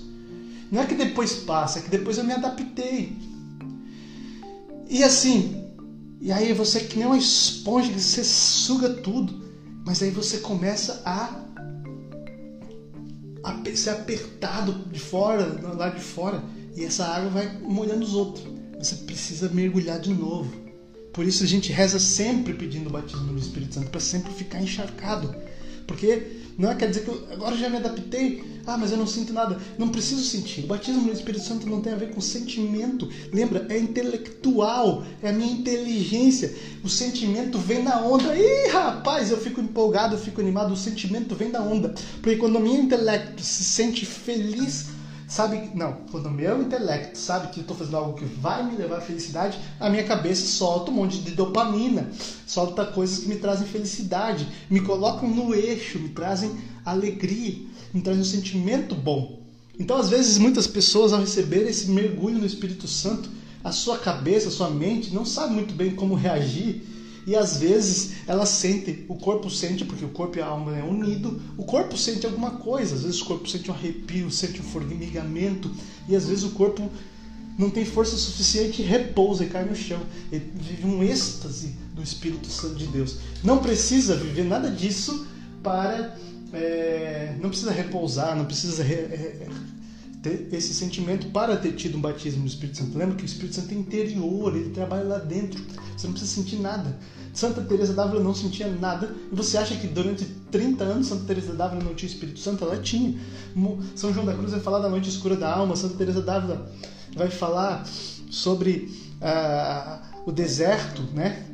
Não 0.71 0.83
é 0.83 0.87
que 0.87 0.95
depois 0.95 1.33
passa, 1.35 1.81
é 1.81 1.83
que 1.83 1.91
depois 1.91 2.17
eu 2.17 2.25
me 2.25 2.33
adaptei. 2.33 3.17
E 4.89 5.03
assim, 5.03 5.65
e 6.21 6.31
aí 6.31 6.53
você 6.53 6.79
é 6.79 6.85
que 6.85 6.97
nem 6.97 7.07
uma 7.07 7.19
esponja 7.19 7.93
que 7.93 8.01
você 8.01 8.23
suga 8.23 8.89
tudo. 8.89 9.48
Mas 9.89 10.03
aí 10.03 10.11
você 10.11 10.41
começa 10.41 11.01
a, 11.03 11.35
a 13.43 13.75
ser 13.75 13.89
apertado 13.89 14.85
de 14.93 15.01
fora, 15.01 15.49
do 15.49 15.79
lado 15.79 15.97
de 15.97 16.05
fora, 16.05 16.45
e 16.77 16.85
essa 16.85 17.07
água 17.07 17.31
vai 17.31 17.59
molhando 17.59 18.05
os 18.05 18.13
outros. 18.13 18.47
Você 18.79 18.97
precisa 18.97 19.49
mergulhar 19.49 19.99
de 19.99 20.13
novo. 20.13 20.53
Por 21.11 21.25
isso 21.25 21.43
a 21.43 21.47
gente 21.47 21.73
reza 21.73 21.99
sempre 21.99 22.53
pedindo 22.53 22.91
o 22.91 22.93
batismo 22.93 23.33
no 23.33 23.39
Espírito 23.39 23.77
Santo, 23.77 23.89
para 23.89 23.99
sempre 23.99 24.31
ficar 24.35 24.61
encharcado. 24.61 25.35
Porque 25.87 26.38
não 26.59 26.73
é, 26.73 26.75
quer 26.75 26.89
dizer 26.89 27.05
que 27.05 27.09
eu 27.09 27.29
agora 27.31 27.57
já 27.57 27.71
me 27.71 27.77
adaptei. 27.77 28.43
Ah, 28.67 28.77
mas 28.77 28.91
eu 28.91 28.99
não 28.99 29.07
sinto 29.07 29.33
nada. 29.33 29.57
Não 29.79 29.91
preciso 29.91 30.25
sentir. 30.25 30.65
O 30.65 30.67
batismo 30.67 31.03
no 31.03 31.13
Espírito 31.13 31.45
Santo 31.45 31.71
não 31.71 31.81
tem 31.81 31.93
a 31.93 31.97
ver 31.97 32.11
com 32.11 32.21
sentimento. 32.21 33.09
Lembra? 33.33 33.65
É 33.71 33.79
intelectual. 33.79 35.05
É 35.23 35.31
a 35.31 35.33
minha 35.33 35.53
inteligência. 35.53 36.53
O 36.83 36.89
sentimento 36.89 37.59
vem 37.59 37.85
na 37.85 38.01
onda. 38.01 38.37
Ih, 38.37 38.71
rapaz, 38.73 39.31
eu 39.31 39.39
fico 39.39 39.61
empolgado, 39.61 40.17
eu 40.17 40.19
fico 40.19 40.41
animado. 40.41 40.73
O 40.73 40.77
sentimento 40.77 41.37
vem 41.37 41.53
da 41.53 41.63
onda. 41.63 41.95
Porque 42.21 42.37
quando 42.37 42.57
o 42.57 42.61
meu 42.61 42.75
intelecto 42.75 43.41
se 43.41 43.63
sente 43.63 44.05
feliz, 44.05 44.87
sabe, 45.29 45.71
não, 45.75 45.93
quando 46.11 46.27
o 46.27 46.31
meu 46.31 46.63
intelecto 46.63 47.19
sabe 47.19 47.49
que 47.53 47.61
eu 47.61 47.63
estou 47.63 47.77
fazendo 47.77 47.99
algo 47.99 48.19
que 48.19 48.25
vai 48.25 48.65
me 48.65 48.77
levar 48.77 48.97
à 48.97 49.01
felicidade, 49.01 49.59
a 49.79 49.91
minha 49.91 50.05
cabeça 50.05 50.47
solta 50.47 50.91
um 50.91 50.95
monte 50.95 51.19
de 51.19 51.33
dopamina, 51.33 52.11
solta 52.47 52.87
coisas 52.87 53.19
que 53.19 53.29
me 53.29 53.37
trazem 53.37 53.69
felicidade, 53.69 54.49
me 54.71 54.81
colocam 54.81 55.29
no 55.29 55.55
eixo, 55.55 55.99
me 55.99 56.09
trazem 56.09 56.51
alegria, 56.85 57.59
me 57.93 58.01
trazem 58.01 58.23
um 58.23 58.25
sentimento 58.25 58.95
bom. 58.95 59.39
Então, 59.79 59.99
às 59.99 60.09
vezes, 60.09 60.39
muitas 60.39 60.67
pessoas, 60.67 61.13
ao 61.13 61.21
receber 61.21 61.69
esse 61.69 61.91
mergulho 61.91 62.39
no 62.39 62.47
Espírito 62.47 62.89
Santo, 62.89 63.31
a 63.63 63.71
sua 63.71 63.99
cabeça, 63.99 64.49
a 64.49 64.53
sua 64.53 64.71
mente 64.71 65.15
não 65.15 65.25
sabe 65.27 65.55
muito 65.55 65.75
bem 65.75 65.95
como 65.95 66.15
reagir 66.15 66.83
e 67.29 67.37
às 67.37 67.59
vezes 67.59 68.13
ela 68.27 68.47
sente, 68.47 69.05
o 69.07 69.15
corpo 69.15 69.51
sente, 69.51 69.85
porque 69.85 70.03
o 70.03 70.09
corpo 70.09 70.39
e 70.39 70.41
a 70.41 70.47
alma 70.47 70.75
é 70.75 70.83
unido, 70.83 71.39
o 71.59 71.63
corpo 71.63 71.95
sente 71.95 72.25
alguma 72.25 72.53
coisa, 72.53 72.95
às 72.95 73.03
vezes 73.03 73.21
o 73.21 73.27
corpo 73.27 73.47
sente 73.47 73.71
um 73.71 73.75
arrepio, 73.75 74.31
sente 74.31 74.63
um 74.63 74.65
formigamento, 74.65 75.71
e 76.09 76.17
às 76.17 76.27
vezes 76.27 76.45
o 76.45 76.53
corpo 76.53 76.91
não 77.59 77.69
tem 77.69 77.85
força 77.85 78.17
suficiente 78.17 78.81
repousa 78.81 79.45
e 79.45 79.49
cai 79.49 79.63
no 79.63 79.77
chão. 79.77 80.01
Ele 80.33 80.51
vive 80.55 80.87
um 80.87 81.03
êxtase 81.03 81.75
do 81.93 82.03
Espírito 82.03 82.49
Santo 82.49 82.77
de 82.77 82.87
Deus. 82.87 83.19
Não 83.45 83.59
precisa 83.59 84.17
viver 84.17 84.45
nada 84.45 84.71
disso 84.71 85.27
para. 85.63 86.17
É, 86.51 87.37
não 87.43 87.51
precisa 87.51 87.71
repousar, 87.71 88.35
não 88.35 88.47
precisa 88.47 88.83
re, 88.83 88.95
é, 88.95 89.49
ter 90.37 90.57
esse 90.57 90.75
sentimento 90.75 91.29
para 91.29 91.57
ter 91.57 91.73
tido 91.73 91.97
um 91.97 92.01
batismo 92.01 92.41
no 92.41 92.47
Espírito 92.47 92.79
Santo. 92.79 92.97
Lembra 92.99 93.17
que 93.17 93.23
o 93.23 93.27
Espírito 93.27 93.55
Santo 93.55 93.73
é 93.73 93.77
interior, 93.77 94.55
ele 94.55 94.71
trabalha 94.71 95.05
lá 95.05 95.19
dentro. 95.19 95.61
Você 95.97 96.07
não 96.07 96.13
precisa 96.15 96.35
sentir 96.35 96.57
nada. 96.57 96.99
Santa 97.33 97.61
Teresa 97.63 97.93
d'Ávila 97.93 98.23
não 98.23 98.35
sentia 98.35 98.69
nada. 98.69 99.15
E 99.31 99.35
você 99.35 99.59
acha 99.59 99.77
que 99.77 99.87
durante 99.87 100.25
30 100.51 100.85
anos 100.85 101.07
Santa 101.07 101.25
Teresa 101.25 101.53
d'Ávila 101.53 101.85
não 101.85 101.95
tinha 101.95 102.11
Espírito 102.11 102.39
Santo? 102.39 102.65
Ela 102.65 102.79
tinha. 102.79 103.19
São 103.95 104.13
João 104.13 104.27
da 104.27 104.35
Cruz 104.35 104.51
vai 104.51 104.61
falar 104.61 104.81
da 104.81 104.89
noite 104.89 105.09
escura 105.09 105.37
da 105.37 105.53
alma. 105.53 105.77
Santa 105.77 105.97
Teresa 105.97 106.21
d'Ávila 106.21 106.71
vai 107.17 107.31
falar 107.31 107.87
sobre 108.31 108.91
uh, 109.21 110.29
o 110.29 110.33
deserto, 110.33 111.03
né? 111.15 111.47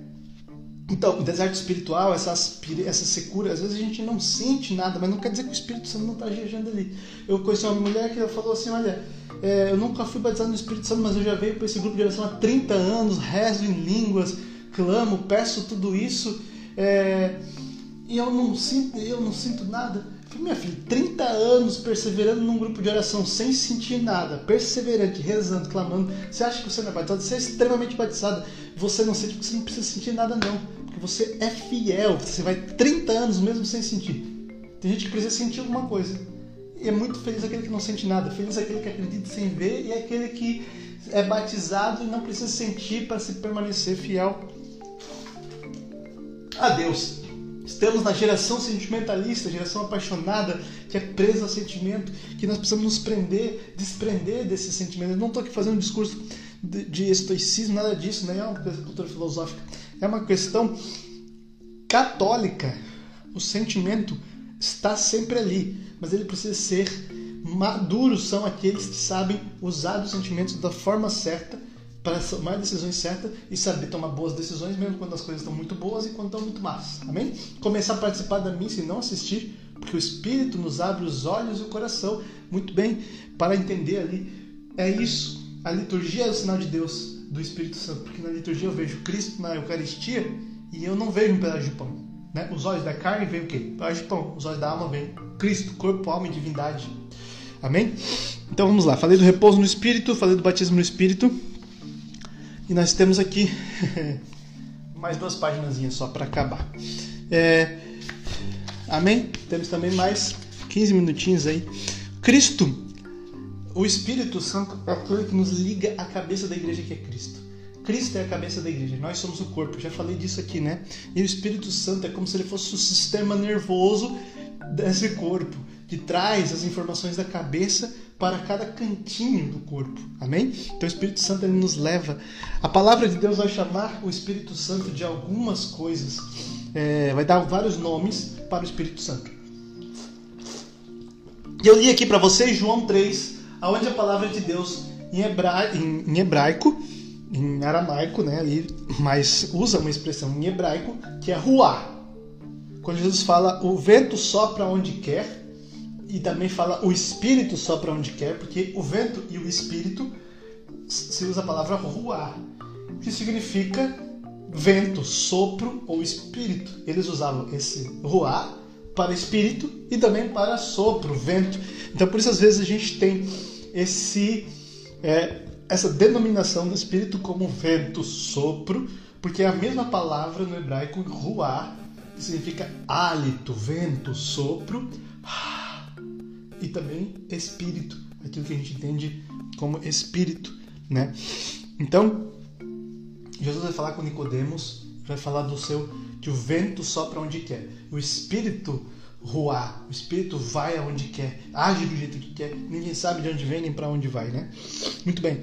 Então, 0.91 1.19
o 1.19 1.23
deserto 1.23 1.55
espiritual, 1.55 2.13
essa, 2.13 2.31
essa 2.31 3.05
secura, 3.07 3.53
às 3.53 3.61
vezes 3.61 3.75
a 3.75 3.79
gente 3.79 4.03
não 4.03 4.21
sente 4.21 4.75
nada, 4.75 4.99
mas 4.99 5.09
não 5.09 5.19
quer 5.19 5.31
dizer 5.31 5.45
que 5.45 5.49
o 5.49 5.53
Espírito 5.53 5.89
Santo 5.89 6.05
não 6.05 6.13
está 6.13 6.27
viajando 6.27 6.69
ali. 6.69 6.95
Eu 7.27 7.41
conheci 7.41 7.65
uma 7.65 7.81
mulher 7.81 8.13
que 8.13 8.21
falou 8.29 8.53
assim: 8.53 8.69
Olha, 8.69 9.03
é, 9.43 9.71
eu 9.71 9.79
nunca 9.79 10.05
fui 10.05 10.21
batizado 10.21 10.51
no 10.51 10.55
Espírito 10.55 10.87
Santo, 10.87 11.01
mas 11.01 11.17
eu 11.17 11.23
já 11.23 11.35
venho 11.35 11.55
para 11.55 11.65
esse 11.65 11.79
grupo 11.79 11.97
de 11.97 12.03
oração 12.03 12.25
há 12.25 12.29
30 12.29 12.75
anos, 12.75 13.19
rezo 13.19 13.65
em 13.65 13.73
línguas, 13.73 14.37
clamo, 14.73 15.19
peço 15.27 15.65
tudo 15.65 15.97
isso, 15.97 16.43
é, 16.77 17.41
e 18.07 18.19
eu 18.19 18.31
não 18.31 18.55
sinto, 18.55 18.99
eu 18.99 19.23
não 19.23 19.33
sinto 19.33 19.65
nada. 19.65 20.14
Minha 20.43 20.55
filha, 20.55 20.77
30 20.89 21.25
anos 21.25 21.79
perseverando 21.79 22.41
num 22.41 22.59
grupo 22.59 22.83
de 22.83 22.89
oração 22.89 23.25
sem 23.25 23.53
sentir 23.53 24.03
nada, 24.03 24.39
perseverante, 24.39 25.21
rezando, 25.21 25.69
clamando. 25.69 26.13
Você 26.31 26.45
acha 26.45 26.63
que 26.63 26.71
você 26.71 26.83
não 26.83 26.91
é 26.91 26.93
batizado? 26.93 27.23
Você 27.23 27.35
é 27.35 27.39
extremamente 27.39 27.97
batizado. 27.97 28.45
Você 28.77 29.05
não 29.05 29.15
sente 29.15 29.35
porque 29.35 29.47
você 29.47 29.57
não 29.57 29.63
precisa 29.63 29.87
sentir 29.87 30.13
nada, 30.13 30.37
não 30.37 30.85
porque 30.95 31.01
você 31.01 31.39
é 31.41 31.51
fiel, 31.51 32.19
você 32.19 32.43
vai 32.43 32.55
30 32.55 33.13
anos 33.13 33.41
mesmo 33.41 33.65
sem 33.65 33.83
sentir. 33.83 34.35
Tem 34.81 34.93
gente 34.93 35.07
que 35.07 35.11
precisa 35.11 35.35
sentir 35.35 35.61
alguma 35.61 35.87
coisa. 35.87 36.19
E 36.81 36.89
é 36.89 36.93
muito 36.93 37.19
feliz 37.21 37.43
aquele 37.43 37.63
que 37.63 37.71
não 37.71 37.81
sente 37.81 38.07
nada, 38.07 38.31
feliz 38.31 38.57
aquele 38.57 38.81
que 38.81 38.89
acredita 38.89 39.29
sem 39.29 39.49
ver 39.49 39.87
e 39.87 39.93
aquele 39.93 40.29
que 40.29 40.65
é 41.11 41.23
batizado 41.23 42.05
e 42.05 42.07
não 42.07 42.21
precisa 42.21 42.49
sentir 42.49 43.09
para 43.09 43.19
se 43.19 43.35
permanecer 43.35 43.97
fiel 43.97 44.49
a 46.59 46.71
Deus. 46.71 47.24
Estamos 47.65 48.03
na 48.03 48.13
geração 48.13 48.61
sentimentalista, 48.61 49.51
geração 49.51 49.83
apaixonada, 49.83 50.61
que 50.89 50.97
é 50.97 51.01
presa 51.01 51.45
ao 51.45 51.49
sentimento, 51.49 52.13
que 52.39 52.47
nós 52.47 52.59
precisamos 52.59 52.85
nos 52.85 52.99
prender, 52.99 53.75
desprender 53.77 54.47
desse 54.47 54.71
sentimento. 54.71 55.13
Eu 55.13 55.17
não 55.17 55.29
estou 55.29 55.43
aqui 55.43 55.53
fazendo 55.53 55.77
um 55.77 55.79
discurso 55.79 56.21
de, 56.63 56.85
de 56.85 57.11
estoicismo, 57.11 57.75
nada 57.75 57.97
disso, 57.97 58.27
não 58.27 58.35
é 58.35 58.45
uma 58.45 58.59
cultura 58.59 59.09
filosófica 59.09 59.61
é 60.01 60.07
uma 60.07 60.25
questão 60.25 60.77
católica. 61.89 62.77
O 63.35 63.41
sentimento 63.41 64.17
está 64.61 64.97
sempre 64.97 65.39
ali, 65.39 65.77
mas 66.01 66.13
ele 66.13 66.25
precisa 66.25 66.55
ser 66.55 66.89
maduro. 67.43 68.19
São 68.19 68.45
aqueles 68.45 68.87
que 68.87 68.97
sabem 68.97 69.41
usar 69.61 70.05
os 70.05 70.11
sentimentos 70.11 70.55
da 70.57 70.71
forma 70.71 71.11
certa 71.11 71.61
para 72.05 72.19
tomar 72.19 72.59
decisões 72.59 72.95
certas 72.97 73.33
e 73.51 73.57
saber 73.57 73.87
tomar 73.87 74.09
boas 74.09 74.35
decisões, 74.35 74.77
mesmo 74.77 74.99
quando 74.99 75.15
as 75.15 75.23
coisas 75.23 75.41
estão 75.41 75.55
muito 75.55 75.75
boas 75.75 76.05
e 76.05 76.11
quando 76.11 76.27
estão 76.27 76.43
muito 76.43 76.61
más. 76.61 77.01
Amém? 77.09 77.33
Começar 77.61 77.95
a 77.95 77.97
participar 77.97 78.41
da 78.41 78.53
missa 78.53 78.83
e 78.83 78.87
não 78.87 78.99
assistir, 78.99 79.59
porque 79.73 79.97
o 79.97 79.99
Espírito 79.99 80.59
nos 80.59 80.83
abre 80.83 81.07
os 81.07 81.25
olhos 81.25 81.61
e 81.61 81.63
o 81.63 81.69
coração 81.69 82.23
muito 82.51 82.75
bem 82.75 82.99
para 83.39 83.57
entender 83.57 83.99
ali. 83.99 84.31
É 84.77 84.89
isso. 84.91 85.43
A 85.65 85.71
liturgia 85.71 86.27
é 86.27 86.31
o 86.31 86.35
sinal 86.35 86.59
de 86.59 86.67
Deus 86.67 87.25
do 87.31 87.41
Espírito 87.41 87.77
Santo, 87.77 88.01
porque 88.01 88.21
na 88.21 88.29
liturgia 88.29 88.69
eu 88.69 88.73
vejo 88.73 89.01
Cristo 89.01 89.41
na 89.41 89.55
Eucaristia 89.55 90.31
e 90.73 90.85
eu 90.85 90.95
não 90.95 91.11
vejo 91.11 91.33
um 91.33 91.41
pedaço 91.41 91.65
de 91.65 91.71
pão. 91.71 92.05
Né? 92.35 92.51
Os 92.55 92.67
olhos 92.67 92.85
da 92.85 92.93
carne 92.93 93.25
veem 93.25 93.45
o 93.45 93.47
quê? 93.47 93.71
Um 93.73 93.77
pedaço 93.79 94.03
de 94.03 94.09
pão. 94.09 94.35
Os 94.37 94.45
olhos 94.45 94.61
da 94.61 94.69
alma 94.69 94.89
veem 94.89 95.15
Cristo, 95.39 95.73
corpo, 95.77 96.11
alma 96.11 96.29
e 96.29 96.31
divindade. 96.31 96.87
Amém? 97.63 97.95
Então 98.53 98.67
vamos 98.67 98.85
lá. 98.85 98.95
Falei 98.95 99.17
do 99.17 99.25
repouso 99.25 99.59
no 99.59 99.65
Espírito, 99.65 100.15
falei 100.15 100.37
do 100.37 100.43
batismo 100.43 100.77
no 100.77 100.83
Espírito. 100.83 101.33
E 102.69 102.75
nós 102.75 102.93
temos 102.93 103.19
aqui 103.19 103.51
mais 104.95 105.17
duas 105.17 105.35
páginas 105.35 105.77
só 105.93 106.09
para 106.09 106.25
acabar. 106.25 106.67
É... 107.31 107.79
Amém? 108.89 109.31
Temos 109.49 109.69
também 109.69 109.93
mais 109.93 110.35
15 110.69 110.95
minutinhos 110.95 111.47
aí. 111.47 111.67
Cristo 112.23 112.85
o 113.75 113.85
Espírito 113.85 114.41
Santo 114.41 114.79
é 114.87 114.93
aquele 114.93 115.25
que 115.25 115.35
nos 115.35 115.51
liga 115.51 115.95
à 115.99 116.05
cabeça 116.05 116.47
da 116.47 116.55
igreja 116.55 116.81
que 116.81 116.93
é 116.93 116.97
Cristo. 116.97 117.41
Cristo 117.85 118.17
é 118.17 118.23
a 118.23 118.29
cabeça 118.29 118.61
da 118.61 118.71
igreja, 118.71 118.97
nós 118.97 119.19
somos 119.19 119.41
o 119.41 119.47
corpo, 119.47 119.81
já 119.81 119.91
falei 119.91 120.17
disso 120.17 120.39
aqui, 120.39 120.61
né? 120.61 120.83
E 121.15 121.21
o 121.21 121.25
Espírito 121.25 121.71
Santo 121.73 122.07
é 122.07 122.11
como 122.11 122.25
se 122.25 122.37
ele 122.37 122.45
fosse 122.45 122.73
o 122.73 122.79
sistema 122.79 123.35
nervoso 123.35 124.17
desse 124.77 125.11
corpo, 125.17 125.57
que 125.89 125.99
traz 125.99 126.53
as 126.53 126.63
informações 126.63 127.17
da 127.17 127.25
cabeça 127.25 127.93
para 128.25 128.39
cada 128.39 128.65
cantinho 128.65 129.53
do 129.53 129.59
corpo. 129.67 130.01
Amém? 130.19 130.51
Então 130.65 130.79
o 130.81 130.87
Espírito 130.87 131.21
Santo 131.21 131.45
ele 131.45 131.53
nos 131.53 131.77
leva. 131.77 132.17
A 132.63 132.67
palavra 132.71 133.07
de 133.07 133.19
Deus 133.19 133.37
vai 133.37 133.49
chamar 133.49 134.01
o 134.03 134.09
Espírito 134.09 134.55
Santo 134.55 134.91
de 134.91 135.05
algumas 135.05 135.67
coisas, 135.67 136.17
é, 136.75 137.13
vai 137.13 137.23
dar 137.23 137.41
vários 137.41 137.77
nomes 137.77 138.37
para 138.49 138.63
o 138.63 138.65
Espírito 138.65 138.99
Santo. 139.03 139.31
E 141.63 141.69
eu 141.69 141.79
li 141.79 141.91
aqui 141.91 142.07
para 142.07 142.17
vocês 142.17 142.57
João 142.57 142.87
3, 142.87 143.41
aonde 143.61 143.89
a 143.89 143.91
palavra 143.93 144.27
de 144.29 144.41
Deus 144.41 144.85
em, 145.13 145.21
hebra... 145.21 145.77
em, 145.77 146.19
hebraico, 146.19 146.83
em 147.31 147.63
aramaico, 147.63 148.23
né, 148.23 148.41
ali, 148.41 148.67
mas 149.01 149.51
usa 149.53 149.81
uma 149.81 149.91
expressão 149.91 150.31
em 150.31 150.47
hebraico 150.47 150.97
que 151.21 151.31
é 151.31 151.37
ruá. 151.37 151.91
Quando 152.81 152.97
Jesus 152.97 153.23
fala 153.23 153.63
o 153.63 153.77
vento 153.77 154.17
sopra 154.17 154.65
onde 154.65 154.93
quer, 154.93 155.44
e 156.15 156.21
também 156.21 156.49
fala 156.49 156.87
o 156.87 156.93
espírito 156.93 157.57
sopra 157.57 157.91
onde 157.91 158.13
quer, 158.13 158.39
porque 158.39 158.73
o 158.77 158.83
vento 158.83 159.25
e 159.29 159.37
o 159.37 159.49
espírito 159.49 160.09
se 160.87 161.25
usa 161.25 161.41
a 161.41 161.45
palavra 161.45 161.75
ruá, 161.75 162.39
que 163.03 163.11
significa 163.11 163.99
vento, 164.49 165.03
sopro 165.03 165.83
ou 165.89 166.01
espírito. 166.01 166.71
Eles 166.87 167.09
usavam 167.09 167.53
esse 167.53 167.89
ruá 168.05 168.57
para 168.95 169.13
espírito 169.13 169.69
e 169.91 169.99
também 169.99 170.29
para 170.29 170.57
sopro, 170.57 171.13
vento. 171.15 171.59
Então 171.93 172.07
por 172.07 172.21
isso 172.21 172.31
às 172.31 172.39
vezes 172.39 172.61
a 172.61 172.65
gente 172.65 172.97
tem 173.01 173.29
esse 173.75 174.47
é, 175.03 175.43
essa 175.69 175.93
denominação 175.93 176.69
do 176.69 176.75
espírito 176.75 177.19
como 177.19 177.49
vento, 177.49 178.05
sopro, 178.05 178.89
porque 179.21 179.43
é 179.43 179.49
a 179.49 179.53
mesma 179.53 179.87
palavra 179.87 180.45
no 180.45 180.57
hebraico 180.57 181.01
ruar, 181.01 181.77
que 182.15 182.23
significa 182.23 182.71
hálito, 182.87 183.53
vento, 183.53 184.15
sopro, 184.15 184.89
e 186.65 186.69
também 186.69 187.15
espírito, 187.31 187.97
aquilo 188.25 188.45
que 188.45 188.55
a 188.55 188.57
gente 188.57 188.75
entende 188.75 189.25
como 189.57 189.79
espírito, 189.85 190.57
né? 190.89 191.13
Então, 191.79 192.33
Jesus 193.41 193.63
vai 193.63 193.73
falar 193.73 193.93
com 193.93 194.03
Nicodemos, 194.03 194.87
vai 195.07 195.17
falar 195.17 195.43
do 195.43 195.59
seu 195.59 195.89
que 196.21 196.31
o 196.31 196.35
vento 196.35 196.83
sopra 196.83 197.21
onde 197.21 197.41
quer. 197.41 197.69
O 197.91 197.99
espírito 197.99 198.87
ruar. 199.21 199.85
O 199.89 199.91
espírito 199.91 200.39
vai 200.39 200.77
aonde 200.77 201.09
quer, 201.09 201.41
age 201.53 201.87
do 201.87 201.97
jeito 201.97 202.19
que 202.19 202.33
quer. 202.33 202.55
Ninguém 202.55 202.95
sabe 202.95 203.23
de 203.23 203.29
onde 203.29 203.45
vem 203.45 203.63
nem 203.63 203.73
para 203.73 203.89
onde 203.89 204.09
vai, 204.09 204.31
né? 204.31 204.51
Muito 205.05 205.21
bem. 205.21 205.43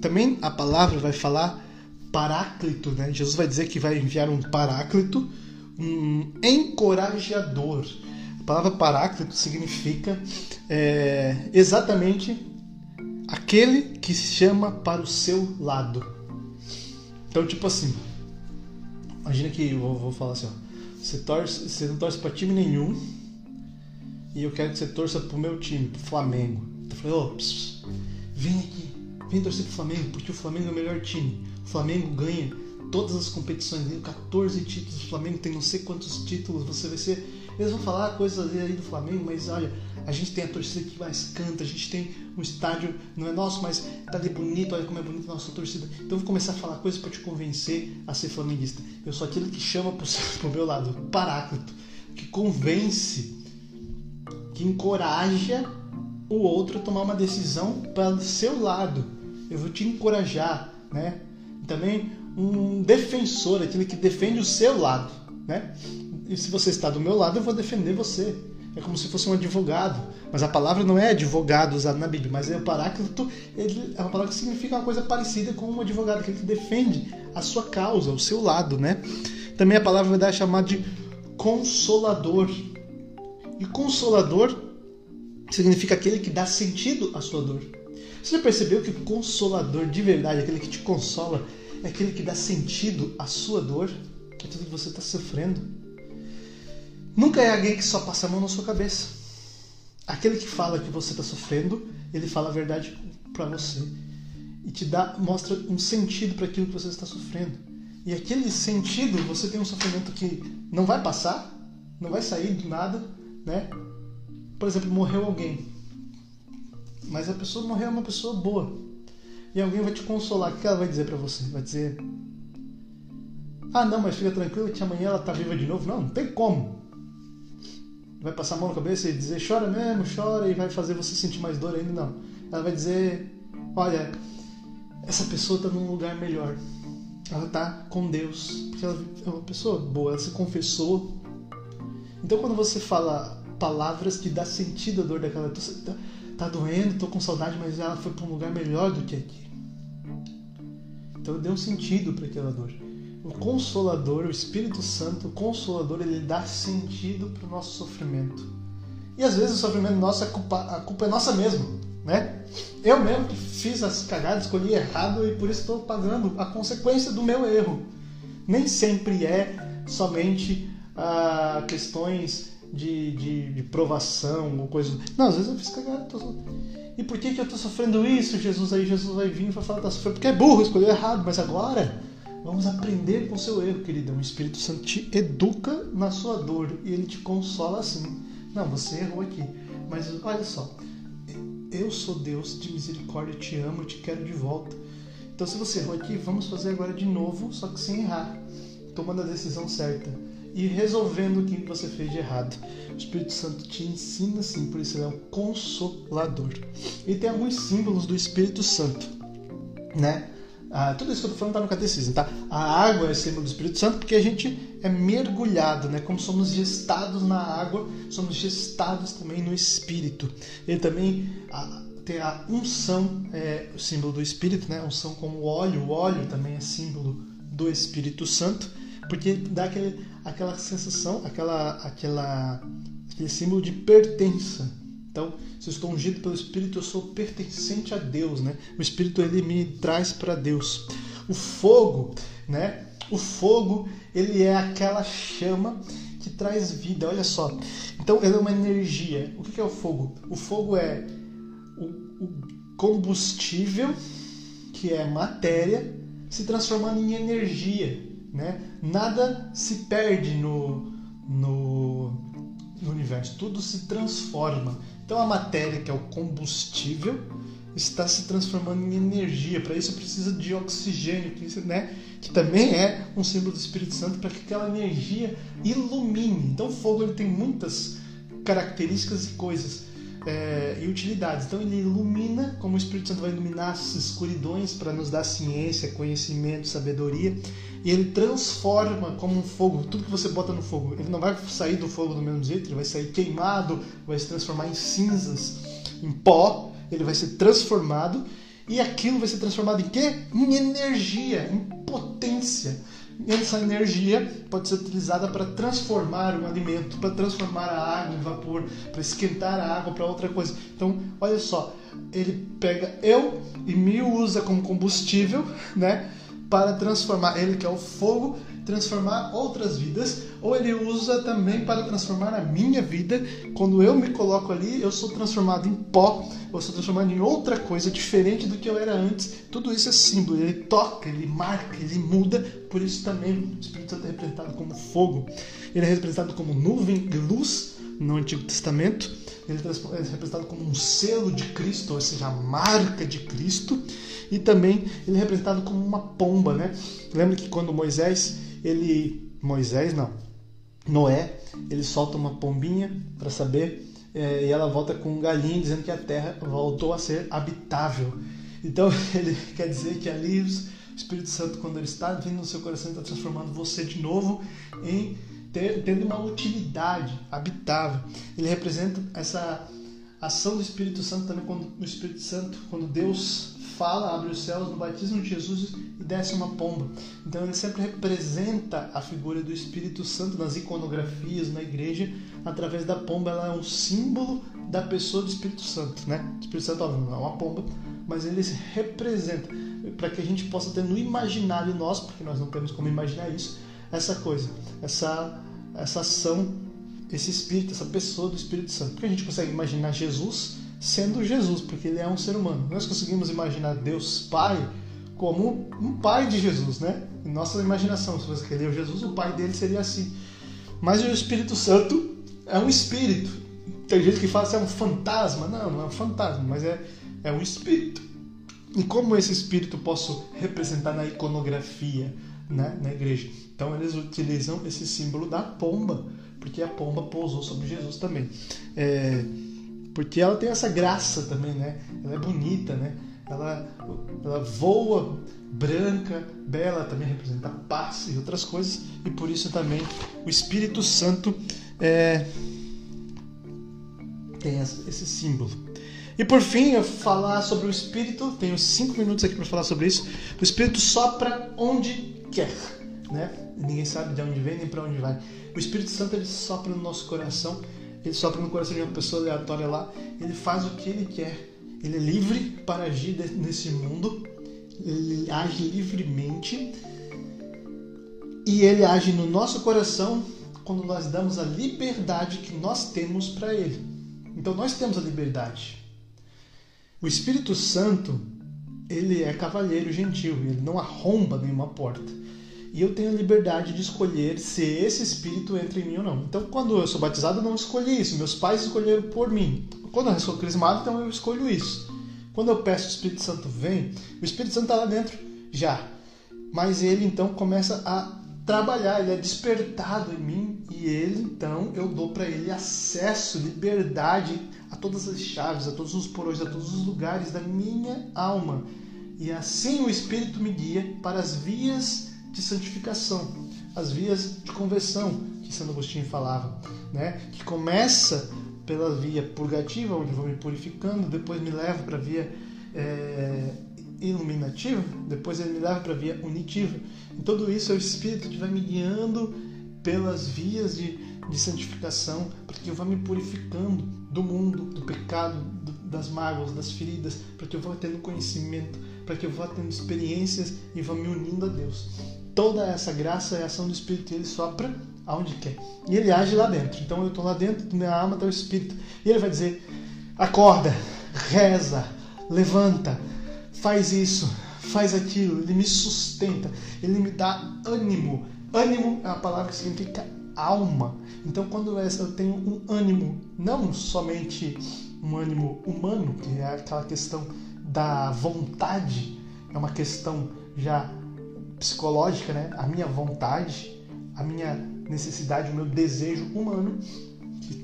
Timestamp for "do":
38.72-38.82, 66.88-67.00, 112.54-112.68, 148.92-149.02, 167.12-167.22, 208.06-208.16, 213.42-213.48, 224.12-224.22, 227.50-227.68, 273.50-273.58, 291.76-291.88, 292.14-292.22, 328.46-328.56, 370.56-370.62, 379.42-379.50, 385.22-385.30, 398.28-398.36, 534.10-534.22, 534.64-534.82, 535.62-535.72, 543.66-543.72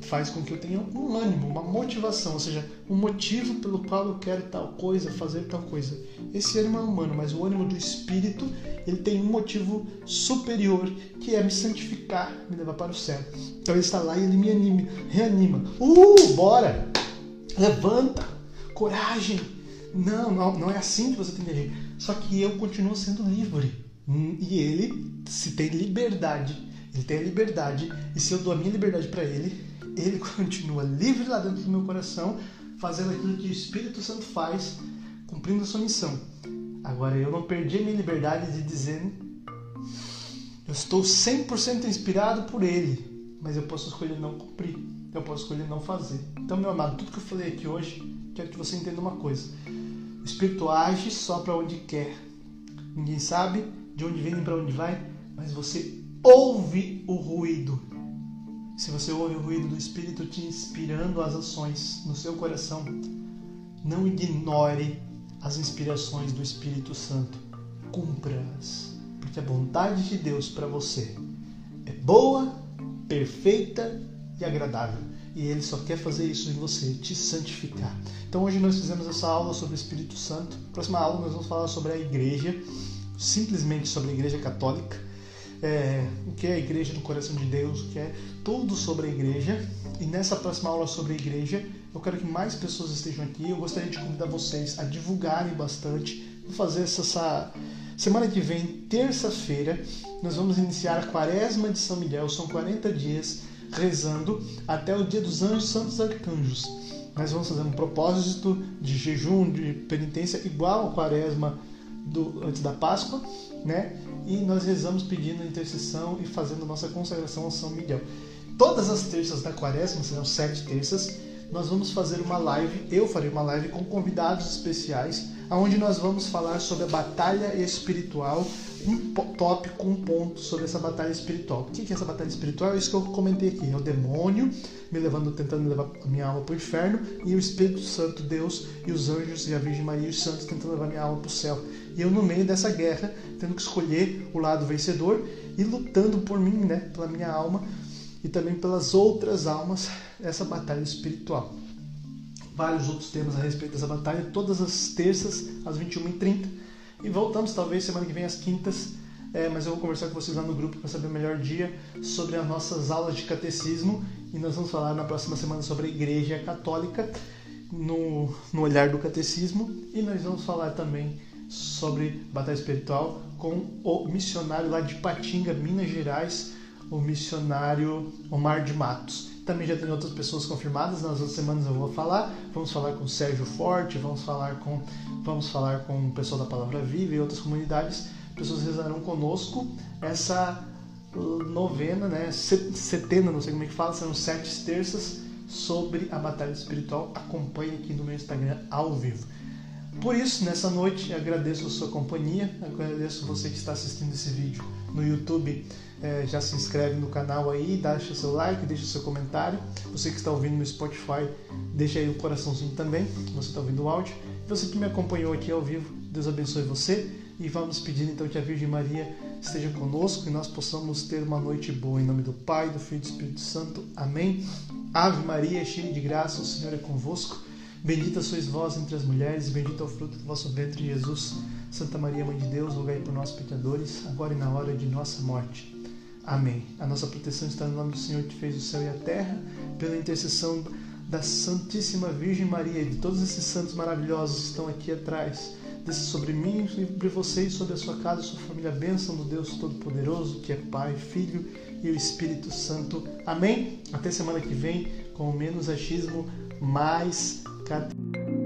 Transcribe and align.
faz 0.02 0.30
com 0.30 0.42
que 0.42 0.52
eu 0.52 0.58
tenha 0.58 0.80
um 0.80 1.16
ânimo, 1.16 1.46
uma 1.46 1.62
motivação, 1.62 2.34
ou 2.34 2.40
seja, 2.40 2.64
um 2.88 2.96
motivo 2.96 3.56
pelo 3.56 3.84
qual 3.84 4.06
eu 4.06 4.18
quero 4.18 4.42
tal 4.44 4.68
coisa, 4.72 5.10
fazer 5.10 5.42
tal 5.42 5.62
coisa. 5.62 5.98
Esse 6.32 6.58
ânimo 6.58 6.78
é 6.78 6.82
humano, 6.82 7.14
mas 7.14 7.32
o 7.32 7.44
ânimo 7.44 7.64
do 7.64 7.76
espírito, 7.76 8.48
ele 8.86 8.98
tem 8.98 9.20
um 9.20 9.26
motivo 9.26 9.86
superior, 10.04 10.90
que 11.20 11.34
é 11.34 11.42
me 11.42 11.50
santificar, 11.50 12.32
me 12.50 12.56
levar 12.56 12.74
para 12.74 12.92
o 12.92 12.94
céu. 12.94 13.18
Então 13.60 13.74
ele 13.74 13.84
está 13.84 14.00
lá 14.00 14.16
e 14.16 14.24
ele 14.24 14.36
me 14.36 14.50
anima, 14.50 14.88
reanima. 15.08 15.64
Uh, 15.80 16.34
bora! 16.34 16.88
Levanta! 17.58 18.26
Coragem! 18.74 19.40
Não, 19.94 20.30
não, 20.30 20.58
não 20.58 20.70
é 20.70 20.76
assim 20.76 21.12
que 21.12 21.18
você 21.18 21.32
tem 21.32 21.44
que 21.44 21.50
agir. 21.50 21.72
Só 21.98 22.12
que 22.12 22.40
eu 22.40 22.58
continuo 22.58 22.94
sendo 22.94 23.22
livre. 23.22 23.72
Hum, 24.08 24.36
e 24.38 24.58
ele, 24.58 25.22
se 25.26 25.52
tem 25.52 25.68
liberdade, 25.68 26.66
ele 26.94 27.04
tem 27.04 27.18
a 27.18 27.22
liberdade, 27.22 27.92
e 28.14 28.20
se 28.20 28.32
eu 28.32 28.38
dou 28.38 28.52
a 28.52 28.56
minha 28.56 28.70
liberdade 28.70 29.08
para 29.08 29.24
ele, 29.24 29.64
ele 29.96 30.18
continua 30.36 30.82
livre 30.82 31.28
lá 31.28 31.38
dentro 31.38 31.62
do 31.62 31.70
meu 31.70 31.82
coração, 31.82 32.38
fazendo 32.78 33.10
aquilo 33.10 33.36
que 33.36 33.48
o 33.48 33.52
Espírito 33.52 34.02
Santo 34.02 34.22
faz, 34.22 34.78
cumprindo 35.26 35.62
a 35.62 35.66
sua 35.66 35.80
missão. 35.80 36.18
Agora, 36.84 37.16
eu 37.16 37.30
não 37.30 37.42
perdi 37.42 37.78
a 37.78 37.82
minha 37.82 37.96
liberdade 37.96 38.52
de 38.52 38.62
dizer: 38.62 39.02
Eu 40.66 40.72
estou 40.72 41.02
100% 41.02 41.84
inspirado 41.84 42.42
por 42.50 42.62
Ele, 42.62 43.38
mas 43.40 43.56
eu 43.56 43.62
posso 43.62 43.88
escolher 43.88 44.20
não 44.20 44.38
cumprir, 44.38 44.78
eu 45.12 45.22
posso 45.22 45.44
escolher 45.44 45.68
não 45.68 45.80
fazer. 45.80 46.20
Então, 46.38 46.56
meu 46.56 46.70
amado, 46.70 46.96
tudo 46.96 47.10
que 47.10 47.18
eu 47.18 47.22
falei 47.22 47.48
aqui 47.48 47.66
hoje, 47.66 48.02
quero 48.34 48.50
que 48.50 48.58
você 48.58 48.76
entenda 48.76 49.00
uma 49.00 49.16
coisa. 49.16 49.50
O 50.20 50.24
Espírito 50.24 50.68
age 50.68 51.10
só 51.10 51.40
para 51.40 51.56
onde 51.56 51.76
quer. 51.76 52.16
Ninguém 52.94 53.18
sabe 53.18 53.64
de 53.94 54.04
onde 54.04 54.20
vem 54.20 54.34
nem 54.34 54.44
para 54.44 54.56
onde 54.56 54.72
vai, 54.72 55.04
mas 55.34 55.52
você 55.52 56.02
ouve 56.22 57.04
o 57.06 57.14
ruído. 57.14 57.80
Se 58.76 58.90
você 58.90 59.10
ouve 59.10 59.34
o 59.36 59.40
ruído 59.40 59.68
do 59.68 59.76
Espírito 59.76 60.26
te 60.26 60.42
inspirando 60.44 61.22
as 61.22 61.34
ações 61.34 62.02
no 62.04 62.14
seu 62.14 62.34
coração, 62.34 62.84
não 63.82 64.06
ignore 64.06 65.00
as 65.40 65.56
inspirações 65.56 66.30
do 66.30 66.42
Espírito 66.42 66.94
Santo. 66.94 67.38
Cumpra-as, 67.90 68.92
porque 69.18 69.40
a 69.40 69.42
vontade 69.42 70.06
de 70.06 70.18
Deus 70.18 70.50
para 70.50 70.66
você 70.66 71.16
é 71.86 71.92
boa, 71.92 72.54
perfeita 73.08 73.98
e 74.38 74.44
agradável. 74.44 75.00
E 75.34 75.46
Ele 75.46 75.62
só 75.62 75.78
quer 75.78 75.96
fazer 75.96 76.26
isso 76.26 76.50
em 76.50 76.54
você, 76.54 76.92
te 76.92 77.14
santificar. 77.14 77.98
Então 78.28 78.44
hoje 78.44 78.58
nós 78.58 78.78
fizemos 78.78 79.06
essa 79.06 79.26
aula 79.26 79.54
sobre 79.54 79.74
o 79.74 79.80
Espírito 79.80 80.18
Santo. 80.18 80.54
Próxima 80.74 80.98
aula 80.98 81.22
nós 81.22 81.32
vamos 81.32 81.46
falar 81.46 81.68
sobre 81.68 81.92
a 81.92 81.98
igreja, 81.98 82.54
simplesmente 83.16 83.88
sobre 83.88 84.10
a 84.10 84.12
igreja 84.12 84.36
católica 84.36 85.05
é, 85.62 86.06
o 86.26 86.32
que 86.32 86.46
é 86.46 86.54
a 86.54 86.58
igreja 86.58 86.92
no 86.92 87.00
coração 87.00 87.34
de 87.36 87.44
Deus, 87.46 87.80
o 87.80 87.88
que 87.88 87.98
é 87.98 88.14
tudo 88.44 88.74
sobre 88.74 89.06
a 89.06 89.10
igreja. 89.10 89.68
E 90.00 90.04
nessa 90.04 90.36
próxima 90.36 90.70
aula 90.70 90.86
sobre 90.86 91.14
a 91.14 91.16
igreja, 91.16 91.64
eu 91.94 92.00
quero 92.00 92.18
que 92.18 92.26
mais 92.26 92.54
pessoas 92.54 92.90
estejam 92.90 93.24
aqui. 93.24 93.50
Eu 93.50 93.56
gostaria 93.56 93.90
de 93.90 93.98
convidar 93.98 94.26
vocês 94.26 94.78
a 94.78 94.84
divulgarem 94.84 95.54
bastante. 95.54 96.40
Vou 96.44 96.52
fazer 96.52 96.82
essa, 96.82 97.00
essa 97.00 97.52
semana 97.96 98.28
que 98.28 98.40
vem, 98.40 98.66
terça-feira, 98.88 99.80
nós 100.22 100.36
vamos 100.36 100.58
iniciar 100.58 100.98
a 100.98 101.06
quaresma 101.06 101.70
de 101.70 101.78
São 101.78 101.96
Miguel. 101.96 102.28
São 102.28 102.46
40 102.46 102.92
dias 102.92 103.42
rezando 103.72 104.44
até 104.66 104.96
o 104.96 105.04
dia 105.04 105.20
dos 105.20 105.42
anjos 105.42 105.68
santos 105.68 106.00
arcanjos. 106.00 106.64
Nós 107.16 107.32
vamos 107.32 107.48
fazer 107.48 107.62
um 107.62 107.72
propósito 107.72 108.62
de 108.80 108.96
jejum, 108.96 109.50
de 109.50 109.72
penitência, 109.72 110.42
igual 110.44 110.88
a 110.88 110.92
quaresma 110.92 111.58
do, 112.06 112.44
antes 112.44 112.60
da 112.60 112.72
Páscoa, 112.72 113.22
né? 113.64 113.96
E 114.26 114.36
nós 114.38 114.64
rezamos 114.64 115.04
pedindo 115.04 115.44
intercessão 115.44 116.18
e 116.20 116.26
fazendo 116.26 116.66
nossa 116.66 116.88
consagração 116.88 117.46
a 117.46 117.50
São 117.50 117.70
Miguel. 117.70 118.00
Todas 118.58 118.90
as 118.90 119.02
terças 119.04 119.42
da 119.42 119.52
quaresma, 119.52 120.02
serão 120.02 120.24
sete 120.24 120.64
terças, 120.64 121.16
nós 121.50 121.68
vamos 121.68 121.92
fazer 121.92 122.20
uma 122.20 122.38
live, 122.38 122.86
eu 122.90 123.08
farei 123.08 123.28
uma 123.28 123.42
live 123.42 123.68
com 123.68 123.84
convidados 123.84 124.46
especiais, 124.46 125.26
onde 125.50 125.78
nós 125.78 125.98
vamos 125.98 126.26
falar 126.26 126.58
sobre 126.58 126.84
a 126.84 126.88
batalha 126.88 127.54
espiritual, 127.56 128.46
um 128.86 129.12
tópico, 129.36 129.86
um 129.86 129.96
ponto 129.96 130.40
sobre 130.40 130.64
essa 130.64 130.78
batalha 130.78 131.10
espiritual. 131.10 131.62
O 131.62 131.64
que 131.72 131.90
é 131.92 131.94
essa 131.94 132.04
batalha 132.04 132.28
espiritual? 132.28 132.74
É 132.74 132.76
isso 132.76 132.90
que 132.90 132.96
eu 132.96 133.02
comentei 133.02 133.48
aqui. 133.48 133.70
É 133.70 133.76
o 133.76 133.80
demônio 133.80 134.50
me 134.90 134.98
levando, 134.98 135.32
tentando 135.32 135.68
levar 135.68 135.88
a 136.04 136.06
minha 136.06 136.26
alma 136.26 136.42
para 136.42 136.52
o 136.52 136.56
inferno, 136.56 137.00
e 137.24 137.34
o 137.34 137.38
Espírito 137.38 137.80
Santo, 137.80 138.22
Deus, 138.22 138.66
e 138.86 138.92
os 138.92 139.08
anjos, 139.08 139.48
e 139.48 139.54
a 139.54 139.58
Virgem 139.58 139.82
Maria 139.82 140.06
e 140.06 140.10
os 140.10 140.22
santos 140.22 140.44
tentando 140.44 140.72
levar 140.72 140.86
minha 140.86 141.02
alma 141.02 141.18
para 141.18 141.28
o 141.28 141.30
céu. 141.30 141.60
E 141.96 142.02
eu, 142.02 142.10
no 142.10 142.22
meio 142.22 142.44
dessa 142.44 142.70
guerra, 142.70 143.12
tendo 143.40 143.54
que 143.54 143.62
escolher 143.62 144.28
o 144.32 144.38
lado 144.38 144.66
vencedor 144.66 145.26
e 145.56 145.64
lutando 145.64 146.18
por 146.18 146.38
mim, 146.38 146.58
né, 146.58 146.90
pela 146.92 147.06
minha 147.06 147.30
alma 147.30 147.62
e 148.26 148.28
também 148.28 148.56
pelas 148.56 148.92
outras 148.92 149.46
almas, 149.46 149.88
essa 150.20 150.44
batalha 150.44 150.80
espiritual. 150.80 151.54
Vários 152.56 152.88
outros 152.88 153.10
temas 153.10 153.36
a 153.36 153.38
respeito 153.38 153.74
dessa 153.74 153.86
batalha, 153.86 154.30
todas 154.32 154.60
as 154.60 154.88
terças, 154.88 155.44
às 155.64 155.78
21h30. 155.78 156.44
E 157.04 157.08
voltamos, 157.08 157.54
talvez, 157.54 157.84
semana 157.84 158.04
que 158.04 158.12
vem, 158.12 158.24
às 158.24 158.34
quintas. 158.34 158.94
É, 159.32 159.48
mas 159.48 159.66
eu 159.66 159.72
vou 159.72 159.80
conversar 159.80 160.08
com 160.08 160.14
vocês 160.14 160.36
lá 160.36 160.42
no 160.42 160.56
grupo 160.56 160.76
para 160.78 160.88
saber 160.88 161.06
o 161.06 161.10
melhor 161.10 161.38
dia 161.38 161.72
sobre 162.02 162.34
as 162.34 162.44
nossas 162.48 162.90
aulas 162.90 163.14
de 163.14 163.22
catecismo. 163.22 164.04
E 164.34 164.40
nós 164.40 164.56
vamos 164.56 164.72
falar 164.72 164.92
na 164.92 165.04
próxima 165.04 165.36
semana 165.36 165.62
sobre 165.62 165.86
a 165.86 165.90
Igreja 165.90 166.40
Católica 166.40 167.08
no, 167.70 168.34
no 168.52 168.62
olhar 168.62 168.88
do 168.88 168.98
catecismo. 168.98 169.70
E 169.94 170.02
nós 170.02 170.22
vamos 170.22 170.42
falar 170.42 170.70
também 170.70 171.20
sobre 171.48 172.26
batalha 172.32 172.56
espiritual 172.56 173.22
com 173.38 173.68
o 173.84 174.08
missionário 174.08 174.68
lá 174.68 174.80
de 174.80 174.96
Patinga, 174.96 175.54
Minas 175.54 175.88
Gerais, 175.88 176.55
o 176.90 177.00
missionário 177.00 178.12
Omar 178.30 178.64
de 178.64 178.72
Matos. 178.72 179.30
Também 179.44 179.66
já 179.66 179.76
tem 179.76 179.90
outras 179.90 180.12
pessoas 180.12 180.44
confirmadas, 180.44 181.02
nas 181.02 181.20
outras 181.20 181.32
semanas 181.32 181.66
eu 181.66 181.74
vou 181.74 181.92
falar. 181.92 182.34
Vamos 182.52 182.72
falar 182.72 182.92
com 182.94 183.04
o 183.04 183.08
Sérgio 183.08 183.44
Forte, 183.44 183.98
vamos 183.98 184.22
falar 184.22 184.56
com, 184.56 184.82
vamos 185.22 185.48
falar 185.48 185.80
com 185.84 186.08
o 186.08 186.12
pessoal 186.12 186.40
da 186.40 186.46
Palavra 186.46 186.80
Viva 186.80 187.14
e 187.14 187.20
outras 187.20 187.40
comunidades. 187.40 188.08
Pessoas 188.34 188.62
rezarão 188.64 189.00
conosco 189.00 189.66
essa 190.02 190.64
novena, 191.48 192.08
né, 192.08 192.30
setena, 192.30 193.30
não 193.30 193.40
sei 193.40 193.52
como 193.52 193.64
é 193.64 193.66
que 193.66 193.72
fala, 193.72 193.94
são 193.94 194.12
sete 194.12 194.64
terças 194.64 195.20
sobre 195.48 196.08
a 196.10 196.18
batalha 196.18 196.50
espiritual. 196.50 197.12
Acompanhe 197.14 197.76
aqui 197.76 197.94
no 197.94 198.04
meu 198.04 198.14
Instagram 198.14 198.58
ao 198.70 198.94
vivo. 198.94 199.26
Por 200.00 200.14
isso, 200.14 200.44
nessa 200.44 200.68
noite, 200.68 201.14
agradeço 201.14 201.66
a 201.66 201.70
sua 201.70 201.88
companhia, 201.88 202.54
agradeço 202.62 203.24
você 203.26 203.48
que 203.48 203.56
está 203.56 203.72
assistindo 203.72 204.12
esse 204.12 204.28
vídeo 204.30 204.62
no 204.92 205.06
YouTube. 205.06 205.64
É, 206.02 206.26
já 206.26 206.40
se 206.40 206.54
inscreve 206.54 206.96
no 206.96 207.06
canal 207.06 207.50
aí, 207.50 207.80
deixa 207.82 208.14
seu 208.14 208.32
like, 208.32 208.66
deixa 208.66 208.84
seu 208.84 209.02
comentário. 209.02 209.58
Você 209.92 210.10
que 210.10 210.16
está 210.16 210.30
ouvindo 210.30 210.56
no 210.56 210.66
Spotify, 210.66 211.28
deixa 211.74 211.98
aí 211.98 212.08
o 212.08 212.14
coraçãozinho 212.14 212.72
também, 212.72 213.06
você 213.34 213.48
está 213.48 213.60
ouvindo 213.60 213.82
o 213.84 213.88
áudio. 213.88 214.14
Você 214.46 214.66
que 214.66 214.78
me 214.78 214.84
acompanhou 214.84 215.32
aqui 215.32 215.50
ao 215.50 215.62
vivo, 215.62 215.94
Deus 216.10 216.28
abençoe 216.28 216.62
você. 216.62 217.10
E 217.38 217.48
vamos 217.48 217.78
pedir 217.80 218.04
então 218.04 218.26
que 218.28 218.38
a 218.38 218.40
Virgem 218.40 218.66
Maria 218.66 219.14
esteja 219.42 219.68
conosco 219.70 220.26
e 220.26 220.30
nós 220.30 220.48
possamos 220.48 221.02
ter 221.02 221.22
uma 221.22 221.38
noite 221.38 221.70
boa. 221.70 222.00
Em 222.00 222.04
nome 222.04 222.22
do 222.22 222.32
Pai, 222.32 222.70
do 222.70 222.78
Filho 222.78 222.98
e 222.98 223.00
do 223.00 223.08
Espírito 223.08 223.40
Santo. 223.40 223.84
Amém. 223.94 224.46
Ave 224.94 225.24
Maria, 225.26 225.62
cheia 225.64 225.92
de 225.92 226.00
graça, 226.00 226.40
o 226.40 226.44
Senhor 226.44 226.72
é 226.72 226.78
convosco. 226.78 227.38
Bendita 227.84 228.22
sois 228.22 228.46
vós 228.46 228.76
entre 228.78 228.96
as 228.96 229.04
mulheres, 229.04 229.48
e 229.48 229.50
bendito 229.50 229.82
é 229.82 229.86
o 229.86 229.88
fruto 229.88 230.16
do 230.16 230.24
vosso 230.24 230.48
ventre, 230.48 230.84
Jesus. 230.86 231.34
Santa 231.70 231.98
Maria, 231.98 232.24
Mãe 232.24 232.38
de 232.38 232.46
Deus, 232.46 232.72
rogai 232.74 232.98
por 233.00 233.12
nós, 233.12 233.30
pecadores, 233.30 234.06
agora 234.06 234.32
e 234.32 234.36
na 234.36 234.48
hora 234.50 234.74
de 234.74 234.86
nossa 234.86 235.20
morte. 235.20 235.75
Amém. 236.26 236.64
A 236.80 236.86
nossa 236.86 237.06
proteção 237.06 237.46
está 237.46 237.66
no 237.66 237.76
nome 237.76 237.92
do 237.92 237.98
Senhor 237.98 238.22
que 238.24 238.34
fez 238.34 238.56
o 238.56 238.60
céu 238.60 238.82
e 238.82 238.88
a 238.88 238.94
terra, 238.94 239.40
pela 239.78 239.96
intercessão 239.96 240.64
da 241.08 241.22
Santíssima 241.22 242.08
Virgem 242.08 242.44
Maria 242.44 242.82
e 242.82 242.90
de 242.90 242.96
todos 242.96 243.22
esses 243.22 243.44
santos 243.44 243.74
maravilhosos 243.74 244.40
que 244.40 244.46
estão 244.50 244.68
aqui 244.68 244.90
atrás. 244.90 245.52
Desça 245.84 246.00
sobre 246.00 246.32
mim, 246.32 246.66
sobre 246.66 247.08
vocês, 247.08 247.52
sobre 247.52 247.74
a 247.74 247.76
sua 247.76 247.96
casa, 247.98 248.22
sua 248.22 248.40
família, 248.40 248.70
a 248.70 248.74
bênção 248.74 249.14
do 249.14 249.22
Deus 249.22 249.54
Todo-Poderoso, 249.54 250.40
que 250.40 250.52
é 250.52 250.56
Pai, 250.56 250.96
Filho 250.96 251.48
e 251.80 251.88
o 251.88 251.94
Espírito 251.94 252.50
Santo. 252.50 253.06
Amém? 253.24 253.80
Até 253.92 254.10
semana 254.10 254.40
que 254.40 254.52
vem, 254.52 254.88
com 255.14 255.30
menos 255.30 255.68
achismo, 255.68 256.28
mais 256.60 257.44
Cadê? 257.66 258.45